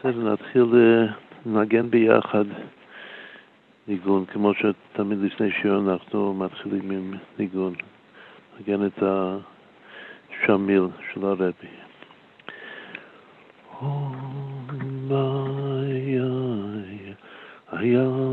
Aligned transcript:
בסדר, 0.00 0.32
נתחיל 0.32 0.64
לנגן 1.46 1.90
ביחד 1.90 2.44
ניגון, 3.88 4.24
כמו 4.24 4.52
שתמיד 4.54 5.18
לפני 5.18 5.50
שיר 5.52 5.78
אנחנו 5.78 6.34
מתחילים 6.34 6.90
עם 6.90 7.14
ניגון. 7.38 7.74
נגן 8.60 8.86
את 8.86 9.02
השמיל 9.02 10.86
של 11.12 11.24
הרבי. 11.24 11.66
Ayam 17.72 18.29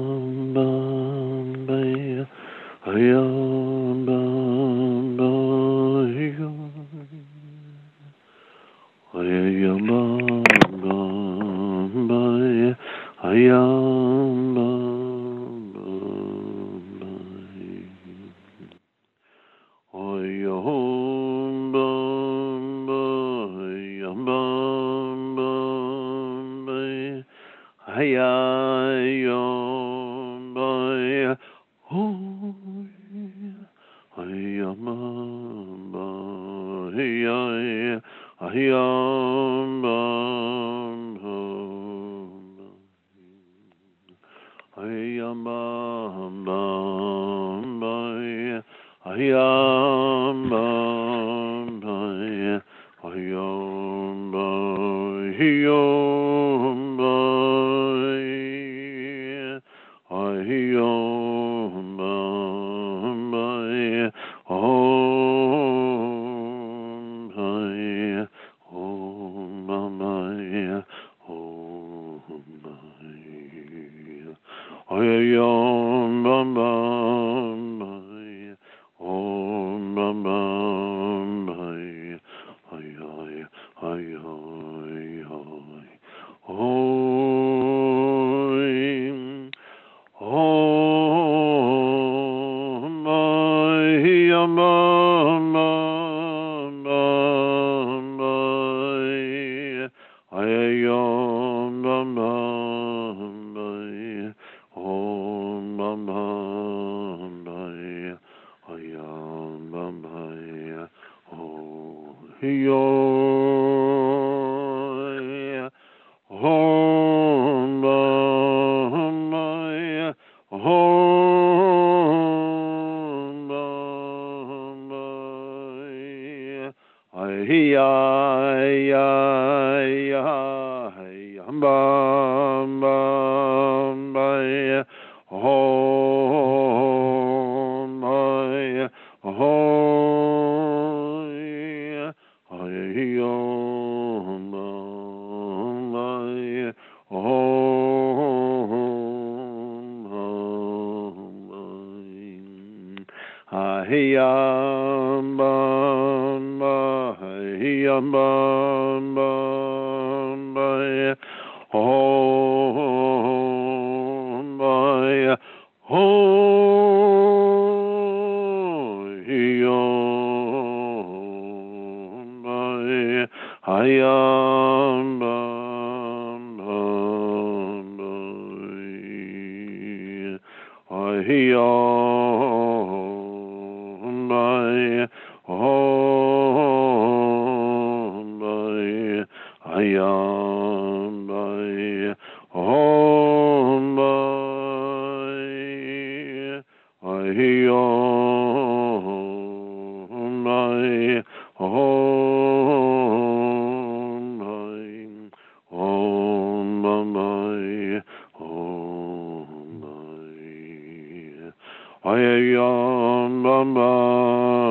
Ayam 212.07 213.43
Bamba 213.43 213.91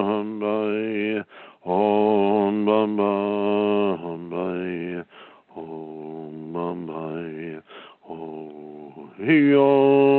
Hambai 0.08 1.22
Om 1.66 2.64
Bamba 2.64 3.12
Hambai 4.00 5.04
Om 5.54 6.52
Bambai 6.54 7.62
Oh 8.08 9.10
Yo 9.20 10.15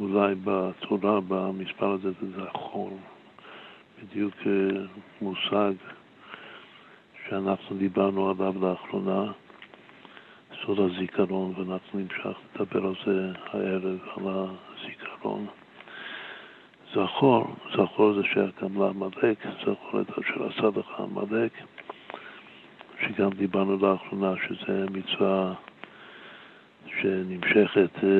אולי 0.00 0.34
בתורה, 0.44 1.20
במספר 1.28 1.90
הזה, 1.90 2.10
זה 2.20 2.42
החול. 2.42 2.92
בדיוק 4.02 4.34
אה, 4.46 4.84
מושג 5.20 5.72
שאנחנו 7.28 7.76
דיברנו 7.76 8.30
עליו 8.30 8.54
לאחרונה, 8.60 9.32
סוד 10.62 10.78
הזיכרון, 10.80 11.54
ואנחנו 11.56 11.98
נמשך 12.00 12.38
לדבר 12.54 12.86
על 12.86 12.94
זה 13.06 13.32
הערב, 13.52 13.98
על 14.16 14.24
הזיכרון. 14.26 15.46
זכור, 16.92 17.46
זכור 17.72 18.12
זה 18.12 18.22
שייך 18.22 18.62
גם 18.62 18.82
לעמלק, 18.82 19.46
זכור 19.60 20.00
את 20.00 20.10
אשר 20.10 20.46
עשה 20.46 20.78
לך 20.80 21.00
עמלק, 21.00 21.52
שגם 23.00 23.30
דיברנו 23.30 23.76
לאחרונה 23.76 24.34
שזה 24.48 24.86
מצווה 24.90 25.54
שנמשכת 26.86 28.04
אה, 28.04 28.10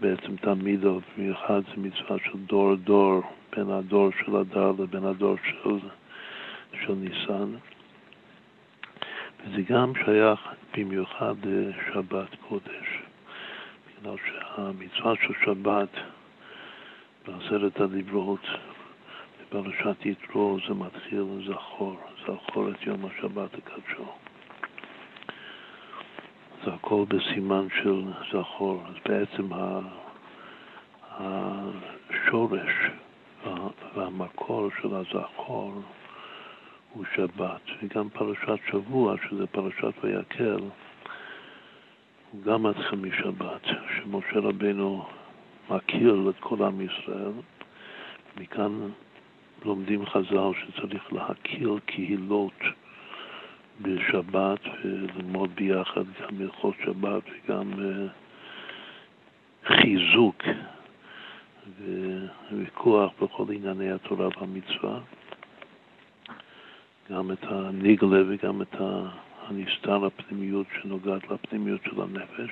בעצם 0.00 0.36
תמיד, 0.36 0.80
במיוחד 1.16 1.60
זה 1.68 1.76
מצווה 1.76 2.16
של 2.24 2.38
דור 2.46 2.74
דור, 2.74 3.22
בין 3.56 3.70
הדור 3.70 4.10
של 4.24 4.36
הדר 4.36 4.72
לבין 4.78 5.04
הדור 5.04 5.36
של, 5.44 5.78
של 6.84 6.92
ניסן. 6.92 7.54
וזה 9.40 9.62
גם 9.68 9.92
שייך 10.04 10.40
במיוחד 10.76 11.34
לשבת 11.44 12.34
קודש, 12.48 13.02
בגלל 13.86 14.16
שהמצווה 14.26 15.14
של 15.16 15.32
שבת 15.44 15.88
בעשרת 17.26 17.80
הדיברות, 17.80 18.46
בפרשת 19.40 20.06
יתרו 20.06 20.58
זה 20.68 20.74
מתחיל 20.74 21.24
זכור, 21.46 21.96
זכור 22.22 22.70
את 22.70 22.86
יום 22.86 23.04
השבת 23.04 23.50
הקדשו. 23.54 24.23
זה 26.64 26.74
הכל 26.74 27.04
בסימן 27.08 27.66
של 27.82 28.02
זכור. 28.32 28.82
אז 28.88 28.94
בעצם 29.08 29.48
השורש 31.10 32.72
והמקור 33.94 34.68
של 34.82 34.94
הזכור 34.94 35.82
הוא 36.92 37.04
שבת, 37.14 37.60
וגם 37.82 38.08
פרשת 38.08 38.58
שבוע, 38.70 39.14
שזה 39.28 39.46
פרשת 39.46 40.04
ויקל, 40.04 40.60
הוא 42.30 42.42
גם 42.42 42.62
מתחיל 42.62 42.98
משבת, 42.98 43.66
שמשה 43.96 44.38
רבנו 44.38 45.06
מכיר 45.70 46.30
את 46.30 46.40
כל 46.40 46.64
עם 46.64 46.80
ישראל. 46.80 47.32
מכאן 48.40 48.88
לומדים 49.64 50.06
חז"ל 50.06 50.50
שצריך 50.60 51.12
להכיר 51.12 51.78
קהילות 51.86 52.60
בשבת 53.80 54.60
וללמוד 54.84 55.50
ביחד 55.54 56.04
גם 56.20 56.40
הלכות 56.40 56.74
שבת 56.84 57.22
וגם 57.28 57.72
uh, 57.72 58.08
חיזוק 59.66 60.42
וויכוח 62.52 63.12
בכל 63.22 63.44
ענייני 63.52 63.92
התורה 63.92 64.28
והמצווה. 64.38 65.00
גם 67.10 67.32
את 67.32 67.42
הניגלה 67.42 68.22
וגם 68.28 68.62
את 68.62 68.76
הנסתר 69.42 70.04
הפנימיות 70.04 70.66
שנוגעת 70.82 71.30
לפנימיות 71.30 71.80
של 71.84 72.00
הנפש. 72.00 72.50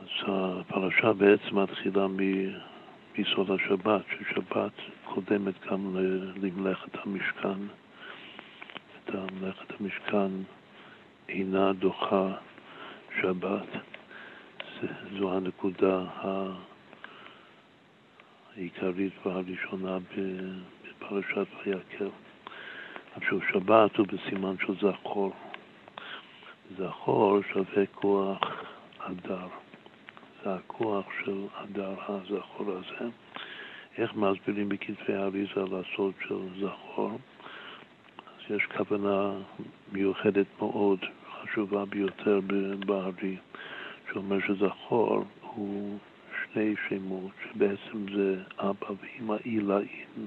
אז 0.00 0.28
הפרשה 0.28 1.12
בעצם 1.12 1.58
מתחילה 1.58 2.06
מיסוד 3.16 3.50
השבת, 3.50 4.02
ששבת 4.10 4.72
קודמת 5.04 5.54
גם 5.70 5.96
למלאכת 6.42 6.96
המשכן. 7.04 7.81
מלאכת 9.20 9.80
המשכן 9.80 10.30
אינה 11.28 11.72
דוחה 11.72 12.34
שבת. 13.20 13.66
זו 15.18 15.36
הנקודה 15.36 16.04
העיקרית 18.56 19.12
והראשונה 19.26 19.98
בפרשת 20.84 21.46
ויקל. 21.66 22.08
עכשיו 23.16 23.38
שבת 23.52 23.96
הוא 23.96 24.06
בסימן 24.06 24.54
של 24.66 24.74
זכור. 24.74 25.32
זכור 26.76 27.38
שווה 27.52 27.86
כוח 27.94 28.40
הדר. 29.00 29.48
זה 30.44 30.54
הכוח 30.54 31.06
של 31.24 31.46
הדר 31.54 31.94
הזכור 32.08 32.66
הזה. 32.72 33.10
איך 33.98 34.14
מסבירים 34.14 34.68
בכתבי 34.68 35.14
האריזה 35.14 35.60
הסוד 35.60 36.12
של 36.28 36.48
זכור? 36.60 37.18
יש 38.56 38.66
כוונה 38.76 39.32
מיוחדת 39.92 40.46
מאוד, 40.58 40.98
חשובה 41.32 41.84
ביותר 41.84 42.40
בארי, 42.86 43.36
שאומר 44.12 44.38
שזכור 44.46 45.24
הוא 45.40 45.98
שני 46.42 46.74
שמות, 46.88 47.30
שבעצם 47.44 48.14
זה 48.14 48.42
אבא 48.58 48.86
ואמא 49.00 49.36
עילאין. 49.44 50.26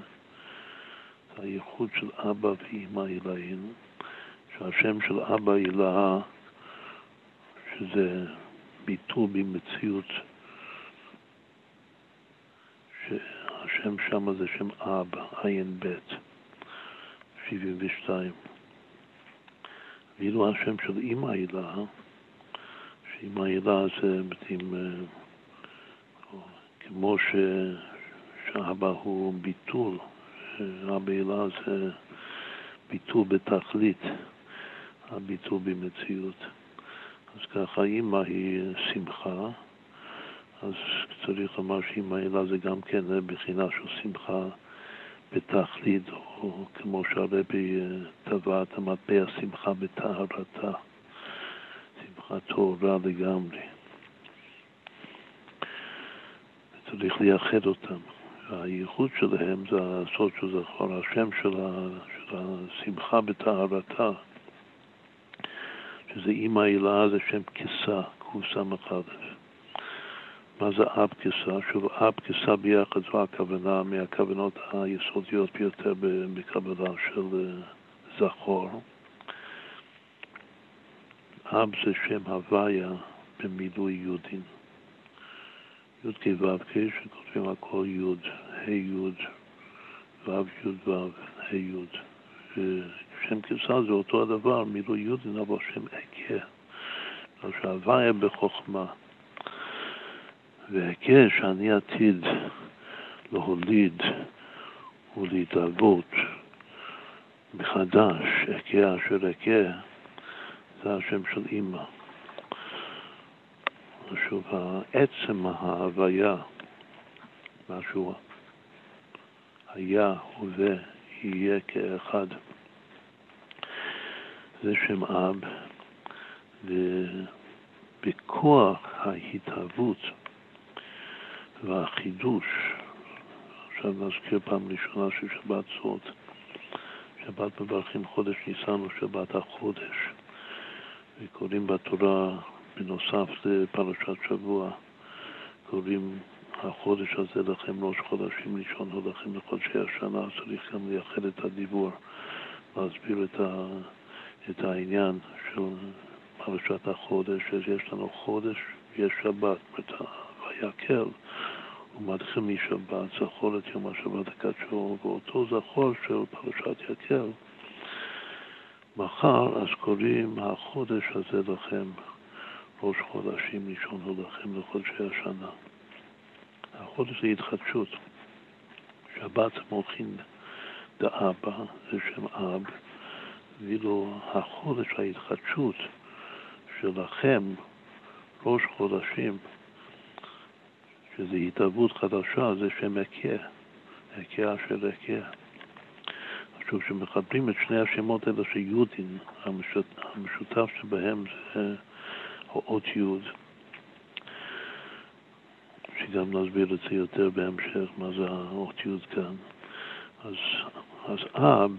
זה 1.36 1.42
הייחוד 1.42 1.90
של 1.94 2.10
אבא 2.18 2.48
ואמא 2.48 3.00
עילאין, 3.00 3.72
שהשם 4.58 5.00
של 5.00 5.20
אבא 5.20 5.52
עילה, 5.52 6.18
שזה 7.78 8.24
ביטוי 8.84 9.26
במציאות, 9.26 10.12
שהשם 13.06 13.96
שם 14.10 14.34
זה 14.38 14.46
שם 14.58 14.68
אבא, 14.80 15.24
עין 15.42 15.76
בית, 15.78 16.25
72. 17.50 18.32
ואילו 20.18 20.50
השם 20.50 20.76
של 20.86 20.98
אמא 20.98 21.28
הילה, 21.28 21.74
שאמא 23.12 23.42
הילה 23.44 23.84
זה 24.02 24.22
בתים, 24.22 24.74
אה, 24.74 25.04
כמו 26.80 27.18
ש... 27.18 27.36
שאבא 28.46 28.86
הוא 28.86 29.34
ביטול, 29.40 29.98
אבא 30.96 31.12
הילה 31.12 31.46
זה 31.66 31.90
ביטול 32.90 33.24
בתכלית, 33.28 34.02
הביטול 35.10 35.58
במציאות. 35.64 36.44
אז 37.34 37.46
ככה 37.54 37.84
אימא 37.84 38.16
היא 38.16 38.74
שמחה, 38.92 39.48
אז 40.62 40.74
צריך 41.26 41.58
לומר 41.58 41.80
שאימא 41.80 42.14
הילה 42.14 42.44
זה 42.46 42.56
גם 42.58 42.80
כן 42.80 43.04
בחינה 43.26 43.66
של 43.70 44.02
שמחה 44.02 44.48
בתכלית, 45.32 46.08
או 46.08 46.64
כמו 46.74 47.02
שהרבי 47.04 47.80
אה, 47.80 48.10
טבע 48.24 48.62
את 48.62 48.78
המטבע 48.78 49.24
שמחה 49.40 49.72
בטהרתה, 49.72 50.72
שמחה 52.04 52.40
טהורה 52.40 52.96
לגמרי. 53.04 53.60
צריך 56.90 57.20
לייחד 57.20 57.66
אותם. 57.66 57.98
הייחוד 58.50 59.10
שלהם 59.18 59.64
זה 59.70 59.76
הסוד 59.80 60.32
של 60.40 60.60
זכור, 60.60 60.94
השם 60.94 61.28
של, 61.42 61.54
השמחה 62.30 63.20
בטהרתה. 63.20 64.10
שזה 66.14 66.30
אימא 66.30 66.60
הילה 66.60 67.08
זה 67.08 67.18
שם 67.30 67.42
כיסה, 67.54 68.02
קס"א. 68.18 69.35
מה 70.60 70.70
זה 70.70 70.84
אב 70.84 71.08
כיסה? 71.20 71.58
שוב, 71.72 71.86
אב 71.92 72.14
כיסה 72.24 72.56
ביחד 72.56 73.00
זו 73.12 73.22
הכוונה 73.22 73.82
מהכוונות 73.82 74.58
היסודיות 74.72 75.50
ביותר 75.52 75.94
בקבלה 76.34 76.90
של 77.06 77.22
אה, 77.34 77.62
זכור. 78.18 78.82
אב 81.52 81.70
זה 81.84 81.92
שם 82.08 82.22
הוויה 82.26 82.90
במילוי 83.40 84.00
יודין. 84.04 84.42
י"ק 86.04 86.26
ו"ק 86.38 86.72
שכותבים 86.72 87.48
הכל 87.48 87.84
י', 87.88 88.28
ה' 88.50 88.70
י', 88.70 89.10
ו' 90.26 90.44
י' 90.64 90.88
ו', 90.88 91.08
ה' 91.38 91.56
י'. 91.56 91.86
שם 93.28 93.40
כבשה 93.40 93.82
זה 93.82 93.92
אותו 93.92 94.22
הדבר, 94.22 94.64
מילוי 94.64 95.00
יודין, 95.00 95.36
אבל 95.36 95.56
שם 95.74 95.84
עקה. 95.86 96.44
שההוויה 97.62 98.12
בחוכמה. 98.12 98.86
והעקה 100.70 101.30
שאני 101.38 101.72
עתיד 101.72 102.24
להוליד 103.32 104.02
ולהתאבות 105.16 106.10
מחדש, 107.54 108.24
עקה 108.54 108.94
אשר 108.96 109.26
עקה, 109.26 109.70
זה 110.82 110.94
השם 110.94 111.22
של 111.34 111.42
אימא. 111.52 111.82
שוב, 114.28 114.44
עצם 114.92 115.46
ההוויה 115.46 116.36
משהו 117.70 118.14
היה 119.74 120.14
ויהיה 120.56 121.60
כאחד. 121.60 122.26
זה 124.62 124.72
שם 124.86 125.04
אב, 125.04 125.40
ובכוח 128.04 128.78
ההתהוות 128.98 129.98
והחידוש, 131.66 132.44
עכשיו 133.76 133.92
נזכיר 133.92 134.40
פעם 134.44 134.68
ראשונה 134.68 135.06
של 135.20 135.26
שבת 135.28 135.64
זאת, 135.82 136.00
שבת 137.26 137.60
מברכים 137.60 138.04
חודש 138.04 138.36
ניסן 138.46 138.70
הוא 138.70 138.88
שבת 139.00 139.34
החודש, 139.34 139.96
וקוראים 141.22 141.66
בתורה, 141.66 142.38
בנוסף 142.76 143.28
לפרשת 143.44 144.18
שבוע, 144.28 144.70
קוראים 145.70 146.18
החודש 146.62 147.14
הזה 147.14 147.52
לכם 147.52 147.84
ראש 147.84 147.96
חודשים 148.08 148.56
ראשון 148.56 148.90
הוא 148.90 149.10
לכם 149.10 149.36
לחודשי 149.36 149.78
השנה, 149.78 150.20
צריך 150.38 150.72
גם 150.74 150.90
לייחד 150.90 151.24
את 151.24 151.44
הדיבור, 151.44 151.90
להסביר 152.76 153.24
את, 153.24 153.40
ה, 153.40 153.66
את 154.50 154.64
העניין 154.64 155.18
של 155.54 155.62
פרשת 156.38 156.88
החודש, 156.88 157.42
אז 157.52 157.60
יש 157.66 157.92
לנו 157.92 158.08
חודש, 158.08 158.56
יש 158.96 159.12
שבת, 159.22 159.58
ויקל, 160.60 161.04
הוא 161.98 162.14
מתחיל 162.14 162.42
משבת, 162.42 163.10
זכור 163.20 163.58
את 163.58 163.66
יום 163.74 163.86
השבת 163.86 164.28
הקדשו, 164.28 164.98
ואותו 165.02 165.46
זכור 165.46 165.92
של 166.06 166.18
פרשת 166.30 166.90
יקל, 166.90 167.28
מחר 168.96 169.62
אז 169.62 169.68
קוראים 169.80 170.38
החודש 170.38 171.04
הזה 171.14 171.52
לכם, 171.52 171.84
ראש 172.82 172.96
חודשים 173.10 173.74
ראשון 173.76 174.00
הוא 174.04 174.24
לכם 174.28 174.58
לחודשי 174.58 174.92
השנה. 175.10 175.48
החודש 176.74 177.20
זה 177.22 177.26
התחדשות. 177.26 177.88
שבת 179.14 179.52
מוחין 179.70 180.16
דאבא, 181.00 181.64
זה 181.92 181.98
שם 182.14 182.26
אב, 182.26 182.62
ואילו 183.60 184.18
החודש 184.34 184.86
ההתחדשות 184.98 185.76
שלכם, 186.80 187.42
ראש 188.46 188.62
חודשים, 188.76 189.38
שזה 191.16 191.36
התערבות 191.36 191.92
חדשה, 191.92 192.54
זה 192.60 192.68
שם 192.80 192.98
הכר, 192.98 193.36
הכר 194.16 194.54
של 194.68 194.88
הכר. 194.88 195.22
עכשיו, 196.60 196.80
כשמחברים 196.80 197.48
את 197.48 197.54
שני 197.66 197.80
השמות 197.80 198.26
האלה 198.26 198.42
של 198.52 198.60
יודין, 198.60 199.18
המשותף 200.14 200.70
שבהם 200.80 201.24
זה 201.54 201.74
האות 202.48 202.84
יוד. 202.96 203.22
שגם 205.98 206.36
נסביר 206.36 206.74
את 206.74 206.78
זה 206.90 206.96
יותר 206.96 207.30
בהמשך, 207.30 207.88
מה 207.98 208.10
זה 208.18 208.26
האותיות 208.28 209.06
כאן. 209.06 209.34
אז, 210.24 210.34
אז 211.08 211.18
אב, 211.34 211.76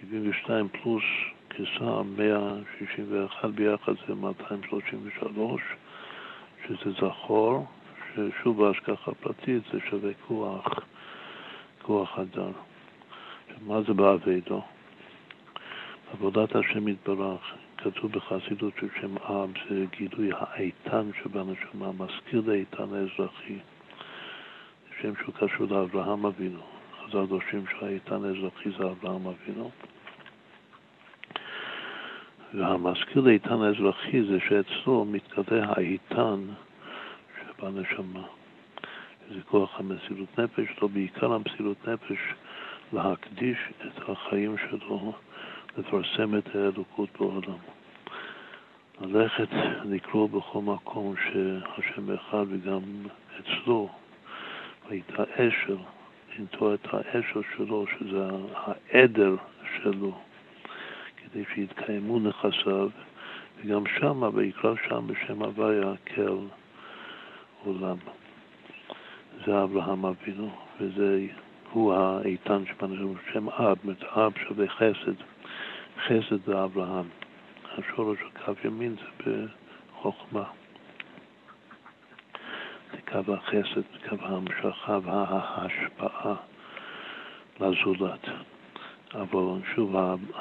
72 0.00 0.68
פלוס 0.68 1.04
כסר 1.50 2.02
161 2.02 3.50
ביחד 3.50 3.92
זה 4.08 4.14
233, 4.14 5.62
שזה 6.68 6.90
זכור, 6.90 7.66
ששוב 8.14 8.64
בהשגחה 8.64 9.14
פרטית 9.14 9.62
זה 9.72 9.78
שווה 9.90 10.10
כוח, 10.28 10.66
כוח 11.82 12.18
הדר. 12.18 12.50
מה 13.66 13.82
זה 13.82 13.92
באבדו? 13.92 14.62
עבודת 16.12 16.56
השם 16.56 16.88
יתברך 16.88 17.54
כתוב 17.76 18.12
בחסידות 18.12 18.72
של 18.80 18.88
שם 19.00 19.16
אב, 19.16 19.50
זה 19.70 19.84
גילוי 19.90 20.30
האיתן 20.38 21.10
שבנשמה, 21.22 21.92
מזכיר 21.92 22.42
לאיתן 22.46 22.94
האזרחי, 22.94 23.58
שם 25.00 25.12
שהוא 25.22 25.34
קשור 25.34 25.66
לאברהם 25.70 26.26
אבינו. 26.26 26.60
חז"ל 27.00 27.26
דורשים 27.26 27.64
שהאיתן 27.66 28.24
האזרחי 28.24 28.70
זה 28.78 28.84
אברהם 28.84 29.26
אבינו. 29.26 29.70
והמזכיר 32.54 33.22
לאיתן 33.22 33.62
האזרחי 33.62 34.22
זה 34.22 34.38
שאצלו 34.48 35.04
מתגלה 35.04 35.66
האיתן 35.76 36.40
שבנשמה. 37.40 38.26
זה 39.34 39.40
כוח 39.48 39.80
המסירות 39.80 40.38
נפש 40.38 40.64
שלו, 40.76 40.88
בעיקר 40.88 41.32
המסירות 41.32 41.88
נפש 41.88 42.18
להקדיש 42.92 43.58
את 43.86 44.08
החיים 44.08 44.56
שלו 44.70 45.12
לפרסם 45.78 46.38
את 46.38 46.56
האלוקות 46.56 47.08
בעולם. 47.18 47.58
ללכת 49.00 49.48
לקרוא 49.84 50.28
בכל 50.28 50.60
מקום 50.60 51.14
שהשם 51.16 52.12
אחד 52.14 52.44
וגם 52.48 52.82
אצלו, 53.40 53.88
הייתה 54.88 55.22
אשל, 55.34 55.76
לנטוע 56.38 56.74
את 56.74 56.86
האשל 56.92 57.40
שלו, 57.56 57.84
שזה 57.86 58.28
העדר 58.54 59.36
שלו, 59.82 60.18
כדי 61.34 61.44
שיתקיימו 61.54 62.20
נכסיו, 62.20 62.88
וגם 63.58 63.84
שמה, 63.98 64.28
ויקרא 64.34 64.74
שם 64.88 65.06
בשם 65.06 65.42
הוויה 65.42 65.92
כל 66.14 66.38
עולם. 67.64 67.96
זה 69.46 69.62
אברהם 69.62 70.06
אבינו, 70.06 70.50
וזה 70.80 71.26
הוא 71.72 71.94
האיתן 71.94 72.62
שבנו 72.66 73.14
שם 73.32 73.48
אב, 73.48 73.78
אב 74.16 74.32
שווה 74.48 74.68
חסד. 74.68 75.14
חסד 76.06 76.44
זה 76.46 76.64
אברהם. 76.64 77.08
השורש 77.78 78.18
של 78.18 78.44
קו 78.44 78.52
ימין 78.64 78.96
זה 78.96 79.46
בחוכמה. 79.92 80.44
זה 82.92 82.98
קו 83.10 83.34
החסד, 83.34 84.08
קו 84.08 84.16
ההמשכה 84.22 84.98
וההשפעה 85.04 86.34
לזולת. 87.60 88.53
אבל 89.14 89.60
שוב, 89.74 89.96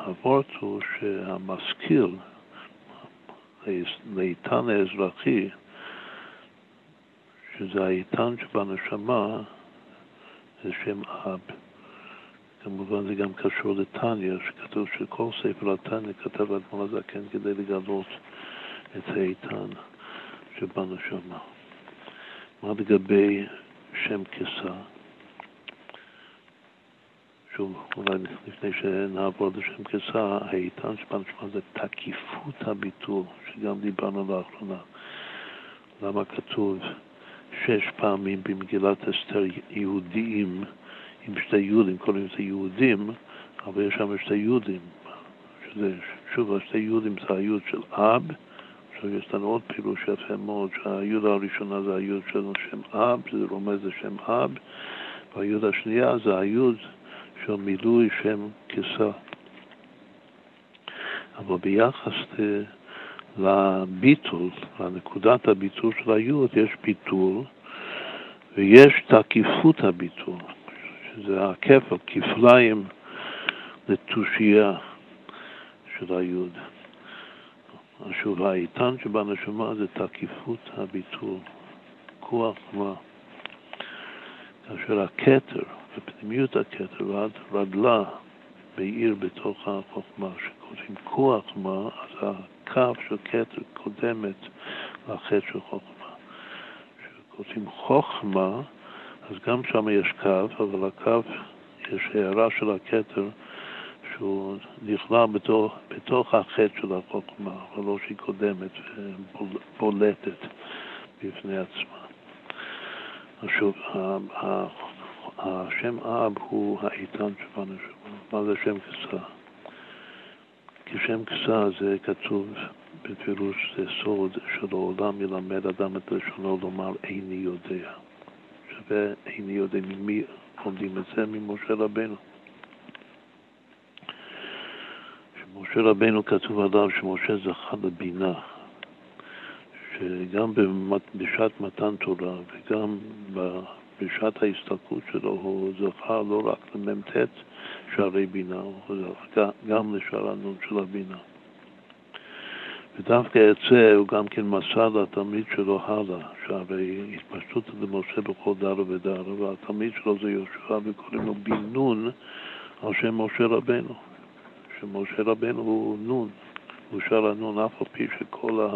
הוורט 0.05 0.45
הוא 0.59 0.81
שהמשכיל, 0.99 2.15
לאיתן 4.15 4.69
האזרחי, 4.69 5.49
שזה 7.57 7.85
האיתן 7.85 8.35
שבנשמה, 8.41 9.41
זה 10.63 10.71
שם 10.83 11.01
אב. 11.03 11.39
כמובן 12.63 13.07
זה 13.07 13.15
גם 13.15 13.33
קשור 13.33 13.75
לטניה, 13.75 14.33
שכתוב 14.47 14.87
שכל 14.97 15.29
ספר 15.41 15.73
התניא 15.73 16.13
כתב 16.23 16.51
אדמון 16.51 16.89
הזקן 16.89 17.21
כדי 17.31 17.53
לגלות 17.53 18.07
את 18.97 19.07
האיתן 19.07 19.67
שבנו 20.59 20.95
שמה. 21.09 21.37
מה 22.63 22.73
לגבי 22.79 23.45
שם 24.03 24.23
כסה? 24.23 24.73
שוב, 27.55 27.88
אולי 27.98 28.24
לפני 28.48 28.69
שנעבור 28.74 29.51
לשם 29.55 29.83
כסה, 29.83 30.38
האיתן 30.41 30.98
שבנו 30.98 31.24
שמה 31.24 31.50
זה 31.50 31.60
תקיפות 31.74 32.55
הביטול, 32.62 33.24
שגם 33.53 33.79
דיברנו 33.79 34.25
לאחרונה. 34.29 34.81
למה 36.01 36.25
כתוב 36.25 36.79
שש 37.65 37.83
פעמים 37.95 38.39
במגילת 38.43 38.98
אסתר 39.07 39.43
יהודיים 39.69 40.63
עם 41.27 41.33
שתי 41.48 41.57
יהודים, 41.57 41.98
קוראים 41.98 42.25
לזה 42.25 42.43
יהודים, 42.43 43.10
אבל 43.65 43.81
יש 43.81 43.93
שם 43.93 44.17
שתי 44.17 44.36
יהודים, 44.36 44.81
שזה, 45.65 45.93
שוב, 46.36 46.55
השתי 46.55 46.77
יהודים 46.77 47.15
זה 47.27 47.36
היוד 47.36 47.62
של 47.72 47.81
אב, 47.91 48.24
עכשיו 48.95 49.17
יש 49.17 49.33
לנו 49.33 49.48
עוד 49.48 49.62
פירוש 49.67 50.00
יפה 50.01 50.38
מאוד, 50.38 50.69
שהיוד 50.83 51.25
הראשונה 51.25 51.81
זה 51.81 51.95
היוד 51.95 52.24
של 52.31 52.43
שם 52.72 52.81
אב, 52.93 53.22
שזה 53.29 53.45
רומז 53.50 53.86
לשם 53.86 54.15
אב, 54.19 54.51
והיוד 55.36 55.65
השנייה 55.65 56.17
זה 56.17 56.38
היוד 56.38 56.77
של 57.45 57.55
מילוי 57.55 58.09
שם 58.23 58.47
כסה. 58.69 59.09
אבל 61.38 61.57
ביחס 61.57 62.13
לביטול, 63.38 64.50
לנקודת 64.79 65.47
הביטול 65.47 65.93
של 66.03 66.12
היוד, 66.12 66.50
יש 66.57 66.69
ביטול 66.83 67.43
ויש 68.57 69.03
תקיפות 69.07 69.79
הביטול. 69.79 70.39
שזה 71.15 71.50
הכפל, 71.50 71.95
כפליים 72.07 72.83
לתושייה 73.89 74.73
של 75.97 76.13
היוד. 76.13 76.51
שוב, 78.23 78.43
האיתן 78.43 78.95
שבנשמה 79.03 79.75
זה 79.75 79.88
תקיפות 79.88 80.69
הביטול, 80.77 81.38
כוח 82.19 82.57
מה. 82.73 82.93
כאשר 84.67 85.01
הכתר, 85.01 85.63
בפנימיות 85.97 86.55
הכתר, 86.55 87.27
רדלה 87.51 88.03
בעיר 88.77 89.15
בתוך 89.19 89.67
החוכמה, 89.67 90.29
שכותבים 90.45 90.95
כוח 91.03 91.45
מה, 91.55 91.89
אז 92.01 92.35
הקו 92.67 92.93
של 93.07 93.17
כתר 93.25 93.62
קודמת 93.73 94.35
לחטא 95.09 95.39
של 95.51 95.59
חוכמה. 95.59 96.07
כשכותבים 96.97 97.69
חוכמה, 97.69 98.62
אז 99.29 99.35
גם 99.47 99.62
שם 99.63 99.89
יש 99.89 100.07
קו, 100.21 100.45
אבל 100.59 100.88
הקו, 100.88 101.21
יש 101.91 102.01
הערה 102.13 102.47
של 102.59 102.71
הכתר 102.71 103.29
שהוא 104.13 104.57
נכלל 104.85 105.25
בתוך, 105.25 105.75
בתוך 105.89 106.33
החטא 106.33 106.81
של 106.81 106.93
החוכמה, 106.93 107.51
אבל 107.75 107.85
לא 107.85 107.97
שהיא 108.05 108.17
קודמת 108.17 108.71
ובולטת 109.41 110.47
בפני 111.23 111.57
עצמה. 111.57 112.03
השם 115.37 115.99
אב 115.99 116.33
הוא 116.49 116.79
האיתן 116.81 117.33
שבנשמה. 117.39 118.13
מה 118.33 118.43
זה 118.43 118.53
שם 118.63 118.79
כסה? 118.79 119.23
כי 120.85 120.97
שם 121.07 121.25
כסה 121.25 121.69
זה 121.79 121.97
כתוב 122.03 122.53
בפירוש, 123.01 123.73
זה 123.77 123.85
סוד 124.03 124.31
של 124.33 124.67
העולם 124.71 125.21
ילמד 125.21 125.67
אדם 125.67 125.97
את 125.97 126.11
לשונו 126.11 126.57
לומר 126.61 126.91
איני 127.03 127.35
יודע. 127.35 127.91
שווה 128.69 129.13
איני 129.25 129.53
יודע 129.53 129.79
ממי 129.81 130.23
לומדים 130.65 130.97
את 130.97 131.03
זה? 131.15 131.25
ממשה 131.25 131.73
רבנו. 131.73 132.15
שמשה 135.41 135.81
רבנו 135.81 136.25
כתוב 136.25 136.59
עליו 136.59 136.89
שמשה 136.99 137.37
זכה 137.37 137.75
לבינה. 137.83 138.33
שגם 139.99 140.53
בשעת 141.15 141.61
מתן 141.61 141.95
תורה 141.95 142.35
וגם 142.51 142.97
בשעת 144.05 144.43
ההסתכלות 144.43 145.03
שלו 145.12 145.29
הוא 145.29 145.72
זכה 145.79 146.22
לא 146.29 146.41
רק 146.45 146.75
למ"ט 146.75 147.17
שערי 147.95 148.25
בינה, 148.25 148.62
הוא 148.88 148.98
זכה 148.98 149.50
גם 149.67 149.95
לשערנות 149.95 150.57
של 150.69 150.79
הבינה. 150.79 151.17
ודווקא 153.00 153.51
את 153.51 153.57
זה 153.69 153.95
הוא 153.95 154.07
גם 154.07 154.27
כן 154.27 154.41
מסר 154.41 154.89
לתלמיד 154.89 155.43
שלו 155.55 155.79
הלאה, 155.86 156.27
שהרי 156.48 157.15
התפשטות 157.15 157.63
למשה 157.81 158.22
בכל 158.22 158.53
דר 158.60 158.75
ודר, 158.88 159.24
והתלמיד 159.39 159.91
שלו 160.03 160.15
זה 160.22 160.31
יהושע 160.31 160.79
וקוראים 160.83 161.25
לו 161.25 161.33
בן 161.33 161.63
נון 161.72 162.12
על 162.83 162.93
שם 163.01 163.22
משה 163.22 163.45
רבנו, 163.45 163.93
שמשה 164.79 165.24
רבנו 165.25 165.62
הוא 165.62 165.98
נון, 166.01 166.29
הוא 166.91 167.01
שר 167.10 167.25
הנון, 167.27 167.60
אף 167.60 167.81
על 167.81 167.88
פי 167.91 168.07
שכל 168.19 168.67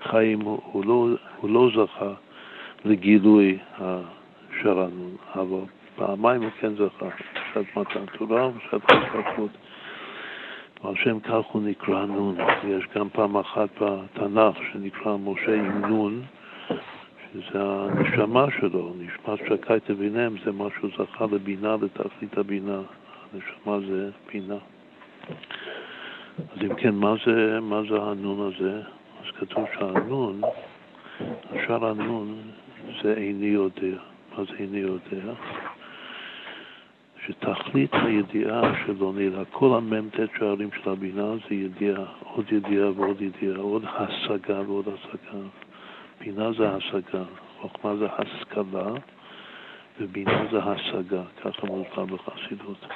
החיים 0.00 0.40
הוא, 0.40 0.84
לא, 0.84 1.08
הוא 1.40 1.50
לא 1.50 1.68
זכה 1.74 2.12
לגילוי 2.84 3.58
השרנון, 4.62 5.16
אבל 5.34 5.64
פעמיים 5.96 6.42
הוא 6.42 6.50
כן 6.60 6.74
זכה, 6.74 7.06
בשעת 7.32 7.76
מתן 7.76 8.06
תורה 8.18 8.46
ובשעת 8.46 8.90
ההתפתחות. 8.90 9.50
ועל 10.84 10.94
שם 10.96 11.20
כך 11.20 11.44
הוא 11.52 11.62
נקרא 11.62 12.06
נון. 12.06 12.36
יש 12.68 12.84
גם 12.94 13.08
פעם 13.08 13.36
אחת 13.36 13.68
בתנ"ך 13.80 14.56
שנקרא 14.72 15.16
משה 15.16 15.54
עם 15.54 15.84
נון, 15.86 16.22
שזה 17.32 17.58
הנשמה 17.62 18.46
שלו, 18.60 18.92
נשמת 18.98 19.38
שקי 19.38 19.80
תביניהם, 19.84 20.34
זה 20.44 20.52
מה 20.52 20.64
שהוא 20.78 20.90
זכה 20.98 21.26
לבינה, 21.32 21.76
לתכלית 21.82 22.38
הבינה. 22.38 22.80
הנשמה 23.32 23.78
זה 23.88 24.10
בינה. 24.32 24.58
אז 26.38 26.62
אם 26.62 26.74
כן, 26.74 26.94
מה 26.94 27.14
זה, 27.26 27.60
מה 27.60 27.82
זה 27.90 27.96
הנון 28.02 28.52
הזה? 28.52 28.80
אז 29.20 29.30
כתוב 29.38 29.64
שהנון, 29.78 30.40
השאר 31.50 31.86
הנון 31.86 32.38
זה 33.02 33.14
איני 33.16 33.46
יודע. 33.46 34.11
זה 34.36 34.54
איני 34.58 34.78
יודע? 34.78 35.32
שתכלית 37.26 37.90
הידיעה 37.92 38.72
שלו 38.86 39.12
נראה, 39.12 39.44
כל 39.44 39.76
המ"ט 39.76 40.20
שערים 40.38 40.70
של 40.82 40.90
הבינה 40.90 41.34
זה 41.48 41.54
ידיעה, 41.54 42.04
עוד 42.20 42.52
ידיעה 42.52 42.90
ועוד 42.96 43.20
ידיעה, 43.20 43.56
עוד 43.58 43.84
השגה 43.84 44.60
ועוד 44.66 44.88
השגה. 44.88 45.38
בינה 46.20 46.52
זה 46.52 46.70
השגה, 46.70 47.24
חוכמה 47.60 47.96
זה 47.96 48.06
השכלה, 48.18 48.90
ובינה 50.00 50.44
זה 50.50 50.58
השגה, 50.64 51.22
ככה 51.40 51.66
מוסבר 51.66 52.04
בחסידות. 52.04 52.86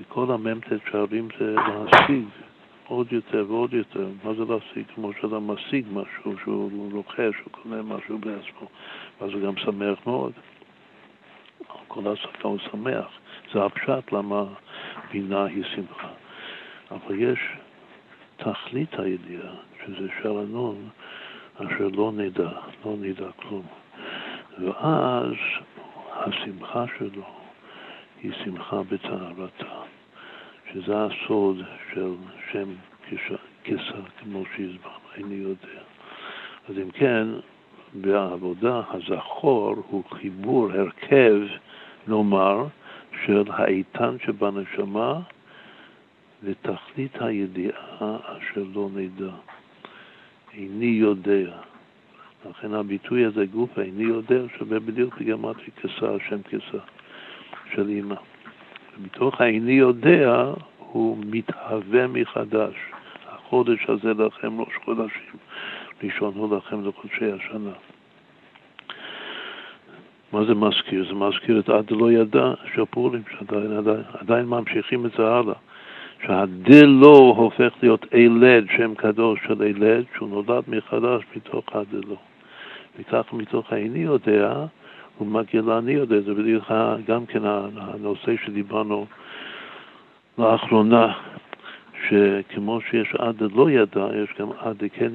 וכל 0.00 0.32
המ"ט 0.32 0.66
שערים 0.90 1.28
זה 1.38 1.54
להשיג 1.54 2.24
עוד 2.88 3.12
יותר 3.12 3.44
ועוד 3.48 3.74
יותר. 3.74 4.08
מה 4.24 4.34
זה 4.34 4.44
להשיג? 4.48 4.84
כמו 4.94 5.12
שאדם 5.20 5.50
משיג 5.50 5.86
משהו, 5.92 6.38
שהוא 6.42 6.92
רוכש, 6.92 7.18
הוא 7.18 7.50
קונה 7.50 7.82
משהו 7.82 8.18
בעצמו, 8.18 8.68
ואז 9.20 9.30
הוא 9.32 9.42
גם 9.42 9.56
שמח 9.56 9.98
מאוד. 10.06 10.32
כל 11.88 12.12
השפה 12.12 12.48
הוא 12.48 12.58
שמח. 12.70 13.06
זה 13.52 13.64
הפשט 13.64 14.12
למה 14.12 14.44
בינה 15.12 15.44
היא 15.44 15.64
שמחה. 15.74 16.08
אבל 16.90 17.22
יש 17.22 17.38
תכלית 18.36 18.98
הידיעה, 18.98 19.52
שזה 19.86 20.08
שלנון, 20.22 20.88
אשר 21.56 21.88
לא 21.92 22.12
נדע, 22.12 22.50
לא 22.84 22.94
נדע 23.00 23.26
כלום. 23.36 23.66
ואז 24.58 25.32
השמחה 26.10 26.84
שלו 26.98 27.26
היא 28.22 28.32
שמחה 28.44 28.82
בטהרתה, 28.82 29.80
שזה 30.72 30.94
הסוד 31.04 31.62
של 31.92 32.14
שם 32.52 32.68
כסה, 33.64 33.98
כמו 34.18 34.42
שהסברנו, 34.56 35.08
איני 35.16 35.34
יודע. 35.34 35.80
אז 36.68 36.78
אם 36.78 36.90
כן, 36.90 37.26
בעבודה 37.94 38.82
הזכור 38.90 39.74
הוא 39.88 40.04
חיבור, 40.10 40.72
הרכב, 40.72 41.40
נאמר, 42.08 42.66
של 43.24 43.44
האיתן 43.48 44.16
שבנשמה 44.24 45.20
ותכלית 46.42 47.22
הידיעה 47.22 48.16
אשר 48.24 48.62
לא 48.74 48.88
נדע. 48.94 49.32
איני 50.54 50.86
יודע. 50.86 51.56
לכן 52.50 52.74
הביטוי 52.74 53.24
הזה, 53.24 53.46
גוף 53.46 53.78
איני 53.78 54.04
יודע, 54.04 54.42
שווה 54.58 54.80
בדיוק 54.80 55.18
בגמטרי 55.20 55.70
כסה, 55.82 56.14
השם 56.14 56.42
כסה 56.42 56.78
של 57.74 57.88
אימא. 57.88 58.14
ומתוך 58.98 59.40
האיני 59.40 59.72
יודע 59.72 60.44
הוא 60.78 61.18
מתהווה 61.26 62.06
מחדש. 62.06 62.74
החודש 63.26 63.86
הזה 63.88 64.12
לכם 64.14 64.60
ראש 64.60 64.76
חודשים, 64.84 65.36
ראשון 66.02 66.34
הוא 66.36 66.56
לכם 66.56 66.88
לחודשי 66.88 67.32
השנה. 67.32 67.70
מה 70.32 70.44
זה 70.44 70.54
מזכיר? 70.54 71.04
זה 71.08 71.14
מזכיר 71.14 71.58
את 71.58 71.68
עד 71.68 71.90
לא 71.90 72.12
ידע 72.12 72.52
של 72.74 72.84
פורים, 72.84 73.22
שעדיין 73.30 73.72
עדיין, 73.72 74.02
עדיין 74.20 74.46
ממשיכים 74.46 75.06
את 75.06 75.10
זה 75.18 75.26
הלאה. 75.26 75.54
שהדלו 76.26 77.34
הופך 77.36 77.72
להיות 77.82 78.06
אילד, 78.14 78.66
שם 78.76 78.94
קדוש 78.94 79.40
של 79.46 79.62
אילד, 79.62 80.04
שהוא 80.16 80.28
נולד 80.28 80.64
מחדש 80.68 81.22
מתוך 81.36 81.64
הדלו. 81.72 82.16
וככה 82.98 83.36
מתוך 83.36 83.72
האיני 83.72 83.98
יודע, 83.98 84.52
הוא 85.18 85.28
מגיע 85.28 85.62
לאני 85.62 85.92
יודע, 85.92 86.20
זה 86.20 86.34
בדיוק 86.34 86.64
גם 87.06 87.26
כן 87.26 87.42
הנושא 87.44 88.36
שדיברנו 88.44 89.06
לאחרונה, 90.38 91.12
שכמו 92.08 92.80
שיש 92.80 93.14
עד 93.18 93.42
לא 93.54 93.70
ידע, 93.70 94.06
יש 94.22 94.28
גם 94.38 94.48
עד 94.58 94.82
כן 94.92 95.12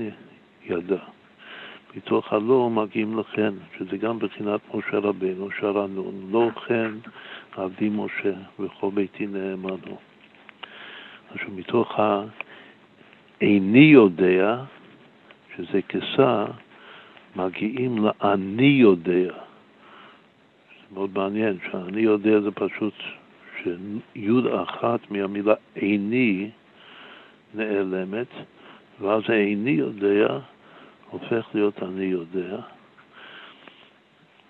ידע. 0.66 0.98
מתוך 1.96 2.34
הלא 2.34 2.70
מגיעים 2.70 3.20
לכן, 3.20 3.54
שזה 3.78 3.98
גם 3.98 4.20
בחינת 4.20 4.60
משה 4.74 4.98
רבינו, 4.98 5.50
שרנו, 5.60 6.12
לא 6.32 6.50
כן 6.68 6.92
עבדי 7.56 7.90
משה 7.92 8.34
וכל 8.60 8.90
ביתי 8.94 9.28
נאמנו. 9.28 9.98
עכשיו 11.34 11.50
מתוך 11.56 12.00
האיני 13.42 13.80
יודע, 13.80 14.64
שזה 15.56 15.82
כסה, 15.82 16.46
מגיעים 17.36 17.98
לאני 17.98 18.78
יודע. 18.82 19.34
זה 19.34 20.94
מאוד 20.94 21.10
מעניין, 21.16 21.58
שאני 21.72 22.02
יודע 22.02 22.40
זה 22.40 22.52
פשוט 22.52 22.94
שיוד 23.64 24.48
אחת 24.48 25.12
מהמילה 25.12 25.54
איני 25.76 26.50
נעלמת, 27.54 28.28
ואז 29.02 29.22
האיני 29.28 29.72
יודע 29.72 30.40
הופך 31.14 31.48
להיות 31.54 31.84
אני 31.84 32.06
יודע, 32.06 32.58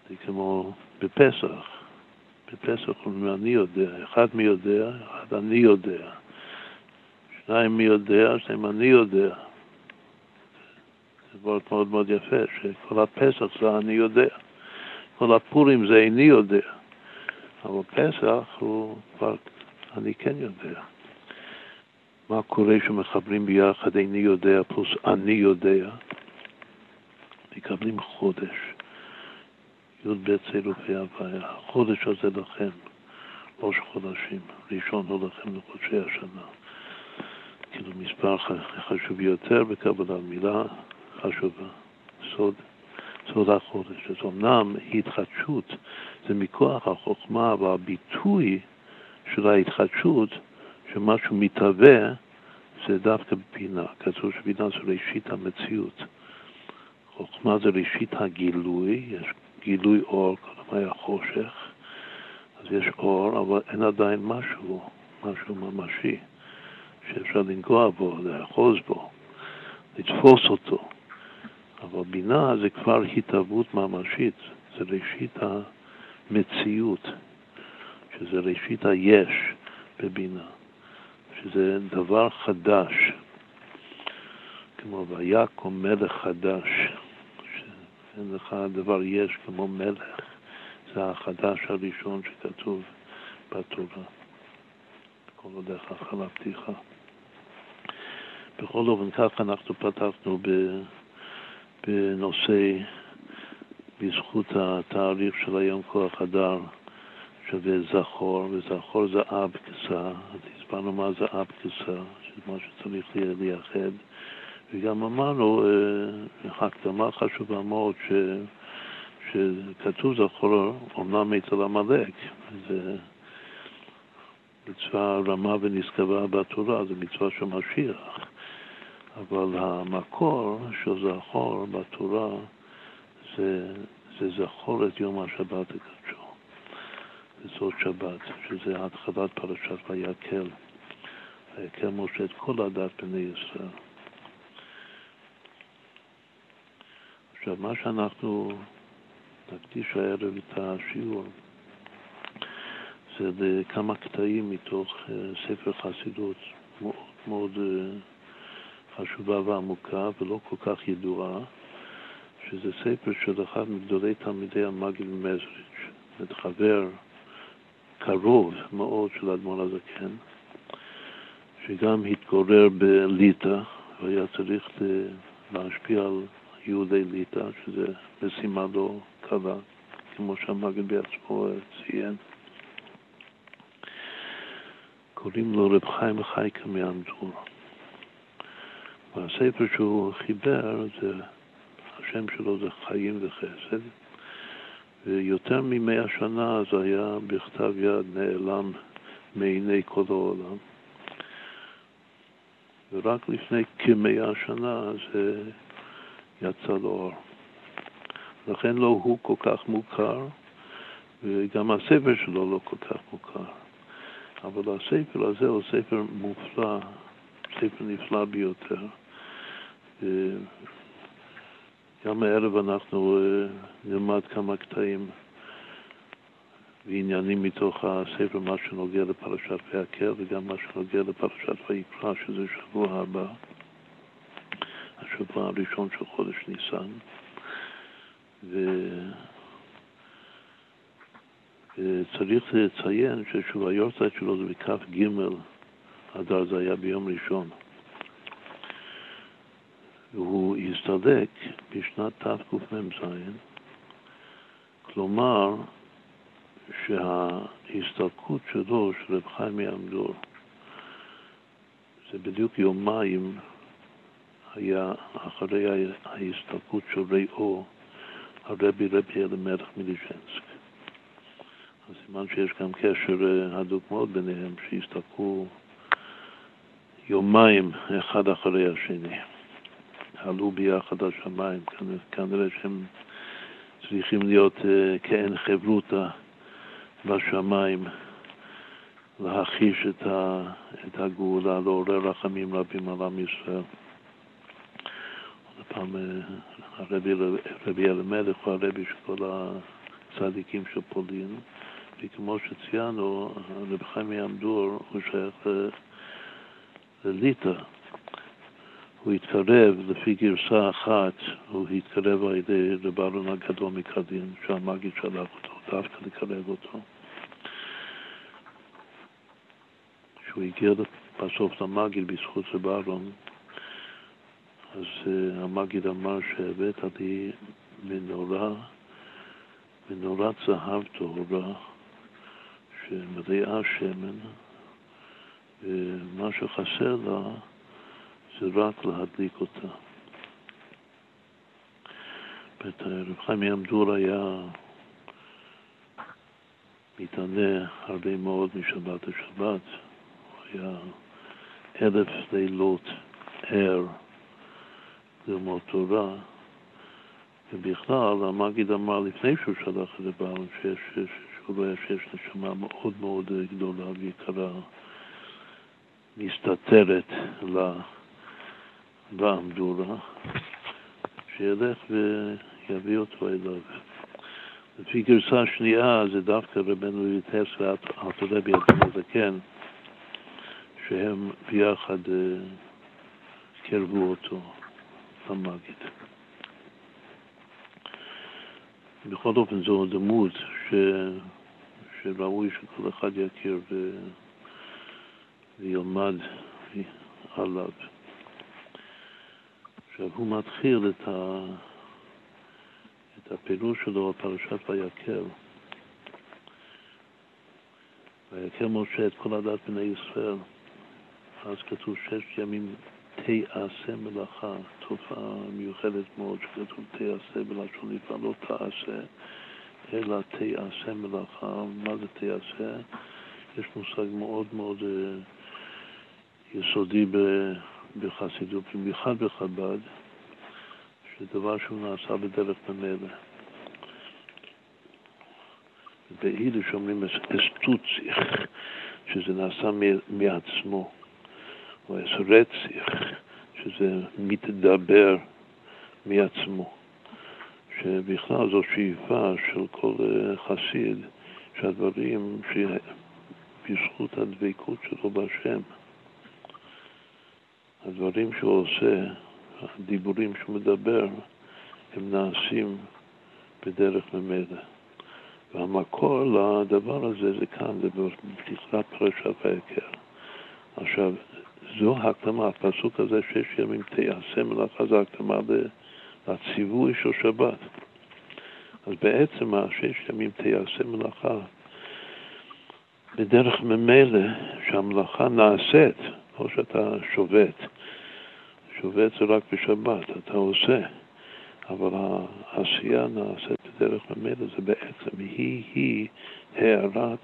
זה 0.10 0.16
כמו 0.26 0.74
בפסח. 1.00 1.70
בפסח 2.54 3.06
אומרים 3.06 3.34
אני 3.34 3.50
יודע, 3.50 4.04
אחד 4.04 4.28
מי 4.34 4.44
יודע, 4.44 4.92
אחד 5.06 5.34
אני 5.34 5.56
יודע. 5.56 6.12
שניים 7.46 7.78
מי 7.78 7.84
יודע, 7.84 8.40
שניים 8.40 8.66
אני 8.66 8.86
יודע. 8.86 9.36
זה 11.34 11.40
דבר 11.40 11.58
מאוד 11.72 11.88
מאוד 11.88 12.10
יפה, 12.10 12.42
שכל 12.62 13.00
הפסח 13.00 13.46
זה 13.62 13.78
אני 13.78 13.94
יודע. 13.94 14.28
כל 15.18 15.34
הפורים 15.34 15.88
זה 15.88 15.96
איני 15.96 16.24
יודע. 16.24 16.68
אבל 17.66 17.84
פסח 17.84 18.44
הוא 18.60 18.98
כבר 19.18 19.36
אני 19.98 20.14
כן 20.14 20.34
יודע. 20.38 20.82
מה 22.30 22.42
קורה 22.42 22.76
שמחברים 22.88 23.46
ביחד 23.46 23.98
איני 23.98 24.18
יודע 24.18 24.64
פלוס 24.64 24.90
אני 25.08 25.32
יודע? 25.32 25.90
מקבלים 27.58 28.00
חודש, 28.00 28.74
י"ב 30.06 30.38
צילופי 30.52 30.96
הוויה. 30.96 31.42
החודש 31.42 32.08
הזה 32.08 32.40
לכם, 32.40 32.70
ראש 33.60 33.76
חודשים, 33.80 34.40
ראשון 34.72 35.06
הוא 35.08 35.28
לכם 35.28 35.50
לחודשי 35.58 35.98
השנה. 36.00 36.42
כאילו 37.72 37.92
מספר 37.98 38.38
חשוב 38.88 39.22
יותר 39.22 39.64
בקבלת 39.64 40.10
מילה 40.30 40.64
חשובה, 41.22 41.68
סוד, 42.36 42.54
סוד 43.34 43.50
החודש. 43.50 44.08
אז 44.10 44.16
אמנם 44.26 44.76
התחדשות 44.94 45.76
זה 46.28 46.34
מכוח 46.34 46.88
החוכמה 46.88 47.56
והביטוי 47.56 48.60
של 49.36 49.48
ההתחדשות, 49.48 50.30
שמשהו 50.94 51.36
מתהווה, 51.36 52.14
זה 52.88 52.98
דווקא 52.98 53.36
בינה. 53.54 53.86
כתוב 54.00 54.32
שבינה 54.32 54.70
זה 54.70 54.92
ראשית 54.92 55.30
המציאות. 55.30 56.04
חוכמה 57.18 57.58
זה 57.58 57.70
ראשית 57.70 58.14
הגילוי, 58.14 59.04
יש 59.10 59.26
גילוי 59.64 60.02
אור, 60.02 60.38
קודם 60.38 60.78
היה 60.78 60.94
חושך, 60.94 61.54
אז 62.62 62.72
יש 62.72 62.86
אור, 62.98 63.40
אבל 63.40 63.62
אין 63.70 63.84
עדיין 63.84 64.20
משהו, 64.24 64.90
משהו 65.24 65.56
ממשי, 65.56 66.18
שאפשר 67.08 67.42
לנגוע 67.42 67.90
בו, 67.90 68.18
לאחוז 68.24 68.78
בו, 68.88 69.10
לתפוס 69.98 70.42
אותו. 70.50 70.88
אבל 71.84 72.04
בינה 72.10 72.58
זה 72.62 72.70
כבר 72.70 73.02
התהוות 73.18 73.74
ממשית, 73.74 74.36
זה 74.78 74.84
ראשית 74.84 75.38
המציאות, 76.32 77.08
שזה 78.18 78.40
ראשית 78.40 78.86
היש 78.86 79.54
בבינה, 80.00 80.46
שזה 81.42 81.80
דבר 81.80 82.30
חדש, 82.30 82.94
כמו 84.78 85.06
ויקום 85.08 85.82
מלך 85.82 86.12
חדש, 86.12 86.68
שאין 88.16 88.36
לך 88.36 88.56
דבר 88.72 89.04
יש 89.04 89.38
כמו 89.46 89.68
מלך, 89.68 90.04
זה 90.94 91.06
החדש 91.06 91.60
הראשון 91.70 92.22
שכתוב 92.24 92.82
בתורה. 93.52 94.04
כל 95.36 95.50
עוד 95.54 95.72
איך 95.72 96.14
הפתיחה. 96.14 96.72
בכל 98.60 98.88
אופן, 98.88 99.12
ככה 99.12 99.44
אנחנו 99.44 99.76
פתחנו 99.76 100.40
בנושא, 101.88 102.78
בזכות 104.02 104.46
התאריך 104.56 105.36
של 105.46 105.58
היום 105.58 105.82
כוח 105.88 106.22
הדר 106.22 106.60
שווה 107.50 107.78
זכור, 107.94 108.48
וזכור 108.52 109.08
זה 109.08 109.22
אב 109.22 109.52
כסה, 109.52 110.08
אז 110.08 110.40
הסברנו 110.58 110.92
מה 110.92 111.12
זה 111.20 111.26
אב 111.26 111.48
כסה, 111.62 112.02
שזה 112.22 112.42
מה 112.48 112.58
שצריך 112.60 113.06
לייחד, 113.16 113.92
וגם 114.74 115.04
אמרנו, 115.04 115.64
אה, 115.66 116.66
הקדמה 116.66 117.12
חשובה 117.12 117.62
מאוד, 117.62 117.96
ש... 118.08 118.12
שכתוב 119.32 120.14
זכור 120.14 120.76
אומנם 120.96 121.34
אצל 121.34 121.62
עמלק, 121.62 122.14
זה 122.68 122.96
מצווה 124.68 125.20
רמה 125.26 125.56
ונשגבה 125.62 126.28
בתורה, 126.28 126.86
זה 126.86 126.94
מצווה 127.00 127.30
של 127.40 127.46
משיח. 127.46 128.20
אבל 129.18 129.58
המקור 129.60 130.60
של 130.84 131.08
זכור 131.08 131.66
בתורה 131.72 132.30
זה, 133.38 133.74
זה 134.20 134.30
זכור 134.30 134.88
את 134.88 135.00
יום 135.00 135.20
השבת 135.20 135.68
הקדשו. 135.70 136.24
וזאת 137.42 137.74
שבת, 137.80 138.20
שזה 138.50 138.86
התחלת 138.86 139.34
פרשת 139.34 139.90
ויקל. 139.90 140.48
ויקל 141.58 141.90
משה 141.90 142.24
את 142.24 142.34
כל 142.38 142.62
הדת 142.62 143.04
בני 143.04 143.20
ישראל. 143.34 143.93
עכשיו, 147.44 147.56
מה 147.60 147.72
שאנחנו 147.84 148.52
נקדיש 149.54 149.96
הערב 149.96 150.34
את 150.38 150.58
השיעור 150.58 151.24
זה 153.20 153.30
לכמה 153.40 153.96
קטעים 153.96 154.50
מתוך 154.50 154.96
אה, 155.10 155.16
ספר 155.48 155.72
חסידות 155.74 156.36
מאוד 156.82 156.96
מאוד 157.28 157.52
אה, 157.58 157.98
חשובה 158.96 159.42
ועמוקה 159.42 160.10
ולא 160.22 160.40
כל 160.50 160.56
כך 160.60 160.88
ידועה, 160.88 161.40
שזה 162.50 162.72
ספר 162.80 163.12
של 163.26 163.44
אחד 163.44 163.70
מגדולי 163.70 164.16
תלמידי 164.16 164.64
המגיד 164.64 165.08
מזריץ', 165.08 166.32
חבר 166.32 166.88
קרוב 168.00 168.54
מאוד 168.74 169.12
של 169.20 169.30
האדמו"ר 169.30 169.62
הזקן, 169.62 170.16
שגם 171.68 172.06
התגורר 172.06 172.70
בליטא 172.70 173.60
והיה 174.02 174.24
צריך 174.38 174.70
להשפיע 175.54 176.02
על 176.02 176.22
יהודי 176.68 177.04
ליטא, 177.04 177.46
שזה 177.66 177.86
משימה 178.24 178.66
לא 178.74 179.00
קלה, 179.22 179.56
כמו 180.16 180.36
שהמגיד 180.38 180.88
בעצמו 180.88 181.48
ציין. 181.78 182.16
קוראים 185.14 185.54
לו 185.54 185.70
רב 185.70 185.86
חיים 185.86 186.24
חייקה 186.24 186.66
מאנדור. 186.66 187.32
והספר 189.16 189.66
שהוא 189.76 190.14
חיבר, 190.14 190.86
זה, 191.02 191.14
השם 192.00 192.26
שלו 192.38 192.60
זה 192.60 192.70
חיים 192.88 193.20
וחסד, 193.22 193.82
ויותר 195.06 195.62
ממאה 195.62 196.08
שנה 196.20 196.62
זה 196.72 196.82
היה 196.82 197.18
בכתב 197.28 197.74
יד 197.78 198.18
נעלם 198.18 198.72
מעיני 199.36 199.82
כל 199.86 200.04
העולם. 200.10 200.58
ורק 202.94 203.30
לפני 203.30 203.64
כמאה 203.80 204.32
שנה 204.46 204.92
זה 205.14 205.44
יצא 206.46 206.74
לאור. 206.74 207.12
לכן 208.48 208.76
לא 208.76 208.88
הוא 208.88 209.18
כל 209.22 209.36
כך 209.40 209.68
מוכר, 209.68 210.28
וגם 211.24 211.72
הספר 211.72 212.16
שלו 212.26 212.52
לא 212.52 212.60
כל 212.64 212.78
כך 212.78 212.98
מוכר. 213.14 213.46
אבל 214.44 214.76
הספר 214.76 215.28
הזה 215.28 215.48
הוא 215.48 215.62
ספר 215.72 216.04
מופלא, 216.22 216.80
ספר 217.58 217.86
נפלא 217.86 218.26
ביותר. 218.26 218.86
גם 222.06 222.24
הערב 222.24 222.58
אנחנו 222.58 223.18
אה, 223.18 223.48
נלמד 223.86 224.22
כמה 224.30 224.58
קטעים 224.58 225.08
ועניינים 226.86 227.44
מתוך 227.44 227.84
הספר, 227.84 228.40
מה 228.40 228.56
שנוגע 228.58 229.04
לפרשת 229.04 229.60
ויקר 229.74 230.14
וגם 230.18 230.48
מה 230.48 230.54
שנוגע 230.58 231.00
לפרשת 231.10 231.70
ויקרא, 231.70 232.14
שזה 232.26 232.46
שבוע 232.48 233.00
הבא, 233.00 233.26
השבוע 235.06 235.48
הראשון 235.48 235.90
של 236.00 236.06
חודש 236.06 236.36
ניסן. 236.48 236.92
ו... 238.44 238.90
וצריך 241.78 242.54
לציין 242.54 243.24
ששוב 243.32 243.68
היורצייט 243.68 244.14
שלו 244.20 244.38
זה 244.38 244.44
בכ"ג 244.44 245.08
אדר, 246.20 246.46
זה 246.46 246.58
היה 246.58 246.76
ביום 246.76 247.08
ראשון. 247.08 247.50
והוא 250.14 250.58
הסתלק 250.58 251.30
בשנת 251.76 252.14
תקמ"ז, 252.20 253.34
כלומר 254.82 255.56
שההסתלקות 256.86 258.42
שלו, 258.52 258.92
של 258.94 259.16
רב 259.16 259.28
חיים 259.38 259.58
מעמדור, 259.58 260.14
זה 262.12 262.18
בדיוק 262.18 262.60
יומיים 262.60 263.38
היה 264.56 264.92
אחרי 265.14 265.88
ההסתלקות 266.06 266.84
של 266.94 267.02
ראו 267.12 267.64
הרבי 268.46 268.88
רבי 268.88 269.24
אלימלך 269.24 269.68
מליז'נסק. 269.78 270.44
אז 271.90 271.96
סימן 272.06 272.26
שיש 272.28 272.52
גם 272.60 272.72
קשר 272.72 273.18
אה, 273.22 273.60
הדוק 273.60 273.84
מאוד 273.92 274.14
ביניהם, 274.14 274.56
שהסתלקו 274.70 275.46
יומיים 277.10 277.72
אחד 278.00 278.28
אחרי 278.28 278.74
השני. 278.74 279.18
עלו 280.18 280.52
ביחד 280.52 281.04
השמיים, 281.04 281.60
כנראה 282.12 282.48
שהם 282.62 282.84
צריכים 283.82 284.22
להיות 284.22 284.58
uh, 284.58 284.64
כעין 285.04 285.38
חברותא 285.38 286.08
בשמיים, 287.06 287.84
להחיש 289.20 289.88
את 290.88 291.00
הגאולה, 291.00 291.60
לעורר 291.60 292.10
רחמים 292.10 292.56
רבים 292.56 292.90
על 292.90 293.02
עם 293.02 293.20
ישראל. 293.20 293.62
פעם, 295.68 295.96
אה, 295.96 296.02
הרבי, 296.78 297.14
רבי 297.68 297.86
אלימלך 297.86 298.38
הוא 298.44 298.54
הרבי 298.54 298.86
של 298.86 298.96
כל 299.06 299.18
הצדיקים 300.18 300.64
של 300.74 300.82
פולין, 300.90 301.36
וכמו 302.04 302.38
שציינו, 302.40 303.34
רבי 303.62 303.86
חיים 303.94 304.12
יעמדור 304.12 304.80
הוא 304.90 305.02
שייך 305.12 305.48
לליטא. 307.06 307.54
הוא 309.04 309.14
התקרב, 309.14 309.76
לפי 309.88 310.16
גרסה 310.16 310.70
אחת, 310.70 311.14
הוא 311.50 311.68
התקרב 311.70 312.24
על 312.24 312.36
ידי 312.36 312.76
רב 312.84 313.00
הגדול 313.28 313.72
מקדין, 313.72 314.34
שהמגיד 314.48 314.92
שלח 315.02 315.28
אותו, 315.36 315.54
דווקא 315.72 316.06
לקרב 316.06 316.50
אותו. 316.50 316.80
כשהוא 320.26 320.44
הגיע 320.44 320.72
בסוף 321.20 321.62
למגיד 321.62 322.08
בזכות 322.08 322.46
רב 322.54 322.90
אז 324.76 324.86
uh, 325.06 325.44
המגיד 325.44 325.88
אמר 325.88 326.20
שהבאת 326.22 327.00
לי 327.00 327.32
מנורה, 327.84 328.54
מנורת 329.90 330.36
זהב 330.48 330.84
טהורה, 330.98 331.54
שמלאה 332.88 333.62
שמן, 333.78 334.18
ומה 335.64 336.30
שחסר 336.32 336.96
לה 337.06 337.22
זה 338.40 338.48
רק 338.56 338.86
להדליק 338.86 339.34
אותה. 339.42 339.68
רב 342.66 343.20
חיים 343.26 343.44
ימדור 343.44 343.94
היה 343.94 344.42
מתענה 347.00 347.66
הרבה 347.86 348.18
מאוד 348.18 348.50
משבת 348.56 349.08
לשבת. 349.08 349.62
הוא 349.68 350.44
היה 350.54 350.78
אלף 351.82 352.08
לילות 352.32 352.90
ער 353.44 353.86
ללמוד 355.28 355.62
תורה, 355.72 356.16
ובכלל, 357.54 358.24
המגיד 358.24 358.72
אמר 358.72 359.00
לפני 359.00 359.36
שהוא 359.44 359.56
שלח 359.66 359.90
את 360.00 360.06
הבעל, 360.20 360.46
שהוא 360.62 361.58
רואה 361.58 361.74
שיש 361.88 362.08
נשמה 362.14 362.54
מאוד 362.54 362.94
מאוד 363.00 363.32
גדולה 363.52 363.86
ויקרה, 364.00 364.50
מסתתרת 366.18 367.12
לעמדורה, 369.12 369.96
שילך 371.38 371.78
ויביא 371.90 372.98
אותו 372.98 373.28
אליו. 373.28 373.60
לפי 374.80 375.02
גרסה 375.02 375.44
שנייה 375.58 376.04
זה 376.14 376.22
דווקא 376.22 376.60
רבנו 376.60 377.08
יוטס 377.08 377.52
ואלתרבי 377.60 378.52
אדם 378.54 378.80
הזקן, 378.82 379.38
שהם 380.88 381.30
ביחד 381.52 381.98
אה, 382.10 382.38
קרבו 383.64 384.10
אותו 384.10 384.42
למגיד. 385.30 385.76
בכל 389.06 389.34
אופן 389.36 389.64
זו 389.64 389.86
דמות 389.86 390.32
ש... 390.34 390.74
שראוי 392.04 392.50
שכל 392.50 392.90
אחד 392.90 393.12
יכיר 393.18 393.60
ו... 393.72 393.92
וילמד 395.60 396.16
עליו. 397.36 397.70
עכשיו 399.90 400.10
הוא 400.16 400.38
מתחיל 400.38 400.90
את, 400.90 401.08
ה... 401.08 401.46
את 403.18 403.32
הפירוש 403.32 403.78
שלו 403.86 404.08
על 404.08 404.14
פרשת 404.14 404.70
ויקל. 404.70 405.24
ויקל 408.32 408.66
משה 408.66 409.08
את 409.08 409.14
כל 409.18 409.34
הדת 409.34 409.60
בני 409.70 409.82
ישראל. 409.82 410.36
אז 411.46 411.58
כתוב 411.70 411.96
שש 412.10 412.38
ימים 412.38 412.76
תעשה 413.16 413.96
מלאכה, 413.96 414.56
תופעה 414.80 415.36
מיוחדת 415.54 416.06
מאוד 416.18 416.40
שכתוב 416.42 416.86
תעשה 416.92 417.44
בלשון 417.44 417.96
נפלא, 417.96 418.18
לא 418.22 418.34
תעשה, 418.48 419.00
אלא 419.94 420.20
תעשה 420.30 420.94
מלאכה. 420.94 421.64
מה 421.84 421.98
זה 421.98 422.08
תעשה? 422.14 422.78
יש 423.58 423.66
מושג 423.76 424.14
מאוד 424.14 424.48
מאוד 424.54 424.78
uh, 424.80 426.58
יסודי 426.58 427.06
בחסידות, 428.00 428.64
במיוחד 428.74 429.18
בחב"ד, 429.18 429.78
שדבר 431.18 431.58
שהוא 431.58 431.80
נעשה 431.90 432.18
בדרך 432.18 432.58
ממילא. 432.70 433.08
ביידיש 436.22 436.74
אומרים 436.74 437.04
אסטוציך, 437.04 438.18
שזה 439.08 439.34
נעשה 439.34 439.70
מעצמו. 440.10 440.92
או 441.90 442.00
יש 442.00 442.18
רציך, 442.30 442.86
שזה 443.64 444.02
מתדבר 444.20 445.18
מעצמו. 446.06 446.74
שבכלל 447.82 448.50
זו 448.50 448.62
שאיפה 448.76 449.34
של 449.52 449.68
כל 449.72 449.94
אה, 450.00 450.38
חסיד, 450.38 450.98
שהדברים, 451.60 452.42
בזכות 453.70 454.18
הדבקות 454.18 454.78
שלו 454.90 455.10
בהשם, 455.10 455.60
הדברים 457.86 458.30
שהוא 458.40 458.62
עושה, 458.62 459.06
הדיבורים 459.62 460.34
שהוא 460.40 460.56
מדבר, 460.56 461.08
הם 461.94 462.12
נעשים 462.12 462.78
בדרך 463.66 464.14
ממילא. 464.14 464.62
והמקור 465.54 466.24
לדבר 466.24 467.06
הזה 467.06 467.40
זה 467.40 467.46
כאן, 467.46 467.80
זה 467.82 467.90
בפתיחת 467.90 468.86
פרשת 468.98 469.46
ויקר. 469.46 469.88
עכשיו, 470.78 471.14
זו 471.80 471.98
הקדמה, 471.98 472.48
הפסוק 472.48 473.00
הזה, 473.00 473.20
שש 473.32 473.60
ימים 473.60 473.82
תעשה 473.82 474.44
מלאכה, 474.44 474.86
זה 474.86 475.00
הקדמה 475.00 475.40
לציווי 476.28 476.94
של 477.02 477.12
שבת. 477.22 477.60
אז 478.88 478.94
בעצם 479.02 479.54
השש 479.54 480.10
ימים 480.10 480.32
תעשה 480.32 480.84
מלאכה 480.84 481.38
בדרך 483.16 483.62
ממילא 483.62 484.20
שהמלאכה 484.68 485.30
נעשית, 485.30 485.98
לא 486.40 486.48
שאתה 486.56 486.96
שובת. 487.16 487.56
שובת 488.82 489.12
זה 489.20 489.26
רק 489.26 489.44
בשבת, 489.54 490.10
אתה 490.18 490.34
עושה, 490.34 490.80
אבל 491.70 491.90
העשייה 492.52 493.08
נעשית 493.08 493.60
בדרך 493.76 494.02
ממילא, 494.18 494.46
זה 494.56 494.62
בעצם 494.64 495.18
היא-היא 495.18 496.08
הערת 496.56 497.20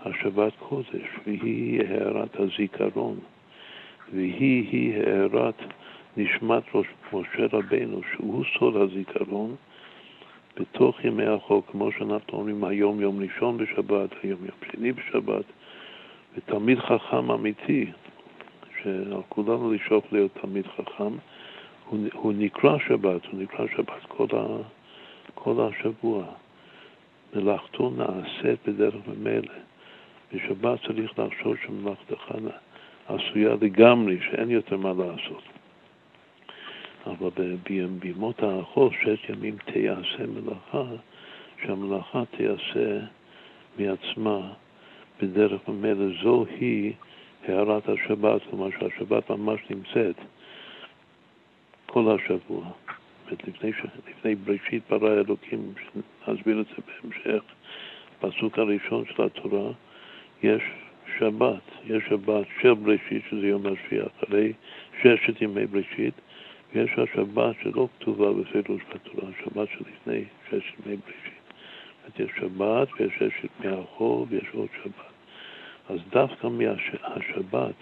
השבת 0.00 0.52
קודש, 0.58 1.08
והיא 1.26 1.80
הערת 1.88 2.36
הזיכרון. 2.40 3.18
והיא-היא 4.14 4.94
הארת 4.96 5.54
נשמת 6.16 6.62
ראש 6.74 6.86
משה 7.12 7.46
רבנו, 7.52 8.00
שהוא 8.12 8.44
סוד 8.58 8.76
הזיכרון, 8.76 9.56
בתוך 10.56 11.04
ימי 11.04 11.26
החוק, 11.26 11.66
כמו 11.70 11.92
שאנחנו 11.92 12.38
אומרים 12.38 12.64
היום 12.64 13.00
יום 13.00 13.22
ראשון 13.22 13.56
בשבת, 13.56 14.10
היום 14.22 14.38
יום 14.44 14.56
שני 14.72 14.92
בשבת, 14.92 15.44
ותלמיד 16.34 16.78
חכם 16.78 17.30
אמיתי, 17.30 17.86
שעל 18.82 19.14
כולנו 19.28 19.72
לשאוף 19.72 20.12
להיות 20.12 20.30
תלמיד 20.40 20.66
חכם, 20.66 21.12
הוא, 21.88 21.98
הוא 22.12 22.32
נקרא 22.36 22.78
שבת, 22.78 23.26
הוא 23.26 23.40
נקרא 23.40 23.66
שבת 23.76 24.04
כל, 24.08 24.26
ה, 24.36 24.46
כל 25.34 25.54
השבוע. 25.60 26.24
מלאכתו 27.34 27.90
נעשית 27.90 28.68
בדרך 28.68 28.94
ממילא. 29.06 29.54
בשבת 30.32 30.78
צריך 30.86 31.18
לחשוב 31.18 31.56
שמלאכתך 31.66 32.34
עשויה 33.14 33.54
לגמרי, 33.60 34.18
שאין 34.30 34.50
יותר 34.50 34.76
מה 34.76 34.92
לעשות. 34.92 35.42
אבל 37.06 37.56
בימות 37.98 38.42
האחוז, 38.42 38.92
שש 39.02 39.28
ימים 39.28 39.56
תיעשה 39.72 40.26
מלאכה, 40.26 40.84
שהמלאכה 41.62 42.22
תיעשה 42.36 42.98
מעצמה 43.78 44.52
בדרך 45.22 45.68
ממילא 45.68 46.06
זו 46.22 46.44
היא 46.60 46.92
הערת 47.48 47.88
השבת, 47.88 48.40
כלומר 48.50 48.68
שהשבת 48.70 49.30
ממש 49.30 49.60
נמצאת 49.70 50.16
כל 51.86 52.16
השבוע. 52.16 52.64
לפני, 53.48 53.70
לפני 54.08 54.34
בראשית 54.34 54.82
ברא 54.90 55.12
אלוקים, 55.12 55.72
נסביר 56.28 56.60
את 56.60 56.66
זה 56.66 56.82
בהמשך, 56.86 57.42
בפסוק 58.22 58.58
הראשון 58.58 59.04
של 59.06 59.22
התורה, 59.22 59.70
יש 60.42 60.62
שבת, 61.20 61.62
יש 61.84 62.02
שבת 62.08 62.46
של 62.60 62.74
בראשית, 62.74 63.22
שזה 63.30 63.46
יום 63.46 63.62
השביעי, 63.66 64.02
אחרי 64.24 64.52
ששת 65.00 65.42
ימי 65.42 65.66
בראשית, 65.66 66.14
ויש 66.74 66.90
השבת 66.98 67.56
שלא 67.62 67.88
כתובה 67.98 68.32
בפירוש 68.32 68.82
בתורה, 68.94 69.30
שבת 69.44 69.68
שלפני 69.68 70.24
ששת 70.48 70.86
ימי 70.86 70.96
בראשית. 70.96 71.40
יש 72.18 72.30
שבת 72.40 72.88
ויש 72.98 73.12
ששת 73.12 73.48
מהחול 73.64 74.24
ויש 74.28 74.44
עוד 74.54 74.68
שבת. 74.82 75.10
אז 75.88 75.98
דווקא 76.10 76.46
מהשבת 76.46 77.74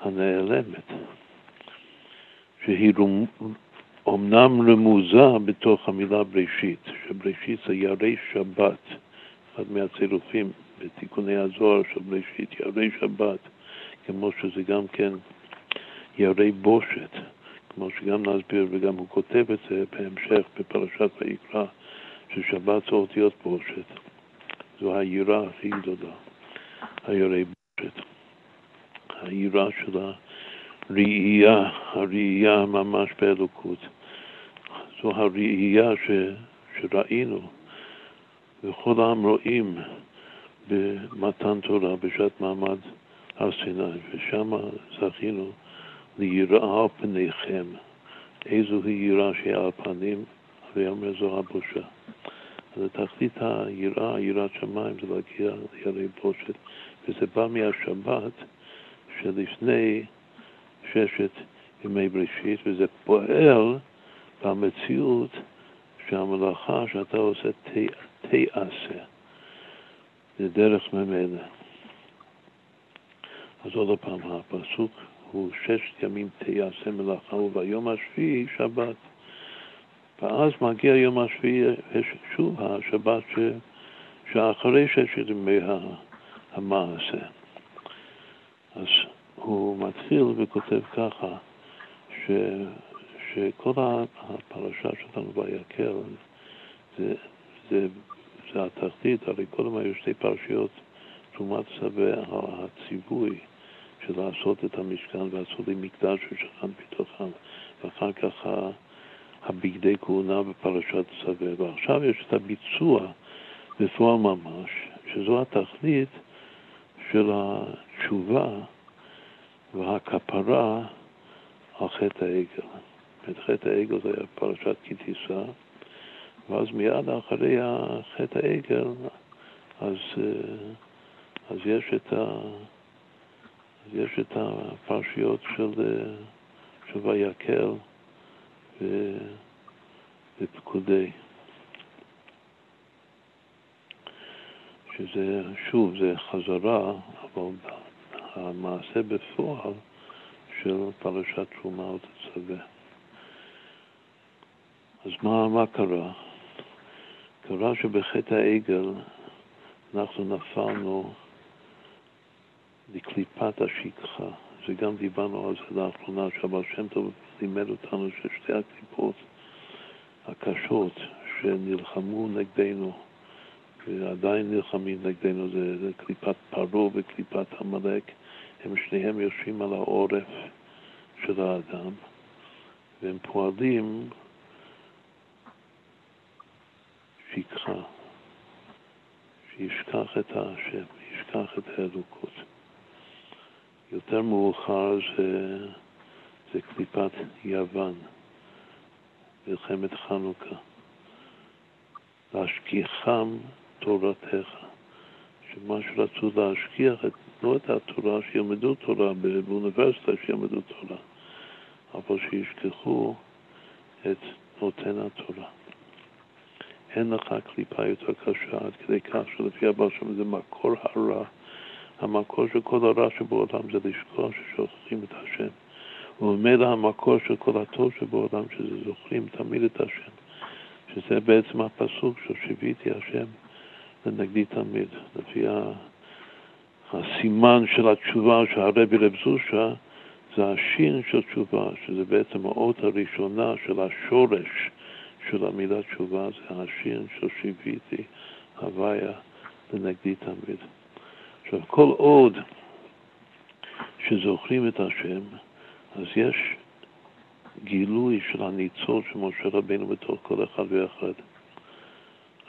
הנעלמת, 0.00 0.92
שהיא 2.64 2.92
אומנם 4.06 4.70
רמוזה 4.70 5.38
בתוך 5.44 5.88
המילה 5.88 6.24
בראשית, 6.24 6.86
שבראשית 7.08 7.60
זה 7.66 7.74
ירי 7.74 8.16
שבת, 8.32 8.86
אחד 9.54 9.64
מהצירופים 9.70 10.50
בתיקוני 10.78 11.36
הזוהר 11.36 11.82
של 11.94 12.00
בראשית, 12.00 12.60
ירי 12.60 12.90
שבת, 13.00 13.38
כמו 14.06 14.30
שזה 14.40 14.62
גם 14.62 14.86
כן 14.86 15.12
ירי 16.18 16.52
בושת, 16.52 17.10
כמו 17.68 17.88
שגם 17.90 18.22
נסביר 18.26 18.66
וגם 18.70 18.96
הוא 18.96 19.08
כותב 19.08 19.44
את 19.52 19.58
זה 19.70 19.84
בהמשך 19.92 20.46
בפרשת 20.58 21.10
ויקרא, 21.20 21.64
ששבת 22.34 22.82
זה 22.84 22.96
אותיות 22.96 23.32
בושת. 23.44 23.86
זו 24.80 24.98
היראה 24.98 25.48
הכי 25.48 25.68
גדולה, 25.68 26.14
הירי 27.06 27.44
בושת. 27.44 28.02
היראה 29.22 29.66
של 29.84 29.98
הראייה, 30.90 31.70
הראייה 31.92 32.66
ממש 32.66 33.10
באלוקות. 33.20 33.78
זו 35.02 35.10
הראייה 35.10 35.90
ש, 36.06 36.10
שראינו, 36.80 37.40
וכל 38.64 39.00
העם 39.00 39.26
רואים 39.26 39.78
במתן 40.68 41.60
תורה 41.60 41.96
בשעת 41.96 42.40
מעמד 42.40 42.78
הר 43.36 43.50
סיני, 43.64 43.98
ושם 44.14 44.50
זכינו 45.00 45.50
ליראה 46.18 46.82
על 46.82 46.88
פניכם. 47.00 47.66
איזו 48.46 48.82
היא 48.84 49.10
יראה 49.10 49.30
שהיא 49.42 49.54
על 49.54 49.70
פנים, 49.70 50.24
ויאמר 50.76 51.12
זו 51.20 51.38
הבושה. 51.38 51.86
אז 52.76 52.82
תכלית 52.92 53.32
היראה, 53.36 54.20
יראת 54.20 54.50
שמיים, 54.60 54.94
זה 55.00 55.14
להגיע 55.14 55.54
לירי 55.84 56.08
בושת, 56.22 56.54
וזה 57.08 57.26
בא 57.34 57.46
מהשבת 57.46 58.32
שלפני 59.20 60.04
ששת 60.92 61.30
ימי 61.84 62.08
בראשית, 62.08 62.60
וזה 62.66 62.84
פועל 63.04 63.78
במציאות 64.44 65.30
שהמלאכה 66.08 66.84
שאתה 66.92 67.16
עושה 67.16 67.48
תעשה. 68.20 69.11
זה 70.38 70.48
דרך 70.48 70.92
ממילא. 70.92 71.42
אז 73.64 73.70
עוד 73.74 73.98
פעם, 73.98 74.20
הפסוק 74.22 74.90
הוא 75.32 75.50
ששת 75.64 76.02
ימים 76.02 76.28
תיעשה 76.38 76.90
מלאכה 76.90 77.36
וביום 77.36 77.88
השביעי 77.88 78.46
שבת. 78.56 78.96
ואז 80.22 80.52
מגיע 80.60 80.96
יום 80.96 81.18
השביעי, 81.18 81.74
שוב 82.36 82.60
השבת 82.62 83.22
ש... 83.34 83.38
שאחרי 84.32 84.88
ששת 84.88 85.28
ימי 85.28 85.58
המעשה. 86.52 87.26
אז 88.74 88.86
הוא 89.36 89.88
מתחיל 89.88 90.22
וכותב 90.36 90.80
ככה, 90.92 91.36
ש, 92.26 92.30
שכל 93.34 93.72
הפרשה 93.76 94.88
שלנו 95.00 95.34
ויקל 95.34 95.92
זה, 96.98 97.14
זה, 97.70 97.86
זה 98.54 98.64
התחתית, 98.64 99.28
הרי 99.28 99.46
קודם 99.46 99.76
היו 99.76 99.94
שתי 99.94 100.14
פרשיות, 100.14 100.70
תרומת 101.32 101.64
שווה 101.78 102.14
הציווי 102.30 103.38
של 104.06 104.20
לעשות 104.20 104.64
את 104.64 104.78
המשכן 104.78 105.22
ועשו 105.30 105.62
לי 105.66 105.74
מקדש 105.74 106.20
ושכן 106.32 106.66
בתוכם, 106.80 107.28
ואחר 107.84 108.12
כך 108.12 108.46
הבגדי 109.42 109.94
כהונה 110.00 110.42
בפרשת 110.42 111.04
שווה, 111.24 111.48
ועכשיו 111.58 112.04
יש 112.04 112.24
את 112.28 112.32
הביצוע 112.32 113.06
בפועל 113.80 114.18
ממש, 114.18 114.70
שזו 115.14 115.42
התכלית 115.42 116.08
של 117.12 117.30
התשובה 117.34 118.48
והכפרה 119.74 120.86
על 121.78 121.88
חטא 121.88 122.24
העגל. 122.24 122.68
חטא 123.46 123.68
העגל 123.68 124.00
זה 124.02 124.08
היה 124.08 124.26
פרשת 124.34 124.76
כי 124.84 124.94
תישא, 124.94 125.42
ואז 126.52 126.70
מיד 126.70 127.08
אחרי 127.08 127.56
חטא 128.16 128.38
העגל, 128.38 128.88
אז, 129.80 129.96
אז 131.50 131.58
יש 131.64 131.84
את 131.94 132.12
ה... 132.12 132.40
יש 133.94 134.10
את 134.20 134.36
הפרשיות 134.36 135.40
של, 135.56 135.72
של 136.92 136.98
ויקל 137.02 137.72
ופקודי. 140.40 141.10
שזה, 144.96 145.42
שוב, 145.70 145.94
זה 145.98 146.14
חזרה, 146.16 146.92
אבל 147.22 147.50
המעשה 148.34 149.02
בפועל 149.02 149.72
של 150.62 150.90
פרשת 150.98 151.46
תרומה 151.60 151.82
ותצווה. 151.82 152.56
אז 155.04 155.12
מה, 155.22 155.48
מה 155.48 155.66
קרה? 155.66 156.12
קרה 157.48 157.74
שבחטא 157.74 158.34
העגל 158.34 158.92
אנחנו 159.94 160.36
נפלנו 160.36 161.12
לקליפת 162.94 163.60
השכחה. 163.60 164.28
זה 164.66 164.74
גם 164.74 164.96
דיברנו 164.96 165.48
על 165.48 165.54
זה 165.54 165.80
לאחרונה, 165.80 166.28
שהבעל 166.40 166.62
שם 166.76 166.88
טוב 166.88 167.10
לימד 167.40 167.68
אותנו 167.70 168.08
ששתי 168.10 168.52
הקליפות 168.52 169.14
הקשות 170.26 170.92
שנלחמו 171.40 172.28
נגדנו 172.28 172.92
ועדיין 173.88 174.50
נלחמים 174.50 174.98
נגדנו, 175.02 175.48
זה, 175.48 175.78
זה 175.78 175.90
קליפת 175.96 176.36
פרעה 176.50 176.88
וקליפת 176.92 177.46
עמלק, 177.60 178.02
הם 178.64 178.74
שניהם 178.76 179.20
יושבים 179.20 179.62
על 179.62 179.72
העורף 179.72 180.28
של 181.26 181.40
האדם, 181.40 181.90
והם 183.02 183.18
פועלים 183.22 184.08
שכחה, 187.34 187.82
שישכח 189.56 190.18
את 190.18 190.30
השם, 190.30 190.84
ישכח 191.12 191.58
את 191.58 191.78
האלוקות. 191.78 192.32
יותר 193.92 194.22
מאוחר 194.22 194.98
זה, 195.16 195.58
זה 196.52 196.60
קליפת 196.60 197.10
יוון, 197.44 197.94
מלחמת 199.46 199.94
חנוכה. 199.94 200.56
להשכיחם 202.34 203.36
תורתך, 203.78 204.48
שמה 205.52 205.74
שרצו 205.82 206.30
להשכיח, 206.36 207.04
לא 207.42 207.56
את 207.56 207.70
התורה, 207.70 208.20
שילמדו 208.32 208.74
תורה 208.74 209.12
באוניברסיטה, 209.48 210.12
שילמדו 210.26 210.60
תורה, 210.60 210.96
אבל 211.94 212.16
שישכחו 212.30 213.14
את 214.06 214.18
נותן 214.62 214.98
התורה. 214.98 215.61
אין 216.96 217.10
לך 217.10 217.34
קליפה 217.54 217.86
יותר 217.86 218.12
קשה 218.24 218.56
עד 218.56 218.72
כדי 218.86 219.00
כך 219.00 219.22
שלפי 219.36 219.66
הבא 219.66 219.86
שם 219.98 220.14
זה 220.14 220.24
מקור 220.24 220.74
הרע. 220.82 221.24
המקור 222.00 222.46
של 222.52 222.60
כל 222.60 222.76
הרע 222.76 223.08
שבעולם 223.18 223.62
זה 223.72 223.78
לשכוח 223.88 224.30
ששוכחים 224.32 225.00
את 225.04 225.14
השם. 225.22 225.48
וממילא 226.20 226.66
המקור 226.66 227.18
של 227.26 227.36
כל 227.36 227.62
הטוב 227.62 227.92
שבעולם 228.00 228.44
שזה 228.56 228.84
זוכרים 228.84 229.26
תמיד 229.30 229.62
את 229.62 229.80
השם. 229.80 230.12
שזה 230.94 231.20
בעצם 231.20 231.60
הפסוק 231.60 232.18
של 232.26 232.34
שיוויתי 232.46 232.90
השם 232.90 233.26
לנגדי 234.06 234.44
תמיד. 234.44 234.88
לפי 235.16 235.44
הסימן 236.92 237.64
של 237.76 237.88
התשובה 237.88 238.42
שהרבי 238.54 238.96
רב 238.96 239.12
זושה 239.24 239.72
זה 240.36 240.46
השין 240.46 241.02
של 241.10 241.22
תשובה, 241.22 241.66
שזה 241.86 242.04
בעצם 242.04 242.46
האות 242.46 242.78
הראשונה 242.84 243.54
של 243.66 243.80
השורש 243.80 244.70
של 245.30 245.46
המילה 245.46 245.82
תשובה, 245.82 246.28
זה 246.30 246.62
השין 246.62 247.06
של 247.20 247.28
שיוויתי 247.40 248.02
הוויה 248.60 249.12
לנגדי 249.72 250.14
תמיד. 250.14 250.56
עכשיו, 251.44 251.60
כל 251.66 251.88
עוד 251.96 252.38
שזוכרים 254.08 254.68
את 254.68 254.80
השם, 254.80 255.20
אז 255.96 256.04
יש 256.16 256.36
גילוי 257.64 258.20
של 258.32 258.42
הניצול 258.42 259.02
של 259.12 259.18
משה 259.18 259.48
רבינו 259.52 259.86
בתוך 259.86 260.18
כל 260.22 260.44
אחד 260.44 260.64
ואחד. 260.68 261.12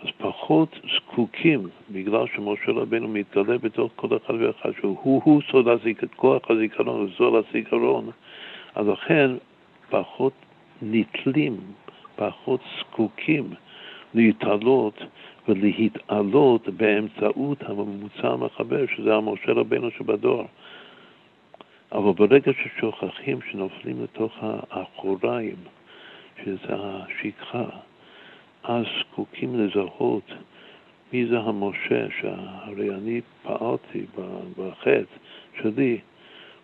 אז 0.04 0.10
פחות 0.18 0.80
זקוקים, 0.96 1.70
בגלל 1.92 2.26
שמשה 2.36 2.72
רבינו 2.72 3.08
מתגלה 3.08 3.58
בתוך 3.58 3.92
כל 3.96 4.08
אחד 4.18 4.34
ואחד, 4.34 4.70
שהוא 4.80 5.42
סוד 5.52 5.68
הזיכרון, 5.68 6.10
כוח 6.16 6.52
הזיכרון, 6.52 7.10
זול 7.18 7.44
הזיכרון, 7.50 8.10
אז 8.76 8.88
לכן 8.88 9.32
פחות 9.90 10.34
נתלים, 10.82 11.58
פחות 12.16 12.62
זקוקים 12.80 13.54
להתעלות 14.14 15.00
ולהתעלות 15.48 16.70
באמצעות 16.70 17.64
הממוצע 17.64 18.28
המחבר, 18.28 18.86
שזה 18.96 19.16
המשה 19.16 19.52
רבינו 19.52 19.92
שבדור. 19.92 20.48
אבל 21.92 22.12
ברגע 22.12 22.52
ששוכחים, 22.54 23.40
שנופלים 23.52 24.04
לתוך 24.04 24.34
האחוריים, 24.42 25.56
שזה 26.44 26.70
השכחה, 26.70 27.66
אז 28.64 28.86
זקוקים 29.00 29.60
לזהות 29.60 30.32
מי 31.14 31.26
זה 31.26 31.40
המשה, 31.40 32.06
שהרי 32.20 32.90
אני 32.90 33.22
פעלתי 33.44 34.06
בחטא 34.58 35.04
שלי, 35.62 35.98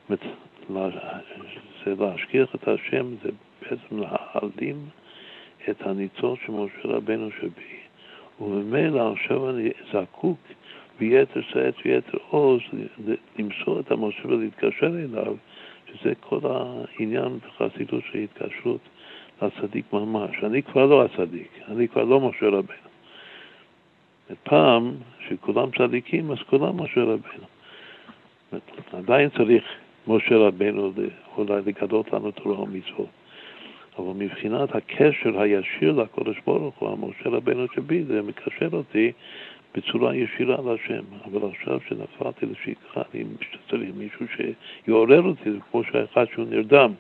זה 0.09 1.95
להשכיח 1.99 2.55
את 2.55 2.67
השם, 2.67 3.15
זה 3.23 3.29
בעצם 3.61 3.99
להעלים 3.99 4.75
את 5.69 5.81
הניצול 5.81 6.35
של 6.45 6.51
משה 6.51 6.87
רבנו 6.87 7.29
שבי, 7.31 7.79
וממילא 8.41 9.11
עכשיו 9.11 9.49
אני 9.49 9.69
זקוק 9.93 10.37
ביתר 10.99 11.41
שאת 11.41 11.75
ויתר 11.85 12.17
עוז 12.29 12.61
למסור 13.37 13.79
את 13.79 13.91
המשה 13.91 14.27
ולהתקשר 14.27 14.87
אליו, 14.87 15.35
שזה 15.85 16.13
כל 16.19 16.39
העניין 16.43 17.37
בחסידות 17.37 18.03
של 18.11 18.17
התקשרות. 18.17 18.81
הצדיק 19.41 19.93
ממש. 19.93 20.43
אני 20.43 20.63
כבר 20.63 20.85
לא 20.85 21.05
הצדיק, 21.05 21.51
אני 21.67 21.87
כבר 21.87 22.03
לא 22.03 22.19
משה 22.19 22.45
רבנו. 22.45 22.89
פעם, 24.43 24.95
שכולם 25.27 25.69
צדיקים, 25.77 26.31
אז 26.31 26.37
כולם 26.49 26.81
משה 26.81 27.03
רבנו. 27.03 27.45
עדיין 28.93 29.29
צריך 29.29 29.63
משה 30.07 30.37
רבנו 30.37 30.91
אולי 31.37 31.61
לגדות 31.65 32.13
לנו 32.13 32.31
תורה 32.31 32.59
ומצוות. 32.61 33.18
אבל 33.99 34.13
מבחינת 34.15 34.75
הקשר 34.75 35.41
הישיר 35.41 35.91
לקודש 35.91 36.35
ברוך 36.45 36.75
הוא, 36.79 36.89
המשה 36.89 37.29
רבנו 37.29 37.65
שבי, 37.75 38.03
זה 38.03 38.21
מקשר 38.21 38.69
אותי 38.73 39.11
בצורה 39.75 40.15
ישירה 40.15 40.57
להשם. 40.65 41.03
אבל 41.25 41.49
עכשיו 41.49 41.79
שנפלתי 41.87 42.45
לשכחה, 42.45 43.01
אני 43.13 43.23
צריך 43.69 43.89
מישהו 43.97 44.25
שיעורר 44.35 45.21
אותי, 45.21 45.51
זה 45.51 45.57
כמו 45.71 45.83
שאחד 45.83 46.25
שהוא 46.33 46.45
נרדם. 46.49 46.93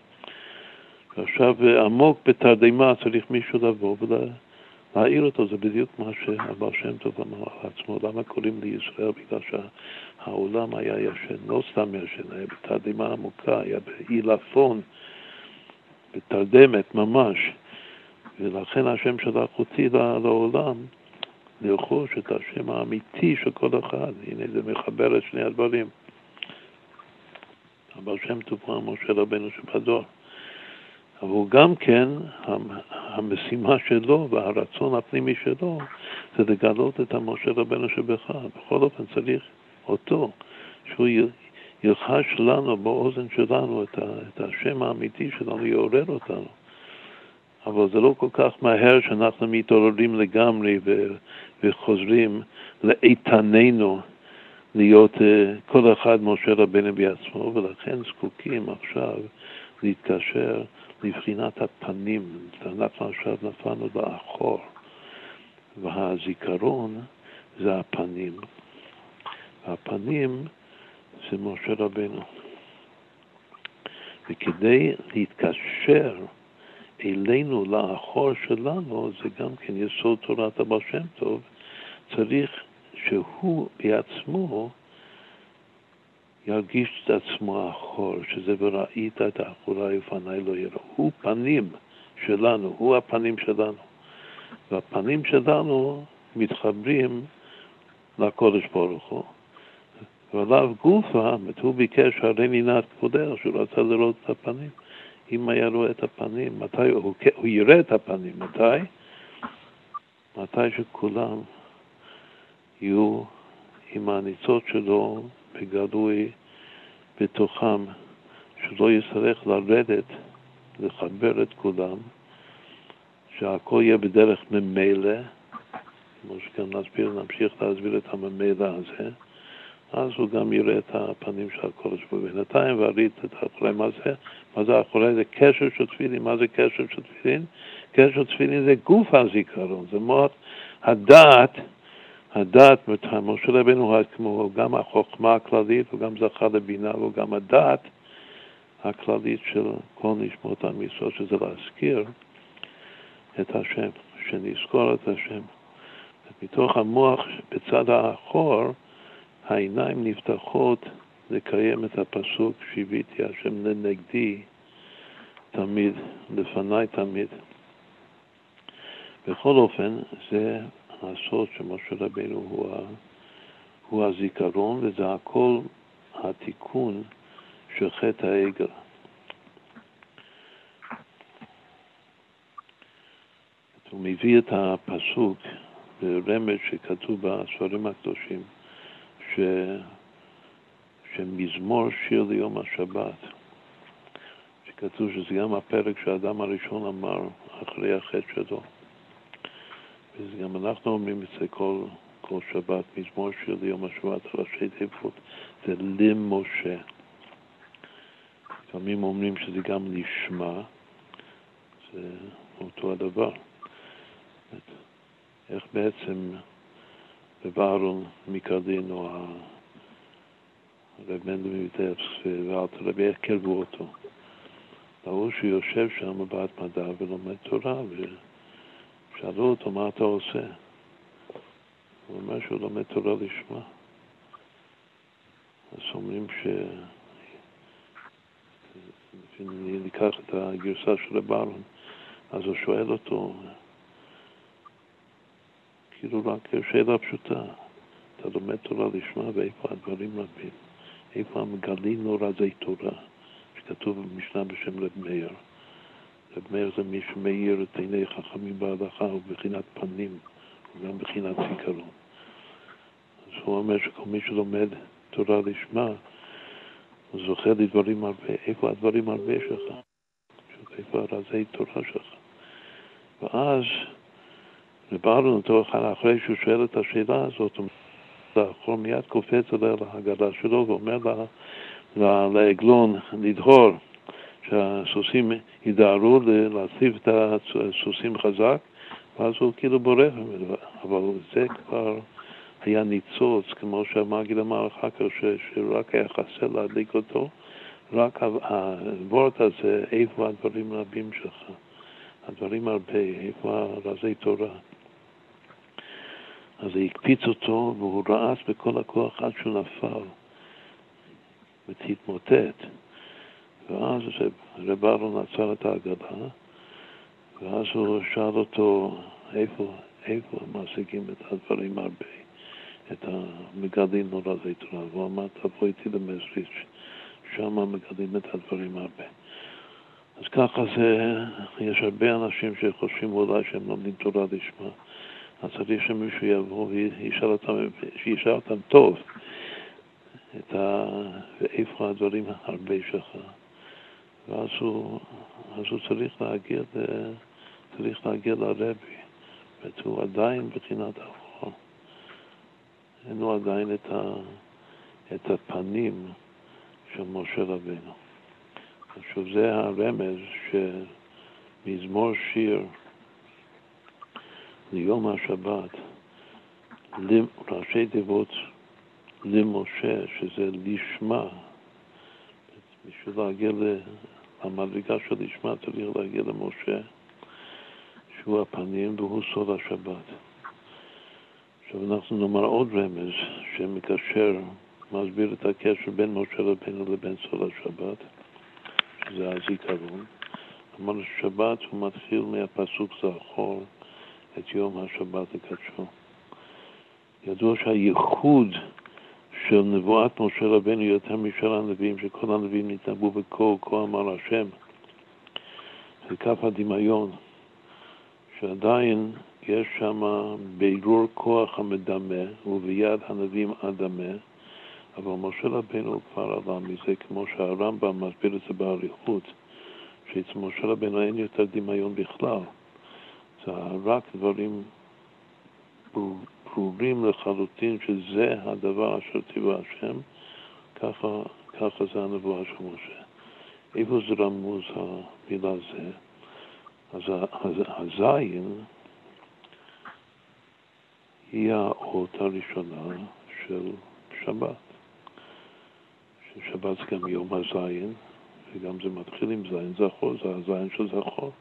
ועכשיו 1.17 1.55
עמוק 1.85 2.19
בתרדמה 2.25 2.93
צריך 3.03 3.29
מישהו 3.29 3.67
לבוא 3.67 3.95
ולהעיר 4.01 5.23
אותו, 5.23 5.47
זה 5.47 5.57
בדיוק 5.57 5.89
מה 5.99 6.11
שהבעל 6.25 6.71
שם 6.81 6.97
טוב 6.97 7.13
אמר 7.21 7.37
על 7.37 7.69
עצמו, 7.69 7.99
למה 8.03 8.23
קוראים 8.23 8.59
לישראל? 8.63 9.11
בגלל 9.11 9.39
שהעולם 9.49 10.75
היה 10.75 10.99
ישן, 10.99 11.35
לא 11.47 11.63
סתם 11.71 11.95
ישן, 11.95 12.31
היה 12.31 12.45
בתרדמה 12.45 13.07
עמוקה, 13.07 13.61
היה 13.61 13.79
בעילפון, 13.79 14.81
בתרדמת 16.15 16.95
ממש, 16.95 17.37
ולכן 18.39 18.87
השם 18.87 19.19
שלח 19.19 19.49
אותי 19.59 19.89
לעולם 20.23 20.75
לרכוש 21.61 22.09
את 22.17 22.31
השם 22.31 22.69
האמיתי 22.69 23.35
של 23.43 23.51
כל 23.51 23.69
אחד, 23.79 24.13
הנה 24.27 24.45
זה 24.53 24.71
מחבר 24.71 25.17
את 25.17 25.23
שני 25.31 25.41
הדברים. 25.41 25.89
הבעל 27.95 28.17
שם 28.27 28.41
טוב 28.41 28.59
אמר 28.67 28.79
משה 28.79 29.13
רבנו 29.13 29.47
שבדור. 29.51 30.03
אבל 31.21 31.49
גם 31.49 31.75
כן, 31.75 32.09
המשימה 32.89 33.75
שלו 33.87 34.27
והרצון 34.31 34.95
הפנימי 34.95 35.33
שלו 35.43 35.77
זה 36.37 36.43
לגלות 36.47 36.99
את 37.01 37.13
המשה 37.13 37.51
רבנו 37.51 37.89
שבך. 37.89 38.31
בכל 38.55 38.75
אופן 38.75 39.03
צריך 39.13 39.43
אותו, 39.87 40.31
שהוא 40.85 41.07
ילחש 41.83 42.39
לנו 42.39 42.77
באוזן 42.77 43.27
שלנו 43.35 43.83
את, 43.83 43.97
ה, 43.97 44.01
את 44.01 44.41
השם 44.41 44.83
האמיתי 44.83 45.29
שלנו, 45.37 45.65
יעורר 45.65 46.05
אותנו. 46.07 46.47
אבל 47.65 47.89
זה 47.89 47.99
לא 47.99 48.13
כל 48.17 48.27
כך 48.33 48.51
מהר 48.61 49.01
שאנחנו 49.01 49.47
מתעוררים 49.47 50.15
לגמרי 50.15 50.79
ו, 50.83 51.07
וחוזרים 51.63 52.41
לאיתננו 52.83 53.99
להיות 54.75 55.15
uh, 55.15 55.21
כל 55.65 55.93
אחד 55.93 56.23
משה 56.23 56.53
רבנו 56.53 56.93
בעצמו, 56.93 57.51
ולכן 57.55 57.97
זקוקים 58.03 58.69
עכשיו 58.69 59.17
להתקשר 59.83 60.63
לבחינת 61.03 61.61
הפנים. 61.61 62.21
אנחנו 62.65 63.07
עכשיו 63.07 63.37
נפלנו 63.41 63.89
לאחור, 63.95 64.61
והזיכרון 65.81 67.01
זה 67.59 67.79
הפנים. 67.79 68.33
הפנים 69.67 70.43
זה 71.31 71.37
משה 71.37 71.73
רבנו. 71.79 72.21
וכדי 74.29 74.93
להתקשר 75.13 76.15
אלינו, 77.05 77.65
לאחור 77.65 78.31
שלנו, 78.47 79.11
זה 79.23 79.29
גם 79.39 79.55
כן 79.55 79.73
יסוד 79.77 80.19
תורת 80.19 80.59
הבעל 80.59 80.79
שם 80.91 81.03
טוב, 81.15 81.41
צריך 82.15 82.63
שהוא 82.93 83.67
בעצמו 83.79 84.69
ירגיש 86.47 86.89
את 87.03 87.09
עצמו 87.09 87.69
אחור, 87.69 88.15
שזה 88.29 88.55
וראית 88.59 89.21
את 89.21 89.39
האחורי 89.39 89.97
ופניי 89.97 90.43
לא 90.43 90.57
יראו. 90.57 90.81
הוא 90.95 91.11
פנים 91.21 91.69
שלנו, 92.25 92.75
הוא 92.77 92.95
הפנים 92.95 93.37
שלנו. 93.37 93.73
והפנים 94.71 95.25
שלנו 95.25 96.05
מתחברים 96.35 97.25
לקודש 98.19 98.63
ברוך 98.73 99.07
הוא. 99.07 99.23
ועליו 100.33 100.73
גופה, 100.81 101.35
הוא 101.61 101.75
ביקש 101.75 102.13
הרי 102.21 102.47
נינת 102.47 102.83
כבודך, 102.99 103.41
שהוא 103.41 103.61
רצה 103.61 103.81
לראות 103.81 104.15
את 104.23 104.29
הפנים. 104.29 104.69
אם 105.31 105.49
היה 105.49 105.67
רואה 105.67 105.91
את 105.91 106.03
הפנים, 106.03 106.59
מתי 106.59 106.89
הוא, 106.89 107.13
הוא 107.35 107.47
יראה 107.47 107.79
את 107.79 107.91
הפנים, 107.91 108.33
מתי? 108.37 108.79
מתי 110.37 110.71
שכולם 110.77 111.41
יהיו 112.81 113.23
עם 113.93 114.09
הניצות 114.09 114.63
שלו 114.67 115.23
בגלוי 115.53 116.31
בתוכם, 117.21 117.85
שלא 118.67 118.91
יצטרך 118.91 119.47
לרדת, 119.47 120.03
לחבר 120.79 121.43
את 121.43 121.53
כולם, 121.53 121.97
שהכל 123.37 123.81
יהיה 123.83 123.97
בדרך 123.97 124.39
ממילא, 124.51 125.17
כמו 126.21 126.35
שגם 126.39 126.65
נסביר, 126.77 127.21
נמשיך 127.21 127.61
להסביר 127.61 127.97
את 127.97 128.13
הממילא 128.13 128.65
הזה, 128.65 129.09
אז 129.93 130.11
הוא 130.17 130.29
גם 130.29 130.53
יראה 130.53 130.77
את 130.77 130.91
הפנים 130.95 131.49
של 131.49 131.67
הקודש 131.67 131.99
ברוך 132.11 132.23
הוא. 132.23 132.29
בינתיים 132.29 132.79
והריץ 132.79 133.13
את 133.25 133.33
האחורי. 133.33 133.71
מה 133.71 133.89
זה? 133.89 134.13
מה 134.57 134.63
זה 134.63 134.77
האחורי? 134.77 135.15
זה 135.15 135.23
קשר 135.23 135.67
של 135.77 135.85
תפילין. 135.85 136.23
מה 136.23 136.37
זה 136.37 136.47
קשר 136.47 136.83
של 136.95 137.01
תפילין? 137.01 137.45
קשר 137.91 138.11
של 138.13 138.25
תפילין 138.25 138.65
זה 138.65 138.75
גוף 138.83 139.13
הזיכרון, 139.13 139.85
זה 139.91 139.99
מאוד 139.99 140.31
הדעת, 140.83 141.57
הדעת, 142.33 142.87
משה 143.21 143.51
רבינו 143.51 144.01
כמו 144.15 144.49
גם 144.55 144.75
החוכמה 144.75 145.35
הכללית, 145.35 145.85
הוא 145.91 145.99
גם 145.99 146.13
זכה 146.17 146.47
לבינה, 146.53 146.91
והוא 146.95 147.13
גם 147.13 147.33
הדעת 147.33 147.87
הכללית 148.83 149.39
של 149.53 149.63
כל 149.95 150.13
נשמות 150.17 150.63
המצוות, 150.63 151.13
שזה 151.13 151.35
להזכיר 151.41 152.05
את 153.39 153.55
השם, 153.55 153.89
שנזכור 154.29 154.93
את 154.93 155.07
השם. 155.07 155.41
מתוך 156.41 156.77
המוח 156.77 157.19
בצד 157.51 157.89
האחור, 157.89 158.73
העיניים 159.49 160.03
נפתחות 160.03 160.85
לקיים 161.29 161.85
את 161.85 161.99
הפסוק 161.99 162.55
שיוויתי 162.73 163.23
השם 163.23 163.65
לנגדי 163.65 164.41
תמיד, 165.51 165.93
לפניי 166.35 166.87
תמיד. 166.87 167.27
בכל 169.27 169.55
אופן, 169.55 169.97
זה 170.31 170.59
הסוד 171.01 171.47
שמשה 171.57 171.95
רבינו 171.99 172.35
הוא, 172.35 172.75
הוא 173.89 174.05
הזיכרון, 174.05 174.79
וזה 174.85 175.13
הכל 175.13 175.59
התיקון 176.13 177.03
של 177.77 177.89
חטא 177.89 178.25
העגל. 178.25 178.67
הוא 183.89 183.99
מביא 183.99 184.37
את 184.37 184.47
הפסוק 184.51 185.37
ברמז 186.01 186.57
שכתוב 186.69 187.21
בספרים 187.21 187.87
הקדושים. 187.87 188.43
שמזמור 191.15 191.89
שיר 192.07 192.23
ליום 192.23 192.57
השבת, 192.57 193.15
שכתוב 194.65 195.11
שזה 195.11 195.35
גם 195.35 195.53
הפרק 195.53 195.95
שהאדם 196.03 196.41
הראשון 196.41 196.85
אמר 196.85 197.27
אחרי 197.63 197.93
החטא 197.93 198.33
שלו. 198.35 198.61
וגם 200.19 200.65
אנחנו 200.65 200.91
אומרים 200.91 201.21
את 201.21 201.39
זה 201.39 201.47
כל, 201.47 201.83
כל 202.21 202.39
שבת, 202.51 202.83
מזמור 202.97 203.29
שיר 203.45 203.57
ליום 203.61 203.85
השבת, 203.85 204.21
ראשי 204.35 204.69
תיבות, 204.69 205.13
זה 205.67 205.73
למשה. 205.99 206.75
לפעמים 208.67 209.03
אומרים 209.03 209.37
שזה 209.37 209.61
גם 209.61 209.85
נשמע, 209.89 210.61
זה 211.93 212.09
אותו 212.61 212.91
הדבר. 212.91 213.31
איך 215.49 215.63
בעצם 215.73 216.31
בברון 217.45 218.05
מקרדינו, 218.27 219.07
הרב 219.07 221.19
מנדל 221.25 221.49
מביטפס 221.49 222.03
ואלתר 222.25 222.77
רבי, 222.81 223.07
איך 223.07 223.17
קרבו 223.17 223.59
אותו. 223.59 223.87
ראו 225.07 225.31
שהוא 225.31 225.49
יושב 225.49 225.89
שם 225.99 226.27
בהתמדה 226.27 226.85
ולומד 226.97 227.35
תורה, 227.43 227.81
ושאלו 229.15 229.43
אותו, 229.43 229.71
מה 229.71 229.87
אתה 229.87 230.03
עושה? 230.03 230.43
הוא 232.07 232.21
אומר 232.21 232.39
שהוא 232.47 232.61
לומד 232.61 232.83
תורה 232.83 233.13
לשמה. 233.13 233.61
אז 235.71 235.83
אומרים 235.93 236.27
ש... 236.29 236.47
ניקח 239.83 240.19
את 240.19 240.33
הגרסה 240.33 240.91
של 241.07 241.17
הברון, 241.17 241.61
אז 242.31 242.43
הוא 242.43 242.55
שואל 242.55 242.91
אותו, 242.91 243.33
כאילו 245.99 246.21
רק 246.25 246.47
שאלה 246.71 246.97
פשוטה. 246.97 247.43
אתה 248.19 248.29
לומד 248.33 248.55
תורה 248.55 248.87
לשמה 248.93 249.29
ואיפה 249.33 249.67
הדברים 249.71 250.09
רבים. 250.13 250.49
איפה 251.15 251.41
המגלים 251.41 252.05
לא 252.05 252.17
רזי 252.21 252.49
תורה, 252.49 252.91
שכתוב 253.57 253.97
במשנה 253.97 254.43
בשם 254.43 254.83
רב 254.83 254.91
מאיר. 254.95 255.29
רב 256.37 256.43
מאיר 256.51 256.71
זה 256.77 256.83
מי 256.83 257.01
שמאיר 257.13 257.63
את 257.63 257.77
עיני 257.77 258.05
חכמים 258.05 258.59
בהלכה, 258.59 259.05
הוא 259.05 259.21
בחינת 259.27 259.63
פנים, 259.73 260.17
הוא 260.73 260.87
גם 260.87 260.97
בחינת 260.97 261.35
זיכרון. 261.35 261.89
אז 263.27 263.33
הוא 263.43 263.57
אומר 263.57 263.77
שכל 263.77 264.03
מי 264.05 264.21
שלומד 264.21 264.67
תורה 265.09 265.41
לשמה, 265.45 265.87
הוא 267.11 267.21
זוכה 267.25 267.49
לדברים 267.49 268.03
הרבה. 268.03 268.33
איפה 268.47 268.69
הדברים 268.69 269.09
הרבה 269.09 269.33
שלך? 269.49 269.75
איפה 270.77 270.99
הרזי 270.99 271.45
תורה 271.45 271.81
שלך? 271.91 272.13
ואז 273.21 273.63
ובאנו 274.91 275.35
אותו 275.35 275.63
אחרי 275.71 276.19
שהוא 276.25 276.35
שואל 276.43 276.63
את 276.63 276.77
השאלה 276.77 277.25
הזאת, 277.25 277.59
האחור 278.35 278.77
מיד 278.77 279.05
קופץ 279.07 279.53
עליה 279.53 279.75
להגדה 279.81 280.29
שלו 280.41 280.65
ואומר 280.67 280.97
לה, 281.05 282.27
לעגלון 282.33 282.99
לדהור, 283.13 283.71
שהסוסים 284.49 285.31
ידהרו 285.65 286.19
להציב 286.25 286.95
את 286.95 287.07
הסוסים 287.07 288.17
חזק, 288.17 288.57
ואז 289.19 289.33
הוא 289.39 289.53
כאילו 289.57 289.79
בורח, 289.79 290.13
אבל 290.83 291.01
זה 291.33 291.45
כבר 291.47 291.99
היה 292.65 292.83
ניצוץ, 292.83 293.45
כמו 293.59 293.85
שהמגיד 293.85 294.37
אמר 294.37 294.67
אחר 294.67 294.89
כך, 294.89 295.05
שרק 295.19 295.95
היה 295.95 296.07
חסר 296.07 296.47
להדליק 296.53 296.95
אותו, 296.95 297.29
רק 297.93 298.23
הוורט 298.23 299.41
הזה, 299.41 299.83
איפה 299.91 300.27
הדברים 300.27 300.71
הרבים 300.71 301.09
שלך, 301.21 301.43
הדברים 302.27 302.67
הרבה, 302.67 302.99
איפה 302.99 303.67
רזי 303.85 304.15
תורה. 304.15 304.49
אז 306.59 306.71
זה 306.73 306.79
הקפיץ 306.79 307.19
אותו 307.27 307.75
והוא 307.77 308.03
רעש 308.09 308.39
בכל 308.47 308.77
הכוח 308.77 309.21
עד 309.21 309.31
שהוא 309.41 309.59
נפל 309.59 310.03
והתמוטט. 311.67 312.65
ואז 313.69 314.01
רב 314.57 314.85
אהרון 314.85 315.25
עצר 315.25 315.53
את 315.53 315.65
העגלה, 315.65 316.27
ואז 317.41 317.65
הוא 317.73 318.01
שאל 318.13 318.23
אותו 318.23 318.97
איפה, 319.33 319.73
איפה 320.05 320.37
משיגים 320.53 321.03
את 321.11 321.31
הדברים 321.31 321.77
הרבה, 321.77 322.05
את 322.91 323.05
המגדלים 323.07 324.09
נורא 324.09 324.35
תורה, 324.59 324.83
והוא 324.91 325.05
אמר 325.05 325.27
תבוא 325.41 325.67
איתי 325.67 325.89
למזריץ', 325.89 326.65
שם 327.35 327.71
מגדלים 327.71 328.17
את 328.17 328.33
הדברים 328.33 328.77
הרבה. 328.77 329.03
אז 330.17 330.27
ככה 330.31 330.63
זה, 330.77 331.17
יש 331.59 331.77
הרבה 331.81 332.15
אנשים 332.15 332.53
שחושבים 332.55 333.13
אולי 333.13 333.43
שהם 333.51 333.67
לומדים 333.67 333.93
תורה 333.93 334.25
לשמה. 334.25 334.69
אז 335.43 335.49
צריך 335.57 335.83
שמישהו 335.87 336.27
יבוא 336.27 336.67
וישאל 336.67 337.27
אותם, 337.27 337.67
שישאל 338.03 338.31
אותם 338.31 338.55
טוב, 338.67 338.97
את 340.37 340.55
ה... 340.55 340.85
ואיפה 341.41 341.89
הדברים 341.89 342.23
הרבה 342.43 342.75
שלך. 342.91 343.17
ואז 344.29 344.47
הוא, 344.59 344.99
אז 345.57 345.63
הוא 345.71 345.79
צריך 345.87 346.21
להגיע. 346.21 346.61
צריך 347.77 348.05
להגיע 348.05 348.35
לרבי, 348.35 348.73
והוא 349.77 350.01
עדיין 350.01 350.49
בחינת 350.49 350.99
האחור. 350.99 351.51
אין 353.09 353.19
לו 353.19 353.35
עדיין 353.35 353.73
את, 353.73 353.91
ה... 353.91 354.13
את 355.15 355.29
הפנים 355.29 356.07
של 356.95 357.03
משה 357.03 357.43
רבינו. 357.43 357.93
עכשיו 358.97 359.23
זה 359.33 359.55
הרמז 359.55 360.17
שמזמור 361.65 362.11
שיר 362.33 362.61
ליום 364.73 365.07
השבת, 365.07 365.69
ראשי 367.51 367.85
תיבות 367.85 368.27
למשה, 369.25 370.07
שזה 370.19 370.49
לשמה, 370.65 371.27
בשביל 372.85 373.15
להגיע 373.17 373.51
למדרגה 374.45 374.95
של 375.07 375.15
לשמה 375.19 375.53
צריך 375.65 375.95
להגיע 375.95 376.21
למשה, 376.21 376.79
שהוא 378.21 378.41
הפנים 378.41 378.95
והוא 378.97 379.21
סוד 379.33 379.49
השבת. 379.49 380.05
עכשיו 381.65 381.95
אנחנו 381.95 382.17
נאמר 382.17 382.43
עוד 382.45 382.73
רמז 382.73 383.13
שמקשר, 383.57 384.39
מסביר 384.91 385.33
את 385.33 385.45
הקשר 385.45 385.91
בין 385.95 386.13
משה 386.13 386.41
רבינו 386.41 386.93
לבין 386.93 387.15
סוד 387.29 387.41
השבת, 387.41 387.97
שזה 389.05 389.29
הזיכרון. 389.29 390.05
אמרנו 390.81 391.01
ששבת 391.03 391.59
הוא 391.71 391.87
מתחיל 391.87 392.21
מהפסוק 392.21 392.91
זכור 392.97 393.63
את 394.37 394.55
יום 394.55 394.77
השבת 394.77 395.27
לקדשו. 395.33 395.85
ידוע 397.27 397.55
שהייחוד 397.63 398.47
של 399.47 399.61
נבואת 399.61 400.19
משה 400.19 400.45
רבנו 400.45 400.81
יותר 400.81 401.15
משל 401.15 401.53
הנביאים, 401.53 401.97
שכל 401.97 402.33
הנביאים 402.33 402.71
נתנבאו 402.71 403.11
בקור, 403.11 403.59
כה 403.61 403.83
אמר 403.83 404.15
השם. 404.15 404.47
זה 406.09 406.17
כף 406.17 406.43
הדמיון, 406.43 407.11
שעדיין 408.39 409.11
יש 409.47 409.67
שם 409.79 410.01
בירור 410.57 411.07
כוח 411.13 411.59
המדמה, 411.59 412.23
וביד 412.45 412.99
הנביאים 413.07 413.53
אדמה, 413.61 414.13
אבל 414.97 415.11
משה 415.27 415.47
רבנו 415.47 415.99
כבר 416.13 416.39
עלה 416.45 416.59
מזה, 416.59 416.95
כמו 417.07 417.25
שהרמב"ם 417.27 418.03
מסביר 418.03 418.35
את 418.35 418.41
זה 418.47 418.53
באריכות, 418.53 419.23
שאצל 420.13 420.39
משה 420.39 420.67
רבנו 420.67 421.01
אין 421.01 421.17
יותר 421.17 421.45
דמיון 421.45 421.95
בכלל. 421.95 422.39
זה 423.45 423.51
רק 423.85 424.03
דברים 424.15 424.63
ברורים 425.93 427.05
לחלוטין 427.05 427.77
שזה 427.85 428.35
הדבר 428.43 428.97
אשר 428.97 429.19
ציווה 429.33 429.57
השם, 429.59 429.97
ככה, 430.75 431.07
ככה 431.47 431.85
זה 431.93 432.03
הנבואה 432.03 432.45
של 432.45 432.63
משה. 432.63 433.01
איפה 433.75 433.99
זה 434.07 434.23
רמוז 434.23 434.63
המילה 434.75 435.53
זה? 435.71 435.91
אז 436.93 437.01
הזין 437.67 438.63
היא 441.31 441.53
האות 441.53 442.15
הראשונה 442.19 443.05
של 443.47 443.71
שבת. 444.25 444.55
ששבת 446.35 446.77
זה 446.77 446.83
גם 446.97 447.07
יום 447.07 447.27
הזין, 447.33 447.93
וגם 448.53 448.77
זה 448.83 448.89
מתחיל 448.89 449.31
עם 449.31 449.43
זין 449.49 449.73
זכור, 449.73 450.13
זה 450.23 450.29
הזין 450.29 450.69
של 450.77 450.87
זכור. 450.87 451.31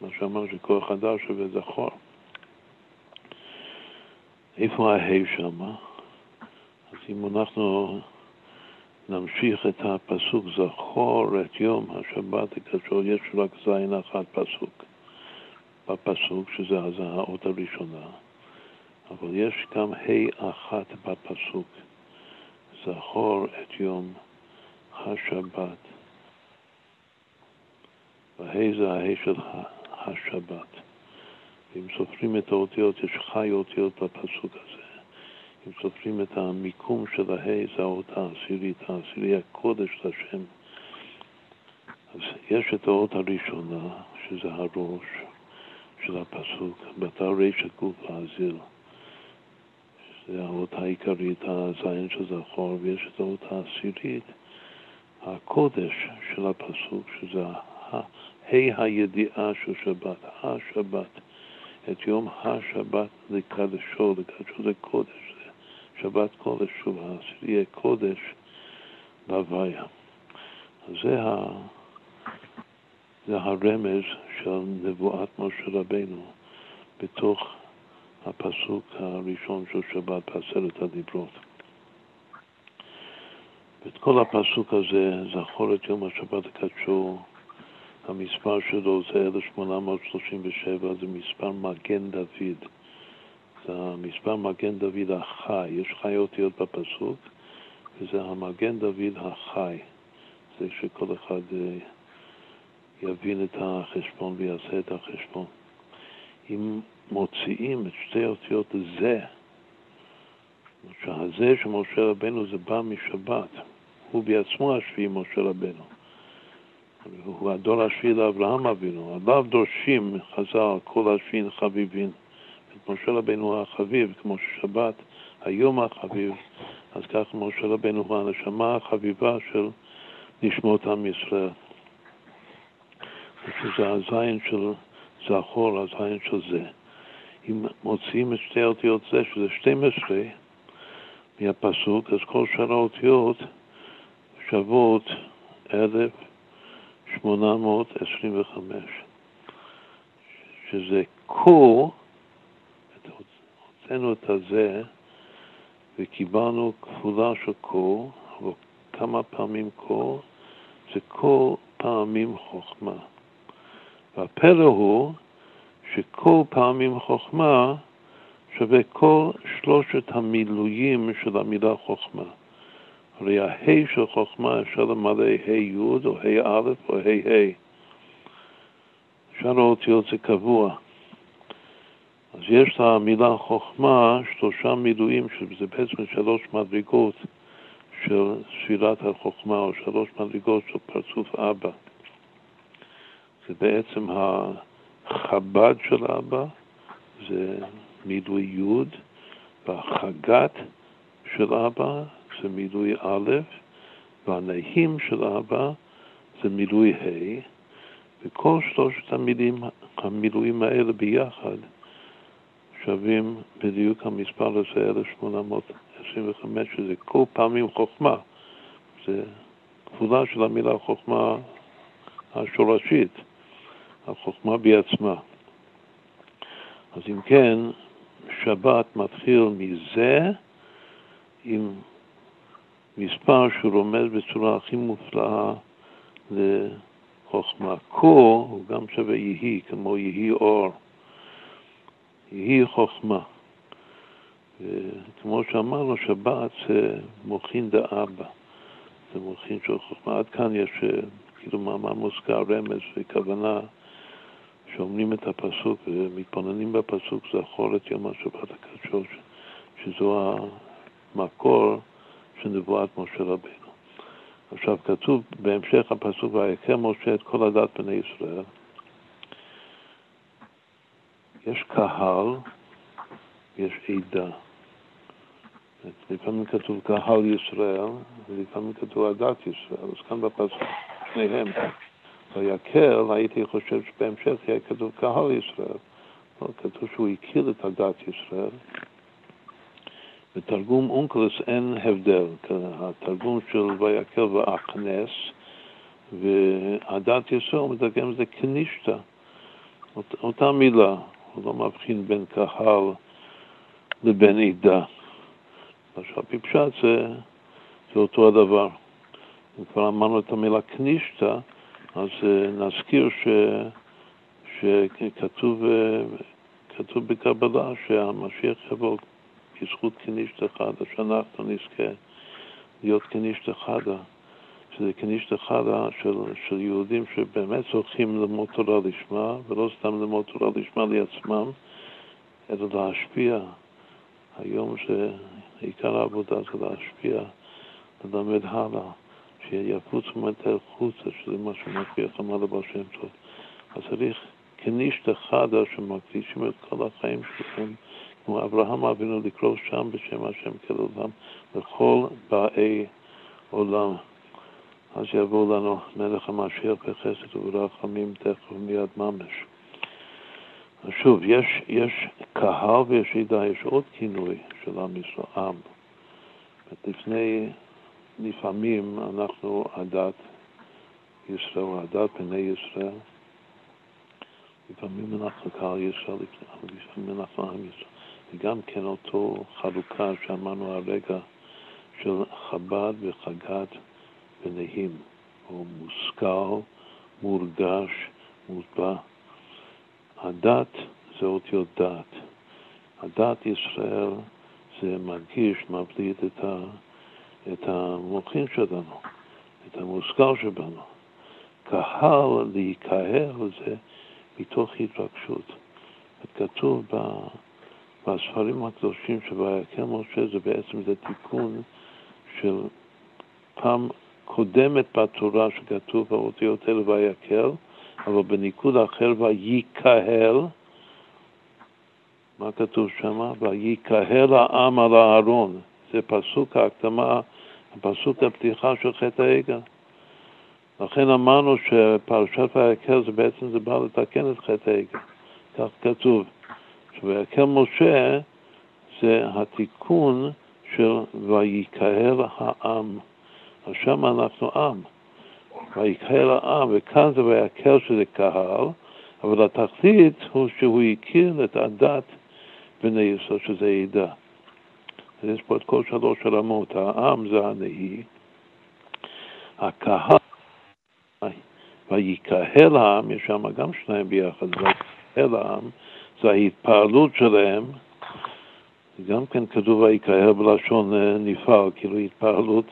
מה 0.00 0.08
שאמר 0.18 0.44
שכוח 0.52 0.90
הדר 0.90 1.16
שווה 1.26 1.48
זכור. 1.48 1.90
איפה 4.58 4.94
ההי 4.94 5.24
שם? 5.36 5.62
אז 6.92 6.98
אם 7.08 7.26
אנחנו 7.26 8.00
נמשיך 9.08 9.66
את 9.66 9.80
הפסוק 9.80 10.44
זכור 10.56 11.40
את 11.40 11.60
יום 11.60 11.86
השבת 11.90 12.56
הקדשו, 12.56 13.02
יש 13.02 13.20
רק 13.34 13.50
זין 13.64 13.94
אחת 13.94 14.24
פסוק 14.32 14.84
בפסוק, 15.88 16.50
שזה 16.56 16.78
אז 16.78 16.94
האות 16.98 17.46
הראשונה, 17.46 18.06
אבל 19.10 19.36
יש 19.36 19.54
גם 19.76 19.92
ה' 19.92 20.50
אחת 20.50 20.86
בפסוק, 21.04 21.66
זכור 22.84 23.44
את 23.44 23.80
יום 23.80 24.12
השבת. 24.94 25.78
וה' 28.38 28.76
זה 28.78 28.92
הה' 28.92 29.24
של 29.24 29.34
השבת. 30.06 30.84
אם 31.76 31.86
סופרים 31.96 32.36
את 32.36 32.52
האותיות, 32.52 32.98
יש 33.04 33.10
חי 33.32 33.50
אותיות 33.50 34.02
בפסוק 34.02 34.52
הזה. 34.52 34.82
אם 35.66 35.72
סופרים 35.82 36.20
את 36.20 36.36
המיקום 36.36 37.04
של 37.16 37.38
ההי, 37.38 37.66
זה 37.76 37.82
האות 37.82 38.04
העשירית, 38.16 38.76
העשירי 38.88 39.36
הקודש 39.36 39.90
לשם. 40.04 40.42
אז 42.14 42.20
יש 42.50 42.74
את 42.74 42.86
האות 42.86 43.14
הראשונה, 43.14 43.88
שזה 44.28 44.48
הראש 44.52 45.06
של 46.06 46.16
הפסוק, 46.16 46.78
בתר 46.98 47.32
רישא 47.36 47.68
גוף 47.78 47.96
האזיל. 48.08 48.56
זה 50.28 50.42
האות 50.42 50.72
העיקרית, 50.72 51.42
הזין 51.42 52.08
של 52.10 52.24
זכור, 52.24 52.78
ויש 52.82 53.08
את 53.14 53.20
האות 53.20 53.44
העשירית, 53.50 54.24
הקודש 55.22 56.08
של 56.34 56.46
הפסוק, 56.46 57.10
שזה 57.20 57.44
ה' 58.52 58.82
הידיעה 58.82 59.52
של 59.64 59.72
שבת, 59.84 60.16
השבת. 60.42 61.20
את 61.90 62.06
יום 62.06 62.28
השבת 62.44 63.08
לקדשו, 63.30 64.14
לקדשו 64.18 64.62
זה 64.62 64.72
קודש, 64.80 65.34
שבת 66.00 66.30
קודש, 66.38 66.68
שוב, 66.84 66.98
יהיה 67.42 67.64
קודש 67.70 68.18
בהוויה. 69.26 69.84
זה, 71.02 71.22
ה, 71.22 71.46
זה 73.26 73.36
הרמז 73.36 74.02
של 74.42 74.60
נבואת 74.82 75.28
משה 75.38 75.64
רבנו 75.72 76.24
בתוך 77.02 77.54
הפסוק 78.26 78.84
הראשון 78.92 79.64
של 79.72 79.80
שבת 79.92 80.30
בעשרת 80.30 80.82
הדיברות. 80.82 81.38
ואת 83.84 83.98
כל 83.98 84.20
הפסוק 84.20 84.74
הזה, 84.74 85.24
זכור 85.32 85.74
את 85.74 85.84
יום 85.84 86.04
השבת 86.04 86.46
לקדשו 86.46 87.18
המספר 88.08 88.58
שלו 88.70 89.02
זה 89.12 89.26
1837, 89.26 90.94
זה 91.00 91.06
מספר 91.06 91.50
מגן 91.50 92.10
דוד. 92.10 92.68
זה 93.66 93.72
המספר 93.72 94.36
מגן 94.36 94.78
דוד 94.78 95.10
החי, 95.10 95.68
יש 95.70 95.94
חי 96.02 96.16
אותיות 96.16 96.52
בפסוק, 96.60 97.16
וזה 98.00 98.22
המגן 98.22 98.78
דוד 98.78 99.16
החי. 99.16 99.78
זה 100.60 100.66
שכל 100.80 101.06
אחד 101.14 101.40
אה, 101.52 101.76
יבין 103.02 103.44
את 103.44 103.56
החשבון 103.60 104.34
ויעשה 104.36 104.78
את 104.78 104.92
החשבון. 104.92 105.46
אם 106.50 106.80
מוציאים 107.12 107.86
את 107.86 107.92
שתי 108.08 108.24
אותיות 108.24 108.74
זה, 109.00 109.20
שהזה 111.04 111.54
של 111.62 111.68
משה 111.68 112.00
רבנו 112.00 112.46
זה 112.46 112.58
בא 112.58 112.80
משבת, 112.80 113.50
הוא 114.12 114.24
בעצמו 114.24 114.76
השביעי 114.76 115.08
משה 115.08 115.40
רבנו. 115.40 115.93
הוא 117.24 117.50
הדור 117.50 117.82
השביעי 117.82 118.14
לאברהם 118.14 118.66
אבינו, 118.66 119.18
עליו 119.26 119.44
דורשים 119.48 120.18
חז"ל 120.34 120.78
כל 120.84 121.16
השביעין 121.16 121.50
חביבין. 121.50 122.10
את 122.72 122.88
משה 122.88 123.12
רבנו 123.12 123.46
הוא 123.46 123.62
החביב, 123.62 124.12
כמו 124.22 124.36
ששבת 124.38 124.94
היום 125.42 125.80
החביב, 125.80 126.32
אז 126.94 127.02
כך 127.06 127.34
משה 127.34 127.66
רבנו 127.66 128.04
הוא 128.08 128.16
הנשמה 128.16 128.76
החביבה 128.76 129.36
של 129.52 129.68
נשמות 130.42 130.86
עם 130.86 131.06
ישראל. 131.06 131.50
שזה 133.46 133.88
הזין 133.88 134.38
של 134.50 134.72
זכור, 135.28 135.78
הזין 135.78 136.18
של 136.24 136.40
זה. 136.50 136.62
אם 137.48 137.66
מוציאים 137.84 138.32
את 138.32 138.38
שתי 138.38 138.60
האותיות 138.60 139.02
זה, 139.12 139.22
שזה 139.34 139.46
12 139.60 140.22
מהפסוק, 141.40 142.10
אז 142.12 142.18
כל 142.26 142.46
שאר 142.56 142.72
האותיות 142.72 143.36
שוות 144.50 145.02
אלף 145.74 146.10
825, 147.22 148.84
שזה 150.70 151.02
קו, 151.26 151.90
הוצאנו 153.82 154.12
את 154.12 154.30
הזה 154.30 154.82
וקיבלנו 155.98 156.72
כפולה 156.82 157.32
של 157.44 157.52
קו, 157.60 158.10
אבל 158.40 158.50
כמה 158.92 159.22
פעמים 159.22 159.70
קו, 159.76 160.20
זה 160.94 161.00
כל 161.08 161.54
פעמים 161.76 162.36
חוכמה. 162.38 162.96
והפלא 164.16 164.64
הוא 164.64 165.12
שכל 165.94 166.42
פעמים 166.48 167.00
חוכמה 167.00 167.74
שווה 168.58 168.82
כל 168.82 169.30
שלושת 169.60 170.04
המילואים 170.08 171.10
של 171.22 171.36
המילה 171.36 171.74
חוכמה. 171.76 172.24
הרי 173.20 173.38
הה' 173.38 173.94
של 173.94 174.06
חוכמה 174.06 174.60
אפשר 174.60 174.84
למלא 174.84 175.24
ה' 175.24 175.76
או 176.04 176.18
ה' 176.18 176.58
א' 176.58 176.72
או 176.88 176.98
ה' 176.98 177.30
ה'. 177.30 177.64
שאר 179.40 179.58
האותיות 179.58 180.04
זה 180.10 180.18
קבוע. 180.18 180.76
אז 182.34 182.40
יש 182.48 182.80
למילה 182.80 183.36
חוכמה 183.36 184.20
שלושה 184.38 184.74
מילואים, 184.74 185.26
שזה 185.28 185.66
בעצם 185.66 186.06
שלוש 186.12 186.42
מדרגות 186.52 187.14
של 188.04 188.34
ספירת 188.50 188.98
החוכמה, 189.02 189.58
או 189.58 189.72
שלוש 189.84 190.08
מדרגות 190.20 190.62
של 190.72 190.78
פרצוף 190.86 191.34
אבא. 191.34 191.70
זה 193.48 193.54
בעצם 193.60 194.06
החב"ד 195.06 195.74
של 195.88 196.04
אבא, 196.04 196.44
זה 197.28 197.58
מילוי 198.06 198.42
י', 198.42 198.98
והחגת 199.66 200.54
של 201.36 201.54
אבא 201.54 202.02
זה 202.42 202.48
מילוי 202.48 202.94
א', 203.00 203.30
והנהים 204.26 204.98
של 204.98 205.24
אבא 205.24 205.70
זה 206.42 206.48
מילוי 206.48 206.92
ה', 206.92 207.40
וכל 208.24 208.60
שלושת 208.74 209.12
המילים, 209.12 209.54
המילואים 209.96 210.62
האלה 210.62 210.92
ביחד 210.92 211.56
שווים 212.84 213.36
בדיוק 213.58 214.06
המספר 214.06 214.48
הזה, 214.48 214.90
1825, 214.90 216.68
שזה 216.76 216.96
כל 216.96 217.24
פעמים 217.32 217.70
חוכמה. 217.70 218.16
זה 219.06 219.22
כפולה 219.86 220.22
של 220.32 220.42
המילה 220.42 220.78
חוכמה 220.78 221.36
השורשית, 222.34 223.12
החוכמה 224.06 224.56
בעצמה. 224.56 225.14
אז 226.96 227.02
אם 227.08 227.20
כן, 227.20 227.58
שבת 228.44 228.96
מתחיל 228.96 229.42
מזה 229.58 230.30
עם 231.44 231.72
מספר 232.98 233.48
שהוא 233.60 233.72
רומז 233.72 234.12
בצורה 234.12 234.56
הכי 234.56 234.76
מופלאה 234.76 235.52
לחוכמה. 236.30 237.74
כה 237.90 238.06
הוא 238.06 238.64
גם 238.68 238.88
שווה 238.88 239.16
יהי, 239.16 239.60
כמו 239.68 239.98
יהי 239.98 240.30
אור. 240.30 240.72
יהי 242.32 242.66
חוכמה. 242.66 243.20
כמו 245.22 245.42
שאמרנו, 245.52 245.96
שבת 245.96 246.50
זה 246.68 247.00
מוחין 247.24 247.70
דאבא, 247.70 248.24
זה 249.14 249.20
מוחין 249.20 249.58
של 249.66 249.78
חוכמה. 249.78 250.18
עד 250.18 250.28
כאן 250.28 250.56
יש 250.56 250.70
כאילו 251.38 251.58
מאמר 251.58 251.92
מוזכר, 251.92 252.42
רמז 252.48 252.80
וכוונה 252.96 253.60
שאומרים 254.76 255.12
את 255.12 255.26
הפסוק 255.26 255.80
ומתבוננים 255.86 256.72
בפסוק 256.72 257.24
זכור 257.32 257.76
את 257.76 257.90
יום 257.90 258.06
השבת 258.06 258.48
הקדוש, 258.50 259.06
שזו 259.84 260.36
המקור 261.14 261.78
של 262.44 262.50
נבואת 262.50 262.88
משה 262.98 263.22
רבינו. 263.22 263.68
עכשיו 264.52 264.76
כתוב 264.84 265.22
בהמשך 265.40 265.92
הפסוק, 265.92 266.34
ויקר 266.34 266.76
משה 266.76 267.14
את 267.14 267.22
כל 267.22 267.46
הדת 267.46 267.80
בני 267.80 267.92
ישראל. 267.94 268.44
יש 271.46 271.62
קהל, 271.68 272.26
יש 273.58 273.72
עדה. 273.88 274.30
לפעמים 276.10 276.44
כתוב 276.44 276.80
קהל 276.84 277.24
ישראל, 277.24 277.88
ולפעמים 278.28 278.72
כתוב 278.72 279.04
עדת 279.04 279.40
ישראל, 279.40 279.90
אז 279.92 280.06
כאן 280.08 280.20
בפסוק 280.20 280.62
שניהם. 281.14 281.46
ויקל, 282.36 283.04
הייתי 283.10 283.44
חושב 283.44 283.80
שבהמשך 283.82 284.48
יהיה 284.48 284.60
כתוב 284.60 284.92
קהל 285.00 285.32
ישראל. 285.32 285.78
לא, 286.42 286.48
כתוב 286.58 286.88
שהוא 286.94 287.08
הכיר 287.08 287.50
את 287.50 287.64
הדת 287.64 287.96
ישראל. 288.02 288.50
בתרגום 290.36 290.90
אונקלוס 290.90 291.32
אין 291.46 291.76
הבדל, 291.82 292.26
התרגום 292.50 293.40
של 293.52 293.82
ויקל 293.82 294.20
ואכנס, 294.20 295.10
והדת 296.12 297.32
ישראל 297.32 297.62
מתרגם 297.62 298.10
את 298.10 298.16
זה 298.16 298.26
כנישתא, 298.26 298.96
אות, 299.96 300.14
אותה 300.22 300.52
מילה, 300.52 300.96
הוא 301.34 301.44
לא 301.44 301.52
מבחין 301.54 302.06
בין 302.06 302.24
קהל 302.24 302.84
לבין 304.04 304.38
עדה. 304.38 304.84
עכשיו, 305.96 306.22
בפשט 306.32 306.82
זה, 306.82 307.06
זה 307.94 308.00
אותו 308.00 308.28
הדבר. 308.28 308.68
אם 309.58 309.64
כבר 309.72 309.88
אמרנו 309.88 310.18
את 310.18 310.32
המילה 310.32 310.62
כנישתא, 310.62 311.38
אז 311.94 312.08
אה, 312.22 312.66
נזכיר 312.66 313.08
ש, 313.22 313.28
שכתוב 314.60 315.62
כתוב 316.76 317.06
בקבלה 317.06 317.72
שהמשיח 317.86 318.58
יבוא 318.72 318.96
בזכות 319.62 319.92
כנישתא 320.04 320.46
חדא, 320.58 320.84
שאנחנו 320.96 321.44
נזכה 321.44 321.92
להיות 322.82 323.02
כנישתא 323.02 323.52
חדא, 323.52 323.96
שזה 324.76 324.92
כנישתא 324.92 325.36
חדא 325.36 325.88
של, 326.02 326.14
של 326.48 326.60
יהודים 326.60 327.04
שבאמת 327.14 327.64
זוכים 327.72 328.20
ללמוד 328.20 328.48
תורה 328.52 328.80
לשמה, 328.84 329.36
ולא 329.48 329.70
סתם 329.78 330.00
ללמוד 330.00 330.24
תורה 330.24 330.50
לשמה 330.56 330.84
לעצמם, 330.84 331.50
אלא 332.50 332.68
להשפיע. 332.72 333.40
היום 334.38 334.74
שעיקר 334.76 335.96
העבודה 335.96 336.36
זה 336.36 336.58
להשפיע, 336.60 337.22
ללמד 338.04 338.44
הלאה. 338.44 338.90
שיפוץ 339.50 340.04
ומטר 340.16 340.58
חוצה, 340.70 341.10
שזה 341.24 341.36
מה 341.36 341.52
שמכריח 341.54 342.20
אמר 342.20 342.36
לבעל 342.36 342.62
שם 342.72 342.82
טוב. 343.00 343.10
אז 343.74 343.82
צריך 343.90 344.18
כנישת 344.56 345.08
חדה 345.08 345.58
שמקדישים 345.74 346.48
את 346.48 346.54
כל 346.68 346.86
החיים 346.86 347.20
שלהם, 347.38 347.74
כמו 348.24 348.44
אברהם 348.44 348.84
אבינו 348.84 349.20
לקרוא 349.20 349.56
שם 349.70 349.90
בשם 349.90 350.24
השם 350.24 350.50
כל 350.66 350.74
עולם, 350.74 351.10
לכל 351.54 352.06
באי 352.30 352.86
עולם. 353.50 353.94
אז 354.94 355.04
יבוא 355.14 355.56
לנו 355.56 355.78
מלך 355.96 356.28
המשיח 356.28 356.78
בחסד 356.86 357.36
וברחמים 357.36 358.14
תכף 358.14 358.52
מיד 358.52 358.88
ממש. 358.96 359.44
שוב, 361.02 361.24
יש, 361.24 361.46
יש 361.68 361.92
קהל 362.32 362.82
ויש 362.88 363.16
עדה, 363.16 363.46
יש 363.46 363.58
עוד 363.64 363.84
כינוי 363.92 364.38
של 364.64 364.78
עם 364.78 364.96
ישראל, 364.96 365.26
עם. 365.36 365.54
לפני 366.86 367.48
לפעמים 368.18 368.98
אנחנו 368.98 369.64
עדת 369.72 370.14
ישראל, 371.28 371.78
עדת 371.78 372.10
בני 372.20 372.36
ישראל, 372.36 372.94
לפעמים 374.70 375.22
אנחנו 375.22 375.50
קהל 375.50 375.78
ישראל, 375.82 376.18
לפעמים 376.62 377.20
אנחנו 377.20 377.50
עם 377.50 377.68
ישראל. 377.68 377.93
וגם 378.34 378.62
כן 378.66 378.84
אותו 378.84 379.44
חלוקה 379.56 380.12
שאמרנו 380.26 380.72
הרגע 380.72 381.18
של 382.02 382.22
חב"ד 382.48 382.94
וחגת 383.00 383.68
בניהם, 384.44 384.90
או 385.50 385.64
מושכל, 385.78 386.58
מורגש, 387.22 387.90
מוטבע. 388.48 388.96
הדת 390.18 390.76
זה 391.20 391.26
אותיות 391.26 391.68
דת. 391.76 392.22
הדת 393.02 393.46
ישראל 393.46 394.10
זה 394.82 394.98
מרגיש, 394.98 395.58
מבליט 395.70 396.24
את 396.24 396.44
ה... 396.44 396.58
את 397.52 397.68
המוחין 397.68 398.46
שלנו, 398.54 399.00
את 399.66 399.76
המושכל 399.76 400.36
שבנו. 400.42 400.82
קהל, 401.64 402.50
להיקהל, 402.52 403.50
זה 403.58 403.74
מתוך 404.38 404.70
התרגשות. 404.80 405.52
כתוב 406.36 406.84
בספרים 408.06 408.64
הקדושים 408.64 409.20
שויקם 409.28 409.94
משה, 409.94 410.26
זה 410.32 410.38
בעצם 410.44 410.82
זה 410.86 410.94
תיקון 411.06 411.62
של 412.40 412.56
פעם 413.54 413.88
קודמת 414.24 414.84
בתורה 414.96 415.48
שכתוב 415.50 416.06
באותיות 416.10 416.68
האלה 416.68 416.90
ויקל, 416.90 417.50
אבל 418.06 418.22
בניקוד 418.22 418.76
אחר 418.76 419.12
ויקהל, 419.18 420.40
מה 422.38 422.52
כתוב 422.52 422.88
שם? 423.00 423.32
ויקהל 423.40 424.34
העם 424.34 424.78
על 424.78 424.94
הארון. 424.94 425.60
זה 425.92 426.02
פסוק 426.02 426.56
ההקדמה 426.56 427.20
הפסוק 427.76 428.22
הפתיחה 428.22 428.72
של 428.82 428.92
חטא 428.92 429.22
העגל. 429.22 429.58
לכן 430.80 431.08
אמרנו 431.08 431.56
שפרשת 431.58 432.56
ויקל 432.56 433.02
זה 433.06 433.12
בעצם 433.12 433.50
זה 433.50 433.58
בא 433.58 433.78
לתקן 433.78 434.30
את 434.30 434.38
חטא 434.38 434.70
העגל. 434.70 434.98
כך 435.58 435.68
כתוב, 435.82 436.26
שויקל 437.00 437.44
משה 437.44 438.18
זה 439.02 439.24
התיקון 439.34 440.30
של 440.76 441.00
ויקהל 441.28 442.20
העם. 442.36 442.98
אז 443.66 443.72
שם 443.84 444.06
אנחנו 444.06 444.50
עם. 444.56 444.80
ויקהל 445.76 446.30
העם, 446.30 446.68
וכאן 446.72 447.12
זה 447.14 447.24
ויקל 447.24 447.78
שזה 447.88 448.04
קהל, 448.12 448.66
אבל 449.24 449.44
התכלית 449.44 450.18
הוא 450.32 450.48
שהוא 450.58 450.82
הכיר 450.82 451.44
את 451.44 451.56
הדת 451.56 452.04
בני 452.82 453.02
ישראל, 453.02 453.38
שזה 453.46 453.66
עדה. 453.82 454.12
אז 455.22 455.28
יש 455.28 455.42
פה 455.42 455.56
את 455.56 455.64
כל 455.64 455.82
שלוש 455.90 456.18
הרמות, 456.24 456.76
העם 456.76 457.28
זה 457.28 457.46
הנהי, 457.46 458.02
הקהל, 459.58 460.18
ויקהל 461.90 462.76
העם, 462.76 463.10
יש 463.10 463.22
שם 463.26 463.52
גם 463.56 463.70
שניים 463.84 464.08
ביחד, 464.08 464.46
ויקהל 464.46 465.34
העם, 465.34 465.70
ההתפעלות 466.24 467.10
שלהם, 467.16 467.64
גם 469.08 469.26
כן 469.26 469.46
כתוב 469.46 469.80
ויקהל 469.80 470.32
בלשון 470.32 470.94
אה, 470.94 471.16
נפעל, 471.18 471.70
כאילו 471.76 471.98
התפעלות 471.98 472.64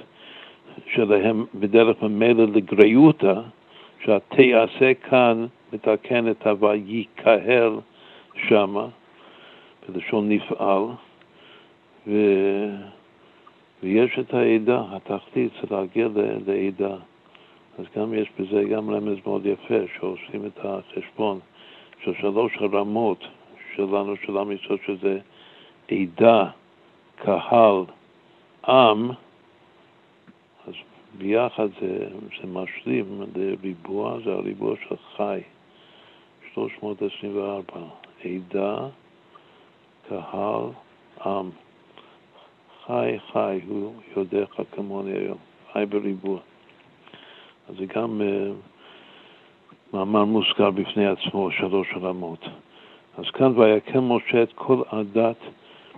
שלהם 0.86 1.44
בדרך 1.54 2.02
ממילא 2.02 2.44
לגריותא, 2.44 3.34
שהתעשה 4.04 4.94
כאן 4.94 5.46
מתקן 5.72 6.30
את 6.30 6.46
ה"ויקהל" 6.46 7.72
שמה, 8.48 8.86
בלשון 9.88 10.28
נפעל, 10.28 10.82
ו... 12.06 12.16
ויש 13.82 14.18
את 14.18 14.34
העדה, 14.34 14.82
התחתית 14.90 15.52
זה 15.60 15.76
להגיע 15.76 16.08
לעדה. 16.46 16.96
אז 17.78 17.84
גם 17.96 18.14
יש 18.14 18.28
בזה 18.38 18.64
גם 18.64 18.90
רמז 18.90 19.18
מאוד 19.26 19.46
יפה, 19.46 19.74
שעושים 19.98 20.46
את 20.46 20.58
החשבון 20.64 21.38
של 22.04 22.12
שלוש 22.20 22.52
הרמות 22.60 23.24
שלנו, 23.76 24.16
של 24.16 24.38
עם 24.38 24.52
ישראל, 24.52 24.78
שזה 24.86 25.18
עדה, 25.90 26.50
קהל, 27.16 27.84
עם, 28.68 29.10
אז 30.66 30.74
ביחד 31.18 31.68
זה, 31.80 32.08
זה 32.40 32.46
משלים 32.46 33.22
לריבוע, 33.36 34.18
זה 34.24 34.32
הריבוע 34.32 34.76
של 34.88 34.96
חי, 35.16 35.40
324, 36.54 37.62
עדה, 38.24 38.88
קהל, 40.08 40.64
עם. 41.26 41.50
חי 42.86 43.16
חי, 43.32 43.60
הוא 43.68 43.92
יודעך 44.16 44.60
כמוני 44.72 45.12
היום, 45.12 45.38
חי 45.72 45.84
בריבוע. 45.88 46.38
אז 47.68 47.74
זה 47.78 47.86
גם 47.86 48.20
uh, 48.20 49.96
מאמר 49.96 50.24
מוזכר 50.24 50.70
בפני 50.70 51.06
עצמו, 51.06 51.50
שלוש 51.50 51.88
רמות. 52.00 52.44
אז 53.18 53.24
כאן 53.30 53.58
ויקם 53.58 54.04
משה 54.04 54.42
את 54.42 54.52
כל 54.54 54.82
עדת 54.88 55.36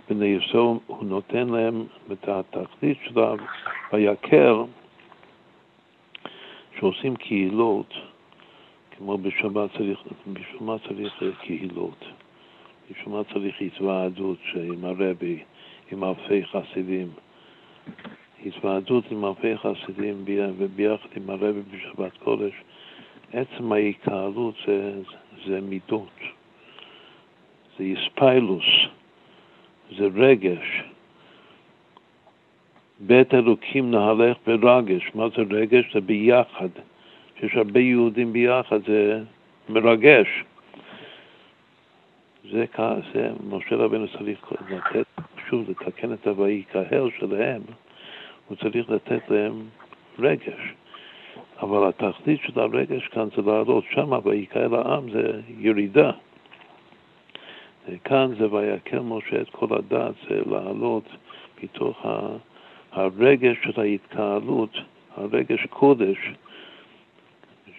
בני 0.09 0.25
ישראל, 0.25 0.77
הוא 0.87 1.03
נותן 1.03 1.49
להם 1.49 1.85
את 2.11 2.27
התכלית 2.27 2.97
שלה, 3.05 3.33
ויקר, 3.93 4.63
שעושים 6.79 7.15
קהילות, 7.15 7.93
כמו 8.91 9.17
בשבת 9.17 9.69
צריך, 9.77 9.99
בשביל 10.27 10.61
מה 10.61 10.75
צריך 10.87 11.23
קהילות? 11.41 12.05
בשביל 12.91 13.15
מה 13.15 13.21
צריך 13.33 13.61
התוועדות 13.61 14.39
עם 14.55 14.85
הרבי, 14.85 15.43
עם 15.91 16.03
אלפי 16.03 16.45
חסידים? 16.45 17.07
התוועדות 18.45 19.03
עם 19.11 19.25
אלפי 19.25 19.57
חסידים 19.57 20.23
וביחד 20.57 21.09
עם 21.15 21.29
הרבי 21.29 21.61
בשבת 21.71 22.17
קודש, 22.17 22.53
עצם 23.33 23.71
ההתקהלות 23.71 24.55
זה, 24.67 25.01
זה 25.45 25.61
מידות, 25.61 26.19
זה 27.77 27.83
איספיילוס, 27.83 28.65
זה 29.97 30.07
רגש. 30.15 30.83
בית 32.99 33.33
אלוקים 33.33 33.91
נהלך 33.91 34.37
ברגש. 34.47 35.11
מה 35.15 35.29
זה 35.29 35.43
רגש? 35.49 35.93
זה 35.93 36.01
ביחד. 36.01 36.69
שיש 37.39 37.55
הרבה 37.55 37.79
יהודים 37.79 38.33
ביחד, 38.33 38.79
זה 38.87 39.23
מרגש. 39.69 40.43
זה, 42.51 42.65
זה 43.13 43.31
משה 43.49 43.75
רבנו 43.75 44.07
צריך 44.07 44.51
לתת, 44.69 45.07
שוב, 45.49 45.69
לתקן 45.69 46.13
את 46.13 46.27
ה"ויקהל" 46.27 47.09
שלהם, 47.19 47.61
הוא 48.47 48.57
צריך 48.57 48.89
לתת 48.89 49.29
להם 49.29 49.63
רגש. 50.19 50.73
אבל 51.61 51.89
התכלית 51.89 52.39
של 52.41 52.59
הרגש 52.59 53.07
כאן 53.07 53.27
זה 53.35 53.41
לעלות 53.41 53.83
שמה, 53.91 54.19
ויקהל 54.23 54.75
העם 54.75 55.11
זה 55.11 55.41
ירידה. 55.59 56.11
כאן 58.03 58.35
זה 58.39 58.53
ויקל 58.53 58.99
משה 58.99 59.41
את 59.41 59.49
כל 59.49 59.67
הדת, 59.71 60.15
זה 60.29 60.41
לעלות 60.45 61.03
מתוך 61.63 62.05
הרגש 62.91 63.57
של 63.63 63.81
ההתקהלות, 63.81 64.69
הרגש 65.15 65.65
קודש, 65.69 66.17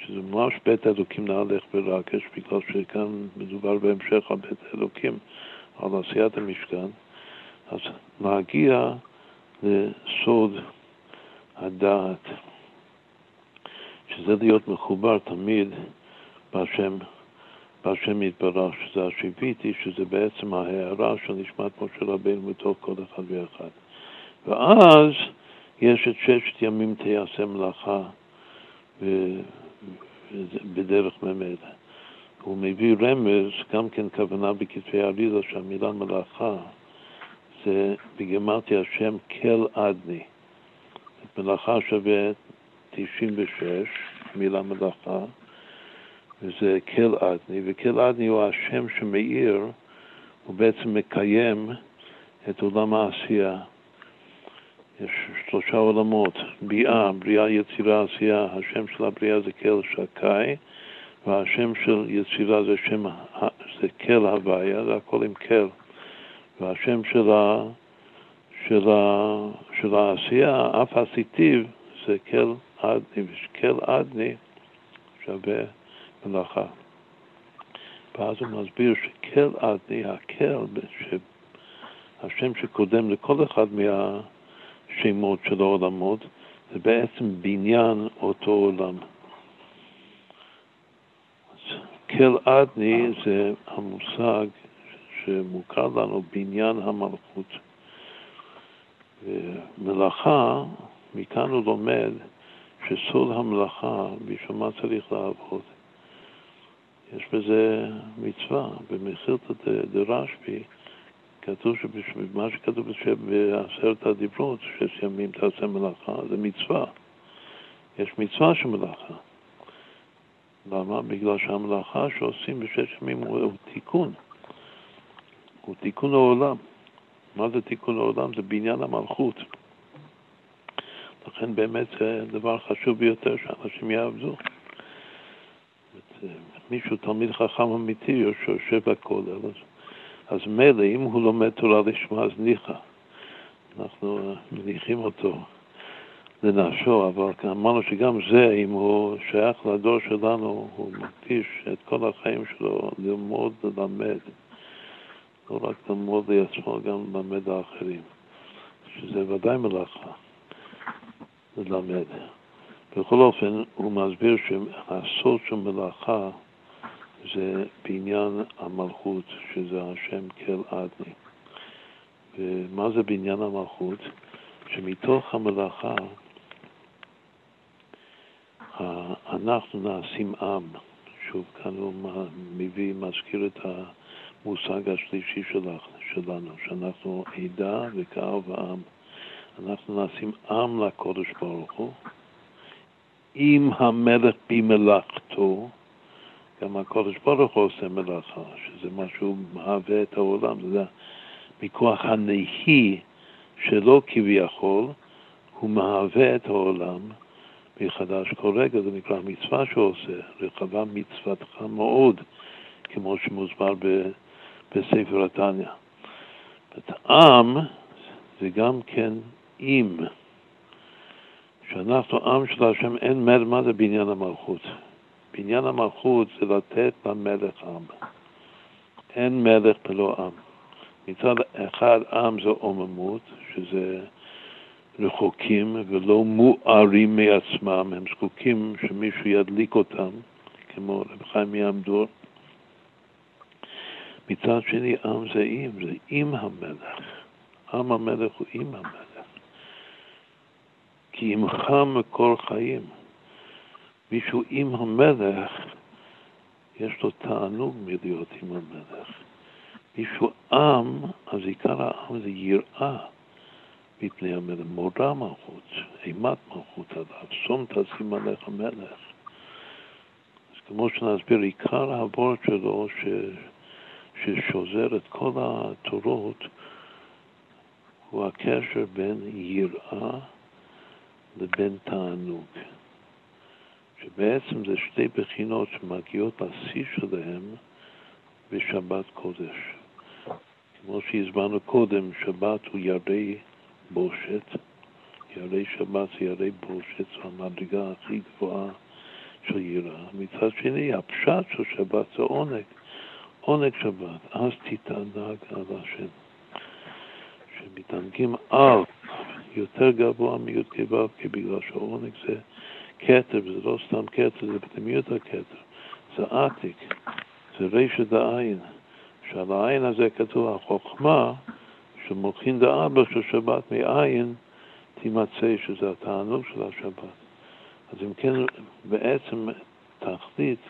שזה 0.01 0.21
ממש 0.21 0.55
בית 0.65 0.87
אלוקים 0.87 1.29
נהלך 1.29 1.63
ברגש, 1.75 2.23
בגלל 2.37 2.61
שכאן 2.73 3.27
מדובר 3.37 3.79
בהמשך 3.79 4.31
על 4.31 4.37
בית 4.37 4.59
אלוקים, 4.75 5.19
על 5.79 5.91
עשיית 6.01 6.37
המשכן, 6.37 6.87
אז 7.71 7.81
להגיע 8.21 8.93
לסוד 9.63 10.53
הדעת, 11.57 12.29
שזה 14.09 14.37
להיות 14.41 14.69
מחובר 14.69 15.19
תמיד 15.19 15.69
בהשם 16.53 16.97
בהשם 17.87 18.23
יתברך, 18.23 18.75
שזה 18.85 19.07
השיביתי, 19.07 19.73
שזה 19.83 20.05
בעצם 20.05 20.55
ההערה 20.55 21.15
של 21.27 21.33
נשמת 21.33 21.83
משה 21.83 22.05
רבינו 22.05 22.43
בתוך 22.43 22.77
כל 22.81 22.93
אחד 22.93 23.23
ואחד. 23.29 23.69
ואז 24.47 25.13
יש 25.81 26.09
את 26.09 26.15
ששת 26.23 26.63
ימים 26.63 26.95
תיעשה 26.95 27.45
מלאכה 27.47 28.03
בדרך 30.75 31.23
ממילא. 31.23 31.69
הוא 32.43 32.57
מביא 32.57 32.97
רמז, 33.01 33.51
גם 33.73 33.89
כן 33.89 34.07
כוונה 34.17 34.53
בכתבי 34.53 35.03
אריזה, 35.03 35.41
שהמילה 35.51 35.93
מלאכה 35.93 36.57
זה 37.65 37.95
בגמרתי 38.17 38.77
השם 38.77 39.17
כל 39.43 39.67
אדני. 39.73 40.23
מלאכה 41.39 41.79
שווה 41.89 42.31
96, 42.91 43.89
מילה 44.37 44.63
מלאכה, 44.63 45.19
וזה 46.43 46.79
כל 46.95 47.15
אדני, 47.17 47.61
וכל 47.65 48.01
אדני 48.01 48.27
הוא 48.27 48.43
השם 48.43 48.89
שמאיר, 48.89 49.67
הוא 50.47 50.55
בעצם 50.55 50.95
מקיים 50.95 51.71
את 52.51 52.61
עולם 52.61 52.95
העשייה. 52.95 53.59
יש 55.01 55.11
שלושה 55.51 55.77
עולמות, 55.77 56.39
ביאה, 56.63 57.13
בריאה, 57.13 57.51
יצירה, 57.51 58.05
עשייה, 58.05 58.47
השם 58.53 58.89
של 58.89 59.05
הבריאה 59.05 59.41
זה 59.41 59.53
כל 59.53 59.81
שקאי, 59.91 60.57
והשם 61.27 61.73
של 61.85 62.05
יצירה 62.09 62.63
זה 62.65 62.75
שם, 62.85 63.07
זה 63.81 63.89
כל 64.07 64.27
הוויה, 64.27 64.85
זה 64.85 64.95
הכל 64.95 65.23
עם 65.23 65.35
כל. 65.35 65.69
והשם 66.61 67.05
של, 67.05 67.31
ה, 67.31 67.65
של, 68.69 68.91
ה, 68.91 69.37
של 69.81 69.95
העשייה, 69.95 70.71
אף 70.83 70.97
הסיטיב, 70.97 71.67
זה 72.07 72.17
כל 72.31 72.55
אדני, 72.81 73.25
וכל 73.25 73.79
אדני 73.83 74.35
שווה 75.25 75.65
מלאכה. 76.27 76.67
ואז 78.19 78.37
הוא 78.41 78.49
מסביר 78.49 78.95
שכל 78.95 79.51
אדני, 79.59 80.05
הקל, 80.05 80.59
השם 82.23 82.55
שקודם 82.55 83.11
לכל 83.11 83.45
אחד 83.45 83.67
מהשמות 83.73 85.39
של 85.45 85.61
העולמות, 85.61 86.21
זה 86.73 86.79
בעצם 86.79 87.43
בניין 87.43 88.09
אותו 88.21 88.51
עולם. 88.51 88.97
כל 92.11 92.37
אדני 92.45 93.09
זה 93.25 93.53
המושג 93.67 94.47
שמוכר 95.25 95.87
לנו, 95.87 96.23
בניין 96.33 96.79
המלכות. 96.83 97.53
ומלאכה, 99.25 100.65
מכאן 101.15 101.51
הוא 101.51 101.65
לומד 101.65 102.11
שסוד 102.89 103.37
המלאכה, 103.37 104.07
בשביל 104.25 104.57
מה 104.57 104.69
צריך 104.81 105.13
לעבוד? 105.13 105.76
יש 107.13 107.23
בזה 107.33 107.89
מצווה. 108.19 108.69
במחילתא 108.91 109.53
דרשב"י 109.93 110.63
כתוב 111.43 111.77
שמה 111.77 112.51
שכתוב 112.51 112.89
בעשרת 113.25 114.07
הדיברות, 114.07 114.61
שש 114.61 115.03
ימים 115.03 115.31
תעשה 115.31 115.67
מלאכה, 115.67 116.13
זה 116.31 116.37
מצווה. 116.37 116.85
יש 117.99 118.19
מצווה 118.19 118.55
של 118.55 118.69
מלאכה. 118.69 119.15
למה? 120.73 121.03
בגלל 121.03 121.39
שהמלאכה 121.39 122.07
שעושים 122.19 122.61
בשש 122.61 122.97
ימים 123.03 123.19
הוא 123.19 123.53
תיקון. 123.75 124.13
הוא 125.61 125.75
תיקון 125.81 126.15
העולם. 126.15 126.57
מה 127.37 127.49
זה 127.49 127.61
תיקון 127.61 127.99
העולם? 127.99 128.35
זה 128.35 128.43
בניין 128.43 128.83
המלכות. 128.83 129.37
לכן 131.29 131.55
באמת 131.55 131.87
זה 131.99 132.25
דבר 132.31 132.59
חשוב 132.59 132.99
ביותר 132.99 133.37
שאנשים 133.37 133.91
יעבדו. 133.91 134.37
מישהו 136.71 136.97
תלמיד 136.97 137.33
חכם 137.33 137.63
אמיתי 137.63 138.25
שיושב 138.45 138.91
בכולל, 138.91 139.37
אז, 139.45 139.53
אז 140.29 140.41
מילא 140.47 140.83
אם 140.83 141.01
הוא 141.01 141.23
לומד 141.23 141.51
תורה 141.51 141.83
לשמה 141.87 142.23
אז 142.23 142.31
ניחא, 142.39 142.73
אנחנו 143.79 144.35
מניחים 144.53 144.99
אותו 144.99 145.39
לנפשו, 146.43 147.09
אבל 147.09 147.51
אמרנו 147.51 147.83
שגם 147.83 148.19
זה, 148.31 148.53
אם 148.53 148.71
הוא 148.71 149.17
שייך 149.31 149.67
לדור 149.67 149.99
שלנו, 150.01 150.69
הוא 150.77 150.93
מקדיש 150.93 151.47
את 151.73 151.79
כל 151.85 152.09
החיים 152.09 152.45
שלו 152.47 152.91
ללמוד, 152.99 153.53
ללמד, 153.65 154.19
לא 155.51 155.59
רק 155.63 155.77
ללמוד 155.89 156.31
לעצמו, 156.31 156.81
גם 156.85 157.05
ללמד 157.15 157.49
האחרים, 157.49 158.03
שזה 158.97 159.33
ודאי 159.33 159.57
מלאכה, 159.57 160.11
ללמד. 161.57 162.36
בכל 162.97 163.21
אופן, 163.21 163.63
הוא 163.75 163.93
מסביר 163.93 164.37
שהסוד 164.49 165.41
של 165.49 165.55
מלאכה 165.55 166.31
זה 167.35 167.65
בניין 167.85 168.43
המלכות, 168.59 169.25
שזה 169.55 169.83
השם 169.83 170.29
כל 170.29 170.77
אדני. 170.77 171.13
ומה 172.39 172.91
זה 172.91 173.03
בניין 173.03 173.43
המלכות? 173.43 173.99
שמתוך 174.75 175.35
המלאכה 175.35 175.95
אנחנו 179.33 179.81
נעשים 179.81 180.35
עם, 180.41 180.63
שוב, 181.31 181.45
כאן 181.63 181.77
הוא 181.77 181.93
מביא, 182.57 182.95
מזכיר 182.95 183.47
את 183.47 183.59
המושג 183.65 184.89
השלישי 184.89 185.43
שלך, 185.53 185.83
שלנו, 186.15 186.51
שאנחנו 186.65 187.25
עדה 187.37 187.83
וקהל 187.95 188.41
ועם. 188.47 188.81
אנחנו 189.67 190.07
נעשים 190.07 190.33
עם 190.51 190.85
לקודש 190.85 191.27
ברוך 191.41 191.73
הוא, 191.73 191.93
עם 193.39 193.71
המלך 193.79 194.35
במלאכתו, 194.51 195.69
גם 196.63 196.77
הקודש 196.77 197.15
ברוך 197.25 197.55
הוא 197.55 197.65
עושה 197.65 197.89
מלאכה, 197.89 198.41
שזה 198.65 198.89
מה 198.97 199.05
שהוא 199.19 199.37
מהווה 199.55 200.03
את 200.03 200.15
העולם, 200.17 200.71
זה 200.71 200.85
מכוח 201.63 202.05
הנהי 202.05 203.01
שלו 203.65 204.03
כביכול, 204.07 204.87
הוא 205.61 205.71
מהווה 205.71 206.37
את 206.37 206.47
העולם 206.47 207.01
מחדש 207.81 208.35
כל 208.35 208.59
רגע, 208.59 208.81
זה 208.81 208.91
נקרא 208.91 209.17
מצווה 209.25 209.67
שהוא 209.67 209.85
עושה, 209.85 210.21
רחבה 210.41 210.85
מצוותך 210.85 211.63
מאוד, 211.69 212.21
כמו 212.85 213.19
שמוסבר 213.19 213.75
בספר 214.75 215.25
התניא. 215.25 215.69
עם 217.09 217.57
זה 218.41 218.49
גם 218.49 218.81
כן 218.87 219.13
אם. 219.61 219.97
שאנחנו 221.71 222.19
עם 222.33 222.47
של 222.47 222.65
השם, 222.65 222.97
אין 222.97 223.25
מלך, 223.25 223.49
מה 223.49 223.63
זה 223.63 223.73
בניין 223.73 224.09
המלכות? 224.09 224.61
בניין 225.33 225.65
המלכות 225.65 226.29
זה 226.41 226.47
לתת 226.47 226.93
למלך 227.07 227.63
עם. 227.63 227.83
אין 229.17 229.43
מלך 229.43 229.77
בלא 229.89 230.17
עם. 230.19 230.31
מצד 231.09 231.35
אחד 231.55 232.01
עם 232.13 232.41
זה 232.41 232.49
עוממות, 232.49 233.21
שזה 233.55 234.01
רחוקים 234.99 235.77
ולא 235.89 236.25
מוארים 236.25 237.17
מעצמם, 237.17 237.93
הם 237.93 238.05
זקוקים 238.11 238.75
שמישהו 238.89 239.29
ידליק 239.29 239.75
אותם, 239.75 240.11
כמו 240.69 241.01
רב 241.01 241.23
חיים 241.33 241.55
יעמדור. 241.55 242.07
מצד 244.31 244.61
שני, 244.69 244.97
עם 245.05 245.25
זה 245.35 245.45
עם, 245.49 245.71
זה 245.85 245.93
עם 246.11 246.35
המלך. 246.35 247.01
עם 247.73 247.93
המלך 247.93 248.33
הוא 248.39 248.47
עם 248.53 248.75
המלך. 248.75 249.06
כי 251.19 251.33
עמך 251.33 251.71
מקור 251.87 252.37
חיים. 252.37 252.83
מישהו 254.13 254.43
עם 254.51 254.75
המלך, 254.75 255.51
יש 256.81 256.93
לו 257.03 257.11
תענוג 257.11 257.77
מלהיות 257.85 258.29
עם 258.43 258.49
המלך. 258.51 259.09
מישהו 259.99 260.31
עם, 260.53 261.01
אז 261.27 261.41
עיקר 261.45 261.83
העם 261.83 262.21
זה 262.21 262.29
יראה 262.29 262.97
מפני 264.03 264.35
המלך, 264.35 264.67
מורא 264.75 265.15
מלכות, 265.15 265.71
אימת 266.05 266.39
מלכות 266.49 266.93
עליו, 266.93 267.27
שום 267.31 267.67
תשים 267.69 268.15
עליך 268.15 268.49
מלך. 268.49 268.99
אז 270.51 270.61
כמו 270.69 270.91
שנסביר, 270.91 271.39
עיקר 271.39 271.95
הוורד 271.95 272.39
שלו, 272.47 272.87
ש, 272.89 273.05
ששוזר 274.25 274.97
את 274.97 275.09
כל 275.09 275.33
התורות, 275.37 276.45
הוא 278.11 278.27
הקשר 278.27 278.85
בין 278.93 279.21
יראה 279.35 280.19
לבין 281.41 281.77
תענוג. 281.85 282.47
שבעצם 284.03 284.65
זה 284.67 284.77
שתי 284.77 285.09
בחינות 285.09 285.69
שמגיעות 285.81 286.41
לשיא 286.41 286.85
שלהם 286.95 287.43
בשבת 288.53 289.05
קודש. 289.15 289.57
כמו 290.83 291.01
שהזמנו 291.01 291.61
קודם, 291.61 292.11
שבת 292.25 292.67
הוא 292.67 292.81
ירדי 292.81 293.37
בושת, 293.91 294.59
ירדי 295.37 295.65
שבת 295.65 296.09
זה 296.19 296.25
ירדי 296.25 296.51
בושת, 296.51 297.05
זו 297.15 297.23
המדרגה 297.23 297.91
הכי 297.91 298.21
גבוהה 298.37 298.69
של 299.49 299.59
יראה. 299.59 300.05
מצד 300.15 300.51
שני, 300.63 300.95
הפשט 300.95 301.47
של 301.57 301.65
שבת 301.77 302.07
זה 302.17 302.23
עונג, 302.23 302.65
עונג 303.41 303.73
שבת, 303.83 304.21
אז 304.31 304.53
תתענג 304.65 305.37
על 305.51 305.65
השם. 305.83 306.07
שמתענגים 307.59 308.35
על 308.51 308.83
יותר 309.57 309.91
גבוה 309.91 310.39
מי"ק 310.39 310.75
ו"ק, 310.91 311.27
בגלל 311.27 311.61
שהעונג 311.69 312.13
זה 312.29 312.35
כתר, 312.99 313.41
וזה 313.45 313.61
לא 313.65 313.79
סתם 313.87 314.07
כתר, 314.07 314.47
זה 314.53 314.59
פנימיות 314.59 315.13
הכתר, 315.13 315.43
זה 316.17 316.25
עתיק, 316.31 316.95
זה 317.59 317.67
רישא 317.73 318.05
דעין, 318.05 318.59
שעל 319.31 319.53
העין 319.53 319.85
הזה 319.85 320.11
כתוב 320.11 320.55
החוכמה 320.55 321.33
שמוכין 322.09 322.59
דאבא 322.59 323.03
של 323.05 323.23
שבת 323.31 323.73
מעין 323.73 324.35
תימצא, 325.03 325.57
שזה 325.67 325.91
התענוג 325.91 326.43
של 326.55 326.63
השבת. 326.63 327.15
אז 327.93 327.99
אם 328.03 328.15
כן, 328.15 328.35
בעצם 328.85 329.49
תכלית, 329.99 330.61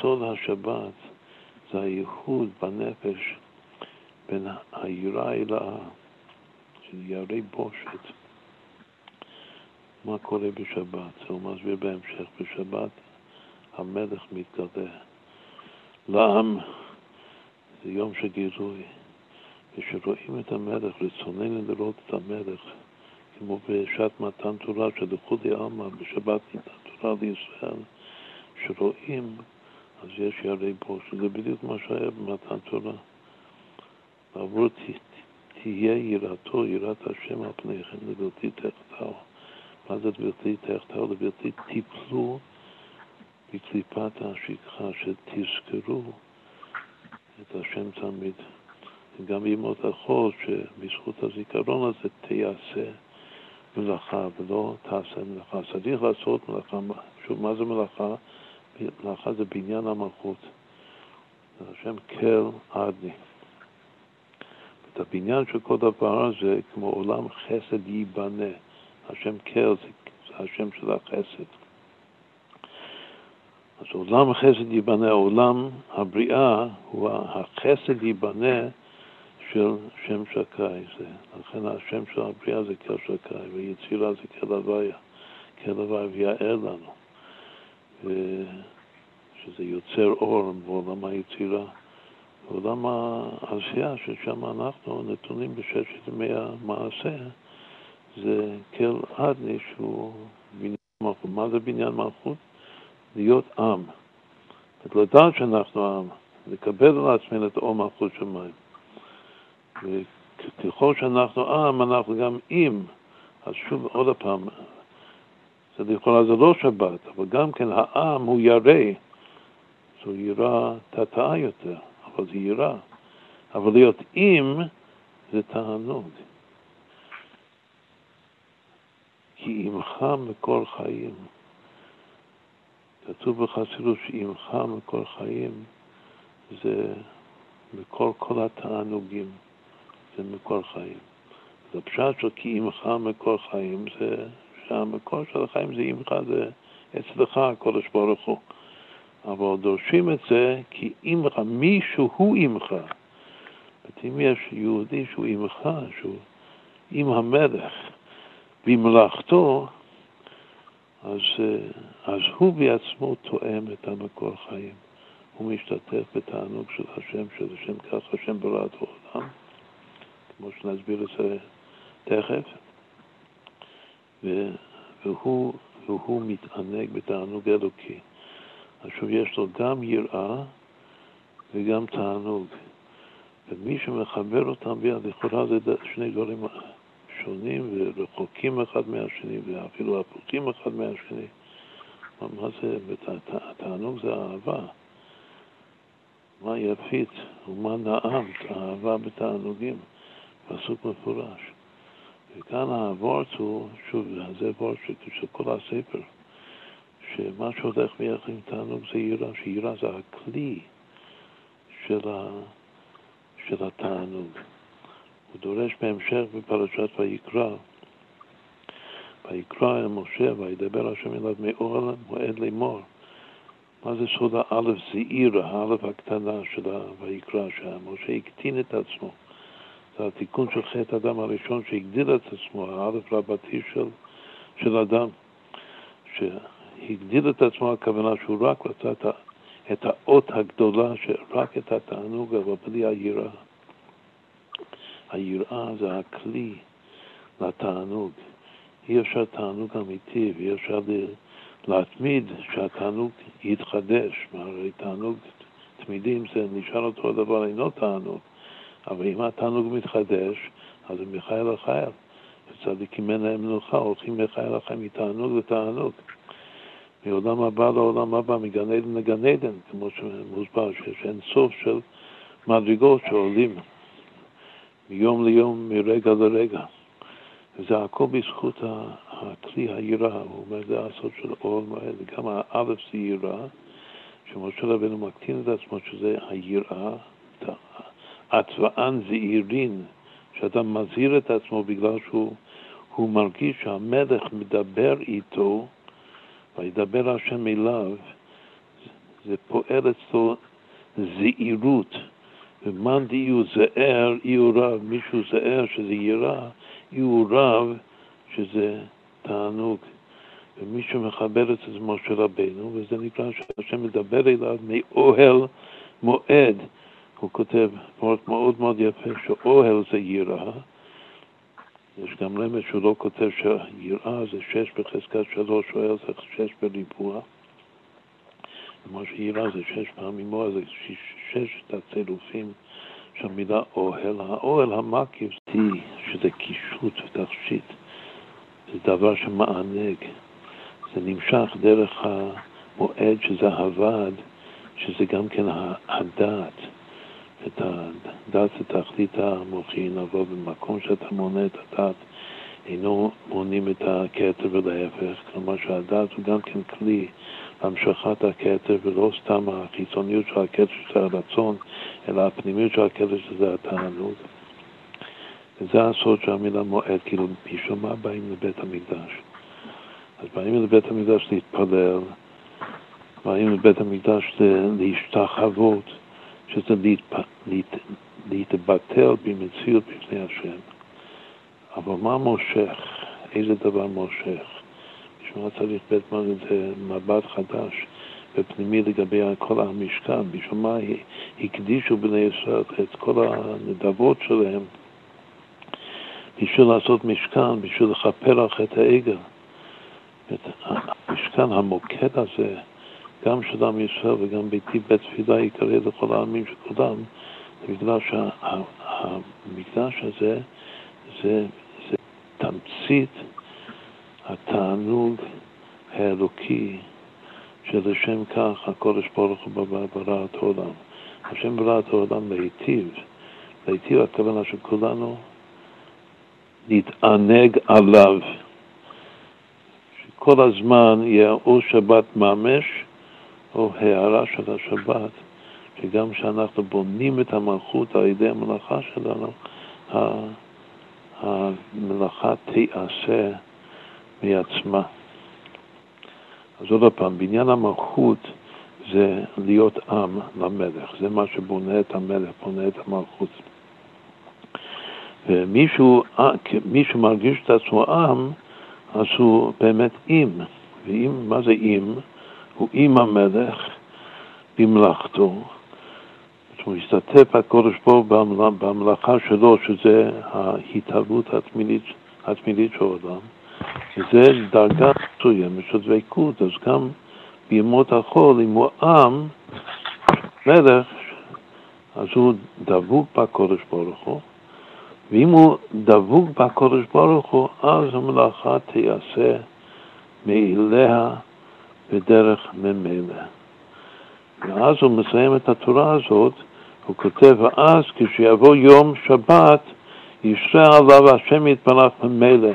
סוד 0.00 0.22
השבת, 0.22 0.92
זה 1.72 1.80
הייחוד 1.80 2.48
בנפש 2.62 3.34
בין 4.28 4.46
היראה 4.72 5.32
אל 5.32 5.54
ירי 7.06 7.40
בושת. 7.40 8.12
מה 10.04 10.18
קורה 10.18 10.50
בשבת? 10.50 11.14
זה 11.18 11.26
הוא 11.28 11.40
מסביר 11.40 11.76
בהמשך. 11.76 12.24
בשבת 12.40 12.90
המלך 13.76 14.22
מתגלה. 14.32 14.90
לעם 16.08 16.58
זה 17.84 17.90
יום 17.90 18.12
של 18.14 18.28
גילוי. 18.28 18.82
כשרואים 19.76 20.40
את 20.40 20.52
המלך, 20.52 20.94
רצוננו 21.02 21.62
לראות 21.68 21.94
את 22.06 22.14
המלך, 22.14 22.60
כמו 23.38 23.58
בשעת 23.68 24.20
מתן 24.20 24.56
תורה, 24.56 24.88
שלכולי 24.98 25.50
עלמא, 25.50 25.88
בשבת 25.88 26.40
ניתן 26.54 26.70
תורה 27.00 27.14
לישראל, 27.20 27.82
שרואים, 28.64 29.36
אז 30.02 30.08
יש 30.18 30.34
ירי 30.44 30.72
בו, 30.86 30.98
שזה 31.10 31.28
בדיוק 31.28 31.64
מה 31.64 31.76
שהיה 31.86 32.10
במתן 32.10 32.58
תורה. 32.70 32.92
ועבור 34.36 34.68
תהיה 35.64 35.96
יראתו, 35.96 36.66
יראת 36.66 36.96
השם 37.06 37.42
על 37.42 37.50
פניכם, 37.56 37.96
לבלתי 38.08 38.50
תחתיו. 38.50 39.12
מה 39.90 39.98
זה 39.98 40.08
לבלתי 40.08 40.56
תחתיו? 40.56 41.12
לבלתי 41.12 41.50
תיפלו 41.66 42.38
בקליפת 43.54 44.12
השכחה, 44.20 44.88
שתזכרו 44.92 46.02
את 47.42 47.56
השם 47.56 47.90
תמיד. 47.90 48.34
גם 49.26 49.42
בימות 49.42 49.84
החול, 49.84 50.32
שבזכות 50.44 51.22
הזיכרון 51.22 51.90
הזה 51.90 52.08
תיעשה 52.28 52.90
מלאכה 53.76 54.28
ולא 54.38 54.74
תעשה 54.82 55.24
מלאכה. 55.26 55.60
צריך 55.72 56.02
לעשות 56.02 56.48
מלאכה, 56.48 56.78
שוב, 57.26 57.42
מה 57.42 57.54
זה 57.54 57.64
מלאכה? 57.64 58.14
מלאכה 59.04 59.32
זה 59.32 59.44
בניין 59.44 59.86
המלכות. 59.86 60.38
השם 61.60 61.96
כל 62.08 62.50
עדני. 62.70 63.12
את 64.94 65.00
הבניין 65.00 65.44
של 65.52 65.60
כל 65.60 65.76
דבר 65.76 66.24
הזה, 66.24 66.60
כמו 66.74 66.90
עולם 66.90 67.28
חסד 67.28 67.88
ייבנה. 67.88 68.52
השם 69.10 69.34
כל 69.52 69.74
זה, 69.74 69.88
זה 70.28 70.34
השם 70.44 70.68
של 70.80 70.92
החסד. 70.92 71.44
אז 73.80 73.86
עולם 73.92 74.34
חסד 74.34 74.72
ייבנה, 74.72 75.10
עולם 75.10 75.68
הבריאה 75.90 76.66
הוא 76.90 77.10
החסד 77.10 78.02
ייבנה 78.02 78.68
של 79.52 79.76
שם 80.06 80.22
שקי. 80.32 80.62
זה, 80.98 81.06
לכן 81.40 81.66
השם 81.66 82.02
של 82.14 82.20
הבריאה 82.22 82.62
זה 82.64 82.74
כל 82.86 82.96
שקי, 82.98 83.34
ויצירה 83.54 84.12
זה 84.12 84.40
כל 84.40 84.54
הוויה, 84.54 84.96
כל 85.64 85.70
הוויה 85.70 86.06
ויער 86.12 86.56
לנו. 86.56 86.94
שזה 89.44 89.64
יוצר 89.64 90.06
אור 90.06 90.52
בעולם 90.66 91.04
היצירה. 91.04 91.64
בעולם 92.50 92.86
העשייה, 92.86 93.94
ששם 93.96 94.44
אנחנו 94.44 95.02
נתונים 95.02 95.54
בששת 95.54 96.08
ימי 96.08 96.28
המעשה, 96.32 97.16
זה 98.16 98.56
כל 98.76 99.00
עדני 99.16 99.58
שהוא 99.58 100.12
בניין 100.58 100.76
מלכות. 101.02 101.30
מה 101.30 101.48
זה 101.48 101.58
בניין 101.58 101.88
מלכות? 101.88 102.36
להיות 103.16 103.44
עם. 103.58 103.82
לדעת 104.94 105.34
שאנחנו 105.36 105.98
עם, 105.98 106.08
לקבל 106.52 106.98
על 106.98 107.14
עצמנו 107.14 107.46
את 107.46 107.56
אור 107.56 107.74
מלכות 107.74 108.12
שמיים. 108.18 108.52
וככל 109.82 110.94
שאנחנו 110.94 111.54
עם, 111.54 111.82
אנחנו 111.82 112.16
גם 112.16 112.38
עם. 112.50 112.82
אז 113.46 113.54
שוב, 113.68 113.86
עוד 113.86 114.16
פעם, 114.16 114.44
זה 115.78 115.84
לכאורה 115.84 116.24
זה 116.24 116.32
לא 116.32 116.54
שבת, 116.62 117.00
אבל 117.16 117.26
גם 117.26 117.52
כן 117.52 117.68
העם 117.72 118.22
הוא 118.22 118.40
ירא, 118.40 118.92
זו 120.04 120.14
יראה 120.14 120.72
תתאה 120.90 121.36
יותר, 121.38 121.76
אבל 122.16 122.26
זה 122.26 122.36
יראה. 122.36 122.76
אבל 123.54 123.72
להיות 123.72 123.96
עם 124.14 124.60
זה 125.32 125.42
תענוג. 125.42 126.08
כי 129.36 129.62
עמך 129.66 130.04
מקור 130.28 130.64
חיים. 130.76 131.14
כתוב 133.06 133.44
בחסידות 133.44 133.98
שעמך 134.06 134.54
מקור 134.68 135.04
חיים 135.18 135.64
זה 136.62 136.94
מקור 137.74 138.14
כל 138.18 138.42
התענוגים. 138.42 139.30
זה 140.16 140.22
מקור 140.22 140.62
חיים. 140.72 140.98
אז 141.72 141.78
הפשט 141.78 142.20
של 142.20 142.30
כי 142.36 142.58
עמך 142.58 142.86
מקור 142.86 143.38
חיים 143.50 143.84
זה 144.00 144.26
שהמקור 144.68 145.24
של 145.32 145.44
החיים 145.44 145.74
זה 145.74 145.82
עמך, 145.82 146.14
זה 146.28 146.50
אצלך 146.98 147.38
הקודש 147.38 147.84
ברוך 147.94 148.20
הוא. 148.24 148.38
אבל 149.24 149.56
דורשים 149.60 150.10
את 150.12 150.18
זה 150.30 150.60
כי 150.70 150.92
עמך, 151.02 151.38
מישהו 151.38 152.10
הוא 152.16 152.36
עמך. 152.36 152.74
אם 154.04 154.20
יש 154.20 154.38
יהודי 154.52 155.06
שהוא 155.12 155.26
עמך, 155.26 155.68
שהוא 156.00 156.16
עם 156.90 157.08
המלך, 157.08 157.72
במלאכתו, 158.66 159.66
אז, 161.02 161.20
אה, 161.38 161.56
אז 162.04 162.20
הוא 162.38 162.54
בעצמו 162.54 163.14
תואם 163.14 163.64
את 163.72 163.88
המקור 163.88 164.34
חיים. 164.48 164.74
הוא 165.36 165.52
משתתף 165.52 166.04
בתענוג 166.14 166.70
של 166.76 166.84
השם, 166.96 167.24
שלשם 167.38 167.78
כך 167.78 168.14
השם 168.14 168.40
ברא 168.40 168.66
העולם, 168.80 169.28
כמו 170.36 170.48
שנסביר 170.60 171.02
את 171.02 171.08
זה 171.18 171.36
תכף, 172.04 172.44
והוא, 175.04 175.54
והוא 175.86 176.22
מתענג 176.26 176.90
בתענוג 176.92 177.48
אלוקי. 177.48 177.98
עכשיו 178.84 179.10
יש 179.10 179.36
לו 179.36 179.46
גם 179.58 179.82
יראה 179.82 180.42
וגם 181.54 181.86
תענוג. 181.86 182.46
ומי 183.48 183.78
שמחבר 183.78 184.48
אותם 184.48 184.80
ביד, 184.80 185.06
לכאורה 185.06 185.46
זה 185.46 185.58
שני 185.94 186.10
דברים 186.10 186.44
שונים 187.24 187.92
ורחוקים 187.96 188.60
אחד 188.60 188.88
מהשני 188.88 189.38
ואפילו 189.46 190.00
הפוכים 190.00 190.48
אחד 190.48 190.74
מהשני. 190.74 191.26
מה 192.20 192.48
זה, 192.62 192.78
התענוג 193.32 194.00
זה 194.02 194.14
אהבה. 194.14 194.66
מה 196.42 196.58
יפית 196.58 197.10
ומה 197.48 197.76
נעמת, 197.76 198.50
אהבה 198.50 198.96
בתענוגים, 198.98 199.76
פסוק 200.48 200.84
מפורש. 200.84 201.40
וכאן 202.38 202.68
הוורט 202.68 203.32
הוא, 203.38 203.68
שוב, 203.90 204.06
זה 204.40 204.50
וורט 204.60 204.78
של 205.20 205.26
כל 205.32 205.44
הספר, 205.52 206.00
שמה 207.16 207.50
שהולך 207.60 207.90
ביחד 207.98 208.28
עם 208.28 208.40
תענוג 208.44 208.82
זה 208.92 208.98
יראה, 208.98 209.28
שיראה 209.42 209.74
זה 209.80 209.86
הכלי 209.88 210.58
של, 211.86 212.08
ה, 212.08 212.28
של 213.48 213.64
התענוג. 213.64 214.28
הוא 215.32 215.40
דורש 215.40 215.72
בהמשך 215.80 216.22
בפרשת 216.34 216.90
ויקרא, 216.98 217.50
ויקרא 219.30 219.78
אל 219.78 219.86
משה 219.86 220.32
וידבר 220.38 220.92
השם 220.92 221.12
אליו 221.12 221.34
מאוהל 221.38 221.94
מועד 222.06 222.38
לאמור. 222.38 222.80
מה 223.84 223.94
זה 223.94 224.04
סוד 224.18 224.32
האלף 224.34 224.78
זעירה, 224.92 225.46
האלף 225.46 225.84
הקטנה 225.84 226.40
של 226.54 226.62
ויקרא, 227.00 227.48
שמשה 227.50 228.12
הקטין 228.12 228.60
את 228.60 228.74
עצמו. 228.74 229.10
זה 229.98 230.06
התיקון 230.06 230.46
של 230.54 230.62
חטא 230.62 230.96
אדם 230.96 231.18
הראשון 231.18 231.62
שהגדיל 231.70 232.14
את 232.14 232.20
עצמו, 232.26 232.70
האלף 232.70 233.12
רבתי 233.12 233.62
של, 233.72 233.86
של 234.56 234.76
אדם, 234.76 235.08
שהגדיל 236.86 237.30
את 237.30 237.42
עצמו, 237.42 237.72
הכוונה 237.72 238.10
שהוא 238.24 238.46
רק 238.46 238.66
רצה 238.66 238.92
את, 238.92 239.06
את 239.72 239.84
האות 239.84 240.30
הגדולה, 240.30 240.92
רק 241.30 241.58
את 241.58 241.72
התענוג, 241.72 242.34
אבל 242.34 242.54
בלי 242.66 242.84
היראה. 242.84 243.30
היראה 245.10 245.74
זה 245.78 245.98
הכלי 245.98 246.54
לתענוג. 247.40 248.10
אי 248.88 249.00
אפשר 249.00 249.24
תענוג 249.24 249.70
אמיתי 249.76 250.32
ואי 250.36 250.54
אפשר 250.54 250.80
להתמיד 251.68 252.32
שהתענוג 252.54 253.10
יתחדש. 253.44 254.28
הרי 254.32 254.70
תענוג 254.76 255.16
תמידי, 255.84 256.16
אם 256.16 256.24
זה 256.34 256.46
נשאר 256.52 256.84
אותו 256.84 257.12
דבר, 257.12 257.46
אינו 257.46 257.70
תענוג. 257.70 258.18
אבל 258.86 259.06
אם 259.06 259.20
התענוג 259.20 259.72
מתחדש, 259.72 260.36
אז 260.88 260.98
זה 260.98 261.04
מחייל 261.12 261.42
לחייל. 261.42 261.90
וצדיקים 262.50 263.10
אין 263.10 263.20
להם 263.20 263.42
מנוחה, 263.42 263.76
הולכים 263.76 264.18
מחייל 264.18 264.56
לחייל 264.56 264.78
מתענוג 264.78 265.38
לתענוג. 265.38 265.92
מעולם 267.06 267.42
הבא 267.42 267.70
לעולם 267.70 268.14
הבא, 268.14 268.36
מגן 268.36 268.72
עדן 268.72 268.94
לגן 268.94 269.26
עדן, 269.26 269.52
כמו 269.70 269.88
שמוסבר, 269.90 270.72
שיש 270.72 271.04
אין 271.04 271.20
סוף 271.34 271.52
של 271.62 271.80
מדרגות 272.46 273.00
שעולים 273.08 273.54
מיום 274.90 275.24
ליום, 275.24 275.68
מרגע 275.68 276.12
לרגע. 276.14 276.60
וזה 277.58 277.78
הכל 277.78 278.06
בזכות 278.06 278.60
הכלי 279.10 279.72
היראה, 279.72 280.22
הוא 280.22 280.44
אומר, 280.46 280.60
זה 280.68 280.80
הסוד 280.80 281.10
של 281.22 281.32
אור 281.44 281.62
מועד, 281.68 281.94
וגם 281.98 282.24
האלף 282.26 282.78
זה 282.92 282.98
יראה, 282.98 283.46
שמשה 284.32 284.66
רבנו 284.66 284.98
מקטין 284.98 285.42
את 285.42 285.48
עצמו, 285.48 285.78
שזה 285.90 286.16
היראה, 286.28 286.92
הצבען 288.30 289.00
זעירין, 289.08 289.82
שאדם 290.38 290.74
מזהיר 290.74 291.18
את 291.18 291.30
עצמו 291.30 291.64
בגלל 291.64 291.98
שהוא 292.08 293.10
מרגיש 293.10 293.56
שהמלך 293.62 294.22
מדבר 294.32 295.00
איתו, 295.00 295.66
וידבר 296.58 297.10
השם 297.10 297.46
אליו, 297.46 297.92
זה 299.26 299.34
פועל 299.48 299.90
אצלו 299.90 300.36
זעירות. 300.98 301.94
ומאן 302.66 303.06
דיו 303.06 303.42
זער, 303.44 304.14
איהו 304.24 304.52
רב, 304.54 304.80
מישהו 304.82 305.20
זער 305.32 305.64
שזה 305.74 305.92
יירא, 305.92 306.40
איהו 306.92 307.26
רב 307.30 307.76
שזה 308.34 308.80
תענוג. 309.22 309.78
ומי 310.62 310.82
שמחבר 310.82 311.52
את 311.52 311.58
זה 311.58 311.80
משה 311.80 312.14
רבנו, 312.14 312.72
וזה 312.74 313.04
נקרא 313.04 313.30
שהשם 313.30 313.82
מדבר 313.82 314.28
אליו 314.28 314.56
מאוהל 314.68 315.40
מועד. 316.02 316.56
הוא 317.18 317.30
כותב 317.32 317.70
פורט 317.98 318.28
מאוד 318.28 318.54
מאוד 318.60 318.80
יפה 318.80 319.10
שאוהל 319.26 319.82
זה 319.92 319.98
יראה. 319.98 320.52
יש 321.98 322.10
גם 322.20 322.38
רמז 322.38 322.62
שהוא 322.68 322.82
לא 322.82 322.94
כותב 322.98 323.28
שיראה 323.30 324.24
זה 324.32 324.38
שש 324.52 324.72
בחזקת 324.78 325.24
שלוש, 325.34 325.66
אוהל 325.74 325.96
זה 326.06 326.12
שש 326.36 326.50
בריבוע. 326.62 327.20
כמו 328.84 329.06
שיראה 329.06 329.50
זה 329.50 329.60
שש 329.74 329.88
פעמים 329.94 330.32
אוהל, 330.32 330.52
זה 330.52 330.60
ששת 331.30 331.74
הצילופים 331.74 332.52
של 333.18 333.26
המילה 333.26 333.62
אוהל. 333.76 334.20
האוהל 334.20 334.72
המקיף 334.72 335.32
זה 335.52 335.60
שזה 336.06 336.30
קישוט 336.30 336.94
ותכשיט. 337.04 337.64
זה 338.72 338.78
דבר 338.84 339.14
שמענג. 339.14 339.96
זה 340.94 341.00
נמשך 341.00 341.56
דרך 341.60 341.90
המועד 342.02 343.18
שזה 343.22 343.48
הוועד, 343.48 344.14
שזה 344.76 345.04
גם 345.04 345.28
כן 345.28 345.44
הדעת. 345.88 346.60
את 347.46 347.60
הדעת 347.60 348.50
זה 348.58 348.64
תכלית 348.64 349.18
המוחי, 349.18 349.88
נבוא 349.88 350.24
במקום 350.24 350.80
שאתה 350.80 351.06
מונה 351.12 351.46
את 351.46 351.56
הדעת, 351.72 351.94
אינו 352.66 353.10
מונים 353.28 353.68
את 353.68 353.82
הכתר 353.82 354.48
ולהפך, 354.50 355.18
כלומר 355.32 355.56
שהדעת 355.56 356.12
הוא 356.12 356.24
גם 356.24 356.40
כן 356.40 356.62
כלי 356.62 357.06
להמשכת 357.62 358.24
הכתר, 358.24 358.76
ולא 358.82 359.10
סתם 359.22 359.44
החיצוניות 359.48 360.24
של 360.26 360.40
הכתר 360.40 360.64
שזה 360.66 361.00
הרצון, 361.00 361.56
אלא 362.08 362.26
הפנימיות 362.26 362.72
של 362.72 362.80
הכתר 362.80 363.18
שזה 363.18 363.54
התענוג. 363.54 364.14
וזה 365.60 365.84
הסוד 365.84 366.20
של 366.22 366.30
המילה 366.30 366.62
מועד, 366.62 367.00
כאילו 367.04 367.26
בשביל 367.46 367.78
מה 367.82 367.94
באים 367.94 368.32
לבית 368.32 368.58
המקדש? 368.58 369.12
אז 370.22 370.28
באים 370.34 370.62
לבית 370.62 370.84
המקדש 370.90 371.28
להתפלל, 371.32 372.00
באים 373.24 373.50
לבית 373.50 373.80
המקדש 373.80 374.36
להשתחוות, 374.78 375.84
שזה. 376.54 377.00
להתבטל 378.30 379.14
במציאות 379.24 379.82
בפני 379.84 380.20
השם. 380.20 380.56
אבל 381.76 381.94
מה 382.02 382.18
מושך? 382.18 382.78
איזה 383.34 383.54
דבר 383.54 383.86
מושך? 383.86 384.46
בשביל 385.22 385.44
מה 385.44 385.50
צריך 385.58 385.82
בית 385.90 386.02
זה 386.48 386.72
מבט 386.88 387.24
חדש 387.26 387.86
ופנימי 388.34 388.82
לגבי 388.82 389.20
כל 389.38 389.60
המשכן? 389.60 390.22
בשביל 390.30 390.60
מה 390.60 390.76
הקדישו 391.40 391.96
בני 391.96 392.18
ישראל 392.18 392.62
את 392.82 392.96
כל 392.98 393.26
הנדבות 393.26 394.16
שלהם 394.26 394.62
בשביל 396.42 396.66
לעשות 396.66 397.04
משכן, 397.04 397.60
בשביל 397.60 397.88
לכפר 397.88 398.40
על 398.40 398.48
חטא 398.48 398.80
העגל. 398.80 399.16
המשכן, 400.64 401.52
המוקד 401.52 402.08
הזה, 402.14 402.56
גם 403.26 403.42
של 403.42 403.64
עם 403.64 403.80
ישראל 403.80 404.14
וגם 404.20 404.50
ביתי 404.50 404.78
בית 404.78 405.00
תפילה 405.00 405.40
יקרא 405.40 405.76
לכל 405.86 406.14
העמים 406.14 406.46
של 406.46 406.54
כולם, 406.68 406.96
זה 407.60 407.74
בגלל 407.74 407.98
שהמקדש 408.10 410.02
הזה 410.02 410.40
זה, 411.22 411.46
זה 411.90 411.96
תמצית 412.38 413.10
התענוג 414.26 415.14
האלוקי 415.92 416.78
שלשם 417.70 418.24
כך 418.24 418.68
הקודש 418.68 419.04
ברוך 419.16 419.38
הוא 419.44 419.66
ברא 419.94 420.24
את 420.24 420.34
העולם. 420.34 420.70
השם 421.24 421.56
ברא 421.56 421.78
את 421.78 421.88
העולם 421.88 422.32
להיטיב. 422.32 422.88
להיטיב 423.68 424.00
הכוונה 424.00 424.44
שכולנו 424.44 425.16
נתענג 426.68 427.58
עליו. 427.66 428.18
שכל 430.02 430.40
הזמן 430.40 431.02
יהיה 431.04 431.30
או 431.30 431.60
שבת 431.60 432.04
ממש 432.16 432.64
או 433.54 433.70
הערה 433.78 434.24
של 434.26 434.52
השבת, 434.54 435.10
שגם 435.80 436.10
כשאנחנו 436.10 436.62
בונים 436.62 437.20
את 437.20 437.32
המלכות 437.32 437.96
על 437.96 438.06
ידי 438.06 438.28
המלאכה 438.28 438.78
שלנו, 438.94 439.30
המלאכה 441.20 442.34
תיעשה 442.52 443.30
מעצמה. 444.22 444.82
אז 446.60 446.66
עוד 446.70 446.92
פעם, 446.92 447.18
בעניין 447.18 447.48
המלכות 447.48 448.18
זה 448.92 449.22
להיות 449.38 449.78
עם 449.88 450.18
למלך, 450.40 450.94
זה 451.00 451.08
מה 451.08 451.26
שבונה 451.26 451.80
את 451.80 451.94
המלך, 451.94 452.30
בונה 452.44 452.68
את 452.68 452.74
המלכות. 452.86 453.28
ומישהו 455.26 456.02
מישהו 456.64 456.98
מרגיש 456.98 457.38
את 457.44 457.50
עצמו 457.50 457.84
עם, 457.84 458.30
אז 458.94 459.06
הוא 459.18 459.52
באמת 459.60 459.90
עם. 460.06 460.30
ואם, 460.86 461.28
מה 461.28 461.42
זה 461.42 461.52
עם? 461.60 461.94
הוא 462.56 462.68
עם 462.72 462.98
המלך 462.98 463.68
במלאכתו. 464.58 465.34
הוא 466.64 466.76
משתתף 466.76 467.36
הקודש 467.36 467.74
ברוך 467.86 468.06
במלאכה 468.58 469.16
שלו, 469.28 469.56
שזה 469.66 470.10
ההתהוות 470.32 471.34
התמילית, 471.34 471.82
התמילית 472.26 472.72
של 472.72 472.84
העולם, 472.84 473.18
וזה 473.96 474.32
דרגה 474.50 474.92
מסוימת 475.20 475.64
של 475.70 475.78
דבקות, 475.78 476.42
אז 476.42 476.50
גם 476.66 476.88
בימות 477.50 477.92
החול, 477.92 478.40
אם 478.40 478.52
הוא 478.52 478.68
עם, 478.82 479.28
מלך, 480.46 480.86
אז 481.96 482.08
הוא 482.14 482.34
דבוק 482.64 483.06
בקודש 483.16 483.60
ברוך 483.70 484.00
הוא, 484.04 484.20
ואם 485.10 485.28
הוא 485.28 485.56
דבוק 485.74 486.28
בקודש 486.40 486.84
ברוך 486.94 487.26
הוא, 487.26 487.48
אז 487.62 487.94
המלאכה 487.94 488.56
תיעשה 488.72 489.36
מאליה 490.26 491.10
בדרך 491.94 492.40
ממילא. 492.54 493.22
ואז 494.48 494.76
הוא 494.80 494.90
מסיים 494.90 495.36
את 495.36 495.48
התורה 495.48 495.92
הזאת, 495.92 496.32
הוא 496.86 496.96
כותב, 496.96 497.40
ואז 497.40 497.84
כשיבוא 497.96 498.56
יום 498.56 498.92
שבת, 499.06 499.60
ישרה 500.24 500.76
עליו 500.76 501.14
השם 501.14 501.46
יתברך 501.46 501.92
ממילא. 502.02 502.52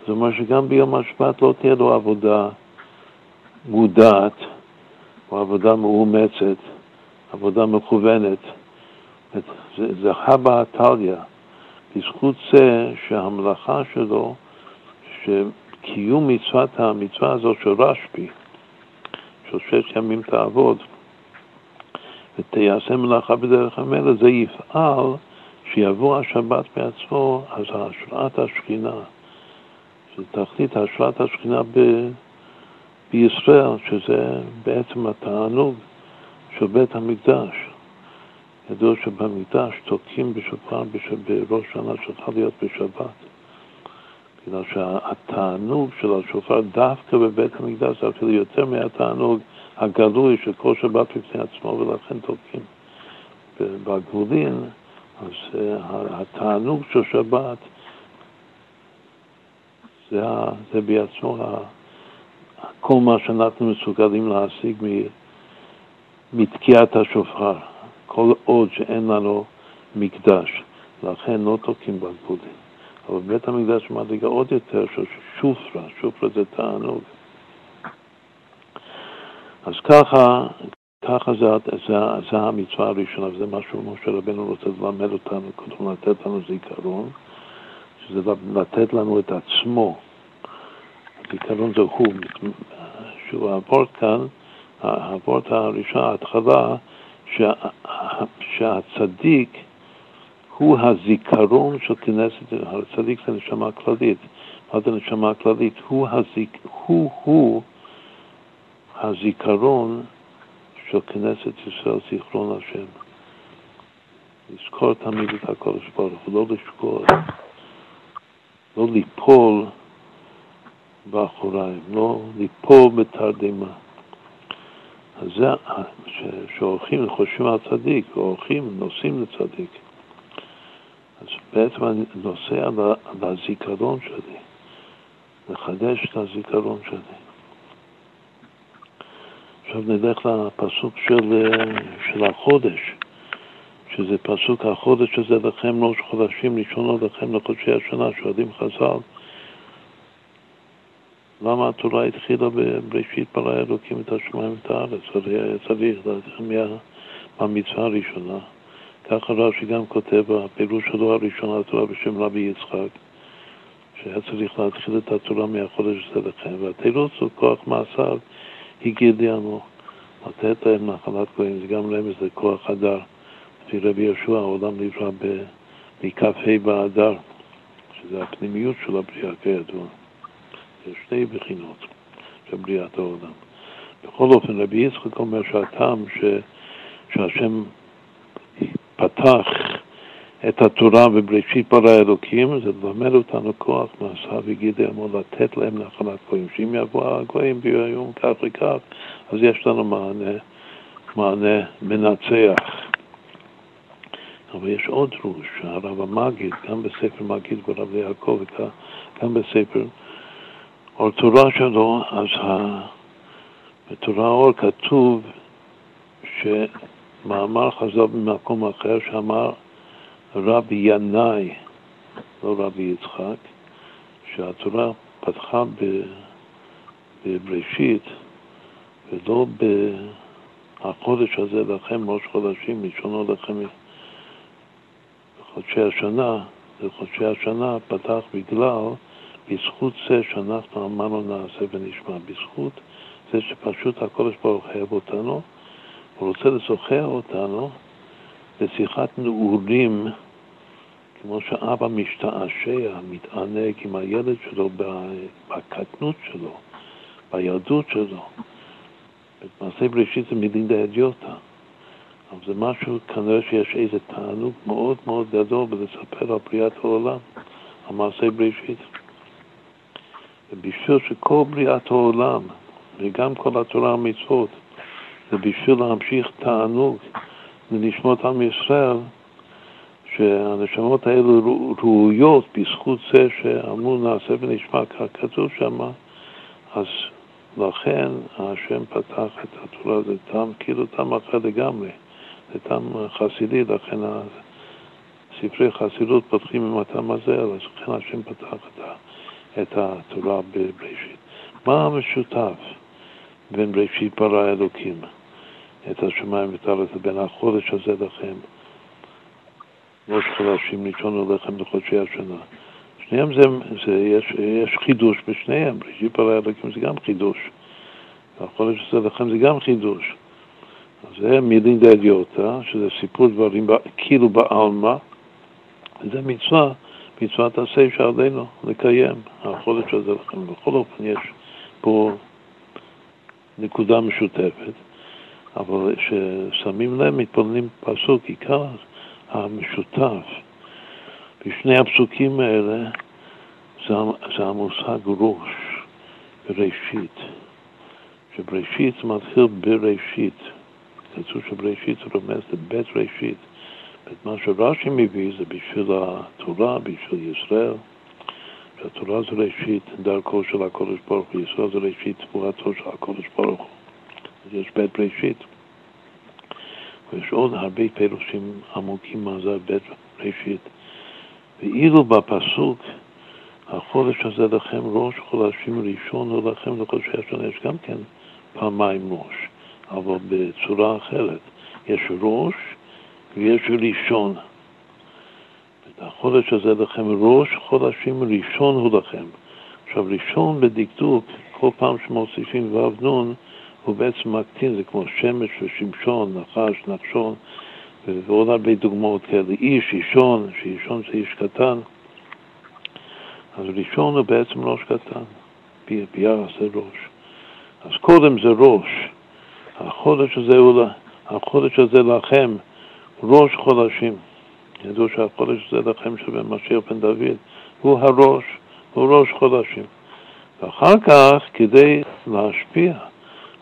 זאת 0.00 0.08
אומרת 0.08 0.34
שגם 0.34 0.68
ביום 0.68 0.94
השבת 0.94 1.42
לא 1.42 1.54
תהיה 1.60 1.74
לו 1.74 1.94
עבודה 1.94 2.48
מודעת, 3.68 4.36
או 5.30 5.38
עבודה 5.38 5.76
מאומצת, 5.76 6.58
עבודה 7.32 7.66
מכוונת. 7.66 8.38
זה, 9.76 9.86
זה 10.02 10.10
הבה 10.12 10.60
עתליא. 10.60 11.14
בזכות 11.96 12.34
זה 12.52 12.92
שהמלאכה 13.08 13.82
שלו, 13.94 14.34
שקיום 15.24 16.28
מצוות 16.28 16.70
המצווה 16.80 17.32
הזאת 17.32 17.56
של 17.62 17.82
רשב"י, 17.82 18.26
של 19.50 19.58
שש 19.70 19.96
ימים 19.96 20.22
תעבוד, 20.22 20.78
ותיעשה 22.38 22.96
מלאכה 22.96 23.36
בדרך 23.36 23.78
המלך, 23.78 24.20
זה 24.20 24.28
יפעל 24.28 25.06
שיבוא 25.72 26.16
השבת 26.18 26.64
בעצמו, 26.76 27.44
אז 27.50 27.64
השראת 27.68 28.38
השכינה, 28.38 28.94
שזה 30.14 30.26
תכלית 30.30 30.76
השראת 30.76 31.20
השכינה 31.20 31.62
ב, 31.62 32.08
בישראל, 33.12 33.70
שזה 33.88 34.40
בעצם 34.64 35.06
התענוג 35.06 35.74
של 36.58 36.66
בית 36.66 36.94
המקדש. 36.94 37.54
ידוע 38.70 38.94
שבמקדש 39.04 39.74
תוקעים 39.84 40.34
בשופר 40.34 40.82
בראש 41.48 41.64
שנה 41.72 41.92
שצריכה 42.04 42.32
להיות 42.32 42.52
בשבת. 42.62 43.27
בגלל 44.48 44.62
שהתענוג 44.72 45.90
של 46.00 46.08
השופר 46.14 46.60
דווקא 46.60 47.16
בבית 47.16 47.52
המקדש 47.60 48.00
זה 48.00 48.08
אפילו 48.08 48.32
יותר 48.32 48.64
מהתענוג 48.64 49.40
הגלוי 49.76 50.36
של 50.44 50.52
כל 50.52 50.74
שבת 50.74 51.06
בפני 51.16 51.40
עצמו, 51.40 51.68
ולכן 51.68 52.18
תוקעים. 52.18 52.62
בגבולין, 53.60 54.64
אז 55.20 55.60
אה, 55.60 55.76
התענוג 56.10 56.82
של 56.92 57.02
שבת 57.12 57.58
זה, 60.10 60.22
זה 60.72 60.80
בעצמו 60.80 61.38
כל 62.80 63.00
מה 63.00 63.16
שאנחנו 63.26 63.66
מסוגלים 63.66 64.28
להשיג 64.28 64.76
מתקיעת 66.32 66.96
השופר. 66.96 67.54
כל 68.06 68.32
עוד 68.44 68.68
שאין 68.72 69.06
לנו 69.06 69.44
מקדש, 69.96 70.62
לכן 71.02 71.40
לא 71.40 71.58
תוקעים 71.62 71.96
בגבולים. 71.96 72.67
אבל 73.08 73.18
בבית 73.18 73.48
המקדש 73.48 73.90
מדרגה 73.90 74.26
עוד 74.26 74.52
יותר 74.52 74.86
של 74.94 75.04
שופרה, 75.40 75.82
שופרה 76.00 76.28
זה 76.34 76.44
תענוג. 76.44 77.00
אז 79.66 79.74
ככה, 79.84 80.46
ככה 81.04 81.32
זה, 81.34 81.46
זה, 81.88 81.94
זה 82.30 82.36
המצווה 82.36 82.88
הראשונה, 82.88 83.26
וזה 83.26 83.46
מה 83.46 83.58
שמשה 83.70 84.10
רבנו 84.10 84.46
רוצה 84.46 84.66
ללמד 84.80 85.12
אותנו, 85.12 85.50
קודם 85.56 85.92
לתת 85.92 86.26
לנו 86.26 86.40
זיכרון, 86.48 87.10
שזה 88.06 88.20
לתת 88.54 88.92
לנו 88.92 89.18
את 89.18 89.32
עצמו. 89.32 89.96
זיכרון 91.32 91.72
זה 91.76 91.80
הוא, 91.80 92.06
שהוא 93.28 93.50
הוורט 93.50 93.88
כאן, 94.00 94.26
הוורט 94.82 95.52
הראשון, 95.52 96.02
ההתחלה, 96.04 96.76
שה, 97.36 97.52
שהצדיק 98.56 99.67
הוא 100.58 100.78
הזיכרון 100.78 101.78
של 101.86 101.94
כנסת, 101.94 102.52
הצדיק 102.52 103.20
זה 103.26 103.32
נשמה 103.32 103.72
כללית. 103.72 104.18
מה 104.74 104.80
זה 104.80 104.90
נשמה 104.90 105.34
כללית? 105.34 105.74
הוא, 105.88 106.08
הזיק, 106.08 106.58
הוא, 106.86 107.10
הוא 107.24 107.62
הזיכרון 108.96 110.02
של 110.90 111.00
כנסת 111.06 111.52
ישראל, 111.66 111.98
זיכרון 112.10 112.58
השם. 112.58 112.84
לזכור 114.50 114.94
תמיד 114.94 115.28
את 115.34 115.48
הקודש 115.48 115.82
ברוך 115.96 116.12
הוא, 116.24 116.34
לא 116.34 116.54
לשכוח, 116.54 117.06
לא 118.76 118.86
ליפול 118.92 119.64
באחוריים, 121.06 121.80
לא 121.90 122.20
ליפול 122.38 122.90
בתרדמה. 122.94 123.72
אז 125.22 125.28
זה, 125.36 125.46
שהולכים 126.58 127.04
וחושבים 127.04 127.46
על 127.46 127.58
צדיק, 127.70 128.16
והולכים, 128.16 128.70
נוסעים 128.78 129.22
לצדיק. 129.22 129.70
אז 131.20 131.26
בעצם 131.52 131.84
אני 131.84 132.04
נוסע 132.22 132.68
על 133.04 133.18
הזיכרון 133.22 133.98
שלי, 134.00 134.36
לחדש 135.50 136.04
את 136.04 136.16
הזיכרון 136.16 136.78
שלי. 136.86 137.18
עכשיו 139.66 139.80
נלך 139.86 140.26
לפסוק 140.26 140.94
של, 141.06 141.52
של 142.12 142.24
החודש, 142.24 142.80
שזה 143.96 144.18
פסוק 144.18 144.64
החודש 144.64 145.18
הזה 145.18 145.48
לכם 145.48 145.84
ראש 145.84 145.96
חודשים 146.10 146.58
ראשונות 146.58 147.02
לכם 147.02 147.36
לחודשי 147.36 147.72
השנה, 147.72 148.08
שואלים 148.22 148.52
חז"ל. 148.52 148.98
למה 151.42 151.68
התורה 151.68 152.04
התחילה 152.04 152.48
בראשית 152.88 153.28
ברא 153.34 153.56
אלוקים 153.56 154.00
את 154.00 154.12
השמיים 154.12 154.50
ואת 154.50 154.70
הארץ? 154.70 155.00
הרי 155.14 155.40
היה 155.40 155.58
צריך 155.68 156.06
להתחיל 156.06 156.66
מהמצווה 157.40 157.84
הראשונה. 157.84 158.38
ככה 159.10 159.32
רש"י 159.32 159.66
גם 159.66 159.86
כותב 159.86 160.24
בפירוש 160.28 160.84
שלו 160.92 161.12
הראשון 161.12 161.60
לתורה 161.60 161.86
בשם 161.86 162.22
רבי 162.22 162.40
יצחק, 162.40 162.88
שהיה 164.02 164.20
צריך 164.20 164.58
להתחיל 164.58 164.98
את 164.98 165.12
התורה 165.12 165.46
מהחודש 165.46 166.08
הזה 166.10 166.28
לכם, 166.28 166.50
והתירוץ 166.60 167.12
הוא 167.20 167.30
כוח 167.34 167.58
מאסר 167.66 168.16
הגיע 168.86 169.12
לנו, 169.32 169.60
לתת 170.26 170.66
להם 170.66 170.90
נחלת 170.90 171.28
גויים, 171.36 171.58
זה 171.60 171.66
גם 171.66 171.94
רמז 171.94 172.14
לכוח 172.20 172.70
הדר. 172.70 172.98
לפי 173.66 173.78
רבי 173.78 174.02
יהושע 174.02 174.32
העולם 174.32 174.72
נברא 174.80 175.10
מכ"ה 176.04 176.30
באדר, 176.62 177.14
שזה 178.00 178.22
הפנימיות 178.22 178.76
של 178.86 178.96
הבריאה 178.96 179.32
כידוע. 179.42 179.84
זה 180.86 180.92
שתי 181.06 181.24
בחינות 181.24 181.86
של 182.50 182.56
בריאת 182.56 182.98
העולם. 182.98 183.32
בכל 184.04 184.28
אופן, 184.30 184.60
רבי 184.60 184.76
יצחק 184.76 185.18
אומר 185.18 185.42
שהטעם 185.42 186.04
ש... 186.14 186.24
שהשם 187.12 187.62
פתח 188.98 189.46
את 190.48 190.62
התורה 190.62 191.08
בבראשית 191.08 191.68
ברא 191.68 191.98
אלוקים, 191.98 192.60
זה 192.60 192.70
ללמד 192.82 193.14
אותנו 193.14 193.52
כוח 193.58 193.88
מעשה 194.00 194.40
וגידי 194.44 194.86
עמו, 194.86 195.08
לתת 195.18 195.56
להם 195.56 195.78
נחלת 195.78 196.18
גויים. 196.30 196.46
שאם 196.56 196.74
יבואו 196.74 197.20
הגויים 197.20 197.60
ביום 197.60 198.12
כך 198.12 198.32
וכך, 198.42 198.76
אז 199.32 199.38
יש 199.42 199.66
לנו 199.66 199.84
מענה, 199.84 200.38
מענה 201.16 201.64
מנצח. 201.82 202.64
אבל 204.54 204.68
יש 204.68 204.88
עוד 204.88 205.10
דרוש, 205.10 205.46
הרב 205.62 206.00
המגיד, 206.00 206.52
גם 206.68 206.82
בספר 206.82 207.24
מגיד 207.24 207.58
ברב 207.66 207.94
יעקב, 207.94 208.38
גם 209.22 209.34
בספר 209.34 209.84
אור 210.98 211.10
תורה 211.10 211.50
שלו, 211.58 212.02
אז 212.10 212.26
בתורה 213.90 214.28
אור 214.28 214.52
כתוב 214.52 215.22
שמאמר 217.22 217.70
חזר 217.70 218.06
במקום 218.06 218.64
אחר 218.64 218.98
שאמר 219.10 219.52
רבי 220.36 220.74
ינאי, 220.74 221.54
לא 222.44 222.54
רבי 222.58 222.82
יצחק, 222.82 223.36
שהתורה 224.34 224.90
פתחה 225.20 225.64
בבראשית 227.26 228.02
ולא 229.12 229.46
בחודש 230.80 231.38
הזה 231.38 231.74
לכם 231.74 232.10
ראש 232.10 232.22
חודשים, 232.32 232.84
ראשונו 232.84 233.32
לכם 233.32 233.54
בחודשי 235.40 235.80
השנה, 235.80 236.44
בחודשי 236.84 237.24
השנה 237.24 237.76
פתח 237.88 238.20
בגלל 238.34 238.82
בזכות 239.50 239.92
זה 240.08 240.20
שאנחנו 240.32 240.86
אמרנו 240.86 241.22
נעשה 241.22 241.64
ונשמע, 241.70 242.16
בזכות 242.26 242.72
זה 243.32 243.40
שפשוט 243.40 244.02
הקודש 244.02 244.34
ברוך 244.42 244.64
אוהב 244.74 244.92
אותנו, 244.92 245.40
הוא 246.18 246.28
רוצה 246.28 246.48
לשוחח 246.48 247.04
אותנו 247.04 247.70
לשיחת 248.60 249.18
נעורים, 249.18 250.06
כמו 251.22 251.40
שאבא 251.40 251.88
משתעשע, 251.88 253.00
מתענג 253.10 253.74
עם 253.84 253.96
הילד 253.96 254.36
שלו 254.44 254.70
בקטנות 255.48 256.16
שלו, 256.32 256.54
בילדות 257.32 257.84
שלו. 257.92 258.22
במעשה 259.60 259.88
בראשית 259.88 260.24
זה 260.30 260.34
מילים 260.34 260.66
דיודיוטה, 260.66 261.34
אבל 262.30 262.40
זה 262.46 262.54
משהו, 262.56 262.98
כנראה 263.14 263.42
שיש 263.50 263.74
איזה 263.74 263.98
תענוג 264.06 264.52
מאוד 264.66 264.96
מאוד 265.06 265.26
גדול 265.30 265.66
בלספר 265.66 266.32
על 266.32 266.38
בריאת 266.50 266.72
העולם, 266.84 267.18
על 267.88 267.94
מעשה 267.94 268.30
בראשית. 268.30 268.78
ובשביל 270.52 270.98
שכל 271.08 271.44
בריאת 271.50 271.90
העולם, 271.90 272.42
וגם 272.98 273.34
כל 273.34 273.60
התורה 273.60 273.92
המצוות, 273.92 274.48
זה 275.30 275.36
בשביל 275.38 275.78
להמשיך 275.78 276.28
תענוג 276.38 276.96
לנשמות 277.70 278.24
עם 278.24 278.42
ישראל, 278.42 278.96
שהנשמות 280.16 281.06
האלו 281.06 281.74
ראויות 281.82 282.44
בזכות 282.58 282.98
זה 283.12 283.28
שאמרו 283.42 283.98
נעשה 283.98 284.34
ונשמע 284.40 284.84
כך 284.86 285.02
כתוב 285.14 285.50
שם, 285.58 285.78
אז 286.74 286.86
לכן 287.58 288.08
השם 288.38 288.84
פתח 288.84 289.32
את 289.44 289.48
התורה, 289.64 290.02
זה 290.02 290.14
טעם, 290.32 290.52
כאילו 290.58 290.86
טעם 290.86 291.14
אחר 291.14 291.38
לגמרי, 291.44 291.88
זה 292.52 292.58
טעם 292.58 292.82
חסידי, 293.08 293.64
לכן 293.64 293.96
ספרי 295.40 295.72
חסידות 295.72 296.24
פותחים 296.28 296.66
עם 296.66 296.78
הטעם 296.78 297.10
הזה, 297.10 297.40
אז 297.40 297.60
לכן 297.76 297.92
השם 297.92 298.22
פתח 298.22 298.54
את, 298.54 298.80
את 299.62 299.72
התורה 299.76 300.40
בבראשית. 300.50 301.18
מה 301.66 301.86
המשותף 301.86 302.58
בין 303.50 303.72
בראשית 303.72 304.20
ברא 304.20 304.48
אלוקים, 304.48 304.94
את 305.90 306.02
השמיים 306.02 306.52
ואת 306.52 306.68
הארץ, 306.68 306.88
לבין 306.94 307.18
החודש 307.18 307.70
הזה 307.70 308.04
לכם, 308.04 308.34
ראש 310.08 310.24
חודשים 310.36 310.86
ראשון 310.86 311.34
לכם 311.34 311.58
לחודשי 311.58 311.98
השנה? 311.98 312.36
שניהם 313.08 313.34
זה, 313.34 313.48
זה 313.86 313.92
יש, 313.92 314.24
יש 314.38 314.76
חידוש 314.84 315.18
בשניהם, 315.28 315.78
בראשית 315.78 316.16
ברא 316.16 316.32
אלוקים 316.32 316.72
זה 316.74 316.80
גם 316.80 316.94
חידוש. 317.04 317.38
והחודש 318.40 318.92
הזה 318.92 319.06
לכם 319.06 319.30
זה 319.30 319.38
גם 319.38 319.60
חידוש. 319.60 320.14
אז 321.02 321.22
זה 321.22 321.40
מילים 321.40 321.78
דדיוטה, 321.78 322.60
שזה 322.70 322.88
סיפור 323.00 323.28
דברים 323.28 323.66
כאילו 323.96 324.28
בעלמא, 324.28 324.94
וזה 326.00 326.20
מצווה, 326.22 326.72
מצוות 327.22 327.58
עשה 327.58 327.86
שעלינו 327.96 328.46
לקיים, 328.64 329.14
החודש 329.44 329.94
הזה 329.94 330.12
לכם. 330.12 330.46
בכל 330.46 330.70
אופן 330.70 331.04
יש 331.04 331.18
פה 331.80 332.10
נקודה 333.58 334.00
משותפת, 334.00 334.72
אבל 335.58 335.94
כששמים 335.96 337.00
לב, 337.00 337.14
מתפללים 337.14 337.68
פסוק, 337.80 338.24
עיקר 338.24 338.66
המשותף 339.30 340.24
בשני 341.46 341.78
הפסוקים 341.78 342.40
האלה 342.40 342.90
זה, 343.88 343.94
זה 344.36 344.44
המושג 344.44 344.98
ראש 345.06 345.50
בראשית, 346.48 347.16
שבראשית 348.36 349.04
מתחיל 349.04 349.46
בראשית, 349.46 350.40
כתוב 351.14 351.42
שבראשית 351.50 351.98
רומז 352.14 352.42
לבית 352.52 352.86
ראשית. 352.96 353.36
מה 354.24 354.34
שרש"י 354.44 354.88
מביא 354.90 355.32
זה 355.38 355.44
בשביל 355.44 355.86
התורה, 355.90 356.78
בשביל 356.78 357.32
ישראל, 357.32 357.74
שהתורה 358.82 359.22
זה 359.22 359.28
ראשית 359.30 359.82
דרכו 360.02 360.44
של 360.44 360.62
הקודש 360.62 360.98
ברוך 361.08 361.26
הוא, 361.32 361.40
ישראל 361.40 361.70
זה 361.70 361.78
ראשית 361.78 362.16
תבואתו 362.18 362.74
של 362.74 362.88
הקודש 362.92 363.24
ברוך 363.36 363.60
הוא. 363.60 363.68
יש 364.52 364.66
בית 364.76 365.00
ראשית. 365.00 365.36
ויש 367.12 367.32
עוד 367.32 367.54
הרבה 367.54 367.82
פירושים 367.94 368.52
עמוקים 368.76 369.24
מה 369.24 369.38
זה 369.42 369.56
בית 369.66 369.82
ראשית. 370.18 370.60
ואילו 371.60 372.04
בפסוק, 372.04 372.78
החודש 373.68 374.16
הזה 374.24 374.56
לכם 374.56 374.80
ראש 374.84 375.14
חודשים 375.18 375.82
ראשון 375.82 376.30
הוא 376.30 376.50
לכם 376.50 376.82
לחודשי 376.82 377.10
השנה, 377.10 377.46
יש 377.48 377.60
גם 377.64 377.78
כן 377.82 377.96
פעמיים 378.52 379.12
ראש, 379.12 379.36
אבל 379.90 380.18
בצורה 380.28 380.96
אחרת. 380.96 381.40
יש 381.88 382.00
ראש 382.20 382.54
ויש 383.36 383.62
ראשון. 383.80 384.34
החודש 386.00 386.52
הזה 386.52 386.82
לכם 386.82 387.04
ראש 387.08 387.48
חודשים 387.68 388.22
ראשון 388.22 388.74
הוא 388.74 388.98
לכם. 388.98 389.24
עכשיו 389.86 390.04
ראשון 390.06 390.60
בדקדוק, 390.60 391.24
כל 391.52 391.70
פעם 391.76 391.96
שמוסיפים 392.06 392.76
ו' 392.76 392.90
נון, 393.00 393.34
הוא 393.88 393.96
בעצם 393.96 394.36
מקטין, 394.36 394.76
זה 394.76 394.84
כמו 394.84 395.04
שמש 395.20 395.50
ושמשון, 395.62 396.38
נחש, 396.38 396.82
נחשון. 396.88 397.34
ועוד 398.26 398.48
הרבה 398.48 398.74
דוגמאות 398.74 399.22
כאלה. 399.24 399.54
איש, 399.60 399.92
אישון, 399.92 400.50
שאישון 400.62 401.02
זה 401.02 401.18
איש 401.18 401.34
קטן. 401.34 401.78
אז 403.58 403.64
ראשון 403.74 404.16
הוא 404.16 404.24
בעצם 404.24 404.64
ראש 404.64 404.80
קטן, 404.82 405.22
ביחס 405.88 406.52
זה 406.60 406.66
ראש. 406.74 406.98
אז 407.84 407.92
קודם 408.00 408.38
זה 408.42 408.48
ראש. 408.48 408.88
החודש 409.80 410.38
הזה 410.38 410.56
הוא, 410.58 410.84
החודש 411.26 411.78
הזה 411.78 412.02
לכם 412.02 412.56
ראש 413.22 413.54
חודשים. 413.54 414.16
ידעו 414.84 415.08
שהחודש 415.08 415.72
הזה 415.72 415.90
לכם 415.90 416.16
שבין 416.18 416.46
משיח 416.48 416.78
בן 416.90 417.00
דוד 417.00 417.36
הוא 417.80 417.98
הראש, 417.98 418.44
הוא 418.94 419.16
ראש 419.16 419.28
חודשים. 419.32 419.84
ואחר 420.62 421.00
כך, 421.06 421.42
כדי 421.54 422.02
להשפיע 422.26 422.92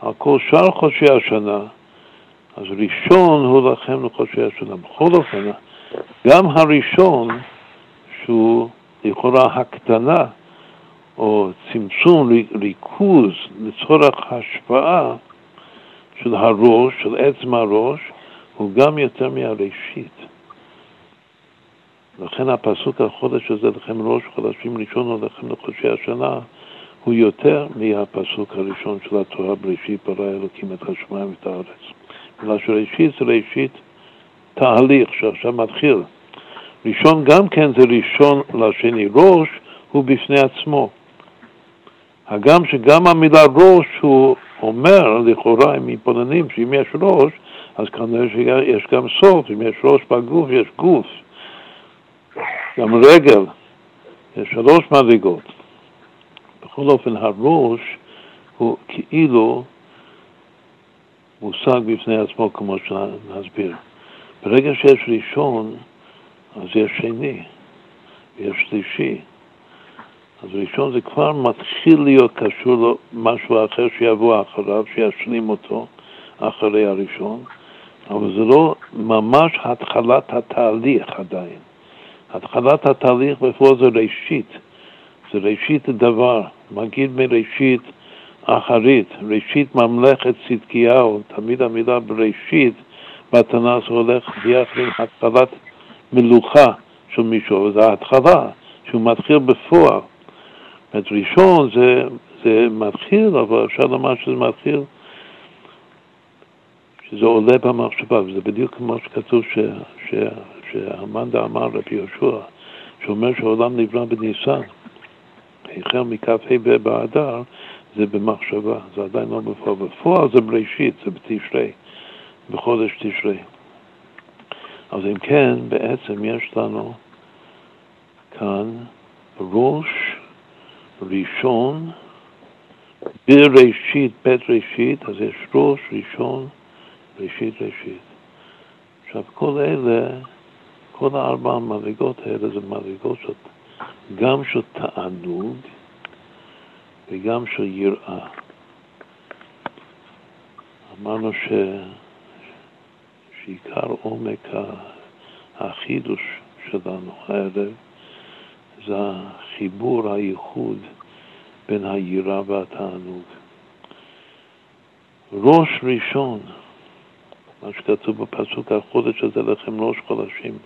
על 0.01 0.12
כל 0.18 0.39
שאר 0.51 0.70
חודשי 0.70 1.05
השנה, 1.05 1.59
אז 2.56 2.64
ראשון 2.78 3.44
הוא 3.44 3.73
לכם 3.73 4.06
לחודשי 4.06 4.43
השנה. 4.43 4.77
בכל 4.77 5.09
אופן, 5.14 5.51
גם 6.28 6.47
הראשון, 6.47 7.28
שהוא 8.24 8.68
לכאורה 9.05 9.44
הקטנה, 9.55 10.24
או 11.18 11.51
צמצום, 11.73 12.31
ריכוז 12.60 13.32
לצורך 13.60 14.32
השפעה 14.32 15.14
של 16.23 16.35
הראש, 16.35 16.94
של 17.02 17.16
עצם 17.16 17.55
הראש, 17.55 18.01
הוא 18.56 18.70
גם 18.74 18.98
יותר 18.98 19.31
מהראשית. 19.31 20.16
לכן 22.18 22.48
הפסוק 22.48 23.01
החודש 23.01 23.51
הזה 23.51 23.68
לכם 23.77 24.09
ראש 24.09 24.23
חודשים 24.35 24.78
ראשון 24.78 25.24
לכם 25.24 25.52
לחודשי 25.52 25.89
השנה 25.89 26.40
הוא 27.07 27.15
יותר 27.15 27.66
מהפסוק 27.77 28.53
הראשון 28.53 28.99
של 29.09 29.16
התורה 29.16 29.55
בראשית 29.55 30.01
ברא 30.07 30.28
אלוקים 30.28 30.69
את 30.73 30.83
השמיים 30.83 31.28
ואת 31.28 31.47
הארץ. 31.47 31.83
בגלל 32.43 32.59
שראשית 32.66 33.11
זה 33.19 33.24
ראשית 33.24 33.70
תהליך 34.55 35.09
שעכשיו 35.20 35.53
מתחיל. 35.53 36.03
ראשון 36.87 37.24
גם 37.24 37.49
כן 37.49 37.70
זה 37.78 37.85
ראשון 37.89 38.43
לשני. 38.55 39.07
ראש 39.15 39.49
הוא 39.93 40.05
בפני 40.05 40.37
עצמו. 40.41 40.89
הגם 42.28 42.65
שגם 42.65 43.07
המילה 43.07 43.45
ראש 43.55 43.87
הוא 44.01 44.37
אומר, 44.62 45.19
לכאורה, 45.19 45.77
אם 45.77 45.87
מתבוננים, 45.87 46.47
שאם 46.55 46.74
יש 46.74 46.89
ראש, 46.95 47.33
אז 47.77 47.87
כנראה 47.89 48.28
שיש 48.28 48.87
גם 48.93 49.07
סוף, 49.20 49.51
אם 49.51 49.62
יש 49.62 49.77
ראש 49.85 50.01
בגוף, 50.11 50.51
יש 50.51 50.66
גוף. 50.77 51.07
גם 52.78 52.95
רגל, 52.95 53.45
יש 54.37 54.49
שלוש 54.51 54.81
מדרגות. 54.91 55.56
בכל 56.77 56.90
אופן, 56.90 57.16
הראש 57.16 57.81
הוא 58.59 58.77
כאילו 58.89 59.65
מושג 61.43 61.81
בפני 61.86 62.16
עצמו, 62.16 62.53
כמו 62.53 62.77
שנסביר. 62.78 63.74
ברגע 64.43 64.74
שיש 64.74 65.09
ראשון, 65.09 65.77
אז 66.57 66.69
יש 66.74 66.90
שני, 66.97 67.43
ויש 68.36 68.57
שלישי. 68.69 69.19
אז 70.43 70.48
ראשון 70.55 70.93
זה 70.93 71.01
כבר 71.01 71.32
מתחיל 71.32 72.01
להיות 72.01 72.32
קשור 72.35 72.98
למשהו 73.12 73.65
אחר 73.65 73.86
שיבוא 73.98 74.43
אחריו, 74.43 74.85
שישלים 74.94 75.48
אותו 75.48 75.86
אחרי 76.39 76.86
הראשון, 76.86 77.44
אבל 78.11 78.32
זה 78.35 78.44
לא 78.44 78.74
ממש 78.93 79.53
התחלת 79.65 80.32
התהליך 80.32 81.11
עדיין. 81.11 81.59
התחלת 82.35 82.90
התהליך 82.90 83.40
בפועל 83.40 83.77
זה 83.77 83.89
ראשית, 84.01 84.59
זה 85.32 85.39
ראשית 85.39 85.89
הדבר, 85.89 86.43
מגיד 86.70 87.10
מראשית 87.16 87.80
אחרית, 88.44 89.09
ראשית 89.22 89.74
ממלכת 89.74 90.34
צדקיהו, 90.48 91.20
תמיד 91.36 91.62
המילה 91.62 92.01
בראשית 92.01 92.74
בתנ"ס 93.32 93.88
הולך 93.88 94.24
ביחד 94.44 94.80
עם 94.80 94.88
התחלת 94.98 95.48
מלוכה 96.12 96.66
של 97.14 97.22
מישהו, 97.22 97.62
וזו 97.62 97.80
ההתחלה, 97.80 98.48
שהוא 98.90 99.02
מתחיל 99.02 99.38
בפועל. 99.38 100.01
זאת 100.93 101.05
ראשון 101.10 101.70
זה, 101.74 102.02
זה 102.44 102.66
מתחיל, 102.70 103.36
אבל 103.36 103.64
אפשר 103.64 103.82
לומר 103.88 104.14
שזה 104.24 104.36
מתחיל, 104.36 104.80
שזה 107.10 107.26
עולה 107.26 107.59
במחשבה, 107.59 108.20
וזה 108.20 108.40
בדיוק 108.40 108.74
כמו 108.74 108.98
שכתוב 108.98 109.43
שהמנדה 110.72 111.44
אמר 111.44 111.66
רבי 111.66 111.82
יהושע, 111.90 112.38
שאומר 113.05 113.30
שהעולם 113.38 113.76
נברא 113.76 114.05
בניסן, 114.05 114.60
החל 115.76 116.02
מכ"ה 116.02 116.36
באדר, 116.82 117.43
זה 117.97 118.06
במחשבה, 118.06 118.78
זה 118.97 119.05
עדיין 119.05 119.28
לא 119.28 119.40
בפועל. 119.40 119.76
בפועל 119.76 120.28
זה 120.34 120.40
בראשית, 120.40 120.94
זה 121.05 121.10
בתשרי, 121.10 121.72
בחודש 122.51 122.90
תשרי. 122.98 123.38
אז 124.90 125.01
אם 125.05 125.18
כן, 125.18 125.55
בעצם 125.68 126.24
יש 126.24 126.56
לנו 126.56 126.93
כאן 128.38 128.76
ראש 129.40 129.88
ראשון 131.02 131.90
בראשית, 133.28 134.12
בית 134.24 134.40
ראשית, 134.48 135.02
אז 135.02 135.14
יש 135.20 135.34
ראש 135.55 135.80
ראשון, 135.93 136.48
ראשית 137.20 137.55
ראשית. 137.55 138.01
עכשיו, 139.06 139.22
כל 139.34 139.59
אלה, 139.59 140.09
כל 140.93 141.09
הארבע 141.12 141.52
המדרגות 141.52 142.16
האלה 142.26 142.48
זה 142.48 142.60
מדרגות 142.68 143.18
של, 143.22 143.32
גם 144.15 144.44
של 144.44 144.61
תענוג 144.73 145.57
וגם 147.11 147.47
של 147.47 147.65
יראה. 147.65 148.27
אמרנו 151.01 151.32
ש... 151.32 151.48
שעיקר 153.44 153.94
עומק 154.03 154.48
החידוש 155.59 156.20
שלנו 156.70 157.12
הערב 157.28 157.73
זה 158.86 158.94
החיבור, 158.97 160.12
הייחוד 160.12 160.78
בין 161.69 161.85
היראה 161.85 162.40
והתענוג. 162.47 163.23
ראש 165.32 165.69
ראשון, 165.82 166.40
מה 167.62 167.69
שכתוב 167.73 168.23
בפסוק, 168.23 168.73
החודש 168.73 169.23
הזה 169.23 169.43
לכם 169.43 169.81
ראש 169.81 169.97
חודשים, 170.07 170.59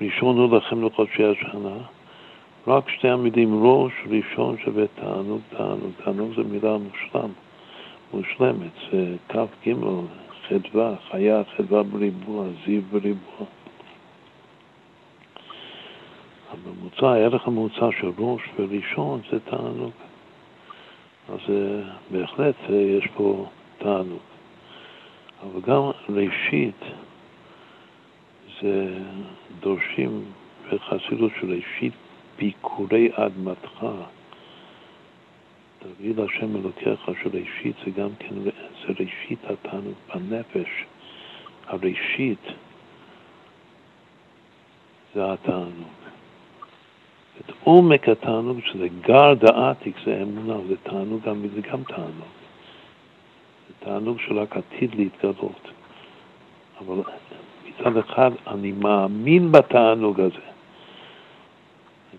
ראשון 0.00 0.38
הוא 0.38 0.56
לכם 0.56 0.86
לחודשי 0.86 1.24
השנה, 1.24 1.76
רק 2.66 2.88
שתי 2.88 3.08
המילים 3.08 3.64
ראש 3.64 3.92
ראשון 4.06 4.56
שווה 4.64 4.84
תענוג, 4.86 5.40
תענוג, 5.48 5.90
תענוג 6.04 6.34
זה 6.36 6.42
מילה 6.42 6.76
מושלם, 6.78 7.30
מושלמת, 8.14 8.70
זה 8.92 9.16
כ"ג, 9.28 9.72
חדווה, 10.48 10.94
חיה, 11.10 11.42
חדווה 11.56 11.82
בריבוע, 11.82 12.46
זיו 12.66 12.82
בריבוע. 12.90 13.46
הממוצע, 16.50 17.08
הערך 17.08 17.46
הממוצע 17.46 17.88
של 18.00 18.10
ראש 18.18 18.42
וראשון 18.58 19.20
זה 19.30 19.40
תענוג. 19.40 19.92
אז 21.28 21.38
אה, 21.48 21.92
בהחלט 22.10 22.54
אה, 22.70 22.74
יש 22.74 23.06
פה 23.16 23.46
תענוג. 23.78 24.18
אבל 25.42 25.60
גם 25.60 25.82
ראשית 26.08 26.80
זה 28.62 28.98
דורשים 29.60 30.24
בחסידות 30.72 31.32
של 31.40 31.52
ראשית 31.52 31.92
ביקורי 32.40 33.10
אדמתך. 33.14 33.86
תביא 35.78 36.14
להשם 36.16 36.56
אלוקיך 36.56 37.10
של 37.22 37.30
ראשית 37.32 37.76
זה 37.84 37.90
גם 37.90 38.08
כן, 38.18 38.34
זה 38.44 38.88
ראשית 38.88 39.38
התענוג 39.44 39.94
בנפש. 40.14 40.84
הראשית 41.66 42.46
זה 45.14 45.32
התענוג. 45.32 46.00
את 47.40 47.52
עומק 47.64 48.08
התענוג 48.08 48.60
שזה 48.64 48.86
גר 49.00 49.34
דעתיק, 49.34 49.96
זה 50.04 50.22
אמונה, 50.22 50.60
זה 50.68 50.74
תענוג, 50.82 51.22
גם, 51.22 51.48
זה 51.54 51.60
גם 51.60 51.82
תענוג. 51.82 52.30
זה 53.68 53.74
תענוג 53.78 54.20
שרק 54.20 54.56
עתיד 54.56 54.94
להתגלות. 54.94 55.70
אבל 56.78 57.02
מצד 57.66 57.96
אחד 57.96 58.30
אני 58.46 58.72
מאמין 58.72 59.52
בתענוג 59.52 60.20
הזה. 60.20 60.49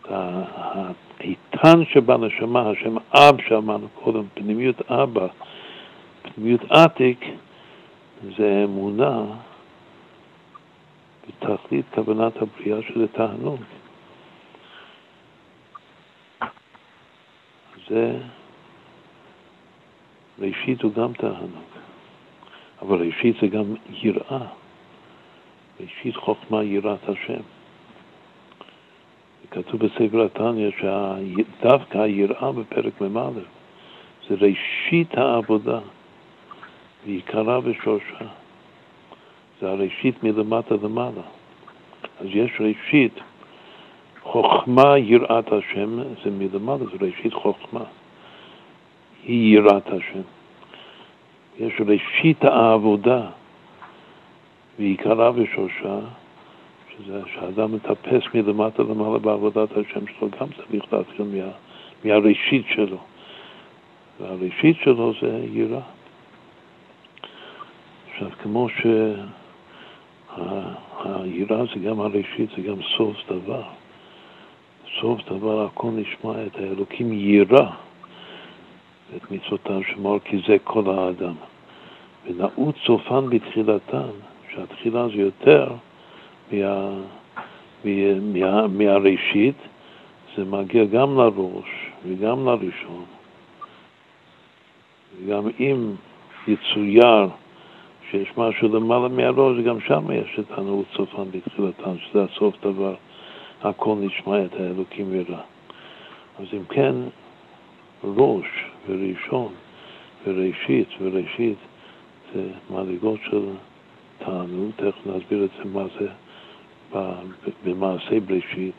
האיתן 0.10 1.86
שבנשמה, 1.90 2.69
השם 2.69 2.98
אב 3.14 3.41
שאמרנו 3.48 3.88
קודם, 3.90 4.23
פנימיות 4.34 4.91
אבא, 4.91 5.28
פנימיות 6.22 6.61
עתיק, 6.69 7.26
זה 8.38 8.61
אמונה 8.64 9.26
בתכלית 11.28 11.86
כוונת 11.95 12.34
הבריאה 12.41 12.78
שזה 12.82 13.07
תענוג. 13.07 13.61
זה 17.90 18.18
ראשית 20.40 20.82
הוא 20.82 20.94
גם 20.94 21.14
תענוג, 21.14 21.72
אבל 22.82 23.07
ראשית 23.07 23.36
זה 23.41 23.48
גם 23.48 23.76
יראה, 23.90 24.45
ראשית 25.80 26.15
חוכמה 26.15 26.64
יראת 26.64 27.10
השם. 27.10 27.41
כתוב 29.52 29.86
בספר 29.86 30.26
התניא 30.26 30.69
שדווקא 30.80 31.98
היראה 31.98 32.52
בפרק 32.52 33.02
מ"א 33.02 33.30
זה 34.30 34.36
ראשית 34.36 35.18
העבודה 35.18 35.80
ועיקרה 37.06 37.60
ושורשה. 37.64 38.26
זה 39.61 39.69
הראשית 39.69 40.23
מלמטה 40.23 40.76
למעלה. 40.84 41.22
אז 42.19 42.28
יש 42.34 42.52
ראשית 42.60 43.19
חוכמה 44.23 44.98
יראת 44.98 45.52
השם, 45.52 45.99
זה 46.23 46.32
מלמעלה, 46.32 46.86
זה 46.86 47.06
ראשית 47.06 47.34
חוכמה. 47.34 47.84
היא 49.23 49.57
יראת 49.57 49.88
השם. 49.88 50.22
יש 51.60 51.73
ראשית 51.88 52.44
העבודה 52.44 53.22
ועיקרה 54.80 55.32
ושורשה, 55.36 55.99
שזה 57.06 57.22
שהאדם 57.34 57.76
מטפס 57.76 58.23
מלמטה 58.34 58.84
למעלה 58.84 59.19
בעבודת 59.19 59.72
השם 59.72 60.07
שלו, 60.07 60.30
גם 60.40 60.48
צריך 60.57 60.94
להתחיל 60.94 61.26
מה, 61.26 61.52
מהראשית 62.03 62.65
שלו. 62.76 62.98
והראשית 64.19 64.78
שלו 64.84 65.14
זה 65.22 65.45
יראה. 65.52 65.82
עכשיו, 68.11 68.30
כמו 68.44 68.68
שהיראה 70.30 71.65
זה 71.73 71.80
גם 71.86 71.99
הראשית, 71.99 72.49
זה 72.57 72.61
גם 72.61 72.82
סוף 72.98 73.18
דבר. 73.30 73.64
סוף 74.99 75.22
דבר 75.30 75.65
הכל 75.65 75.90
נשמע 75.91 76.45
את 76.45 76.56
האלוקים 76.56 77.14
יירא 77.14 77.69
את 79.15 79.32
מצוותיו 79.32 79.82
שמור 79.84 80.19
כי 80.19 80.38
זה 80.48 80.57
כל 80.64 80.84
האדם. 80.90 81.34
ונעוץ 82.26 82.76
סופן 82.86 83.30
בתחילתן, 83.30 84.10
שהתחילה 84.53 85.07
זה 85.07 85.22
יותר 85.22 85.68
מה, 86.52 86.90
מה, 87.84 88.19
מה, 88.19 88.68
מהראשית, 88.68 89.56
זה 90.36 90.45
מגיע 90.45 90.86
גם 90.86 91.18
לראש 91.18 91.69
וגם 92.06 92.45
לראשון. 92.45 93.06
וגם 95.18 95.48
אם 95.60 95.91
יצויר 96.48 97.28
שיש 98.10 98.38
משהו 98.38 98.68
למעלה 98.68 99.07
מהראש, 99.07 99.57
גם 99.65 99.80
שם 99.82 100.11
יש 100.11 100.40
את 100.40 100.57
הנעוץ 100.57 100.88
סופן 100.95 101.23
בתחילתן, 101.32 101.98
שזה 101.98 102.23
הסוף 102.23 102.56
דבר. 102.65 102.95
הכל 103.61 103.95
נשמע 103.99 104.45
את 104.45 104.53
האלוקים 104.53 105.15
ירא. 105.15 105.41
אז 106.40 106.45
אם 106.53 106.64
כן, 106.69 106.95
ראש 108.03 108.45
וראשון 108.88 109.53
וראשית 110.28 110.88
וראשית 111.02 111.57
זה 112.34 112.44
מדרגות 112.69 113.19
של 113.30 113.45
תענוג, 114.18 114.72
תכף 114.76 115.07
נסביר 115.07 115.44
את 115.44 115.49
זה 115.57 115.69
מה 115.73 115.84
זה 115.99 116.07
במעשה 117.66 118.20
בראשית, 118.20 118.76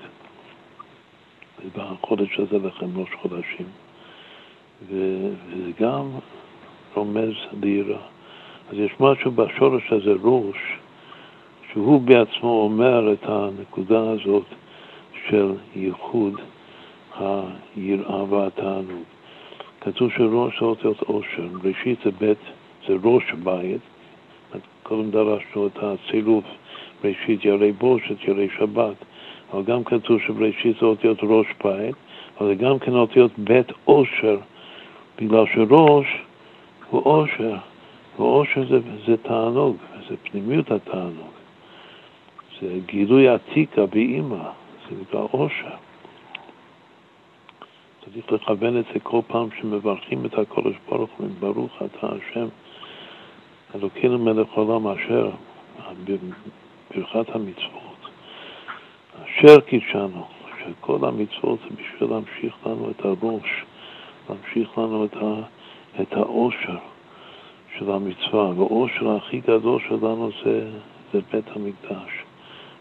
בחודש 1.77 2.39
הזה 2.39 2.59
לכם 2.59 2.87
ראש 3.01 3.09
חודשים, 3.23 3.67
וזה 4.89 5.71
גם 5.81 6.09
רומז 6.95 7.33
ליראה. 7.63 7.99
אז 8.71 8.79
יש 8.79 8.93
משהו 9.01 9.31
בשורש 9.31 9.93
הזה, 9.93 10.13
ראש, 10.23 10.57
שהוא 11.73 12.01
בעצמו 12.01 12.63
אומר 12.63 13.13
את 13.13 13.25
הנקודה 13.25 14.11
הזאת 14.11 14.47
של 15.29 15.53
ייחוד 15.77 16.35
היראה 17.19 18.23
והתענוג. 18.25 19.03
כתוב 19.81 20.11
שראש 20.17 20.63
האותיות 20.63 21.01
עושר, 21.01 21.49
ראשית 21.65 21.99
זה 22.05 22.11
בית, 22.11 22.39
זה 22.89 22.95
ראש 23.05 23.33
בית, 23.33 23.81
קודם 24.83 25.11
דרשנו 25.11 25.67
את 25.67 25.79
הצירוף 25.83 26.45
ראשית 27.05 27.45
ירי 27.45 27.73
בושת, 27.73 28.29
ירי 28.29 28.49
שבת, 28.59 28.97
אבל 29.53 29.63
גם 29.63 29.85
כתוב 29.85 30.21
שבראשית 30.27 30.77
זה 30.81 30.87
אותיות 30.87 31.19
ראש 31.23 31.47
בית, 31.65 31.95
אבל 32.41 32.49
זה 32.49 32.55
גם 32.55 32.79
כן 32.79 32.93
אותיות 32.93 33.33
בית 33.39 33.73
עושר, 33.85 34.39
בגלל 35.19 35.45
שראש 35.55 36.07
הוא 36.91 37.03
עושר, 37.05 37.57
ועושר 38.19 38.69
זה, 38.69 38.79
זה 39.07 39.17
תענוג, 39.17 39.77
זה 40.09 40.15
פנימיות 40.23 40.71
התענוג, 40.71 41.33
זה 42.61 42.79
גילוי 42.87 43.29
עתיקה 43.29 43.87
באימא. 43.87 44.49
זה 44.93 44.97
נקרא 45.01 45.27
עושר. 45.31 45.77
צריך 48.05 48.33
לכוון 48.33 48.79
את 48.79 48.85
זה 48.95 49.01
כל 49.01 49.21
פעם 49.27 49.49
שמברכים 49.61 50.27
את 50.27 50.39
הקודש 50.39 50.75
ברוך 50.89 51.11
הוא, 51.17 51.29
ברוך 51.41 51.83
אתה 51.83 52.07
השם, 52.07 52.47
אלוקינו 53.75 54.19
מלך 54.19 54.53
עולם 54.53 54.87
אשר, 54.87 55.31
ברכת 56.95 57.35
המצוות, 57.35 58.09
אשר 59.25 59.61
קידשנו, 59.61 60.27
שכל 60.59 60.99
המצוות 61.03 61.59
זה 61.61 61.77
בשביל 61.77 62.11
להמשיך 62.11 62.55
לנו 62.67 62.91
את 62.91 63.05
הראש, 63.05 63.65
להמשיך 64.29 64.79
לנו 64.79 65.05
את, 65.05 65.17
ה, 65.17 65.43
את 66.03 66.13
האושר 66.13 66.79
של 67.79 67.91
המצווה, 67.91 68.45
והאושר 68.45 69.17
הכי 69.17 69.41
גדול 69.41 69.81
שלנו 69.89 70.31
זה, 70.45 70.71
זה 71.13 71.21
בית 71.33 71.49
המקדש, 71.57 72.11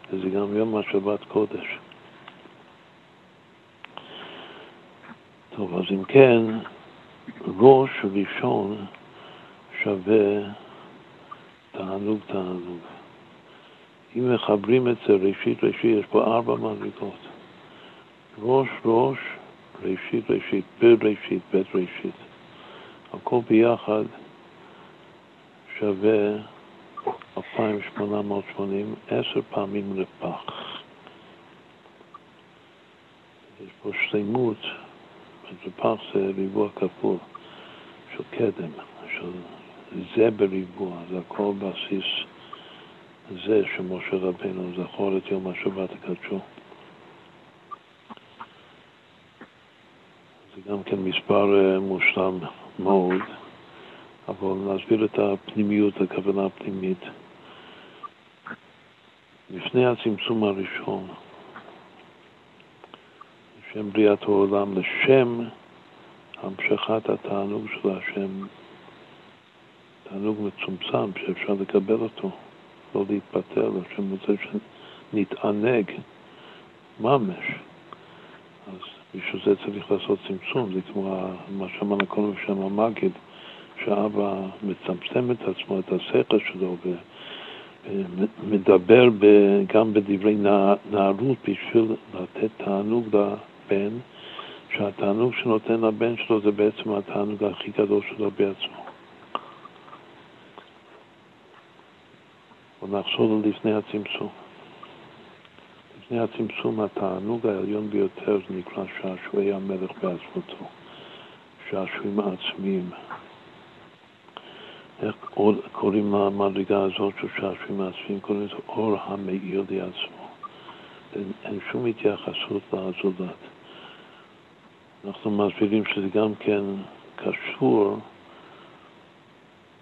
וזה 0.10 0.30
גם 0.30 0.56
יום 0.56 0.78
השבת 0.78 1.24
קודש. 1.28 1.78
טוב, 5.56 5.78
אז 5.78 5.84
אם 5.92 6.04
כן, 6.04 6.42
ראש 7.60 7.90
ראשון 8.14 8.86
שווה 9.84 10.42
תענוג 11.72 12.20
תענוג. 12.28 12.80
אם 14.16 14.34
מחברים 14.34 14.88
את 14.88 14.96
זה 15.08 15.14
ראשית 15.14 15.64
ראשית, 15.64 15.98
יש 16.00 16.06
פה 16.06 16.24
ארבע 16.24 16.56
מדרגות. 16.56 17.20
ראש 18.42 18.68
ראש, 18.86 19.18
ראשית 19.84 20.30
ראשית, 20.30 20.66
בראשית, 20.80 21.42
בית 21.54 21.68
ראשית. 21.76 22.16
הכל 23.14 23.40
ביחד 23.50 24.04
שווה 25.80 26.38
2,880, 27.38 28.96
עשר 29.08 29.42
פעמים 29.50 30.00
לפח. 30.00 30.44
יש 33.64 33.70
פה 33.84 33.90
שלמות, 34.10 34.58
לפח 35.68 36.02
זה 36.14 36.32
ריבוע 36.38 36.70
כפול 36.76 37.18
של 38.18 38.24
קדם, 38.32 38.72
של 39.18 39.32
זה 40.16 40.32
בריבוע, 40.32 40.98
זה 41.10 41.20
הכל 41.20 41.54
בסיס 41.60 42.06
זה 43.30 43.62
שמשה 43.78 44.16
רבנו 44.16 44.72
זכור 44.78 45.18
את 45.18 45.32
יום 45.32 45.48
השבת 45.48 45.90
הקדשו. 45.92 46.40
זה 50.56 50.72
גם 50.72 50.84
כן 50.84 50.96
מספר 50.96 51.74
אה, 51.74 51.80
מושלם 51.80 52.40
מאוד, 52.80 53.22
אבל 54.28 54.74
נסביר 54.74 55.06
את 55.06 55.20
הפנימיות, 55.20 55.94
הכוונה 56.02 56.46
הפנימית. 56.46 57.04
לפני 59.50 59.86
הצמצום 59.86 60.44
הראשון, 60.44 61.08
לשם 63.60 63.92
בריאת 63.92 64.24
העולם, 64.24 64.78
לשם 64.78 65.42
המשכת 66.38 67.10
התענוג 67.10 67.66
של 67.68 67.90
השם, 67.90 68.46
תענוג 70.04 70.38
מצומצם 70.42 71.20
שאפשר 71.20 71.54
לקבל 71.54 72.00
אותו, 72.00 72.32
לא 72.96 73.04
להתפטר, 73.10 73.72
השם 73.82 74.12
רוצה 74.12 74.34
שנתענג 75.14 75.92
ממש. 77.00 77.46
אז 78.68 78.80
בשביל 79.16 79.42
זה 79.46 79.56
צריך 79.66 79.92
לעשות 79.92 80.20
צמצום, 80.28 80.74
זה 80.74 80.80
כמו 80.94 81.28
מה 81.58 81.66
שאמרנו 81.80 82.06
קודם 82.08 82.32
בשם 82.32 82.62
המגיד, 82.62 83.12
שאבא 83.86 84.34
מצמצם 84.64 85.32
את 85.32 85.38
עצמו, 85.42 85.80
את 85.80 85.92
השכל 85.92 86.40
שלו, 86.40 86.76
ומדבר 88.44 89.10
גם 89.74 89.94
בדברי 89.94 90.36
נערות 90.92 91.38
בשביל 91.42 91.96
לתת 92.14 92.50
תענוג 92.58 93.06
לבן, 93.08 93.90
שהתענוג 94.78 95.34
שנותן 95.42 95.82
לבן 95.82 96.18
שלו 96.18 96.42
זה 96.42 96.52
בעצם 96.52 96.92
התענוג 96.92 97.44
הכי 97.44 97.72
גדול 97.78 98.02
שלו 98.10 98.32
בעצמו. 98.32 98.91
ונחזור 102.84 103.42
לפני 103.46 103.74
הצמצום. 103.74 104.30
לפני 106.00 106.20
הצמצום 106.20 106.80
התענוג 106.80 107.48
העליון 107.48 107.90
ביותר 107.90 108.40
זה 108.50 108.56
נקרא 108.56 108.84
שעשועי 109.02 109.54
המלך 109.54 109.92
בעצמותו, 109.92 110.66
שעשועים 111.70 112.20
עצמיים. 112.20 112.90
איך 115.02 115.16
קוראים 115.72 116.14
למדרגה 116.16 116.84
הזאת 116.84 117.14
של 117.22 117.28
שעשועים 117.36 117.82
עצמיים? 117.82 118.20
קוראים 118.22 118.46
לזה 118.46 118.56
אור 118.68 118.98
המאיר 119.04 119.64
לעצמו. 119.70 120.28
אין, 121.16 121.32
אין 121.44 121.60
שום 121.72 121.86
התייחסות 121.86 122.62
לזולת. 122.74 123.36
אנחנו 125.06 125.32
מסבירים 125.32 125.84
שזה 125.86 126.08
גם 126.14 126.36
כן 126.40 126.64
קשור 127.16 127.98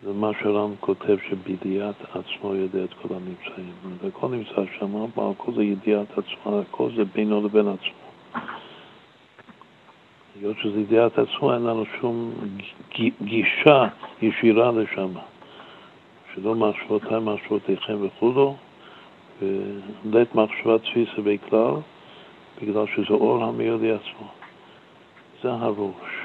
למה 0.03 0.31
שהר"ם 0.41 0.73
כותב 0.79 1.17
שבידיעת 1.29 1.95
עצמו 2.01 2.55
יודע 2.55 2.83
את 2.83 2.93
כל 2.93 3.15
הנמצאים. 3.15 3.73
והכל 4.01 4.27
נמצא 4.27 4.61
שם, 4.79 4.95
אבל 4.95 5.31
הכל 5.31 5.51
זה 5.55 5.63
ידיעת 5.63 6.07
עצמו, 6.11 6.59
הכל 6.59 6.89
זה 6.95 7.03
בינו 7.05 7.45
לבין 7.45 7.67
עצמו. 7.67 8.41
היות 10.35 10.57
שזה 10.61 10.79
ידיעת 10.79 11.19
עצמו, 11.19 11.53
אין 11.53 11.63
לנו 11.63 11.83
שום 12.01 12.33
גישה 13.21 13.87
ישירה 14.21 14.71
לשם. 14.71 15.09
שלא 16.35 16.55
מחשבותיי 16.55 17.19
מחשבותיכם 17.19 17.97
וכולו, 18.01 18.55
ולית 19.41 20.35
מחשבת 20.35 20.81
תפיסה 20.81 21.21
בכלל, 21.23 21.73
בגלל 22.61 22.85
שזה 22.95 23.13
אור 23.13 23.43
המאיר 23.43 23.77
לעצמו. 23.81 24.27
זה 25.43 25.51
הראש. 25.51 26.18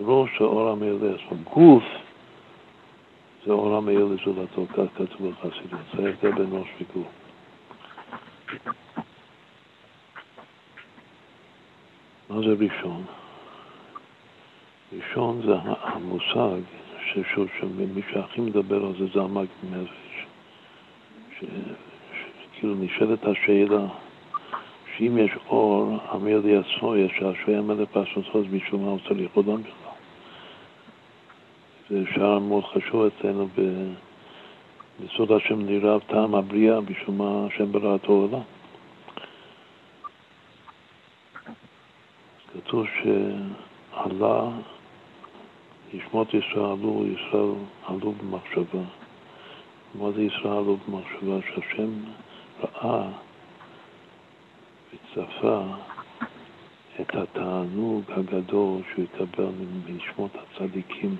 ראש 0.00 0.30
זה 0.38 0.44
אור 0.44 0.70
לעצמו. 1.02 1.38
גוף 1.54 1.84
זה 3.46 3.52
אור 3.52 3.76
המאיר 3.76 4.04
לזולתו, 4.04 4.66
כך 4.66 4.84
כתוב 4.94 5.30
בחסידות. 5.30 5.80
זה 5.96 6.06
ההבדל 6.06 6.32
בין 6.32 6.48
ראש 6.52 6.68
וגוף. 6.80 7.06
מה 12.30 12.40
זה 12.40 12.54
ראשון? 12.58 13.04
ראשון 14.92 15.42
זה 15.46 15.54
המושג 15.62 16.60
ששוב, 17.06 17.48
שמי 17.60 18.02
שהכי 18.12 18.40
מדבר 18.40 18.84
על 18.86 18.92
זה 18.98 19.06
זה 19.14 19.20
המג 19.20 19.46
נפש. 19.70 20.26
שכאילו 21.38 22.74
נשאלת 22.74 23.24
השאלה 23.24 23.86
שאם 24.96 25.18
יש 25.18 25.30
אור, 25.48 25.98
לי 26.44 26.56
עצמו, 26.56 26.96
יש 26.96 27.12
שעשועי 27.18 27.56
המלך 27.56 27.88
פרשתו, 27.92 28.38
אז 28.38 28.44
משום 28.52 28.84
מה 28.84 28.90
הוא 28.90 28.98
צריך 29.08 29.30
עולם 29.34 29.62
בכלל. 29.62 29.79
זה 31.90 31.98
שער 32.14 32.38
מאוד 32.38 32.64
חשוב 32.64 33.06
אצלנו 33.06 33.48
בסוד 35.00 35.32
השם 35.32 35.60
נראה 35.66 36.00
טעם 36.00 36.34
הבריאה, 36.34 36.80
בשביל 36.80 37.16
מה 37.16 37.46
השם 37.46 37.72
ברא 37.72 37.94
את 37.94 38.04
העולם. 38.04 38.40
כתוב 42.52 42.86
שעלה, 43.02 44.48
ישמות 45.92 46.34
ישראל 46.34 46.64
עלו, 46.64 47.04
ישראל 47.06 47.54
עלו 47.86 48.12
במחשבה. 48.12 48.84
מה 49.94 50.10
זה 50.10 50.22
ישראל 50.22 50.52
עלו 50.52 50.76
במחשבה? 50.76 51.38
שהשם 51.48 51.90
ראה 52.62 53.08
וצפה 54.94 55.62
את 57.00 57.14
התענוג 57.14 58.02
הגדול 58.08 58.82
שהוא 58.92 59.04
יקבל 59.04 59.50
מנשמות 59.86 60.30
הצדיקים 60.34 61.16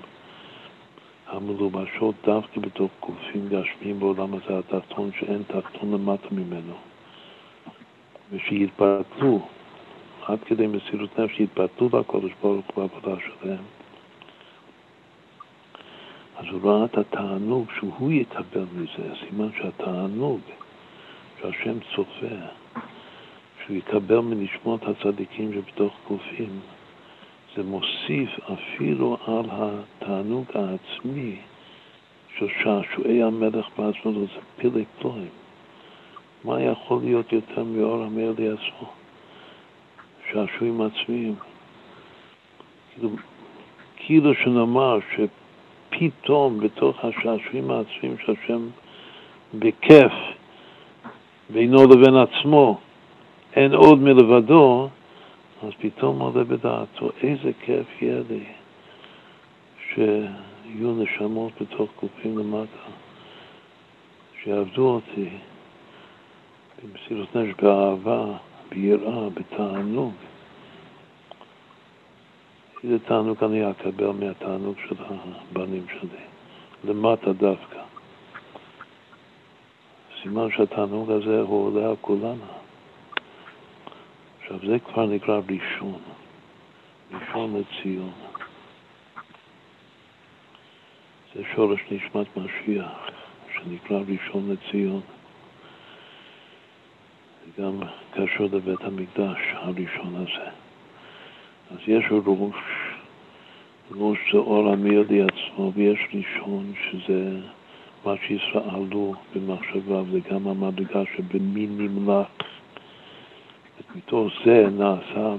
המלובשות 1.31 2.15
דווקא 2.25 2.59
בתוך 2.59 2.91
גופים 2.99 3.49
גשמיים 3.49 3.99
בעולם 3.99 4.33
הזה 4.33 4.59
התחתון 4.59 5.11
שאין 5.19 5.43
תחתון 5.47 5.91
למטה 5.93 6.27
ממנו. 6.31 6.73
ושיתבטלו 8.31 9.39
עד 10.25 10.39
כדי 10.45 10.67
מסירות 10.67 11.19
נפש 11.19 11.35
שיתבטלו 11.37 11.89
לקודש 11.99 12.31
ברוך 12.41 12.65
הוא 12.75 12.87
בעבודה 12.87 13.21
שלהם. 13.21 13.63
אז 16.37 16.45
הוא 16.51 16.71
ראה 16.71 16.85
את 16.85 16.97
התענוג 16.97 17.65
שהוא 17.77 18.11
יקבל 18.11 18.65
מזה, 18.75 19.15
סימן 19.19 19.49
שהתענוג 19.57 20.39
שהשם 21.41 21.77
צופה 21.95 22.35
שהוא 23.65 23.77
יקבל 23.77 24.19
מנשמות 24.19 24.81
הצדיקים 24.83 25.53
שבתוך 25.53 25.93
גופים 26.07 26.59
זה 27.55 27.63
מוסיף 27.63 28.29
אפילו 28.53 29.17
על 29.27 29.45
התענוג 29.51 30.45
העצמי 30.53 31.35
של 32.37 32.47
שעשועי 32.63 33.23
המלך 33.23 33.67
בעצמו, 33.77 34.11
זה 34.11 34.25
פלג 34.57 34.83
פלואים. 34.99 35.29
מה 36.43 36.61
יכול 36.61 37.01
להיות 37.03 37.33
יותר 37.33 37.63
מאור 37.63 38.03
המאיר 38.03 38.33
לעצמו? 38.37 38.89
שעשועים 40.31 40.81
עצמיים. 40.81 41.35
כאילו, 42.93 43.09
כאילו 43.95 44.33
שנאמר 44.35 44.99
שפתאום 45.11 46.59
בתוך 46.59 47.05
השעשועים 47.05 47.71
העצמיים 47.71 48.15
שהשם 48.25 48.67
בכיף 49.53 50.11
בינו 51.49 51.83
לבין 51.87 52.15
עצמו 52.15 52.79
אין 53.55 53.73
עוד 53.73 53.99
מלבדו, 53.99 54.89
אז 55.63 55.69
פתאום 55.79 56.19
עולה 56.19 56.43
בדעתו, 56.43 57.09
איזה 57.23 57.51
כיף 57.65 58.01
יהיה 58.01 58.21
לי 58.29 58.43
שיהיו 59.89 60.95
נשמות 60.95 61.51
בתוך 61.61 61.91
גופים 62.01 62.37
למטה, 62.37 62.91
שיעבדו 64.43 64.89
אותי 64.89 65.29
במסירות 66.83 67.35
נפש, 67.35 67.61
באהבה, 67.61 68.25
ביראה, 68.69 69.29
בתענוג. 69.29 70.13
איזה 72.83 72.99
תענוג 72.99 73.43
אני 73.43 73.71
אקבל 73.71 74.11
מהתענוג 74.11 74.75
של 74.87 74.95
הבנים 74.99 75.85
שלי? 75.99 76.21
למטה 76.83 77.33
דווקא. 77.33 77.79
סימן 80.21 80.47
שהתענוג 80.51 81.11
הזה 81.11 81.41
הוא 81.41 81.65
עולה 81.65 81.89
על 81.89 81.95
כולנו. 82.01 82.60
עכשיו 84.53 84.69
זה 84.69 84.79
כבר 84.79 85.05
נקרא 85.05 85.39
ראשון, 85.49 85.99
ראשון 87.11 87.55
לציון. 87.61 88.11
זה 91.35 91.41
שורש 91.55 91.79
נשמת 91.91 92.27
משיח, 92.37 93.09
שנקרא 93.53 93.99
ראשון 94.07 94.51
לציון. 94.51 95.01
זה 97.45 97.63
גם 97.63 97.79
קשור 98.13 98.47
לבית 98.51 98.81
המקדש 98.81 99.39
הראשון 99.53 100.15
הזה. 100.15 100.49
אז 101.71 101.77
יש 101.87 102.05
ראש, 102.11 102.55
ראש 103.91 104.19
זה 104.31 104.37
אור 104.37 104.69
המיידי 104.69 105.21
עצמו, 105.21 105.71
ויש 105.75 105.99
ראשון 106.13 106.73
שזה 106.91 107.39
מה 108.05 108.13
שישראלו 108.27 109.13
במחשבה, 109.35 110.01
וזה 110.01 110.19
גם 110.29 110.47
המדרגה 110.47 111.01
שבמין 111.15 111.77
נמלך. 111.77 112.27
מתוך 113.95 114.33
זה 114.45 114.67
נעשה 114.71 115.35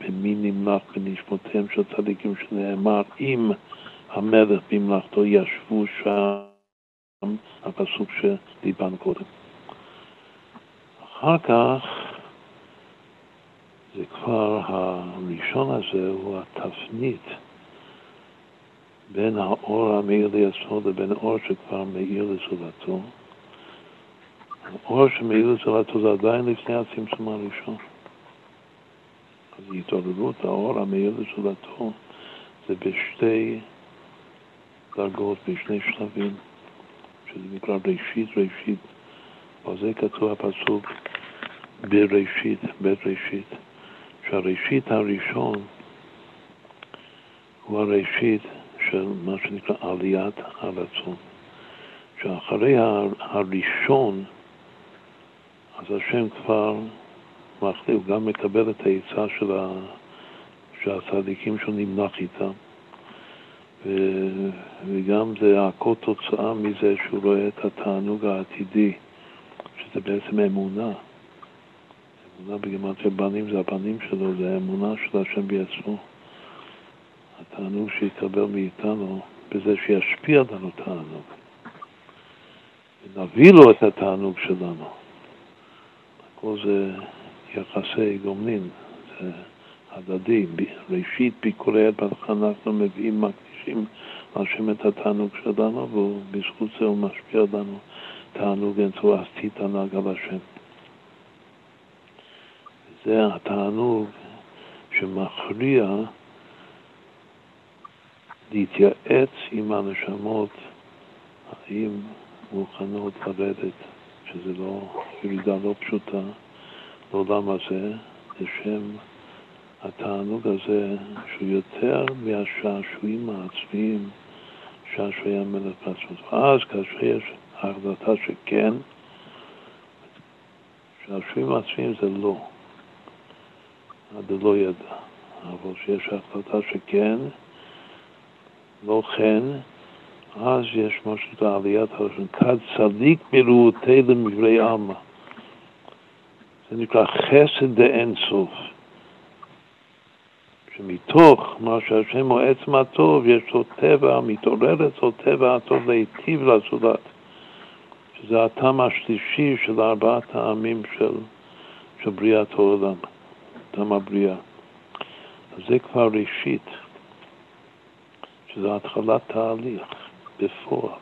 במין 0.00 0.42
נמלך 0.42 0.82
בנשמותיהם 0.96 1.66
של 1.74 1.82
צדיקים 1.96 2.34
שנאמר 2.36 3.02
אם 3.20 3.50
המלך 4.10 4.60
במלאכתו 4.70 5.24
ישבו 5.24 5.84
שם, 6.02 7.36
הפסוק 7.62 8.08
שדיברנו 8.20 8.96
קודם. 8.96 9.24
אחר 11.04 11.38
כך 11.38 11.86
זה 13.96 14.04
כבר 14.06 14.60
הראשון 14.64 15.70
הזה 15.70 16.08
הוא 16.08 16.38
התפנית 16.38 17.26
בין 19.12 19.38
האור 19.38 19.92
המאיר 19.92 20.30
לעצמו 20.32 20.80
לבין 20.84 21.12
אור 21.12 21.38
שכבר 21.48 21.84
מאיר 21.84 22.24
לזולתו. 22.24 23.00
האור 24.84 25.08
שמאיר 25.08 25.46
לזולתו 25.46 26.00
זה 26.00 26.12
עדיין 26.12 26.44
לפני 26.44 26.74
הצמצום 26.74 27.28
הראשון. 27.28 27.76
אז 29.58 29.74
התעוררות 29.78 30.44
האור 30.44 30.78
המאיר 30.80 31.12
לזולתו 31.18 31.92
זה 32.68 32.74
בשתי 32.74 33.60
דרגות, 34.96 35.38
בשני 35.48 35.80
שלבים, 35.80 36.34
שזה 37.26 37.44
נקרא 37.52 37.78
ראשית 37.86 38.28
ראשית. 38.28 38.78
על 39.64 39.76
זה 39.80 39.94
כתוב 39.94 40.32
הפסוק 40.32 40.92
בראשית, 41.80 42.58
בית 42.80 42.98
ראשית. 43.06 43.46
שהראשית 44.30 44.90
הראשון 44.90 45.62
הוא 47.64 47.80
הראשית 47.80 48.42
של 48.90 49.06
מה 49.24 49.32
שנקרא 49.42 49.76
עליית 49.80 50.34
הרצון. 50.60 51.16
שאחרי 52.22 52.74
הראשון, 53.18 54.24
אז 55.78 55.84
השם 55.90 56.28
כבר 56.28 56.76
מחליט, 57.62 57.96
הוא 57.96 58.04
גם 58.04 58.26
מקבל 58.26 58.70
את 58.70 58.86
העצה 58.86 59.34
של, 59.38 59.52
הצדיקים 60.90 61.58
שהוא 61.58 61.74
נמלך 61.74 62.12
איתם. 62.18 62.50
וגם 64.86 65.32
זה 65.40 65.66
הכל 65.66 65.94
תוצאה 66.00 66.54
מזה 66.54 66.94
שהוא 67.04 67.22
רואה 67.22 67.48
את 67.48 67.64
התענוג 67.64 68.24
העתידי, 68.24 68.92
שזה 69.78 70.00
בעצם 70.00 70.40
אמונה. 70.40 70.92
אמונה 72.40 72.58
בגימטריה 72.58 73.10
בנים 73.10 73.50
זה 73.50 73.58
הבנים 73.58 73.98
שלו, 74.10 74.34
זה 74.38 74.54
האמונה 74.54 74.94
של 74.96 75.18
השם 75.18 75.48
בעצמו. 75.48 75.96
התענוג 77.40 77.90
שיקבל 77.98 78.44
מאיתנו 78.44 79.20
בזה 79.50 79.74
שישפיע 79.86 80.42
עלינו 80.48 80.70
תענוג. 80.84 81.22
ונביא 83.14 83.52
לו 83.52 83.70
את 83.70 83.82
התענוג 83.82 84.38
שלנו. 84.38 84.88
הכל 86.36 86.56
זה 86.64 86.90
יחסי 87.56 88.18
גומלין, 88.18 88.68
זה 89.20 89.30
הדדי. 89.90 90.46
ראשית 90.90 91.34
ביקורי 91.42 91.90
בהתחלה 91.90 92.48
אנחנו 92.48 92.72
מביאים, 92.72 93.20
מקדישים 93.20 93.84
להשם 94.36 94.70
את 94.70 94.84
התענוג 94.84 95.30
שלנו, 95.42 95.88
ובזכות 95.92 96.68
זה 96.78 96.84
הוא 96.84 96.98
משפיע 96.98 97.40
עלינו 97.40 97.78
תענוג 98.32 98.80
אינסוף, 98.80 99.04
אז 99.04 99.26
תתענג 99.34 99.94
על 99.94 100.02
השם. 100.08 100.38
זה 103.04 103.26
התענוג 103.34 104.06
שמכריע 104.98 105.88
להתייעץ 108.52 109.30
עם 109.52 109.72
הנשמות 109.72 110.50
האם 111.52 111.90
מוכנות 112.52 113.12
לרדת, 113.26 113.72
שזה 114.26 114.52
לא 114.58 114.80
ירידה 115.24 115.56
לא 115.64 115.74
פשוטה 115.80 116.20
לעולם 117.16 117.50
הזה, 117.50 117.92
לשם 118.40 118.82
התענוג 119.82 120.46
הזה 120.46 120.96
שהוא 121.32 121.48
יותר 121.48 122.04
מהשעשועים 122.24 123.30
העצמיים, 123.30 124.08
שעשועי 124.94 125.38
המלך 125.38 125.74
בעצמו. 125.86 126.16
ואז 126.32 126.60
כאשר 126.64 127.04
יש 127.04 127.22
החלטה 127.58 128.12
שכן, 128.26 128.72
שעשועים 131.06 131.52
עצמיים 131.52 131.94
זה 132.00 132.08
לא. 132.08 132.36
הדלא 134.18 134.56
ידע. 134.56 134.94
אבל 135.42 135.74
כשיש 135.74 136.08
החלטה 136.08 136.58
שכן, 136.72 137.18
לא 138.86 139.02
כן, 139.16 139.42
אז 140.40 140.64
יש 140.74 141.00
משהו 141.06 141.28
בעליית 141.40 141.90
הראשון. 141.92 142.26
כד 142.32 142.56
צדיק 142.76 143.18
מרעותי 143.32 144.02
למברי 144.02 144.60
עלמא. 144.60 145.05
זה 146.70 146.76
נקרא 146.76 147.04
חסד 147.06 147.74
דאין 147.74 148.14
סוף. 148.28 148.50
שמתוך 150.76 151.56
מה 151.60 151.78
שהשם 151.88 152.30
הוא 152.30 152.40
עצם 152.40 152.74
הטוב, 152.74 153.26
יש 153.26 153.42
לו 153.54 153.64
טבע, 153.76 154.20
מתעורר 154.20 154.88
אצלו 154.88 155.10
טבע 155.10 155.56
הטוב 155.56 155.90
להיטיב 155.90 156.42
לזולת. 156.42 157.00
שזה 158.14 158.44
הטעם 158.44 158.80
השלישי 158.80 159.56
של 159.66 159.80
ארבעת 159.80 160.34
העמים 160.34 160.82
של, 160.98 161.12
של 162.02 162.10
בריאת 162.10 162.52
העולם. 162.52 162.94
טעם 163.70 163.92
הבריאה. 163.92 164.36
אז 165.56 165.62
זה 165.68 165.78
כבר 165.78 166.08
ראשית, 166.12 166.68
שזה 168.54 168.76
התחלת 168.76 169.22
תהליך 169.26 169.82
בפועל. 170.40 170.98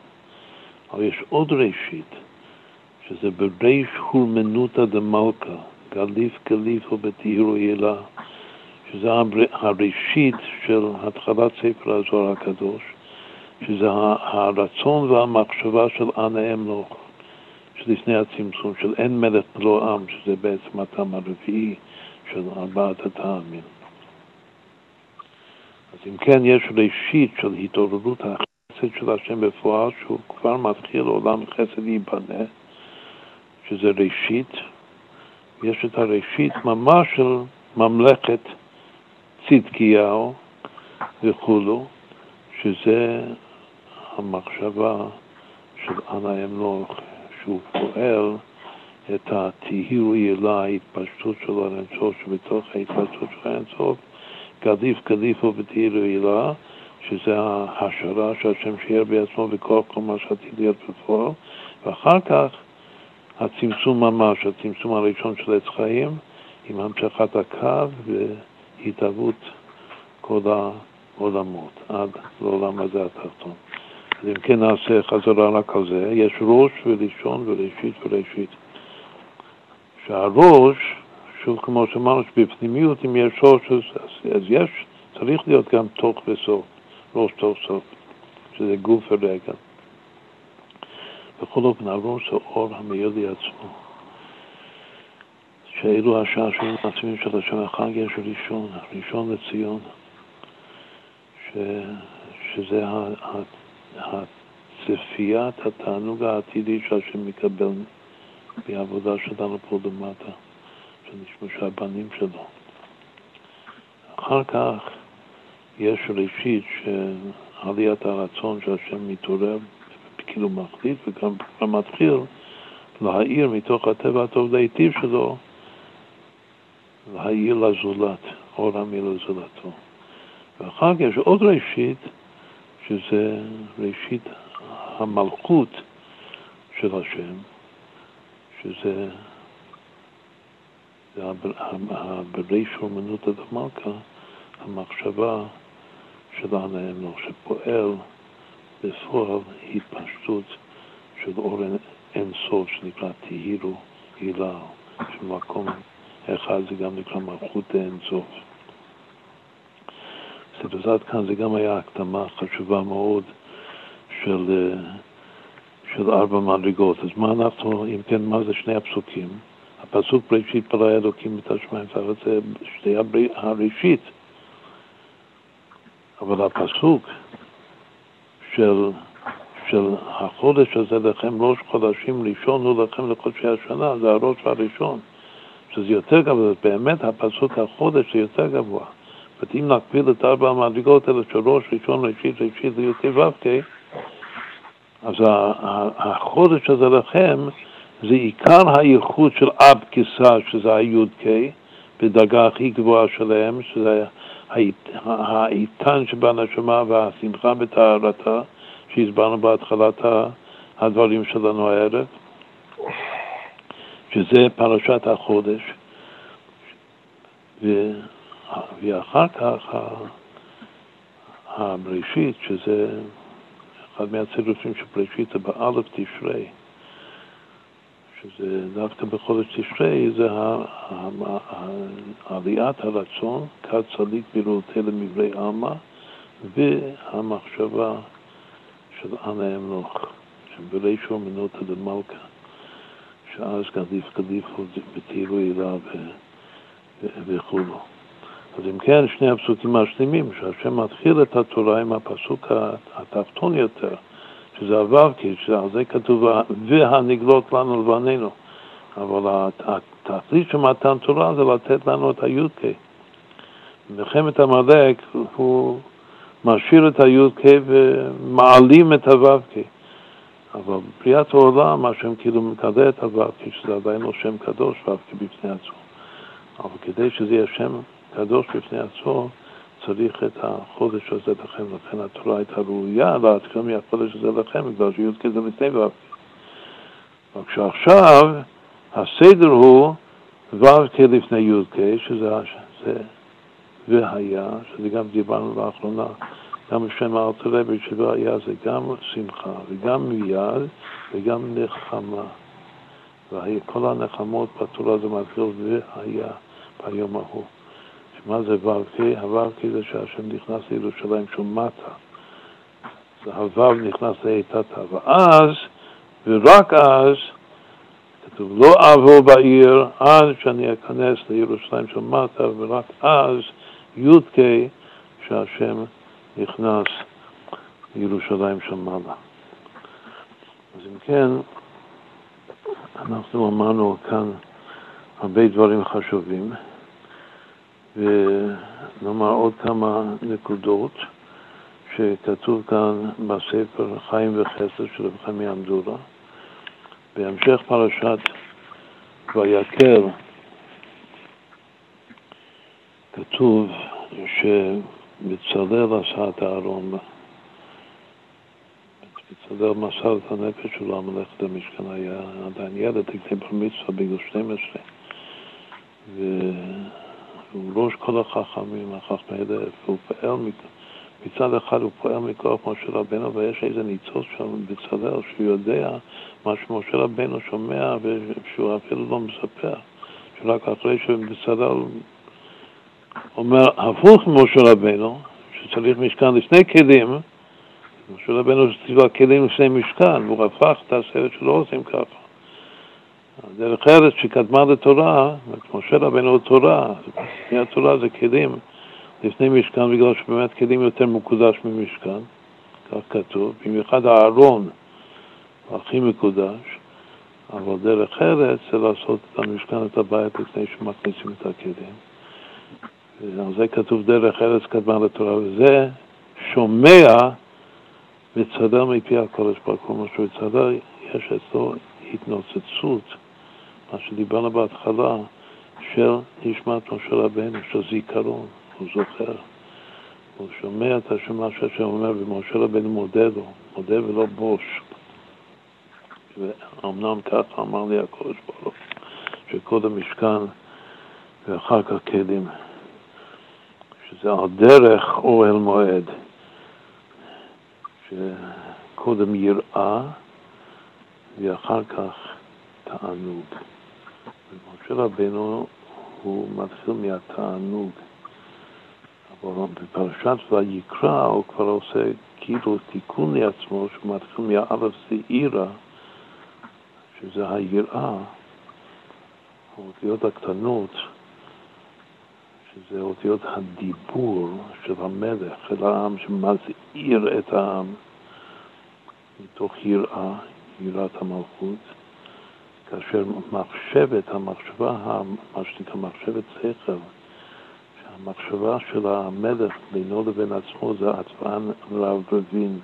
אבל 0.93 1.03
יש 1.03 1.23
עוד 1.29 1.51
ראשית, 1.51 2.15
שזה 3.09 3.29
בריש 3.31 3.87
הורמנותא 4.11 4.85
דמלכה, 4.85 5.55
גליף 5.93 6.33
גליף 6.49 6.93
ובתהירו 6.93 7.57
ילה, 7.57 7.95
שזה 8.91 9.07
הראשית 9.51 10.35
של 10.65 10.87
התחלת 11.03 11.51
ספר 11.61 11.93
הזוהר 11.93 12.31
הקדוש, 12.31 12.81
שזה 13.67 13.89
הרצון 14.21 15.11
והמחשבה 15.11 15.87
של 15.97 16.05
אנא 16.17 16.53
אמלוך, 16.53 16.97
שלפני 17.75 18.15
הצמצום, 18.15 18.73
של 18.81 18.93
אין 18.97 19.19
מלך 19.19 19.45
לא 19.59 19.93
עם, 19.93 20.05
שזה 20.07 20.35
בעצם 20.35 20.79
הטעם 20.79 21.13
הרביעי. 21.13 21.75
של 22.33 22.43
ארבעת 22.57 23.05
הטעמים. 23.05 23.61
אז 25.93 25.99
אם 26.07 26.17
כן, 26.17 26.45
יש 26.45 26.63
ראשית 26.77 27.31
של 27.41 27.53
התעוררות 27.53 28.21
החסד 28.21 28.95
של 28.99 29.09
השם 29.09 29.41
בפועל, 29.41 29.91
שהוא 30.01 30.19
כבר 30.29 30.57
מתחיל 30.57 31.01
עולם 31.01 31.45
חסד 31.45 31.83
להיבנה, 31.83 32.43
שזה 33.69 33.87
ראשית, 33.87 34.51
יש 35.63 35.85
את 35.85 35.97
הראשית 35.97 36.53
ממש 36.65 37.07
של 37.15 37.37
ממלכת 37.77 38.39
צדקיהו 39.49 40.33
וכולו, 41.23 41.85
שזה 42.61 43.21
המחשבה 44.17 44.95
של 45.85 45.93
אנא 46.11 46.45
אמלוך, 46.45 46.95
שהוא 47.43 47.59
פועל 47.71 48.35
את 49.15 49.31
התהירו 49.31 50.15
ילה, 50.15 50.63
ההתפשטות 50.63 51.35
של 51.45 51.53
האינסוף, 51.59 52.15
שבתוך 52.25 52.65
ההתפשטות 52.75 53.29
של 53.43 53.49
האינסוף, 53.49 53.97
גדיף 54.63 54.97
גדיפו 55.09 55.53
ותהירו 55.55 55.97
ילה, 55.97 56.53
שזה 57.09 57.39
ההשערה 57.39 58.33
שהשם 58.41 58.75
שיער 58.87 59.03
בעצמו 59.03 59.47
בכוח 59.47 59.85
כל 59.87 60.01
מה 60.01 60.15
שעתיד 60.19 60.53
להיות 60.57 60.77
בפועל, 60.89 61.31
ואחר 61.85 62.19
כך 62.19 62.47
הצמצום 63.39 63.99
ממש, 63.99 64.45
הצמצום 64.45 64.93
הראשון 64.93 65.35
של 65.35 65.53
עץ 65.53 65.67
חיים, 65.75 66.11
עם 66.69 66.79
המשכת 66.79 67.35
הקו 67.35 67.87
והתהוות 68.05 69.35
כל 70.21 70.39
העולמות, 70.45 71.71
עד 71.89 72.09
לעולם 72.41 72.79
הזה 72.79 73.05
התחתון. 73.05 73.53
אז 74.23 74.29
אם 74.29 74.33
כן 74.33 74.59
נעשה 74.59 75.03
חזרה 75.03 75.49
רק 75.49 75.75
על 75.75 75.87
זה, 75.89 76.11
יש 76.13 76.33
ראש 76.41 76.71
וראשון 76.85 77.43
וראשית 77.47 77.93
וראשית. 78.03 78.49
שהראש, 80.07 80.77
שוב 81.43 81.59
כמו 81.61 81.87
שאמרנו, 81.87 82.23
שבפנימיות, 82.23 83.05
אם 83.05 83.15
יש 83.15 83.33
ראש, 83.43 83.61
אז, 83.71 83.79
אז 84.35 84.41
יש 84.49 84.69
צריך 85.19 85.41
להיות 85.47 85.73
גם 85.73 85.87
תוך 85.87 86.21
וסוף, 86.27 86.65
ראש 87.15 87.31
תוך 87.37 87.57
סוף, 87.67 87.83
שזה 88.57 88.75
גוף 88.81 89.03
ורגל. 89.11 89.53
בכל 91.41 91.63
אופן, 91.63 91.87
הראש 91.87 92.29
זה 92.29 92.35
אור 92.35 92.75
המאיר 92.75 93.09
עצמו. 93.09 93.69
שאלו 95.81 96.21
השעשועים 96.21 96.75
העצמיים 96.83 97.17
של 97.17 97.37
השם 97.37 97.57
החג 97.57 97.91
יש 97.95 98.11
ראשון, 98.17 98.69
ראשון 98.95 99.33
לציון, 99.33 99.79
ש, 101.45 101.57
שזה 102.53 102.83
צפיית 104.85 105.65
התענוג 105.65 106.23
העתידי 106.23 106.79
שהשם 106.89 107.27
מקבל 107.27 107.71
מהעבודה 108.69 109.11
שלנו 109.25 109.57
פה 109.69 109.79
למטה, 109.85 110.31
שנשמע 111.05 111.59
שהבנים 111.59 112.09
שלו. 112.19 112.45
אחר 114.15 114.43
כך 114.43 114.89
יש 115.79 115.99
ראשית 116.09 116.63
שעליית 116.83 118.05
הרצון 118.05 118.59
שהשם 118.61 119.07
מתעורר, 119.07 119.57
כאילו 120.35 120.49
מחליט, 120.49 120.97
וגם 121.07 121.33
מתחיל 121.71 122.13
להאיר 123.01 123.49
מתוך 123.49 123.87
הטבע 123.87 124.23
הטוב 124.23 124.55
להיטיב 124.55 124.91
שלו, 125.01 125.37
להאיר 127.13 127.55
לזולת, 127.55 128.19
אור 128.57 128.77
המי 128.77 129.01
לזולתו. 129.01 129.71
ואחר 130.59 130.95
כך 130.95 130.99
יש 130.99 131.17
עוד 131.17 131.43
ראשית, 131.43 131.97
שזה 132.87 133.41
ראשית 133.79 134.21
המלכות 134.97 135.69
של 136.79 136.89
השם, 136.95 137.33
שזה 138.61 139.09
בריש 142.31 142.69
אומנות 142.81 143.27
הדמלכה, 143.27 143.91
המחשבה 144.61 145.43
של 146.39 146.55
הנאמנו, 146.55 147.13
שפועל 147.23 147.95
בפועל 148.83 149.39
התפשטות 149.75 150.43
של 151.23 151.31
אור 151.37 151.59
אין 152.15 152.31
סוף 152.49 152.69
שנקרא 152.69 153.09
תהירו 153.27 153.73
הילה, 154.19 154.59
שמקום 155.19 155.67
אחד 156.25 156.61
זה 156.69 156.75
גם 156.75 156.95
נקרא 156.95 157.19
מלכות 157.19 157.75
אין 157.75 157.97
סוף. 158.09 158.25
אז 160.63 160.87
עד 160.87 161.03
כאן 161.03 161.25
זה 161.25 161.35
גם 161.35 161.55
היה 161.55 161.77
הקדמה 161.77 162.25
חשובה 162.29 162.81
מאוד 162.81 163.23
של, 164.23 164.45
אה, 164.49 164.91
של 165.95 166.11
ארבע 166.11 166.39
מדרגות. 166.39 166.97
אז 166.99 167.09
מה 167.17 167.31
אנחנו, 167.31 167.85
אם 167.85 168.01
כן, 168.07 168.21
מה 168.21 168.43
זה 168.43 168.53
שני 168.53 168.75
הפסוקים? 168.75 169.29
הפסוק 169.83 170.23
בראשית 170.31 170.67
ברא 170.73 170.91
אלוקים 170.91 171.37
את 171.37 171.51
השמיים 171.51 171.85
והארץ 171.95 172.17
זה 172.25 172.39
שתי 172.79 172.95
הראשית. 173.35 174.01
אבל 176.21 176.45
הפסוק 176.45 177.09
של, 178.55 178.89
של 179.69 179.85
החודש 180.07 180.77
הזה 180.77 181.09
לכם 181.09 181.41
ראש 181.41 181.57
חודשים 181.67 182.23
ראשון 182.27 182.65
הוא 182.65 182.83
לכם 182.83 183.11
לחודשי 183.11 183.47
השנה, 183.47 183.97
זה 183.97 184.11
הראש 184.11 184.37
הראשון, 184.45 184.99
שזה 185.69 185.87
יותר 185.87 186.21
גבוה, 186.21 186.53
באמת 186.63 187.03
הפסוק 187.03 187.59
החודש 187.59 188.13
זה 188.13 188.19
יותר 188.19 188.47
גבוה. 188.47 188.85
זאת 189.41 189.55
אם 189.55 189.71
נקביל 189.71 190.11
את 190.11 190.25
ארבע 190.25 190.49
המדרגות 190.49 191.07
האלה 191.07 191.21
של 191.31 191.39
ראש 191.39 191.63
ראשון, 191.73 192.05
ראשית, 192.05 192.35
ראשית, 192.41 192.77
לי"ט 192.77 193.05
ו"ק, 193.15 193.47
אז 195.03 195.15
החודש 195.97 196.69
הזה 196.69 196.89
לכם 196.89 197.39
זה 198.01 198.13
עיקר 198.13 198.79
הייחוד 198.79 199.31
של 199.39 199.49
אב 199.61 199.83
כיסא, 199.91 200.37
שזה 200.49 200.75
הי"ק, 200.75 201.23
בדרגה 202.01 202.47
הכי 202.47 202.69
גבוהה 202.69 203.05
שלהם, 203.17 203.61
שזה 203.61 204.05
האיתן 205.05 206.05
שבנשמה 206.07 206.83
והשמחה 206.87 207.53
בטהרתה, 207.53 208.41
שהסברנו 208.93 209.37
בהתחלת 209.37 210.01
הדברים 210.77 211.25
שלנו 211.25 211.69
הערב, 211.69 212.05
שזה 214.11 214.47
פרשת 214.55 215.07
החודש. 215.07 215.61
ואחר 218.81 219.27
כך 219.27 219.75
הבראשית, 221.47 222.35
שזה 222.47 222.99
אחד 223.95 224.11
מהצירופים 224.11 224.73
של 224.75 224.85
בראשית 224.95 225.35
באלף 225.35 225.85
תשרי, 225.93 226.45
שזה 228.37 228.67
דווקא 228.73 229.05
בחודש 229.05 229.45
תשרי, 229.55 230.11
זה 230.17 230.27
עליית 232.25 232.79
הרצון, 232.79 233.47
כד 233.63 233.81
צדיק 233.97 234.23
בראותי 234.33 234.81
למברי 234.81 235.31
עלמא, 235.31 235.71
והמחשבה 236.55 237.95
של 239.01 239.09
אנא 239.25 239.55
אמנוך, 239.55 240.05
שברישו 240.55 241.19
מנותא 241.19 241.57
דמלכה, 241.65 242.17
שאז 243.35 243.63
גדיף 243.75 244.05
גדיפו 244.17 244.63
בתהילו 244.95 245.37
הילה 245.37 245.75
וכולו. 247.25 247.79
אז 248.57 248.63
אם 248.65 248.77
כן, 248.79 249.05
שני 249.17 249.29
הפסוקים 249.29 249.75
השלימים, 249.75 250.29
שהשם 250.39 250.79
מתחיל 250.79 251.21
את 251.21 251.35
התורה 251.35 251.81
עם 251.81 251.93
הפסוק 251.93 252.47
התחתון 252.95 253.57
יותר, 253.57 253.95
שזה 254.59 254.77
הו"ק, 254.77 255.17
שעל 255.45 255.69
זה 255.73 255.85
כתוב, 255.85 256.23
והנגלות 256.67 257.53
לנו 257.53 257.81
לבנינו. 257.81 258.29
אבל 258.97 259.49
התכלית 259.59 260.49
של 260.49 260.57
מתן 260.57 260.97
תורה 260.97 261.33
זה 261.35 261.43
לתת 261.43 261.87
לנו 261.87 262.11
את 262.11 262.23
הי"ק. 262.23 262.61
מלחמת 263.89 264.39
עמלק 264.39 265.01
הוא 265.35 265.79
משאיר 266.45 266.87
את 266.87 267.03
הי"ק 267.03 267.41
ומעלים 267.65 268.93
את 268.93 269.07
הו"ק. 269.07 269.57
אבל 270.55 270.77
בריאת 271.03 271.33
העולם, 271.33 271.85
השם 271.85 272.15
כאילו 272.15 272.41
מקדש 272.41 272.93
את 272.97 273.03
הו"ק, 273.03 273.35
שזה 273.61 273.75
עדיין 273.75 274.01
לא 274.01 274.11
שם 274.21 274.37
קדוש 274.37 274.77
ו"ק 274.87 275.13
בפני 275.13 275.49
עצמו. 275.51 275.77
אבל 276.59 276.77
כדי 276.81 277.09
שזה 277.09 277.35
יהיה 277.35 277.45
שם 277.57 277.71
קדוש 278.15 278.45
בפני 278.55 278.79
עצמו, 278.79 279.29
צריך 279.85 280.23
את 280.23 280.37
החודש 280.43 281.11
הזה 281.11 281.31
לכם, 281.43 281.63
לכן 281.75 281.97
התורה 281.99 282.37
הייתה 282.37 282.61
ראויה 282.61 283.17
להתחיל 283.17 283.61
מהחודש 283.61 284.15
הזה 284.15 284.39
לכם, 284.39 284.73
בגלל 284.73 284.91
שי"ק 284.93 285.27
זה 285.33 285.39
לפני 285.39 285.69
ו"ק. 285.69 285.91
רק 287.35 287.49
שעכשיו 287.55 288.33
הסדר 288.93 289.47
הוא 289.47 289.93
ו"ק 290.53 290.99
לפני 290.99 291.39
י"ק, 291.39 291.75
שזה 292.07 292.29
זה, 292.85 293.01
והיה, 293.87 294.49
שזה 294.71 294.89
גם 294.89 295.07
דיברנו 295.11 295.53
לאחרונה, 295.55 296.07
גם 296.71 296.87
בשם 296.87 297.17
הארצלבי, 297.17 297.79
שלא 297.89 298.13
היה 298.13 298.37
זה 298.37 298.53
גם 298.65 298.83
שמחה 299.01 299.53
וגם 299.69 300.09
מיד 300.09 300.67
וגם 301.13 301.41
נחמה. 301.55 302.23
וכל 303.31 303.85
הנחמות 303.85 304.49
בתורה 304.61 304.97
זה 304.97 305.07
מתחיל 305.07 305.43
והיה 305.43 306.27
ביום 306.85 307.15
ההוא. 307.15 307.43
מה 308.25 308.41
זה 308.41 308.67
ו"ק? 308.67 308.99
הו"ק 309.21 309.53
זה 309.71 309.83
שהשם 309.83 310.23
נכנס 310.27 310.61
לירושלים 310.71 311.25
שהוא 311.33 311.45
מטה. 311.45 311.91
הו"ו 313.25 313.73
נכנס 313.73 314.15
לאיתתה, 314.23 314.81
ואז, 314.91 315.49
ורק 316.27 316.73
אז, 316.73 317.15
כתוב, 318.25 318.51
לא 318.57 318.73
אבוא 318.93 319.21
בעיר 319.21 319.87
עד 319.99 320.25
שאני 320.39 320.73
אכנס 320.73 321.19
לירושלים 321.29 321.87
של 321.87 321.99
מטה, 321.99 322.43
ורק 322.57 322.85
אז 323.01 323.37
י"ק 323.97 324.37
שהשם 325.27 325.83
נכנס 326.37 326.87
לירושלים 327.95 328.61
של 328.61 328.75
מעלה. 328.75 329.13
אז 330.75 330.81
אם 330.85 330.97
כן, 331.05 331.27
אנחנו 332.95 333.47
אמרנו 333.47 333.97
כאן 334.09 334.31
הרבה 335.19 335.47
דברים 335.47 335.83
חשובים. 335.85 336.53
ונאמר 337.97 339.31
עוד 339.31 339.53
כמה 339.63 340.03
נקודות 340.21 340.91
שכתוב 341.95 342.63
כאן 342.67 343.09
בספר 343.27 343.99
חיים 344.09 344.41
וחסד 344.41 344.85
של 344.95 345.05
רב 345.05 345.17
חמי 345.25 345.51
אמדורה. 345.51 345.97
בהמשך 347.15 347.61
פרשת 347.67 348.19
ויקר 349.35 350.07
כתוב 353.13 353.69
שבצלאל 354.11 355.99
עשה 355.99 356.29
את 356.29 356.41
הארון, 356.41 356.97
בצלאל 359.31 359.73
מסר 359.73 360.17
את 360.17 360.31
הנפש 360.31 360.77
שלו 360.77 360.97
המלאכת 360.97 361.43
המשכן, 361.43 361.83
היה 361.91 362.21
עדיין 362.45 362.77
ילד, 362.77 363.03
לפני 363.13 363.37
בר 363.37 363.47
מצווה 363.51 363.95
בגיל 363.95 364.17
12. 364.29 364.81
ו... 367.55 367.73
הוא 367.73 367.85
ראש 367.85 367.95
כל 367.95 368.19
החכמים, 368.19 368.93
החכמי 368.93 369.37
אלף, 369.37 369.69
והוא 369.85 369.97
פועל, 370.07 370.35
מצד 371.25 371.53
אחד 371.53 371.81
הוא 371.81 371.91
פועל 372.01 372.19
מכוח 372.19 372.59
משה 372.67 372.91
רבנו, 372.91 373.33
ויש 373.33 373.63
איזה 373.63 373.83
ניצוץ 373.83 374.25
שם 374.37 374.65
בצלאל, 374.65 375.21
שהוא 375.35 375.47
יודע 375.47 375.89
מה 376.45 376.53
שמשה 376.67 376.97
רבנו 376.97 377.39
שומע, 377.49 377.95
ושהוא 378.01 378.75
אפילו 378.75 379.05
לא 379.09 379.19
מספר, 379.19 379.73
שרק 380.41 380.67
אחרי 380.67 380.97
שבצלאל 381.05 381.77
אומר 383.37 383.65
הפוך 383.77 384.27
ממשה 384.27 384.71
רבנו, 384.71 385.19
שצריך 385.61 385.97
משכן 385.97 386.35
לשני 386.35 386.65
כלים, 386.65 387.07
משה 388.15 388.33
רבנו 388.33 388.71
שציווה 388.71 389.09
כלים 389.09 389.45
לפני 389.45 389.69
משכן, 389.69 390.27
והוא 390.27 390.45
הפך 390.45 390.77
את 390.87 390.93
הסרט 390.93 391.31
שלא 391.39 391.51
עושים 391.51 391.83
ככה. 391.83 392.24
דרך 393.57 393.87
ארץ 393.87 394.13
שקדמה 394.21 394.65
לתורה, 394.65 395.35
משה 395.73 395.97
רבנו 395.97 396.39
תורה, 396.39 396.93
לפני 397.07 397.59
התורה 397.59 397.97
זה 397.97 398.09
כלים 398.09 398.55
לפני 399.23 399.49
משכן, 399.49 399.91
בגלל 399.91 400.13
שבאמת 400.15 400.53
כלים 400.53 400.81
יותר 400.81 401.05
מקודש 401.05 401.55
ממשכן, 401.65 402.19
כך 402.91 402.97
כתוב, 403.09 403.53
במיוחד 403.65 404.05
הארון 404.05 404.69
הכי 405.71 405.99
מקודש, 405.99 406.77
אבל 407.53 407.75
דרך 407.83 408.21
ארץ 408.21 408.59
זה 408.71 408.77
לעשות 408.77 409.19
את 409.33 409.39
המשכן, 409.39 409.85
את 409.85 409.97
הבית, 409.97 410.39
לפני 410.39 410.65
שמכניסים 410.67 411.31
את 411.41 411.45
הכלים. 411.45 411.95
על 413.39 413.53
זה 413.57 413.67
כתוב 413.67 414.03
דרך 414.05 414.41
ארץ 414.41 414.63
קדמה 414.69 415.05
לתורה, 415.05 415.35
וזה 415.35 415.89
שומע 416.53 417.17
וצדר 418.37 418.85
מפי 418.85 419.17
הקודש 419.17 419.57
ברוך 419.65 419.81
הוא, 419.81 419.97
מה 419.97 420.05
שהוא 420.15 420.25
יצדר, 420.25 420.69
יש 421.13 421.31
אצלו 421.31 421.73
התנוצצות, 422.13 423.15
מה 423.93 423.99
שדיברנו 423.99 424.51
בהתחלה, 424.51 425.15
של 425.93 426.15
נשמת 426.45 426.91
משה 426.91 427.15
רבנו, 427.15 427.59
של 427.71 427.81
זיכרון, 427.89 428.47
הוא 428.77 428.87
זוכר. 428.95 429.35
הוא 430.37 430.47
שומע 430.61 430.97
את 430.97 431.11
השמה 431.11 431.47
שהשם 431.59 431.83
אומר, 431.83 432.11
ומשה 432.17 432.57
רבנו 432.57 432.89
מודה 432.89 433.23
לו, 433.23 433.45
מודה 433.75 434.03
ולא 434.03 434.25
בוש. 434.25 434.81
ואומנם 436.37 437.21
ככה 437.21 437.61
אמר 437.61 437.85
לי 437.85 437.99
הקודש 437.99 438.35
ברוך 438.45 438.73
שקודם 439.51 439.99
משכן 439.99 440.45
ואחר 441.47 441.83
כך 441.83 442.11
כלים. 442.11 442.47
שזה 444.09 444.31
על 444.31 444.49
דרך 444.55 445.17
אוהל 445.17 445.51
מועד, 445.51 446.03
שקודם 448.09 449.35
יראה 449.35 450.01
ואחר 451.41 451.83
כך 451.83 452.13
תענוג. 452.83 453.45
רבנו 454.93 455.67
הוא 456.23 456.47
מתחיל 456.55 456.93
מהתענוג, 456.93 457.89
אבל 459.43 459.65
בפרשת 459.73 460.37
ויקרא 460.51 461.25
הוא 461.25 461.43
כבר 461.43 461.65
עושה 461.65 462.03
כאילו 462.39 462.77
תיקון 462.91 463.37
לעצמו, 463.37 463.87
שהוא 463.93 464.15
מתחיל 464.15 464.45
מהאלף 464.45 464.93
שעירה, 465.09 465.67
שזה 467.21 467.49
היראה, 467.49 468.17
האותיות 469.77 470.25
הקטנות, 470.25 470.91
שזה 472.73 473.01
אותיות 473.01 473.41
הדיבור 473.43 474.49
של 474.85 474.93
המלך, 474.97 475.53
של 475.67 475.83
העם, 475.85 476.15
שמזהיר 476.17 477.39
את 477.39 477.53
העם 477.53 477.93
מתוך 479.43 479.85
יראה, 479.85 480.33
יראת 480.81 481.11
המלכות, 481.21 481.79
כאשר 482.95 483.23
מחשבת, 483.51 484.29
המחשבה, 484.29 485.21
מה 485.55 485.63
שנקרא 485.63 485.95
מחשבת 485.95 486.43
שכל, 486.53 486.93
שהמחשבה 488.01 488.77
של 488.91 489.07
המלך 489.07 489.73
בינו 489.91 490.23
לבין 490.27 490.49
עצמו 490.51 490.93
זה 490.99 491.09
עצבן 491.11 491.69
רב 491.91 492.23
רבין. 492.31 492.79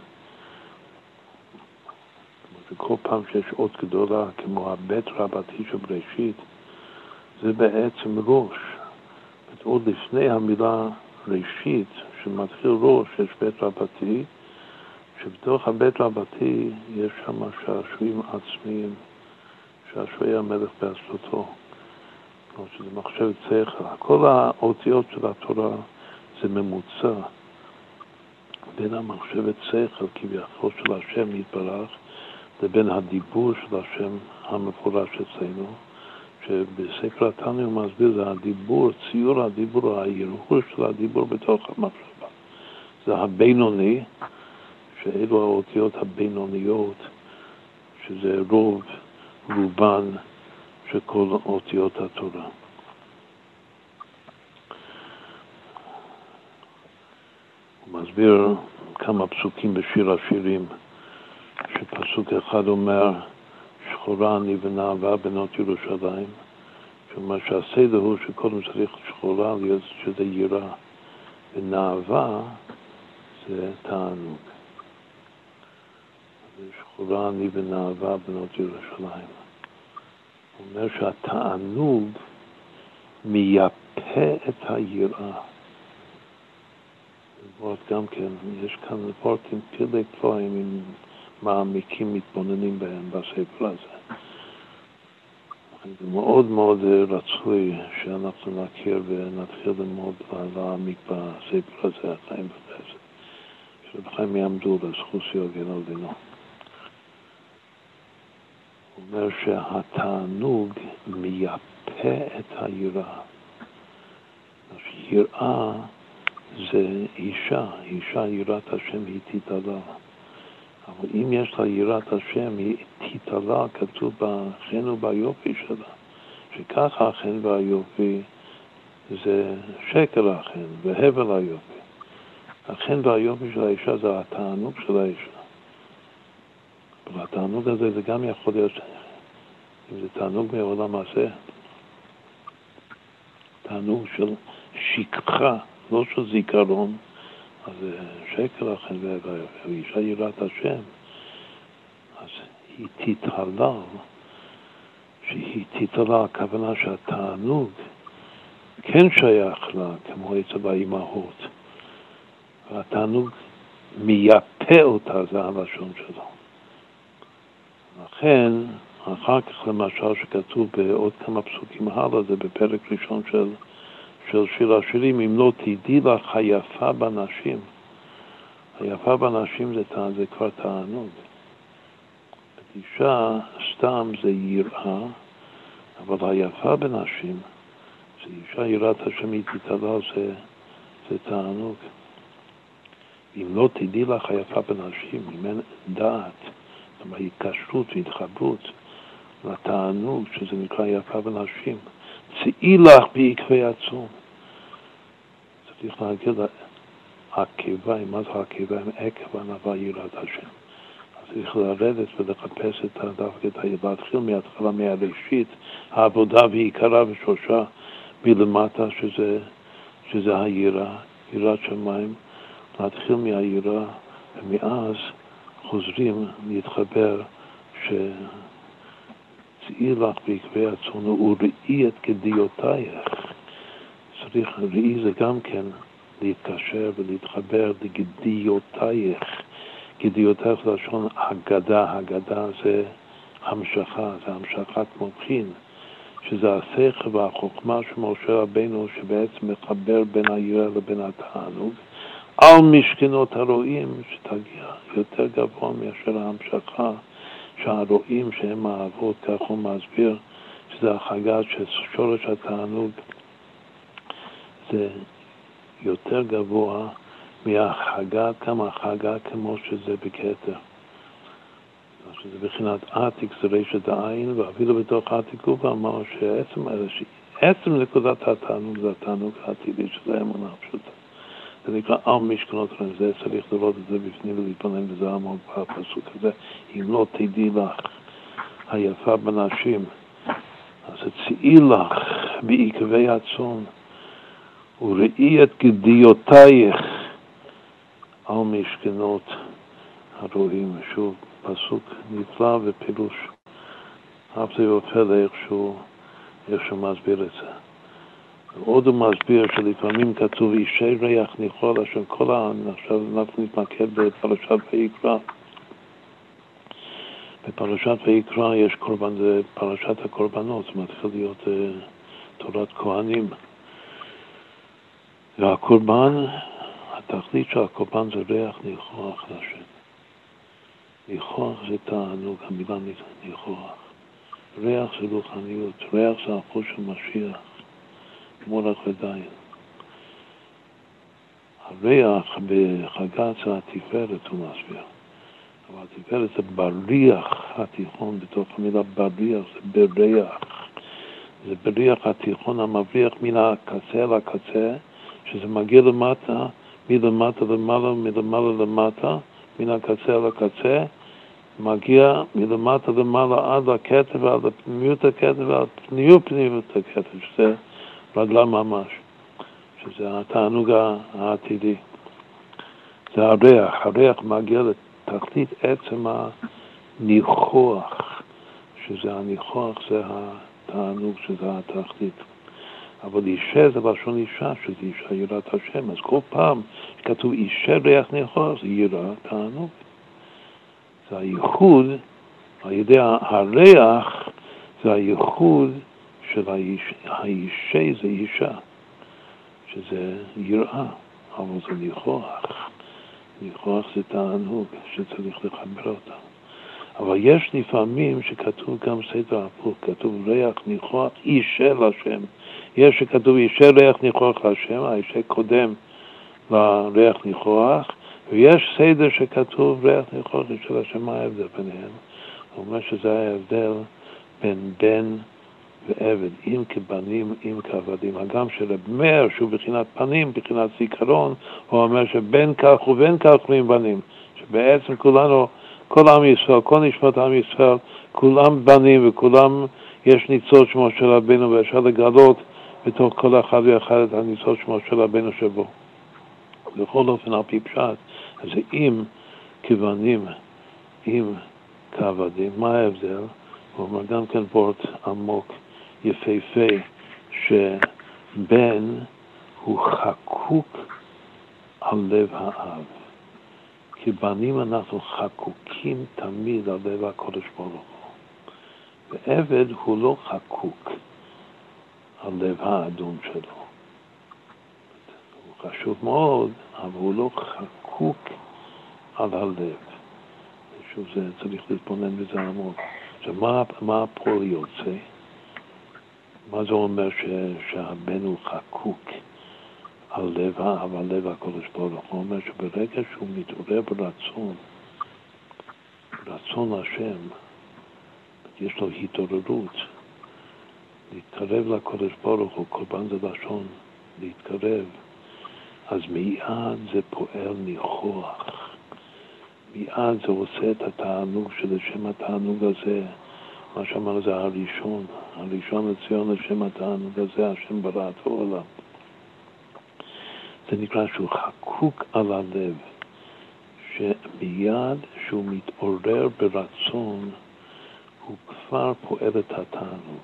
וכל 2.72 2.96
פעם 3.02 3.22
שיש 3.32 3.46
אות 3.60 3.72
גדולה 3.84 4.26
כמו 4.38 4.72
הבית 4.72 5.08
רבתי 5.08 5.64
של 5.72 5.78
בראשית, 5.78 6.36
זה 7.42 7.54
בעצם 7.54 8.20
ראש. 8.26 8.58
עוד 9.64 9.90
לפני 9.90 10.30
המילה 10.30 10.88
ראשית, 11.28 11.88
שמתחיל 12.24 12.72
ראש, 12.82 13.08
יש 13.20 13.30
בית 13.42 13.64
רבתי, 13.64 14.24
שבתוך 15.22 15.68
הבית 15.68 16.02
רבתי 16.02 16.70
יש 16.96 17.12
שם 17.26 17.40
שעשועים 17.66 18.22
עצמיים, 18.22 18.94
שעשועי 19.94 20.36
המלך 20.36 20.70
בעצמתו, 20.82 21.48
כמו 22.56 22.66
שזה 22.78 22.90
מחשבת 22.96 23.36
שכל. 23.46 23.84
כל 24.00 24.26
האותיות 24.26 25.06
של 25.12 25.28
התורה 25.28 25.76
זה 26.42 26.48
ממוצע 26.50 27.14
בין 28.76 28.94
המחשבת 28.94 29.56
שכל 29.64 30.06
כביכול 30.16 30.72
של 30.78 30.94
השם 30.94 31.36
יתברך 31.36 31.90
לבין 32.64 32.90
הדיבור 32.90 33.52
של 33.54 33.76
השם 33.76 34.18
המפורש 34.44 35.10
אצלנו. 35.10 35.68
שבספר 36.48 37.28
התניא 37.28 37.66
הוא 37.66 37.84
מסביר, 37.86 38.12
זה 38.16 38.30
הדיבור, 38.30 38.92
ציור 39.12 39.42
הדיבור, 39.42 40.00
ההרהור 40.00 40.60
של 40.76 40.84
הדיבור 40.84 41.26
בתוך 41.26 41.70
המחשבה. 41.70 42.28
זה 43.06 43.18
הבינוני, 43.18 44.04
שאלו 45.04 45.42
האותיות 45.42 45.96
הבינוניות, 45.96 46.96
שזה 48.08 48.42
רוב, 48.50 48.82
רובן 49.50 50.12
של 50.92 51.00
כל 51.06 51.28
אותיות 51.46 51.98
התורה. 51.98 52.46
הוא 57.86 58.02
מסביר 58.02 58.56
כמה 58.96 59.28
פסוקים 59.28 59.74
בשיר 59.74 60.12
השירים, 60.12 60.66
שפסוק 61.74 62.34
אחד 62.34 62.68
אומר, 62.68 63.12
שחורה 63.92 64.38
אני 64.38 64.58
ונאווה 64.62 65.18
בנות 65.18 65.50
ירושלים. 65.60 66.28
כלומר 67.14 67.38
שהסדר 67.48 67.98
הוא 67.98 68.18
שקודם 68.28 68.62
צריך 68.62 68.92
שחורה 69.08 69.56
להיות 69.62 69.82
שזה 70.04 70.24
יראה, 70.24 70.68
ונאווה 71.56 72.42
זה 73.48 73.72
תענוג. 73.82 74.51
שחורה 77.02 77.30
אני 77.30 77.49
ונאווה 77.53 78.18
בנות 78.28 78.49
ירושלים. 78.60 79.28
הוא 80.57 80.68
אומר 80.69 80.88
שהתענוג 80.99 82.10
מייפה 83.26 84.36
את 84.49 84.56
היראה. 84.69 85.41
גם 87.91 88.07
כן, 88.07 88.28
יש 88.64 88.78
כאן 88.88 88.98
וורטים 89.23 89.60
פלא 89.78 90.02
פלואים 90.19 90.84
מעמיקים 91.41 92.14
מתבוננים 92.14 92.80
בהם 92.80 93.10
בספר 93.10 93.65
הזה. 93.65 94.15
זה 95.84 96.07
מאוד 96.11 96.45
מאוד 96.45 96.80
רצוי 97.10 97.76
שאנחנו 98.03 98.64
נכיר 98.64 99.02
ונתחיל 99.07 99.73
ללמוד 99.80 100.15
להעמיק 100.56 100.98
בספר 101.06 101.88
הזה, 101.88 102.14
החיים 102.14 102.48
בחסד. 102.48 102.98
שרב 103.91 104.07
חיים 104.15 104.36
יעמדו 104.36 104.78
לזכות 104.84 105.22
שיוגן 105.32 105.72
על 105.72 105.82
דינו. 105.88 106.14
אומר 109.02 109.28
שהתענוג 109.44 110.73
מייפה 111.07 112.15
את 112.40 112.45
היראה. 112.56 113.19
יראה 115.10 115.72
זה 116.72 117.06
אישה, 117.18 117.65
אישה 117.84 118.28
יראת 118.28 118.73
השם 118.73 119.06
היא 119.06 119.19
תתעלה. 119.32 119.80
אבל 120.88 121.10
אם 121.14 121.34
יש 121.34 121.53
לה 121.60 121.68
יראת 121.68 122.14
השם, 122.14 122.57
היא 122.57 122.76
תתעלה, 122.99 123.65
כתוב 123.73 124.14
בחן 124.18 124.88
וביופי 124.88 125.53
שלה, 125.68 125.86
שככה 126.56 127.07
החן 127.07 127.40
והיופי 127.41 128.22
זה 129.26 129.56
שקר 129.91 130.30
החן 130.30 130.65
והבל 130.82 131.36
היופי. 131.36 131.80
החן 132.69 133.07
והיופי 133.07 133.52
של 133.53 133.64
האישה 133.64 133.98
זה 133.98 134.19
התענוג 134.19 134.73
של 134.88 134.98
האישה. 134.98 135.41
אבל 137.14 137.24
התענוג 137.24 137.70
הזה 137.70 137.92
זה 137.92 138.02
גם 138.02 138.24
יכול 138.24 138.54
להיות, 138.54 138.72
אם 139.92 140.02
זה 140.02 140.08
תענוג 140.14 140.56
מעולם 140.56 140.96
הזה, 140.96 141.28
תענוג 143.62 144.06
של 144.16 144.34
שכחה, 144.76 145.58
לא 145.92 146.04
של 146.16 146.32
זיכרון, 146.32 146.98
אז 147.68 147.74
שקר 148.32 148.74
לכן 148.74 148.96
ואישה 149.66 150.00
יראת 150.00 150.42
השם, 150.42 150.80
אז 152.22 152.30
היא 152.78 152.88
תתהלל, 152.98 153.82
שהיא 155.28 155.66
תתהלל, 155.80 156.26
הכוונה 156.26 156.76
שהתענוג 156.76 157.70
כן 158.82 159.10
שייך 159.20 159.76
לה, 159.76 159.90
כמו 160.06 160.34
אצל 160.40 160.68
האימהות, 160.70 161.48
והתענוג 162.72 163.30
מייפה 163.98 164.82
אותה, 164.82 165.26
זה 165.32 165.42
הלשון 165.42 165.92
שלו. 165.96 166.41
לכן, 168.00 168.52
אחר 169.04 169.42
כך 169.42 169.68
למשל 169.68 170.16
שכתוב 170.22 170.70
בעוד 170.78 171.14
כמה 171.26 171.42
פסוקים 171.42 171.88
הלאה, 171.88 172.22
זה 172.22 172.36
בפרק 172.36 172.92
ראשון 172.92 173.22
של 173.32 173.50
של 174.32 174.46
שיר 174.58 174.74
השירים, 174.74 175.20
אם 175.20 175.38
לא 175.38 175.52
תדעי 175.58 176.00
לך 176.00 176.36
היפה 176.36 176.92
בנשים. 176.92 177.60
היפה 178.80 179.18
בנשים 179.18 179.74
זה, 179.74 179.82
זה 180.18 180.26
כבר 180.26 180.50
תענוג. 180.50 181.10
אישה 182.76 183.40
סתם 183.72 184.12
זה 184.24 184.30
יראה, 184.30 185.00
אבל 186.00 186.30
היפה 186.30 186.76
בנשים 186.76 187.40
שאישה 188.18 188.68
יראת 188.68 189.02
השם 189.02 189.32
היא 189.32 189.44
תתעלה 189.44 189.98
זה, 190.16 190.34
זה 191.10 191.18
תענוג. 191.24 191.76
אם 193.38 193.56
לא 193.56 193.70
תדעי 193.74 194.06
לך 194.06 194.30
היפה 194.30 194.62
בנשים, 194.62 195.22
אם 195.34 195.46
אין 195.46 195.62
דעת, 195.94 196.52
ההתקשרות 197.14 197.88
והתחברות 197.95 198.72
לתענוג, 199.45 200.26
שזה 200.36 200.56
נקרא 200.64 200.86
יפה 200.86 201.22
בנשים, 201.22 201.78
צאי 202.44 202.78
לך 202.78 203.03
בעקבי 203.15 203.64
הצום. 203.64 204.07
צריך 205.82 206.02
להגיד 206.02 206.36
העקביים, 207.34 208.11
מה 208.11 208.22
זה 208.22 208.30
העקביים? 208.34 208.90
עקב 208.98 209.38
ענווה 209.38 209.78
יראת 209.78 210.14
השם. 210.14 210.48
צריך 211.34 211.56
לרדת 211.56 212.07
ולחפש 212.19 212.82
את 212.86 212.98
דווקא 213.15 213.48
את 213.48 213.57
ה... 213.57 213.88
להתחיל 213.90 214.19
מההתחלה, 214.19 214.72
מהראשית, 214.72 215.48
העבודה 215.91 216.45
ועיקרה 216.52 217.03
ושורשה 217.07 217.64
מלמטה, 218.26 218.88
שזה, 218.99 219.40
שזה 220.11 220.40
היראה, 220.41 220.95
יראת 221.34 221.60
שמיים, 221.69 222.14
להתחיל 222.80 223.15
מהיראה, 223.15 223.86
ומאז 224.38 224.95
חוזרים 225.64 226.28
להתחבר 226.48 227.22
שצאי 227.84 228.06
לך 229.80 230.18
בעקבי 230.28 230.66
הצאן 230.68 231.06
וראי 231.06 231.88
את 231.88 231.94
גדיותייך. 232.08 233.10
צריך, 234.34 234.50
ראי 234.60 235.04
זה 235.04 235.12
גם 235.20 235.42
כן 235.42 235.66
להתקשר 236.22 236.92
ולהתחבר 236.96 237.74
לגדיותייך. 237.82 239.42
גדיותייך 240.04 240.60
זה 240.66 240.72
לשון 240.72 241.08
הגדה, 241.16 241.98
הגדה 241.98 242.46
זה 242.64 242.84
המשכה, 243.44 244.12
זה 244.26 244.32
המשכת 244.34 244.86
מוחין, 245.00 245.50
שזה 246.30 246.48
השכל 246.56 247.18
והחוכמה 247.18 247.80
של 247.90 248.02
משה 248.02 248.34
רבינו 248.34 248.88
שבעצם 248.96 249.52
מחבר 249.52 250.04
בין 250.12 250.32
היראה 250.32 250.68
לבין 250.68 251.02
התענוג. 251.02 251.74
על 252.42 252.62
משכנות 252.62 253.36
הרועים 253.36 254.02
שתגיע 254.12 254.66
יותר 254.98 255.28
גבוה 255.28 255.72
מאשר 255.72 256.18
ההמשכה 256.18 256.92
שהרועים 257.64 258.32
שהם 258.32 258.66
האבות, 258.66 259.16
כך 259.24 259.42
הוא 259.48 259.58
מסביר, 259.58 260.18
שזה 260.70 260.92
החגת 260.92 261.46
ששורש 261.50 262.26
התענוג 262.26 262.92
זה 264.72 264.90
יותר 265.82 266.22
גבוה 266.22 266.88
מהחגה, 267.46 268.32
גם 268.48 268.62
החגה 268.62 269.20
כמו 269.20 269.58
שזה 269.58 269.96
בכתר. 270.06 270.58
שזה 272.22 272.48
בחינת 272.48 272.80
עתיק 272.92 273.32
זה 273.42 273.48
רשת 273.48 273.88
העין, 273.88 274.40
ואפילו 274.40 274.76
בתוך 274.76 275.14
עתיק 275.14 275.42
הוא 275.44 275.58
אמר 275.64 276.02
שעצם 276.20 277.82
נקודת 277.82 278.28
התענוג 278.28 278.80
זה 278.80 278.92
התענוג 278.92 279.32
העתידי, 279.46 279.88
שזה 279.88 280.18
האמונה 280.18 280.48
הפשוטה. 280.54 281.01
זה 281.66 281.78
נקרא 281.78 281.98
על 282.06 282.20
משכנות 282.22 282.70
רעים, 282.82 282.94
זה 283.00 283.12
צריך 283.24 283.46
לראות 283.52 283.76
את 283.78 283.92
זה 283.92 283.98
בפנים 284.00 284.40
ולהתבונן 284.40 284.88
בזה 284.88 285.10
עמוק 285.10 285.40
בפסוק 285.58 286.04
הזה. 286.16 286.32
אם 286.76 286.94
לא 286.94 287.06
תדעי 287.12 287.50
לך 287.50 287.80
היפה 288.72 289.18
בנשים, 289.18 289.86
אז 290.88 290.98
צאי 291.00 291.56
לך 291.56 291.98
בעקבי 292.44 293.10
הצאן 293.10 293.64
וראי 294.82 295.44
את 295.44 295.50
גדיותייך 295.64 296.76
על 298.26 298.36
משכנות 298.36 299.30
הרועים. 300.20 300.80
שוב, 300.96 301.16
פסוק 301.42 301.84
נפלא 302.12 302.60
ופירוש. 302.64 303.14
אף 304.34 304.50
זה 304.58 304.64
יופל 304.64 305.14
איכשהו, 305.14 305.76
איך 306.52 306.66
שהוא 306.66 306.80
מסביר 306.80 307.24
את 307.24 307.32
זה. 307.42 307.61
עוד 308.60 308.88
הוא 308.88 308.95
מסביר 308.95 309.45
שלפעמים 309.56 310.14
כתוב 310.14 310.53
אישי 310.53 310.95
ריח 311.02 311.36
ניחול, 311.40 311.82
אשר 311.82 312.02
כל 312.07 312.32
העם, 312.32 312.68
עכשיו 312.68 313.02
אנחנו 313.18 313.44
נתמקד 313.44 313.95
בפרשת 313.95 314.60
ויקרא. 314.73 315.18
בפרשת 317.48 317.98
ויקרא 318.06 318.56
יש 318.56 318.76
קורבן, 318.76 319.15
זה 319.18 319.41
פרשת 319.53 320.06
הקורבנות, 320.06 320.65
זה 320.65 320.82
מתחיל 320.82 321.10
להיות 321.14 321.38
uh, 321.41 321.48
תורת 322.38 322.68
כהנים. 322.73 323.28
והקורבן, 325.40 326.26
התכלית 326.94 327.48
של 327.49 327.60
הקורבן 327.60 328.10
זה 328.15 328.34
ריח 328.34 328.60
ניחוח 328.64 329.26
לשם. 329.32 329.64
ניחוח 331.07 331.57
זה 331.69 331.76
תענוג, 331.86 332.38
המילה 332.48 332.78
ניחוח. 333.26 333.72
ריח 334.61 334.91
זה 335.02 335.07
רוחניות, 335.11 335.84
ריח 335.94 336.18
זה 336.28 336.34
החוש 336.34 336.65
של 336.76 336.82
משיח. 336.82 337.38
מולך 338.48 338.78
ודיין. 338.88 339.24
הריח 341.66 342.38
בחגת 342.46 343.36
זה 343.46 343.58
התפארת, 343.58 344.28
הוא 344.28 344.40
מסביר. 344.40 344.84
אבל 345.70 345.84
התפארת 345.84 346.30
זה 346.36 346.42
בריח 346.56 347.44
התיכון, 347.56 348.20
בתוך 348.20 348.48
המילה 348.58 348.82
בריח 348.84 349.46
זה 349.54 349.88
בריח. 349.88 350.38
זה 351.48 351.56
בריח 351.64 352.08
התיכון 352.08 352.60
המבריח 352.60 353.14
מן 353.22 353.38
הקצה 353.38 354.06
לקצה, 354.06 354.76
שזה 355.26 355.48
מגיע 355.48 355.82
למטה, 355.82 356.46
מלמטה 356.90 357.46
למעלה, 357.46 357.94
מלמעלה 357.94 358.64
למטה, 358.64 359.18
מן 359.60 359.70
הקצה 359.70 360.18
לקצה, 360.28 360.84
מגיע 361.60 362.24
מלמטה 362.36 362.92
למעלה 362.92 363.56
עד 363.56 363.70
הכתב, 363.70 364.26
עד 364.26 364.42
פנימיות 364.64 365.06
הכתב, 365.06 365.36
ועד 365.48 365.68
פנימיות 365.88 366.22
פנימיות 366.26 366.64
הכתב, 366.76 367.20
שזה 367.36 367.54
רגלה 368.18 368.46
ממש, 368.46 368.88
שזה 369.82 370.20
התענוג 370.20 370.72
העתידי. 371.20 371.76
זה 373.16 373.26
הריח, 373.26 373.74
הריח 373.86 374.22
מגיע 374.22 374.62
לתכלית 374.62 375.50
עצם 375.64 376.06
הניחוח, 377.00 378.22
שזה 378.88 379.14
הניחוח, 379.14 379.78
זה 379.90 380.02
התענוג, 380.06 381.16
שזה 381.28 381.46
התכלית. 381.50 382.14
אבל 383.04 383.28
אישה 383.28 383.70
זה 383.70 383.80
לשון 383.80 384.18
אישה, 384.18 384.54
שזה 384.66 384.82
אישה 384.82 385.14
יראת 385.14 385.54
השם. 385.54 385.92
אז 385.92 385.98
כל 386.02 386.20
פעם 386.30 386.62
שכתוב 387.00 387.32
אישה 387.32 387.78
ריח 387.78 388.14
ניחוח, 388.14 388.62
זה 388.62 388.68
יראה 388.68 389.12
תענוג. 389.22 389.70
זה 391.10 391.18
הייחוד, 391.18 391.86
על 392.64 392.72
ידי 392.72 393.00
הריח, 393.00 394.30
זה 394.84 394.94
הייחוד 394.94 395.72
של 396.34 396.49
האיש, 396.49 396.82
האישה 397.06 398.02
זה 398.02 398.08
אישה, 398.08 398.52
שזה 399.68 400.18
יראה, 400.38 400.86
אבל 401.38 401.60
זה 401.68 401.74
ניחוח. 401.80 402.70
ניחוח 403.41 403.86
זה 403.95 404.03
תענוג 404.03 404.66
שצריך 404.94 405.45
לחבר 405.45 405.90
אותה. 405.90 406.16
אבל 406.99 407.18
יש 407.20 407.49
לפעמים 407.53 408.22
שכתוב 408.22 408.78
גם 408.86 408.98
סדר 409.14 409.45
הפוך, 409.45 409.74
כתוב 409.82 410.28
ריח 410.28 410.56
ניחוח 410.68 411.12
אישה 411.26 411.74
לשם. 411.74 412.22
יש 412.78 412.95
שכתוב 412.99 413.36
אישה 413.38 413.70
ריח 413.70 414.03
ניחוח 414.03 414.45
לשם, 414.45 414.84
האישה 414.84 415.24
קודם 415.28 415.74
לריח 416.52 417.26
ניחוח, 417.26 417.91
ויש 418.32 418.76
סדר 418.78 419.10
שכתוב 419.10 419.86
ריח 419.86 420.06
ניחוח 420.14 420.48
של 420.68 420.78
השם, 420.78 421.06
מה 421.06 421.14
ההבדל 421.14 421.48
ביניהם? 421.58 421.91
הוא 422.56 422.66
אומר 422.66 422.80
שזה 422.82 423.20
ההבדל 423.20 423.74
בין 424.41 424.74
בן 424.80 425.18
ועבד, 425.88 426.30
אם 426.48 426.64
כבנים, 426.70 427.34
אם 427.45 427.60
כעבדים. 427.64 428.18
הגם 428.18 428.48
מאיר, 428.88 429.28
שהוא 429.38 429.49
בחינת 429.49 429.86
פנים, 429.94 430.32
בחינת 430.34 430.70
זיכרון, 430.80 431.34
הוא 431.70 431.84
אומר 431.84 432.06
שבין 432.06 432.53
כך 432.53 432.88
ובין 432.88 433.18
כך 433.18 433.36
אומרים 433.44 433.68
בנים. 433.68 433.99
שבעצם 434.36 434.95
כולנו, 434.95 435.48
כל 435.88 436.08
עם 436.08 436.26
ישראל, 436.26 436.62
כל 436.62 436.80
נשמת 436.80 437.18
עם 437.18 437.34
ישראל, 437.34 437.78
כולם 438.12 438.66
בנים 438.66 439.10
וכולם, 439.10 439.66
יש 440.06 440.30
ניצוץ 440.30 440.70
שמו 440.70 440.90
של 440.99 441.06
רבינו 441.06 441.52
ואפשר 441.52 441.80
לגלות 441.80 442.38
בתוך 442.86 443.14
כל 443.18 443.40
אחד 443.40 443.62
ואחד 443.66 443.98
את 443.98 444.14
הניצוץ 444.14 444.60
שמו 444.66 444.78
של 444.90 445.02
רבינו 445.02 445.32
שבו. 445.40 445.66
בכל 446.78 447.08
אופן, 447.08 447.34
על 447.34 447.41
פי 447.48 447.60
פשט, 447.60 447.98
אז 448.44 448.49
אם 448.74 449.03
כבנים, 449.64 450.26
אם 451.08 451.26
כעבדים, 451.91 452.52
מה 452.58 452.78
ההבדל? 452.78 453.18
הוא 453.78 453.88
אומר 453.88 454.03
גם 454.03 454.26
כן 454.26 454.44
וורט 454.53 454.86
עמוק. 455.08 455.53
יפהפה 456.03 456.68
שבן 457.32 458.99
הוא 459.64 459.80
חקוק 459.80 460.78
על 461.82 461.98
לב 462.10 462.30
האב. 462.34 462.84
כי 463.95 464.11
בנים 464.11 464.61
אנחנו 464.61 464.99
חקוקים 464.99 466.06
תמיד 466.15 466.69
על 466.69 466.80
לב 466.86 467.03
הקודש 467.03 467.44
ברוך 467.57 467.72
הוא. 467.72 467.82
ועבד 469.10 469.65
הוא 469.84 470.02
לא 470.02 470.18
חקוק 470.23 470.90
על 472.23 472.34
לב 472.40 472.61
האדום 472.61 473.18
שלו. 473.23 473.56
הוא 475.45 475.69
חשוב 475.72 475.98
מאוד, 476.03 476.52
אבל 476.78 476.99
הוא 476.99 477.15
לא 477.15 477.30
חקוק 477.36 478.30
על 479.15 479.30
הלב. 479.34 479.78
שוב, 480.95 481.06
זה 481.15 481.22
צריך 481.40 481.61
להתבונן 481.69 482.18
בזה 482.18 482.41
עמוק. 482.41 482.76
עכשיו, 483.19 483.34
מה, 483.34 483.64
מה 483.82 484.03
הפועל 484.03 484.44
יוצא? 484.44 484.95
מה 486.52 486.64
זה 486.64 486.72
אומר 486.72 487.10
ש, 487.10 487.23
שהבן 487.72 488.23
הוא 488.23 488.38
חקוק 488.44 489.10
על 490.10 490.32
לב 490.36 490.61
האב, 490.61 490.95
על 490.95 491.06
לב 491.10 491.28
הקודש 491.28 491.64
ברוך 491.73 492.06
הוא? 492.10 492.19
אומר 492.19 492.38
שברגע 492.40 493.02
שהוא 493.14 493.28
מתעורר 493.38 493.82
ברצון, 493.82 494.56
רצון 496.28 496.80
השם, 496.82 497.18
יש 498.61 498.78
לו 498.78 498.90
התעוררות, 498.90 499.76
להתקרב 501.14 501.68
לקודש 501.68 502.11
ברוך 502.23 502.53
הוא, 502.53 502.65
קורבן 502.69 503.07
זה 503.07 503.15
לשון, 503.28 503.68
להתקרב, 504.22 504.86
אז 505.88 506.02
מיד 506.10 506.80
זה 506.94 506.99
פועל 507.10 507.53
ניחוח. 507.65 508.45
מיד 509.76 510.22
זה 510.26 510.32
עושה 510.32 510.72
את 510.72 510.82
התענוג 510.82 511.52
שלשם 511.60 512.06
התענוג 512.06 512.64
הזה, 512.64 513.03
מה 513.76 513.85
שאמר 513.85 514.22
זה 514.22 514.35
הראשון, 514.35 515.06
הראשון 515.35 515.91
לציון 515.91 516.31
לשם 516.31 516.64
התענוג 516.64 517.19
הזה, 517.19 517.52
השם 517.52 517.81
ברא 517.81 518.10
את 518.10 518.15
העולם. 518.26 518.64
זה 520.72 520.77
נקרא 520.77 521.07
שהוא 521.14 521.30
חקוק 521.30 522.06
על 522.14 522.34
הלב, 522.34 522.73
שמיד 523.98 524.98
שהוא 525.27 525.45
מתעורר 525.45 526.27
ברצון, 526.39 527.30
הוא 528.26 528.35
כבר 528.48 528.93
פועל 529.07 529.31
את 529.39 529.52
התענוג. 529.52 530.22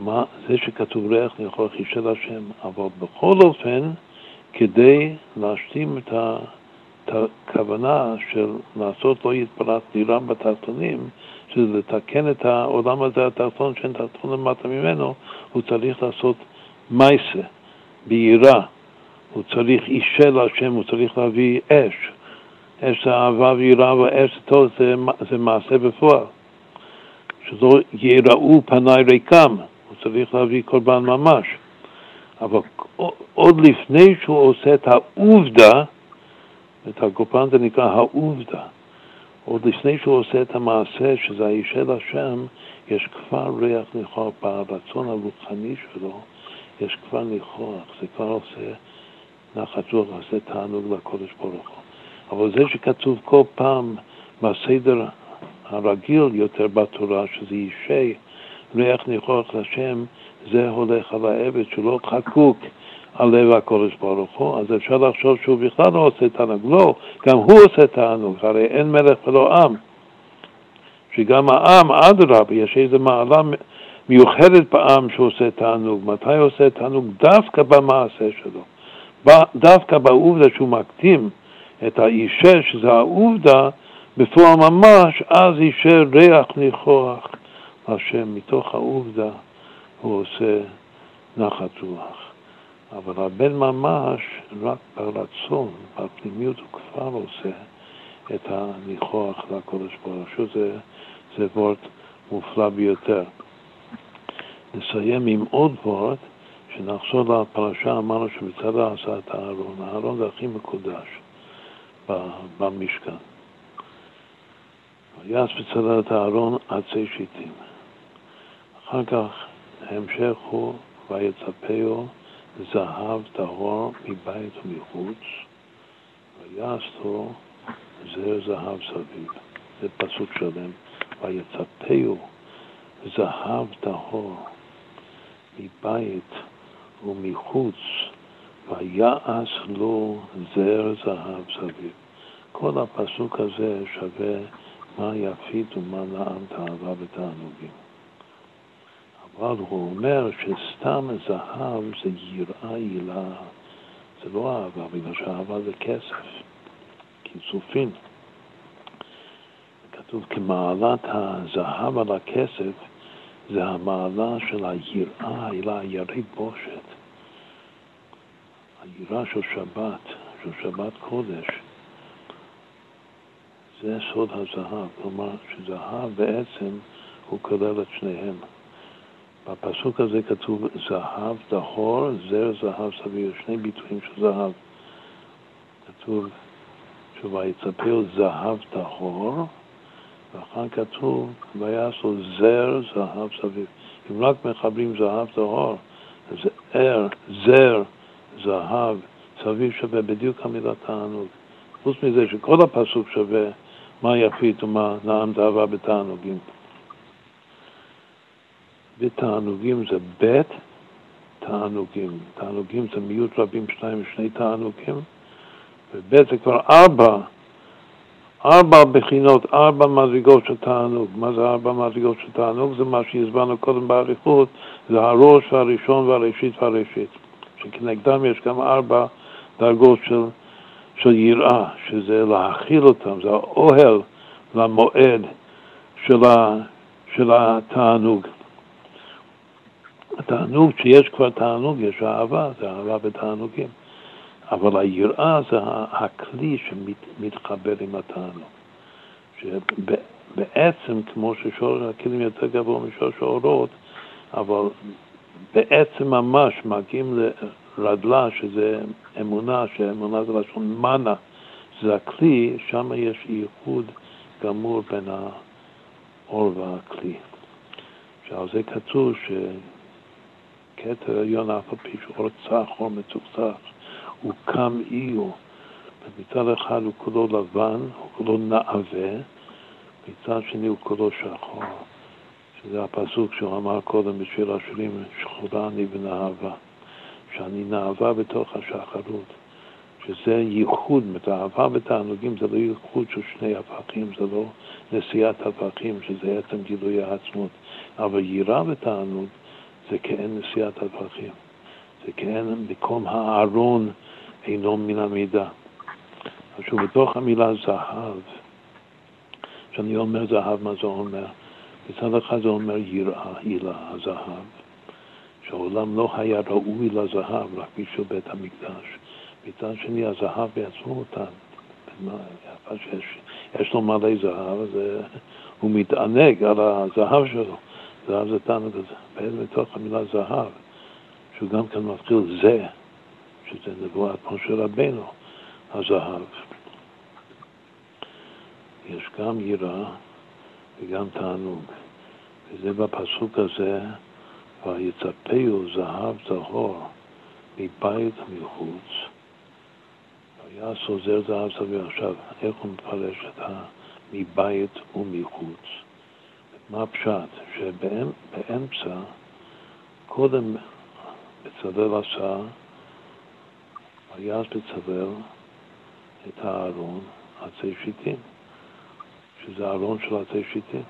מה, 0.00 0.24
זה 0.48 0.56
שכתוב 0.56 1.12
ריח 1.12 1.40
לאכול 1.40 1.68
חישל 1.68 2.08
השם, 2.08 2.42
אבל 2.62 2.88
בכל 2.98 3.34
אופן, 3.42 3.90
כדי 4.52 5.14
להשלים 5.36 5.98
את 5.98 6.12
הכוונה 7.08 8.14
של 8.32 8.50
לעשות 8.76 9.24
לא 9.24 9.34
יתפרץ 9.34 9.82
דירם 9.92 10.26
בתחתונים, 10.26 11.08
שזה 11.54 11.78
לתקן 11.78 12.30
את 12.30 12.44
העולם 12.44 13.02
הזה 13.02 13.26
התחתון 13.26 13.74
שאין 13.80 13.92
תחתון 13.92 14.32
למטה 14.32 14.68
ממנו, 14.68 15.14
הוא 15.52 15.62
צריך 15.62 16.02
לעשות 16.02 16.36
מייסה, 16.90 17.46
ביראה. 18.06 18.60
הוא 19.32 19.42
צריך 19.54 19.88
אישה 19.88 20.30
להשם, 20.30 20.72
הוא 20.72 20.84
צריך 20.84 21.18
להביא 21.18 21.60
אש. 21.68 21.94
אש 22.82 23.04
זה 23.04 23.14
אהבה 23.14 23.52
ויראה 23.56 23.96
ואש 23.96 24.38
טוב 24.44 24.68
זה, 24.78 24.94
זה 25.30 25.38
מעשה 25.38 25.78
בפועל. 25.78 26.24
שלא 27.48 27.70
ייראו 27.92 28.62
פניי 28.66 29.04
ריקם, 29.12 29.56
הוא 29.88 29.96
צריך 30.02 30.34
להביא 30.34 30.62
קורבן 30.62 31.02
ממש. 31.02 31.46
אבל 32.40 32.60
עוד 33.34 33.60
לפני 33.60 34.14
שהוא 34.22 34.38
עושה 34.38 34.74
את 34.74 34.88
העובדה, 34.88 35.84
את 36.88 37.02
הקורבן 37.02 37.50
זה 37.50 37.58
נקרא 37.58 37.84
העובדה, 37.84 38.62
עוד 39.44 39.66
לפני 39.66 39.98
שהוא 39.98 40.14
עושה 40.14 40.42
את 40.42 40.54
המעשה, 40.54 41.16
שזה 41.16 41.46
הישל 41.46 41.90
השם, 41.90 42.46
יש 42.88 43.06
כבר 43.06 43.54
ריח 43.58 43.86
ניחוח 43.94 44.34
ברצון 44.42 45.08
הרוחני 45.08 45.74
שלו, 45.92 46.20
יש 46.80 46.96
כבר 47.10 47.24
ניחוח, 47.24 47.82
זה 48.00 48.06
כבר 48.16 48.24
עושה 48.24 48.72
נחת 49.56 49.92
רוח, 49.92 50.06
עושה 50.16 50.40
תענוג 50.40 50.84
לקודש 50.92 51.30
ברוך 51.40 51.68
הוא. 51.68 51.82
אבל 52.30 52.50
זה 52.52 52.68
שכתוב 52.68 53.18
כל 53.24 53.42
פעם 53.54 53.96
בסדר 54.42 55.06
הרגיל 55.64 56.28
יותר 56.34 56.66
בתורה, 56.66 57.24
שזה 57.26 57.54
ישי 57.54 58.14
ריח 58.74 59.08
ניחוח 59.08 59.54
לשם, 59.54 60.04
זה 60.52 60.68
הולך 60.68 61.12
על 61.12 61.26
העבד 61.26 61.64
שלא 61.74 62.00
חקוק 62.06 62.58
על 63.14 63.28
לב 63.28 63.54
הקודש 63.56 63.94
ברוך 64.00 64.30
הוא, 64.34 64.58
אז 64.58 64.66
אפשר 64.76 64.96
לחשוב 64.96 65.36
שהוא 65.44 65.58
בכלל 65.58 65.92
לא 65.92 65.98
עושה 65.98 66.28
תענוג. 66.28 66.60
לא, 66.64 66.94
גם 67.28 67.36
הוא 67.38 67.58
עושה 67.58 67.86
תענוג, 67.86 68.36
הרי 68.42 68.64
אין 68.64 68.92
מלך 68.92 69.18
ולא 69.26 69.54
עם. 69.54 69.74
שגם 71.14 71.46
העם, 71.50 71.92
אדרבה, 71.92 72.54
יש 72.54 72.76
איזו 72.76 72.98
מעלה 72.98 73.42
מיוחדת 74.08 74.72
בעם 74.72 75.10
שעושה 75.16 75.50
תענוג. 75.50 76.00
מתי 76.04 76.36
עושה 76.36 76.70
תענוג? 76.70 77.06
דווקא 77.22 77.62
במעשה 77.62 78.28
שלו. 78.42 78.60
דווקא 79.54 79.98
בעובדה 79.98 80.48
שהוא 80.56 80.68
מקטים 80.68 81.30
את 81.86 81.98
האישה, 81.98 82.62
שזה 82.70 82.92
העובדה, 82.92 83.68
בפועל 84.16 84.56
ממש, 84.56 85.22
אז 85.28 85.54
אישר 85.58 86.04
ריח 86.12 86.46
ניחוח 86.56 87.28
השם. 87.88 88.34
מתוך 88.34 88.74
העובדה 88.74 89.30
הוא 90.00 90.20
עושה 90.20 90.58
נחת 91.36 91.70
רוח. 91.82 92.19
אבל 92.96 93.24
הבן 93.24 93.52
ממש, 93.52 94.20
רק 94.62 94.78
ברצון, 94.96 95.70
בפנימיות, 95.98 96.58
הוא 96.58 96.66
כבר 96.70 97.10
עושה 97.12 97.56
את 98.34 98.40
הניחוח 98.48 99.44
לקודש 99.50 99.96
ברוך 100.04 100.28
הוא. 100.36 100.46
זה, 100.54 100.78
זה 101.38 101.46
וורט 101.54 101.78
מופלא 102.32 102.68
ביותר. 102.68 103.24
נסיים 104.74 105.26
עם 105.26 105.44
עוד 105.50 105.74
וורט, 105.84 106.18
שנחזור 106.76 107.42
לפרשה, 107.42 107.98
אמרנו 107.98 108.28
שמצדה 108.28 108.92
עשה 108.92 109.18
את 109.18 109.30
הארון. 109.30 109.76
הארון 109.80 110.18
זה 110.18 110.26
הכי 110.26 110.46
מקודש 110.46 111.08
במשכן. 112.58 113.14
ויעש 115.22 115.60
בצדה 115.60 115.98
את 115.98 116.12
הארון 116.12 116.56
עצי 116.68 117.06
שיטים. 117.16 117.52
אחר 118.84 119.04
כך 119.04 119.44
ההמשך 119.86 120.36
הוא 120.50 120.74
ויצפהו 121.10 122.06
זהב 122.72 123.20
טהור 123.32 123.92
מבית 124.04 124.52
ומחוץ, 124.64 125.18
ויעשו 126.42 127.32
זר 128.14 128.40
זהב 128.46 128.78
סביב. 128.82 129.28
זה 129.80 129.88
פסוק 129.96 130.30
שלם. 130.38 130.70
ויצפהו 131.22 132.18
זהב 133.16 133.66
טהור 133.80 134.36
מבית 135.58 136.32
ומחוץ, 137.06 137.74
ויעש 138.68 139.60
לו 139.68 140.20
זר 140.54 140.94
זהב 141.04 141.42
סביב. 141.56 141.92
כל 142.52 142.72
הפסוק 142.78 143.40
הזה 143.40 143.82
שווה 143.94 144.38
מה 144.98 145.16
יפית 145.16 145.76
ומה 145.76 146.04
נעם 146.04 146.44
תאווה 146.48 146.94
ותענוגים. 146.98 147.89
אבל 149.38 149.56
הוא 149.58 149.90
אומר 149.90 150.30
שסתם 150.30 151.08
זהב 151.28 151.82
זה 152.02 152.10
יראה 152.32 152.74
הילה, 152.74 153.24
זה 154.22 154.28
לא 154.32 154.52
אהבה, 154.52 154.88
בגלל 154.88 155.14
שאהבה 155.14 155.60
זה 155.60 155.72
כסף, 155.72 156.26
כיסופים. 157.24 157.90
כתוב 159.92 160.24
כמעלת 160.30 161.00
הזהב 161.02 161.98
על 161.98 162.16
הכסף, 162.16 162.72
זה 163.50 163.64
המעלה 163.64 164.36
של 164.50 164.64
היראה, 164.64 165.46
הילה, 165.46 165.78
הירי 165.78 166.22
בושת. 166.34 166.86
היראה 168.82 169.26
של 169.26 169.40
שבת, 169.54 170.14
של 170.42 170.50
שבת 170.62 170.92
קודש, 171.00 171.46
זה 173.82 173.98
סוד 174.12 174.30
הזהב, 174.32 174.88
כלומר 175.02 175.30
שזהב 175.50 176.10
בעצם 176.16 176.78
הוא 177.28 177.38
כולל 177.42 177.82
את 177.82 177.86
שניהם. 177.98 178.34
בפסוק 179.48 180.00
הזה 180.00 180.20
כתוב 180.28 180.68
זהב 180.88 181.36
טהור, 181.48 182.10
זר 182.30 182.52
זהב 182.62 182.90
סביר, 183.04 183.32
שני 183.46 183.56
ביטויים 183.56 184.00
של 184.00 184.20
זהב. 184.20 184.52
כתוב 185.86 186.28
שויצפהו 187.20 188.02
זהב 188.16 188.58
טהור, 188.70 189.46
ואחר 190.34 190.68
כתוב 190.68 191.32
ויעשו 191.58 192.14
זר 192.38 192.80
זהב 192.94 193.28
סביר. 193.40 193.66
אם 194.10 194.24
רק 194.24 194.36
מחברים 194.44 194.94
זהב 194.98 195.28
טהור, 195.34 195.76
ער, 196.74 197.06
זר, 197.46 197.82
זהב, 198.44 198.96
סביב 199.42 199.72
שווה 199.72 200.02
בדיוק 200.02 200.36
המילה 200.42 200.72
תענוג. 200.86 201.26
חוץ 201.82 201.96
מזה 202.02 202.26
שכל 202.30 202.58
הפסוק 202.62 203.08
שווה 203.08 203.48
מה 204.02 204.18
יפית 204.18 204.62
ומה 204.62 204.96
נעם 205.04 205.32
תאווה 205.32 205.66
בתענוגים. 205.66 206.38
ותענוגים 209.00 209.84
זה 209.90 209.98
בית 210.20 210.46
תענוגים. 211.38 212.10
תענוגים 212.34 212.86
זה 212.94 213.00
מיעוט 213.00 213.38
רבים 213.38 213.66
שניים 213.78 214.02
ושני 214.02 214.30
תענוגים, 214.30 215.00
ובית 215.94 216.28
זה 216.30 216.36
כבר 216.36 216.60
ארבע, 216.70 217.18
ארבע 218.44 218.84
בחינות, 218.84 219.54
ארבע 219.54 219.86
מדרגות 219.86 220.44
של 220.46 220.56
תענוג. 220.56 221.08
מה 221.16 221.32
זה 221.32 221.40
ארבע 221.40 221.72
מדרגות 221.72 222.16
של 222.20 222.32
תענוג? 222.32 222.74
זה 222.78 222.84
מה 222.84 223.00
שהסברנו 223.10 223.58
קודם 223.58 223.88
באריכות, 223.88 224.48
זה 224.90 225.00
הראש 225.00 225.52
והראשון 225.52 226.08
והראשית 226.08 226.62
והראשית, 226.62 227.08
שכנגדם 227.58 228.24
יש 228.24 228.40
גם 228.46 228.60
ארבע 228.60 229.06
דרגות 229.58 229.98
של, 230.04 230.22
של 230.96 231.14
יראה, 231.14 231.64
שזה 231.88 232.24
להכיל 232.24 232.84
אותם, 232.84 233.20
זה 233.22 233.28
האוהל 233.28 234.00
למועד 234.54 235.26
של, 236.06 236.24
ה, 236.24 236.56
של 237.16 237.30
התענוג. 237.34 238.26
התענוג, 240.20 240.72
כשיש 240.72 241.08
כבר 241.08 241.30
תענוג, 241.30 241.80
יש 241.80 242.02
אהבה, 242.02 242.50
זה 242.60 242.70
אהבה 242.70 242.98
בתענוגים. 242.98 243.68
אבל 244.50 244.80
היראה 244.80 245.40
זה 245.50 245.58
הכלי 245.92 246.58
שמתחבר 246.58 247.74
עם 247.80 247.94
התענוג. 247.94 248.50
שבעצם, 249.40 251.02
כמו 251.14 251.34
ששור 251.34 251.78
הכלים 251.84 252.20
יותר 252.20 252.46
גבוה 252.46 252.80
משור 252.80 253.10
האורות, 253.20 253.70
אבל 254.34 254.68
בעצם 255.54 256.08
ממש 256.08 256.54
מגיעים 256.64 257.18
לרדלה, 257.78 258.28
שזה 258.40 258.80
אמונה, 259.20 259.64
שאמונה 259.76 260.24
זה 260.24 260.32
לשון 260.32 260.76
מנה, 260.80 261.14
זה 261.82 261.94
הכלי, 261.94 262.56
שם 262.68 262.92
יש 262.94 263.16
ייחוד 263.28 263.84
גמור 264.44 264.82
בין 264.90 265.04
האור 266.28 266.52
והכלי. 266.56 267.14
שעל 268.28 268.48
זה 268.52 268.62
כתוב 268.62 269.12
שכתר 270.80 271.18
עליון 271.18 271.50
אף 271.50 271.72
על 271.72 271.78
פי 271.82 271.96
שאור 272.06 272.28
צח, 272.28 272.80
אור 272.80 272.90
מצוחצח, 272.90 273.60
הוא 274.22 274.32
קם 274.44 274.80
איו. 274.90 275.30
מצד 276.18 276.48
אחד 276.48 276.82
הוא 276.82 276.92
כולו 276.98 277.26
לבן, 277.26 277.80
הוא 277.98 278.08
כולו 278.16 278.38
נעווה, 278.38 279.10
מצד 280.08 280.40
שני 280.50 280.66
הוא 280.66 280.76
כולו 280.80 281.10
שחור. 281.10 281.62
שזה 282.62 282.84
הפסוק 282.84 283.34
שהוא 283.34 283.56
אמר 283.56 283.80
קודם 283.80 284.18
בשביל 284.18 284.50
השירים, 284.50 285.04
שחורה 285.20 285.68
אני 285.68 285.86
ונאהבה, 285.92 286.52
שאני 287.36 287.64
נאהבה 287.64 288.12
בתוך 288.12 288.48
השחרות, 288.56 289.32
שזה 290.06 290.34
ייחוד, 290.34 291.04
זאת 291.12 291.28
אהבה 291.28 291.68
ותענוגים 291.72 292.36
זה 292.40 292.46
לא 292.46 292.56
ייחוד 292.56 293.06
של 293.10 293.20
שני 293.38 293.54
הפכים, 293.56 294.10
זה 294.18 294.26
לא 294.32 294.44
נשיאת 294.92 295.46
הפכים, 295.46 295.98
שזה 296.02 296.38
עצם 296.38 296.62
גילוי 296.62 297.02
העצמות, 297.02 297.50
אבל 297.98 298.24
יירה 298.24 298.62
ותענוג 298.66 299.26
זה 299.90 299.98
כאין 299.98 300.38
נשיאת 300.38 300.82
הפכים, 300.82 301.32
זה 302.06 302.12
כאין 302.12 302.66
מקום 302.70 303.06
הארון 303.06 303.90
אינו 304.44 304.76
מן 304.76 304.98
המידה. 304.98 305.48
עכשיו 306.58 306.78
בתוך 306.78 307.16
המילה 307.16 307.50
זהב, 307.66 308.16
כשאני 309.72 309.96
אומר 309.96 310.26
זהב, 310.26 310.62
מה 310.62 310.72
זה 310.74 310.86
אומר? 310.86 311.24
מצד 311.90 312.14
אחד 312.14 312.42
זה 312.42 312.48
אומר 312.48 312.76
יראה, 312.76 313.32
הילה, 313.42 313.72
הזהב, 313.90 314.44
שהעולם 315.48 315.96
לא 315.96 316.10
היה 316.16 316.40
ראוי 316.48 316.88
לזהב, 316.88 317.58
רק 317.58 317.68
בשביל 317.78 318.06
בית 318.08 318.28
המקדש. 318.28 318.98
מצד 319.46 319.74
שני, 319.82 320.06
הזהב 320.06 320.48
בעצמו 320.56 320.94
אותן. 320.94 321.30
יש 323.60 323.72
לו 323.74 323.80
מלא 323.80 324.16
זהב, 324.22 324.60
אז 324.60 324.78
הוא 325.60 325.70
מתענג 325.70 326.44
על 326.44 326.60
הזהב 326.60 327.26
שלו. 327.26 327.56
זהב 328.10 328.28
זה 328.28 328.38
תענוג 328.38 328.72
הזה. 328.76 329.30
בתוך 329.42 329.68
המילה 329.76 330.04
זהב, 330.04 330.48
שהוא 331.38 331.50
גם 331.50 331.68
כן 331.68 331.80
מתחיל 331.80 332.38
זה, 332.42 332.66
שזה 333.50 333.74
נבואת 333.84 334.18
משה 334.30 334.54
רבנו, 334.54 335.04
הזהב. 335.74 336.22
יש 338.88 339.02
גם 339.18 339.40
יראה 339.40 339.84
וגם 340.80 341.06
תענוג. 341.12 341.62
וזה 342.52 342.72
בפסוק 342.72 343.38
הזה, 343.38 343.80
ויצפהו 344.66 345.64
זהב 345.74 346.16
זהור 346.28 346.88
מבית 347.58 348.14
ומחוץ, 348.28 348.90
והיה 350.44 350.72
סוזר 350.86 351.20
זהב 351.26 351.50
סביר. 351.58 351.86
עכשיו, 351.86 352.14
איך 352.42 352.56
הוא 352.56 352.72
מפרש 352.72 353.24
את 353.34 353.38
ה... 353.38 353.62
מבית 354.12 354.78
ומחוץ? 354.96 355.89
מה 356.70 356.82
הפשט? 356.82 357.30
שבאמצע, 357.56 359.00
קודם 360.06 360.56
בצלאל 361.42 362.02
עשה, 362.02 362.36
ויעש 364.16 364.46
בצלאל 364.46 365.08
את 366.28 366.44
הארון 366.44 367.00
עצי 367.40 367.74
שיטים. 367.84 368.16
שזה 369.46 369.68
הארון 369.68 369.98
של 370.08 370.16
עצי 370.16 370.42
שיטים. 370.52 370.82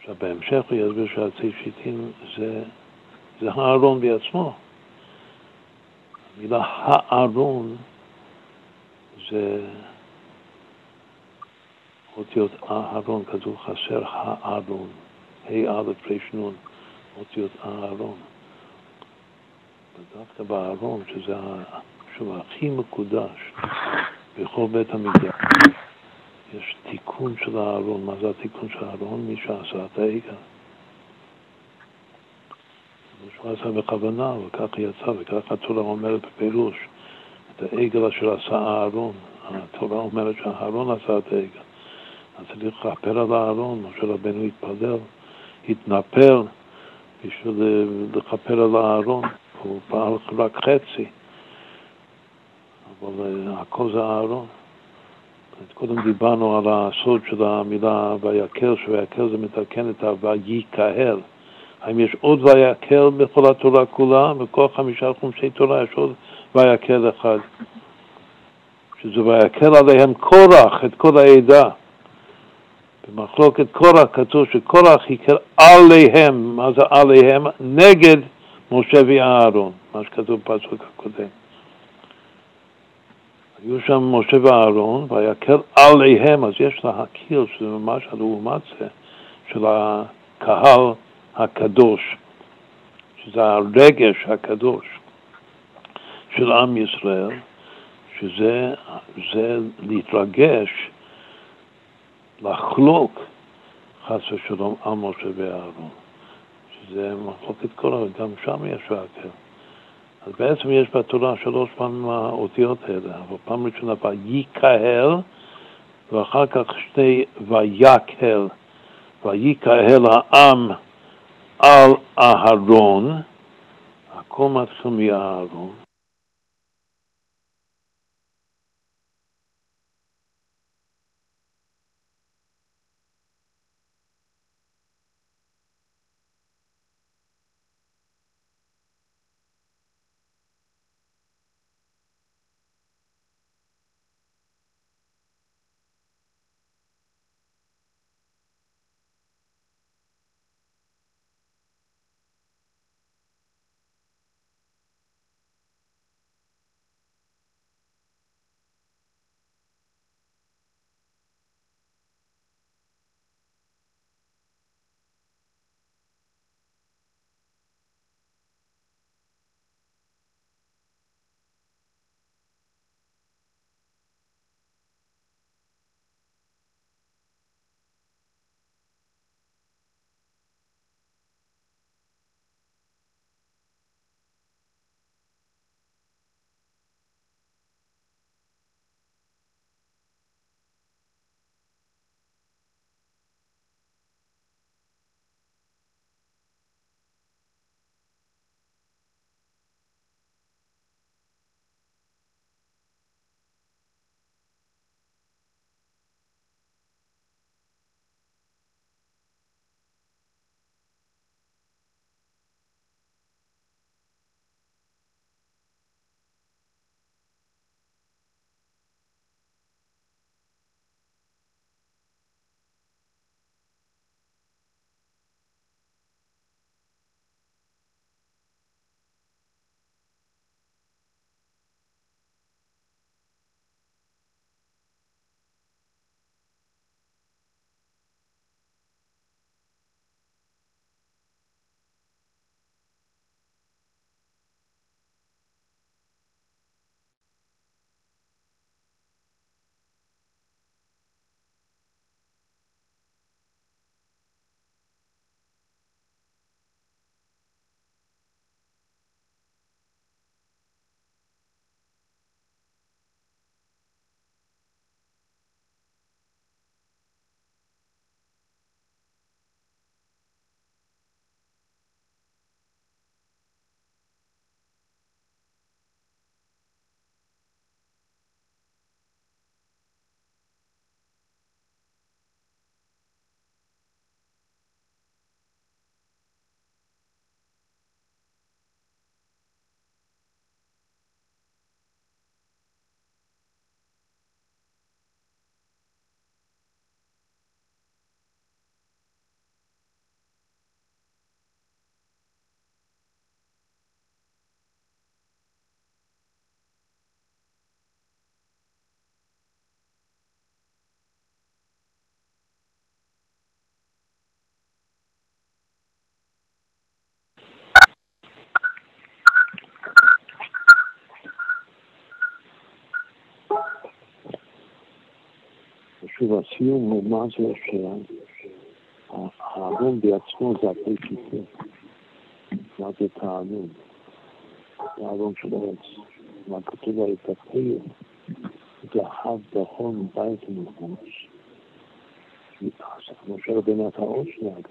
עכשיו 0.00 0.14
בהמשך 0.18 0.62
הוא 0.70 0.78
יסביר 0.78 1.06
שעצי 1.14 1.52
שיטים 1.64 2.12
זה, 2.36 2.62
זה 3.40 3.50
הארון 3.50 4.00
בעצמו. 4.00 4.54
המילה 6.36 6.62
הארון 6.64 7.76
זה 9.30 9.66
אותיות 12.16 12.50
אהרון, 12.70 13.24
כתוב 13.24 13.56
חסר 13.56 14.02
הארון, 14.06 14.88
ה' 15.44 15.70
א' 15.70 15.92
ר' 16.10 16.50
אותיות 17.18 17.50
אהרון. 17.64 18.16
ודווקא 19.98 20.42
בארון, 20.42 21.02
שזה 21.08 21.34
שוב 22.18 22.38
הכי 22.38 22.70
מקודש 22.70 23.52
בכל 24.38 24.66
בית 24.72 24.90
המקדש. 24.90 25.32
יש 26.54 26.74
תיקון 26.90 27.34
של 27.44 27.58
הארון. 27.58 28.04
מה 28.04 28.12
זה 28.20 28.30
התיקון 28.30 28.68
של 28.68 28.84
הארון? 28.84 29.26
מי 29.26 29.36
שעשה 29.36 29.84
את 29.84 29.98
העגל. 29.98 30.34
שהוא 33.36 33.52
עשה 33.52 33.70
בכוונה, 33.70 34.34
וכך 34.46 34.78
יצא, 34.78 35.10
וכך 35.18 35.52
התורה 35.52 35.82
אומרת 35.82 36.20
בפירוש, 36.26 36.76
את 37.56 37.72
העגל 37.72 38.04
אשר 38.04 38.34
עשה 38.34 38.58
הארון. 38.58 39.12
התורה 39.50 39.98
אומרת 39.98 40.36
שהארון 40.36 40.90
עשה 40.90 41.18
את 41.18 41.32
העגל. 41.32 41.71
צריך 42.36 42.86
לכפר 42.86 43.18
על 43.18 43.32
הארון, 43.32 43.82
משה 43.82 44.06
רבנו 44.06 44.44
התפלל, 44.44 44.96
התנפל 45.68 46.42
בשביל 47.24 47.88
לכפר 48.14 48.62
על 48.62 48.76
הארון, 48.76 49.24
הוא 49.62 49.80
פעל 49.88 50.12
רק 50.38 50.56
חצי, 50.56 51.06
אבל 53.00 53.48
אה, 53.48 53.60
הכל 53.60 53.92
זה 53.92 54.02
הארון. 54.02 54.46
קודם 55.74 56.02
דיברנו 56.02 56.58
על 56.58 56.64
הסוד 56.68 57.20
של 57.30 57.44
המילה 57.44 58.16
ויקל, 58.20 58.74
שויקל 58.86 59.28
זה 59.28 59.38
מתקן 59.38 59.90
את 59.90 60.04
הויקהל. 60.04 61.20
האם 61.82 62.00
יש 62.00 62.16
עוד 62.20 62.48
ויקל 62.48 63.10
בכל 63.16 63.50
התורה 63.50 63.86
כולה? 63.86 64.34
בכל 64.34 64.66
חמישה 64.76 65.12
חומשי 65.20 65.50
תורה 65.50 65.82
יש 65.82 65.90
עוד 65.94 66.12
ויקל 66.54 67.10
אחד. 67.10 67.38
שזה 69.02 69.22
ויקל 69.22 69.76
עליהם 69.76 70.14
קורח, 70.14 70.84
את 70.84 70.94
כל 70.94 71.18
העדה. 71.18 71.68
במחלוקת 73.08 73.66
קורח 73.72 74.04
כתוב 74.12 74.46
שקורח 74.52 75.10
יקל 75.10 75.36
עליהם, 75.56 76.56
מה 76.56 76.72
זה 76.72 76.82
עליהם? 76.90 77.46
נגד 77.60 78.16
משה 78.72 78.98
ואהרון, 79.06 79.72
מה 79.94 80.04
שכתוב 80.04 80.40
בפסוק 80.40 80.84
הקודם. 80.94 81.28
היו 83.64 83.80
שם 83.86 84.02
משה 84.02 84.36
ואהרון, 84.42 85.06
ויקל 85.10 85.58
עליהם, 85.76 86.44
אז 86.44 86.52
יש 86.60 86.84
להכיר 86.84 87.46
שזה 87.56 87.68
ממש 87.68 88.02
הלעומת 88.12 88.62
זה 88.80 88.86
של 89.52 89.64
הקהל 89.66 90.92
הקדוש, 91.36 92.16
שזה 93.24 93.44
הרגש 93.44 94.16
הקדוש 94.26 94.84
של 96.36 96.52
עם 96.52 96.76
ישראל, 96.76 97.30
שזה 98.18 98.74
זה 99.34 99.58
להתרגש, 99.78 100.90
לחלוק 102.42 103.20
חס 104.06 104.32
ושלום 104.32 104.74
על 104.84 104.92
משה 104.92 105.28
ואהרון, 105.36 105.88
שזה 106.72 107.14
מחלוקת 107.14 107.68
כל 107.74 108.08
גם 108.18 108.28
שם 108.44 108.66
יש 108.66 108.90
והקל. 108.90 109.28
אז 110.26 110.32
בעצם 110.38 110.70
יש 110.70 110.88
בתורה 110.94 111.34
שלוש 111.42 111.70
פעמים 111.76 112.08
האותיות 112.08 112.78
האלה, 112.88 113.14
אבל 113.14 113.36
פעם 113.44 113.66
ראשונה 113.66 113.92
ויקהל, 114.02 115.16
ואחר 116.12 116.46
כך 116.46 116.62
שתי 116.78 117.24
ויקהל, 117.48 118.48
ויקהל 119.24 120.04
העם 120.10 120.70
על 121.58 121.90
אהרון, 122.18 123.22
הכל 124.14 124.48
מתחיל 124.48 124.90
מאהרון. 124.90 125.81
שוב, 326.22 326.38
הסיום 326.38 326.90
הוא 326.90 327.04
מה 327.04 327.24
זה 327.38 327.52
שהארון 329.08 330.00
בעצמו 330.00 330.54
זה 330.62 330.70
הפי 330.70 330.94
שיטה. 331.08 331.36
מה 332.78 332.88
זה 333.00 333.08
תענוג? 333.08 333.68
הארון 334.78 335.32
של 335.40 335.48
עץ. 335.54 335.86
מה 336.48 336.62
כתוב 336.62 337.00
על 337.00 337.14
הפי? 337.28 337.74
זהב 338.94 339.40
דחון 339.54 340.06
בית 340.14 340.40
ומחוש. 340.48 341.28
משה 343.28 343.52
רבינו 343.52 343.88
את 343.88 343.98
האור 343.98 344.24
שלנו. 344.36 344.62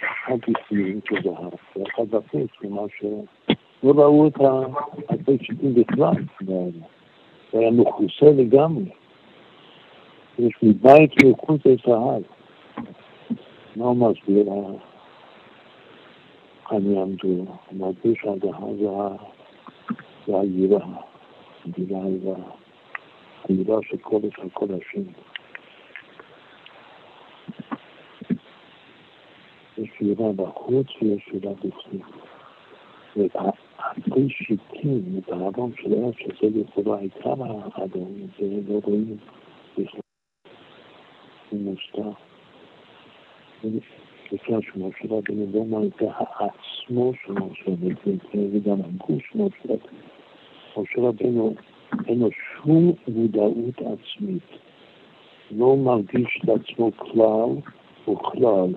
אחד 0.00 0.38
בפנים 0.48 1.00
כזהב, 1.00 1.52
ואחד 1.76 2.08
בחוץ, 2.10 2.50
כלומר 2.58 2.86
שלא 2.98 3.22
ראו 3.82 4.28
את 4.28 4.34
הפי 5.08 5.38
שיטים 5.42 5.74
בכלל. 5.74 6.14
זה 7.52 7.58
היה 7.58 7.70
מכוסה 7.70 8.26
לגמרי. 8.36 8.99
יש 10.40 10.52
מבית 10.62 11.24
מלכות 11.24 11.60
זהב. 11.86 12.22
מה 13.76 13.92
מסביר? 13.92 14.46
הוא 14.48 14.78
מסביר 17.72 18.14
שהזהב 18.22 18.76
זה 20.26 20.40
היראה, 20.40 20.86
היראה 21.76 22.04
היא 22.08 22.34
היראה 23.48 23.78
של 23.82 23.96
קודש 23.96 24.38
על 24.38 24.48
קודשים. 24.48 25.04
יש 29.78 29.90
יראה 30.00 30.32
בחוץ 30.32 30.86
ויש 31.02 31.28
יראה 31.32 31.54
בפנים. 31.54 32.02
והפרי 33.16 34.28
שיטים, 34.28 35.02
את 35.18 35.32
האדום 35.32 35.72
של 35.76 35.94
ארץ, 35.94 36.14
שזה 36.18 36.60
לכאורה 36.60 36.98
עיקר 36.98 37.34
האדום, 37.74 38.14
זה 38.38 38.46
לא 38.68 38.80
רואים 38.84 39.16
בכלל. 39.78 40.09
מוסתר. 41.80 42.10
בגלל 44.32 44.60
שמשה 44.62 45.14
רבינו 45.14 45.46
לא 45.52 45.64
מראה 45.64 46.12
העצמו 46.18 47.12
של 47.26 47.32
משה 47.32 47.62
רבינו, 47.66 48.48
וגם 48.52 48.80
הגוף 48.80 49.22
של 49.32 49.38
משה 50.76 51.00
רבינו 51.00 51.54
אין 52.06 52.18
לו 52.18 52.28
שום 52.32 52.92
מודעות 53.08 53.74
עצמית. 53.78 54.42
לא 55.50 55.76
מרגיש 55.76 56.40
את 56.44 56.48
עצמו 56.48 56.90
כלל 56.96 57.48
וכלל, 58.08 58.74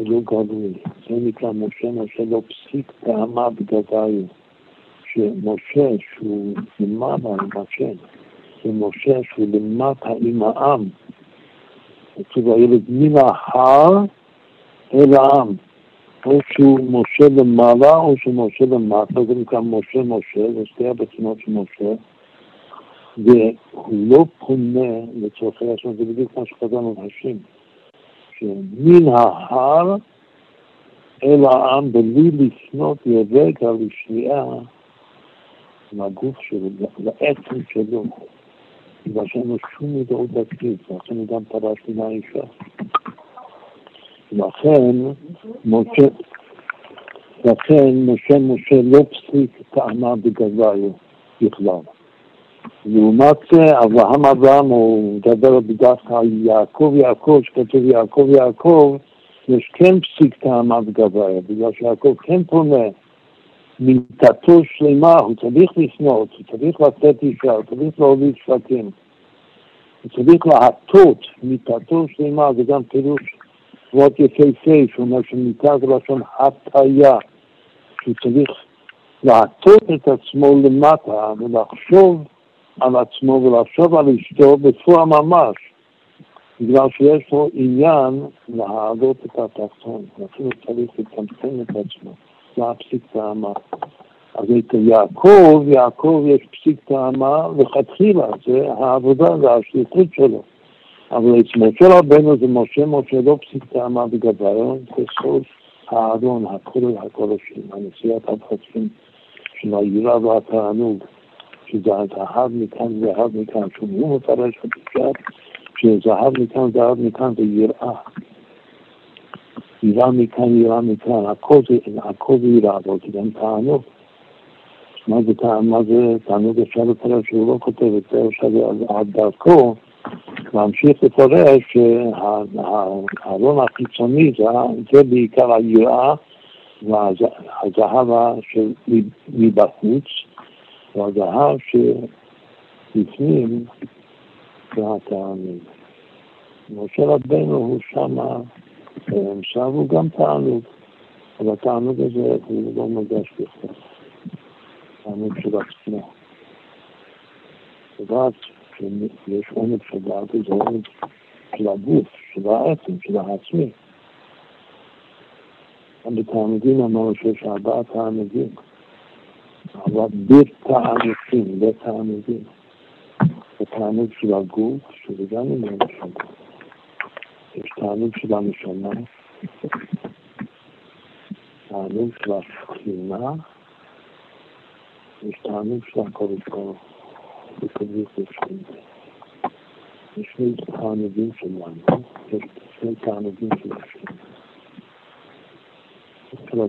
ולא 0.00 0.20
גלוי. 0.20 0.72
זה 1.08 1.14
נקרא 1.14 1.52
משה, 1.52 1.90
משה 1.90 2.24
לא 2.24 2.42
פסיק 2.48 2.92
טעמה 3.00 3.50
בגדיו. 3.50 4.24
שמשה 5.12 5.88
שהוא 5.98 6.54
למעלה 6.80 7.28
עם 7.28 7.50
השם, 7.54 7.96
זה 8.64 8.72
משה 8.72 9.20
שהוא 9.30 9.46
למטה 9.52 10.08
עם 10.20 10.42
העם. 10.42 10.88
כתוב 12.28 12.48
הילד 12.48 12.82
מן 12.88 13.16
ההר 13.16 14.04
אל 14.94 15.14
העם. 15.14 15.54
או 16.26 16.38
שהוא 16.52 16.78
משה 16.80 17.28
למעלה 17.36 17.96
או 17.96 18.14
שהוא 18.16 18.34
משה 18.34 18.64
למטה, 18.64 19.24
זה 19.28 19.34
נקרא 19.34 19.60
משה 19.60 20.02
משה, 20.04 20.52
זה 20.52 20.66
שתי 20.66 20.88
הבצונות 20.88 21.38
של 21.40 21.52
משה. 21.52 21.94
והוא 23.18 24.06
לא 24.08 24.24
פונה 24.38 25.06
לצורכי 25.14 25.72
השם, 25.72 25.92
זה 25.92 26.04
בדיוק 26.04 26.38
מה 26.38 26.46
שחזרנו 26.46 26.94
להשם. 26.98 27.36
שמן 28.38 29.08
ההר 29.08 29.96
אל 31.24 31.44
העם 31.44 31.92
בלי 31.92 32.30
לפנות 32.30 32.98
לרגע 33.06 33.70
לשנייה 33.80 34.44
מהגוף 35.92 36.36
שלו, 36.40 36.68
לעצם 36.98 37.62
שלו. 37.72 38.04
לו 39.06 39.56
שום 39.78 39.90
מודעות 39.90 40.30
עצמית, 40.30 40.90
ולכן 40.90 41.16
הוא 41.16 41.26
גם 41.26 41.44
פרש 41.44 41.78
מן 41.88 42.00
האישה. 42.00 42.46
לכן 44.32 44.96
משה, 45.64 46.06
לכן 47.44 48.06
משה 48.06 48.38
משה 48.38 48.82
לא 48.82 48.98
פסיק 49.10 49.50
טענה 49.70 50.16
בגזיו 50.16 50.90
בכלל. 51.42 51.80
לעומת 52.86 53.36
זה, 53.52 53.78
אברהם 53.84 54.24
אברהם 54.24 54.66
הוא 54.66 55.14
מדבר 55.16 55.60
בדווקא 55.60 56.14
על 56.14 56.46
יעקב 56.46 56.92
יעקב, 56.96 57.40
שכתוב 57.44 57.84
יעקב 57.84 58.26
יעקב, 58.36 58.96
יש 59.48 59.70
כן 59.74 60.00
פסיק 60.00 60.34
טענה 60.34 60.80
בגזיו, 60.80 61.42
בגלל 61.48 61.72
שיעקב 61.72 62.14
כן 62.22 62.44
פונה 62.44 62.84
מיטתו 63.80 64.60
שלמה, 64.64 65.14
הוא 65.14 65.34
צריך 65.34 65.70
לפנות, 65.76 66.28
הוא 66.32 66.58
צריך 66.58 66.80
לתת 66.80 67.22
אישה, 67.22 67.52
הוא 67.52 67.64
צריך 67.64 68.00
להוביל 68.00 68.32
שבטים. 68.44 68.90
הוא 70.02 70.10
צריך 70.10 70.46
להטות 70.46 71.18
מיטתו 71.42 72.06
שלמה, 72.08 72.52
זה 72.56 72.62
גם 72.62 72.82
פירוש 72.82 73.22
מאוד 73.94 74.12
יפהפה, 74.18 74.94
שאומר 74.94 75.18
שמיטה 75.30 75.78
זה 75.78 75.86
לשון 75.86 76.22
הטיה, 76.38 77.16
שהוא 78.02 78.14
צריך 78.22 78.50
להטות 79.22 79.82
את 79.94 80.08
עצמו 80.08 80.46
למטה 80.64 81.32
ולחשוב 81.38 82.24
על 82.80 82.96
עצמו 82.96 83.32
ולחשוב 83.32 83.94
על 83.94 84.06
אשתו 84.08 84.56
בפועל 84.56 85.04
ממש, 85.04 85.56
בגלל 86.60 86.88
שיש 86.90 87.32
לו 87.32 87.48
עניין 87.52 88.26
להעלות 88.48 89.16
את 89.24 89.38
התחתון, 89.38 90.04
אפילו 90.24 90.50
צריך 90.66 90.90
לצמצם 90.98 91.62
את 91.62 91.70
עצמו. 91.70 92.14
מה 92.56 92.70
הפסיק 92.70 93.02
טעמה. 93.12 93.52
אז 94.34 94.44
את 94.58 94.74
יעקב, 94.74 95.64
יעקב 95.68 96.24
יש 96.26 96.40
פסיק 96.52 96.80
טעמה 96.84 97.48
לכתחילה, 97.58 98.26
זה 98.46 98.72
העבודה, 98.78 99.38
זה 99.38 99.52
השליחות 99.52 100.06
שלו. 100.14 100.42
אבל 101.12 101.40
את 101.40 101.46
משה 101.56 101.98
רבנו 101.98 102.36
זה 102.36 102.46
משה, 102.46 102.86
משה 102.86 103.20
לא 103.24 103.38
פסיק 103.46 103.64
טעמה 103.64 104.06
בגביון, 104.06 104.78
זה 104.96 105.04
סוף 105.22 105.46
הארון, 105.88 106.46
הכולל 106.46 106.98
הקודשים, 106.98 107.62
הנשיאת 107.72 108.28
החוצים 108.28 108.88
של 109.60 109.74
היראה 109.74 110.18
והתענוג, 110.18 111.04
שזה 111.66 111.90
הזהב 111.96 112.50
מכאן 112.52 113.00
זהב 113.00 113.36
מכאן, 113.36 113.68
שהוא 113.76 114.16
מפרש 114.16 114.54
בפשט, 114.64 115.32
שזהב 115.78 116.40
מכאן 116.40 116.70
זהב 116.72 117.00
מכאן 117.00 117.34
זה 117.36 117.42
יראה. 117.42 117.94
יראה 119.82 120.10
מכאן, 120.10 120.56
יראה 120.56 120.80
מכאן, 120.80 121.26
הכל 121.26 121.60
זה, 121.68 121.76
הכל 122.02 122.38
זה 122.38 122.46
יראה, 122.46 122.76
אבל 122.76 122.98
זה 123.06 123.18
גם 123.18 123.30
תענוג. 123.30 123.82
מה 125.08 125.16
זה, 125.22 125.32
מה 125.62 125.82
זה 125.82 126.16
תענוג 126.24 126.60
אפשר 126.60 126.84
לפרש 126.84 127.26
שהוא 127.28 127.52
לא 127.52 127.58
כותב 127.58 127.94
את 127.96 128.02
זה, 128.12 128.22
אפשר 128.28 128.46
על 128.88 129.04
דרכו 129.04 129.74
להמשיך 130.54 131.02
לפרש 131.02 131.62
שהארון 131.72 133.58
החיצוני 133.58 134.32
זה 134.92 135.04
בעיקר 135.04 135.52
היראה 135.52 136.14
והזהב 136.82 138.08
מבחוץ, 139.28 140.04
והזהב 140.96 141.56
שבפנים 142.90 143.64
זה 144.76 144.82
התענוג. 144.96 145.58
משה 146.70 147.04
רבנו 147.04 147.56
הוא 147.56 147.78
שמה 147.90 148.36
עכשיו 149.38 149.66
הוא 149.66 149.88
גם 149.88 150.08
תענוג, 150.08 150.62
אבל 151.40 151.52
התענוג 151.52 152.00
הזה 152.00 152.36
הוא 152.46 152.76
לא 152.76 152.88
מוגש 152.88 153.32
בכלל, 153.32 153.74
תענוג 155.02 155.40
של 155.40 155.56
עצמו. 155.56 156.10
לדעת 158.00 158.32
שיש 158.76 159.44
עונג 159.54 159.80
דעת, 159.94 160.32
זה 160.32 160.54
עונג 160.54 160.88
של 161.56 161.68
הגוף, 161.68 162.08
של 162.34 162.48
העצם, 162.48 162.92
של 163.00 163.16
העצמי. 163.16 163.70
גם 166.06 166.14
בתענוגים 166.14 166.80
אמרנו 166.80 167.14
שיש 167.14 167.42
ארבעה 167.42 167.84
תענוגים, 167.84 168.48
אבל 169.74 170.06
בתענוגים, 170.26 171.60
בתענוגים. 171.60 172.44
זה 173.58 173.64
תענוג 173.64 174.10
של 174.20 174.34
הגוף, 174.34 174.80
שזה 175.06 175.24
גם 175.30 175.46
עניין 175.46 175.78
של 175.88 176.02
הגוף. 176.02 176.39
יש 177.54 177.70
תענוג 177.76 178.16
של 178.16 178.34
הנשמה, 178.34 178.90
תענוג 181.68 182.10
של 182.24 182.32
השכינה, 182.32 183.32
יש 185.22 185.38
תענוג 185.42 185.84
של 185.84 186.00
הקודש 186.00 186.48
ברוך 186.50 186.78
הוא, 186.78 187.68
בקודש 187.68 188.06
השכינה. 188.18 188.78
יש 190.16 190.26
שני 190.36 190.54
תענוגים 190.66 191.30
שלנו, 191.40 191.74
יש 192.32 192.42
שני 192.80 192.94
תענוגים 192.94 193.48
של 193.62 193.72
השכינה. 193.72 194.20
אצל 196.34 196.60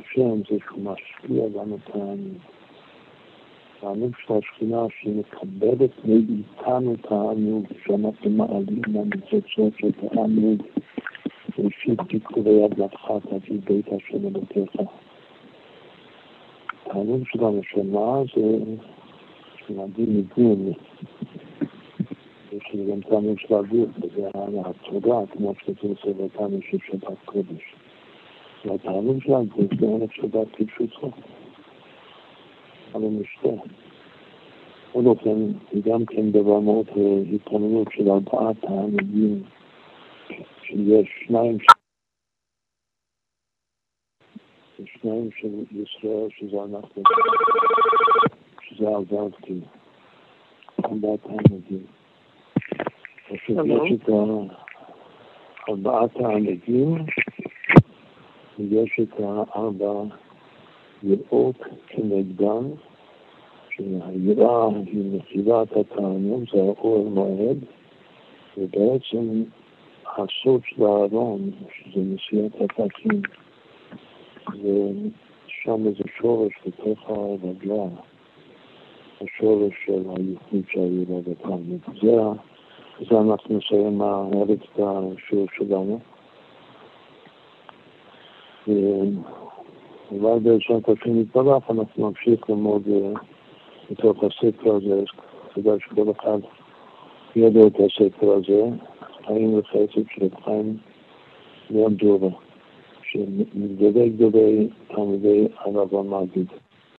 השם 3.83 3.99
זה 3.99 4.07
שהוא 4.21 4.37
משפיע 4.37 4.67
לנו 4.67 4.87
תענוג. 4.87 4.91
תענוג 4.91 4.91
של 5.07 5.13
השכינה 5.13 5.19
מקבלת 5.19 5.91
מאיתנו 6.05 6.95
תענוג, 6.95 7.65
שאנחנו 7.85 8.29
מעלים 8.29 8.81
לניצוצות 8.87 9.73
של 9.77 9.91
תענוג, 9.91 10.61
ראשית 11.59 11.99
תקחו 12.09 12.39
יד 12.39 12.79
לך 12.79 13.11
תביא 13.29 13.59
בית 13.63 13.85
השם 13.87 14.27
אלוקיך. 14.27 14.81
תענוג 16.83 17.23
של 17.25 17.43
הנשמה 17.43 18.21
זה 18.35 18.57
שנגיד 19.67 20.09
ניגון, 20.09 20.73
שזה 22.51 22.91
גם 22.91 23.01
תענוג 23.01 23.39
של 23.39 23.55
הגוף, 23.55 23.89
וזה 24.01 24.29
התודה, 24.65 25.19
כמו 25.31 25.53
שכתוב 25.55 25.91
בסדר 25.91 26.27
תענוג 26.37 26.61
של 26.71 26.77
שבת 26.87 27.17
קודש. 27.25 27.75
והתענוג 28.65 29.21
של 29.23 29.33
הגוף 29.33 29.79
זה 29.79 29.85
ערב 29.85 30.09
שבת 30.11 30.47
כפשוטו, 30.53 31.11
אבל 32.93 33.07
משתה. 33.07 33.49
בכל 34.89 35.05
אופן, 35.05 35.51
זה 35.73 35.79
גם 35.89 36.05
כן 36.05 36.31
דבר 36.31 36.59
מאוד 36.59 36.87
התרוממות 37.35 37.87
של 37.91 38.09
ארבעת 38.09 38.55
תענוגים, 38.61 39.43
שיש 40.63 41.07
שניים 41.27 41.57
שניים 44.85 45.29
של 45.31 45.47
ישראל, 45.71 46.27
שזה 46.29 46.57
אנחנו, 46.63 47.03
שזה 48.61 48.85
עזרתי, 48.87 49.59
ארבעת 50.85 51.19
העמדים. 51.25 51.85
פשוט 53.29 53.57
יש 53.65 54.01
את 54.01 54.09
ארבעת 55.69 56.15
העמדים, 56.15 57.05
ויש 58.59 58.99
את 59.03 59.19
הארבע 59.19 60.03
יראות 61.03 61.55
כנגדן, 61.87 62.69
שהיראה 63.69 64.67
היא 64.85 65.19
מכירת 65.19 65.67
התענוג, 65.77 66.43
זה 66.53 66.61
האור 66.61 67.09
מועד, 67.09 67.57
ובעצם 68.57 69.43
הסוד 70.05 70.61
של 70.65 70.83
הארון, 70.83 71.51
שזה 71.73 72.01
נשיאת 72.01 72.51
הפקים, 72.61 73.21
ושם 74.49 75.87
איזה 75.87 76.03
שורש 76.17 76.53
בתוך 76.65 77.09
הרגלה, 77.09 77.87
השורש 79.21 79.73
של 79.85 80.03
הייחוד 80.09 80.63
שהיו 80.71 81.03
לה 81.09 81.21
בתלמוד. 81.21 81.79
זה, 82.01 82.17
זה 83.09 83.19
אנחנו 83.19 83.57
נסיים 83.57 84.01
הערב 84.01 84.49
את 84.49 84.79
השיעור 84.79 85.47
שלנו. 85.57 85.99
ואולי 90.11 90.39
בעזרת 90.39 90.89
השם 90.89 91.19
יתברך 91.21 91.71
אנחנו 91.71 92.07
נמשיך 92.09 92.49
ללמוד 92.49 92.87
מתוך 93.91 94.23
הספר 94.23 94.75
הזה, 94.75 95.03
כדאי 95.53 95.79
שכל 95.79 96.11
אחד 96.11 96.39
ידע 97.35 97.67
את 97.67 97.75
הספר 97.75 98.31
הזה, 98.31 98.69
חיים 99.25 99.59
וחסד 99.59 100.09
של 100.15 100.27
חיים 100.43 100.77
ליאם 101.69 101.93
דובה. 101.93 102.29
שמגדולי 103.11 104.09
גדולי 104.09 104.67
תלמידי 104.87 105.47
הרב 105.57 105.95
המגיד. 105.95 106.47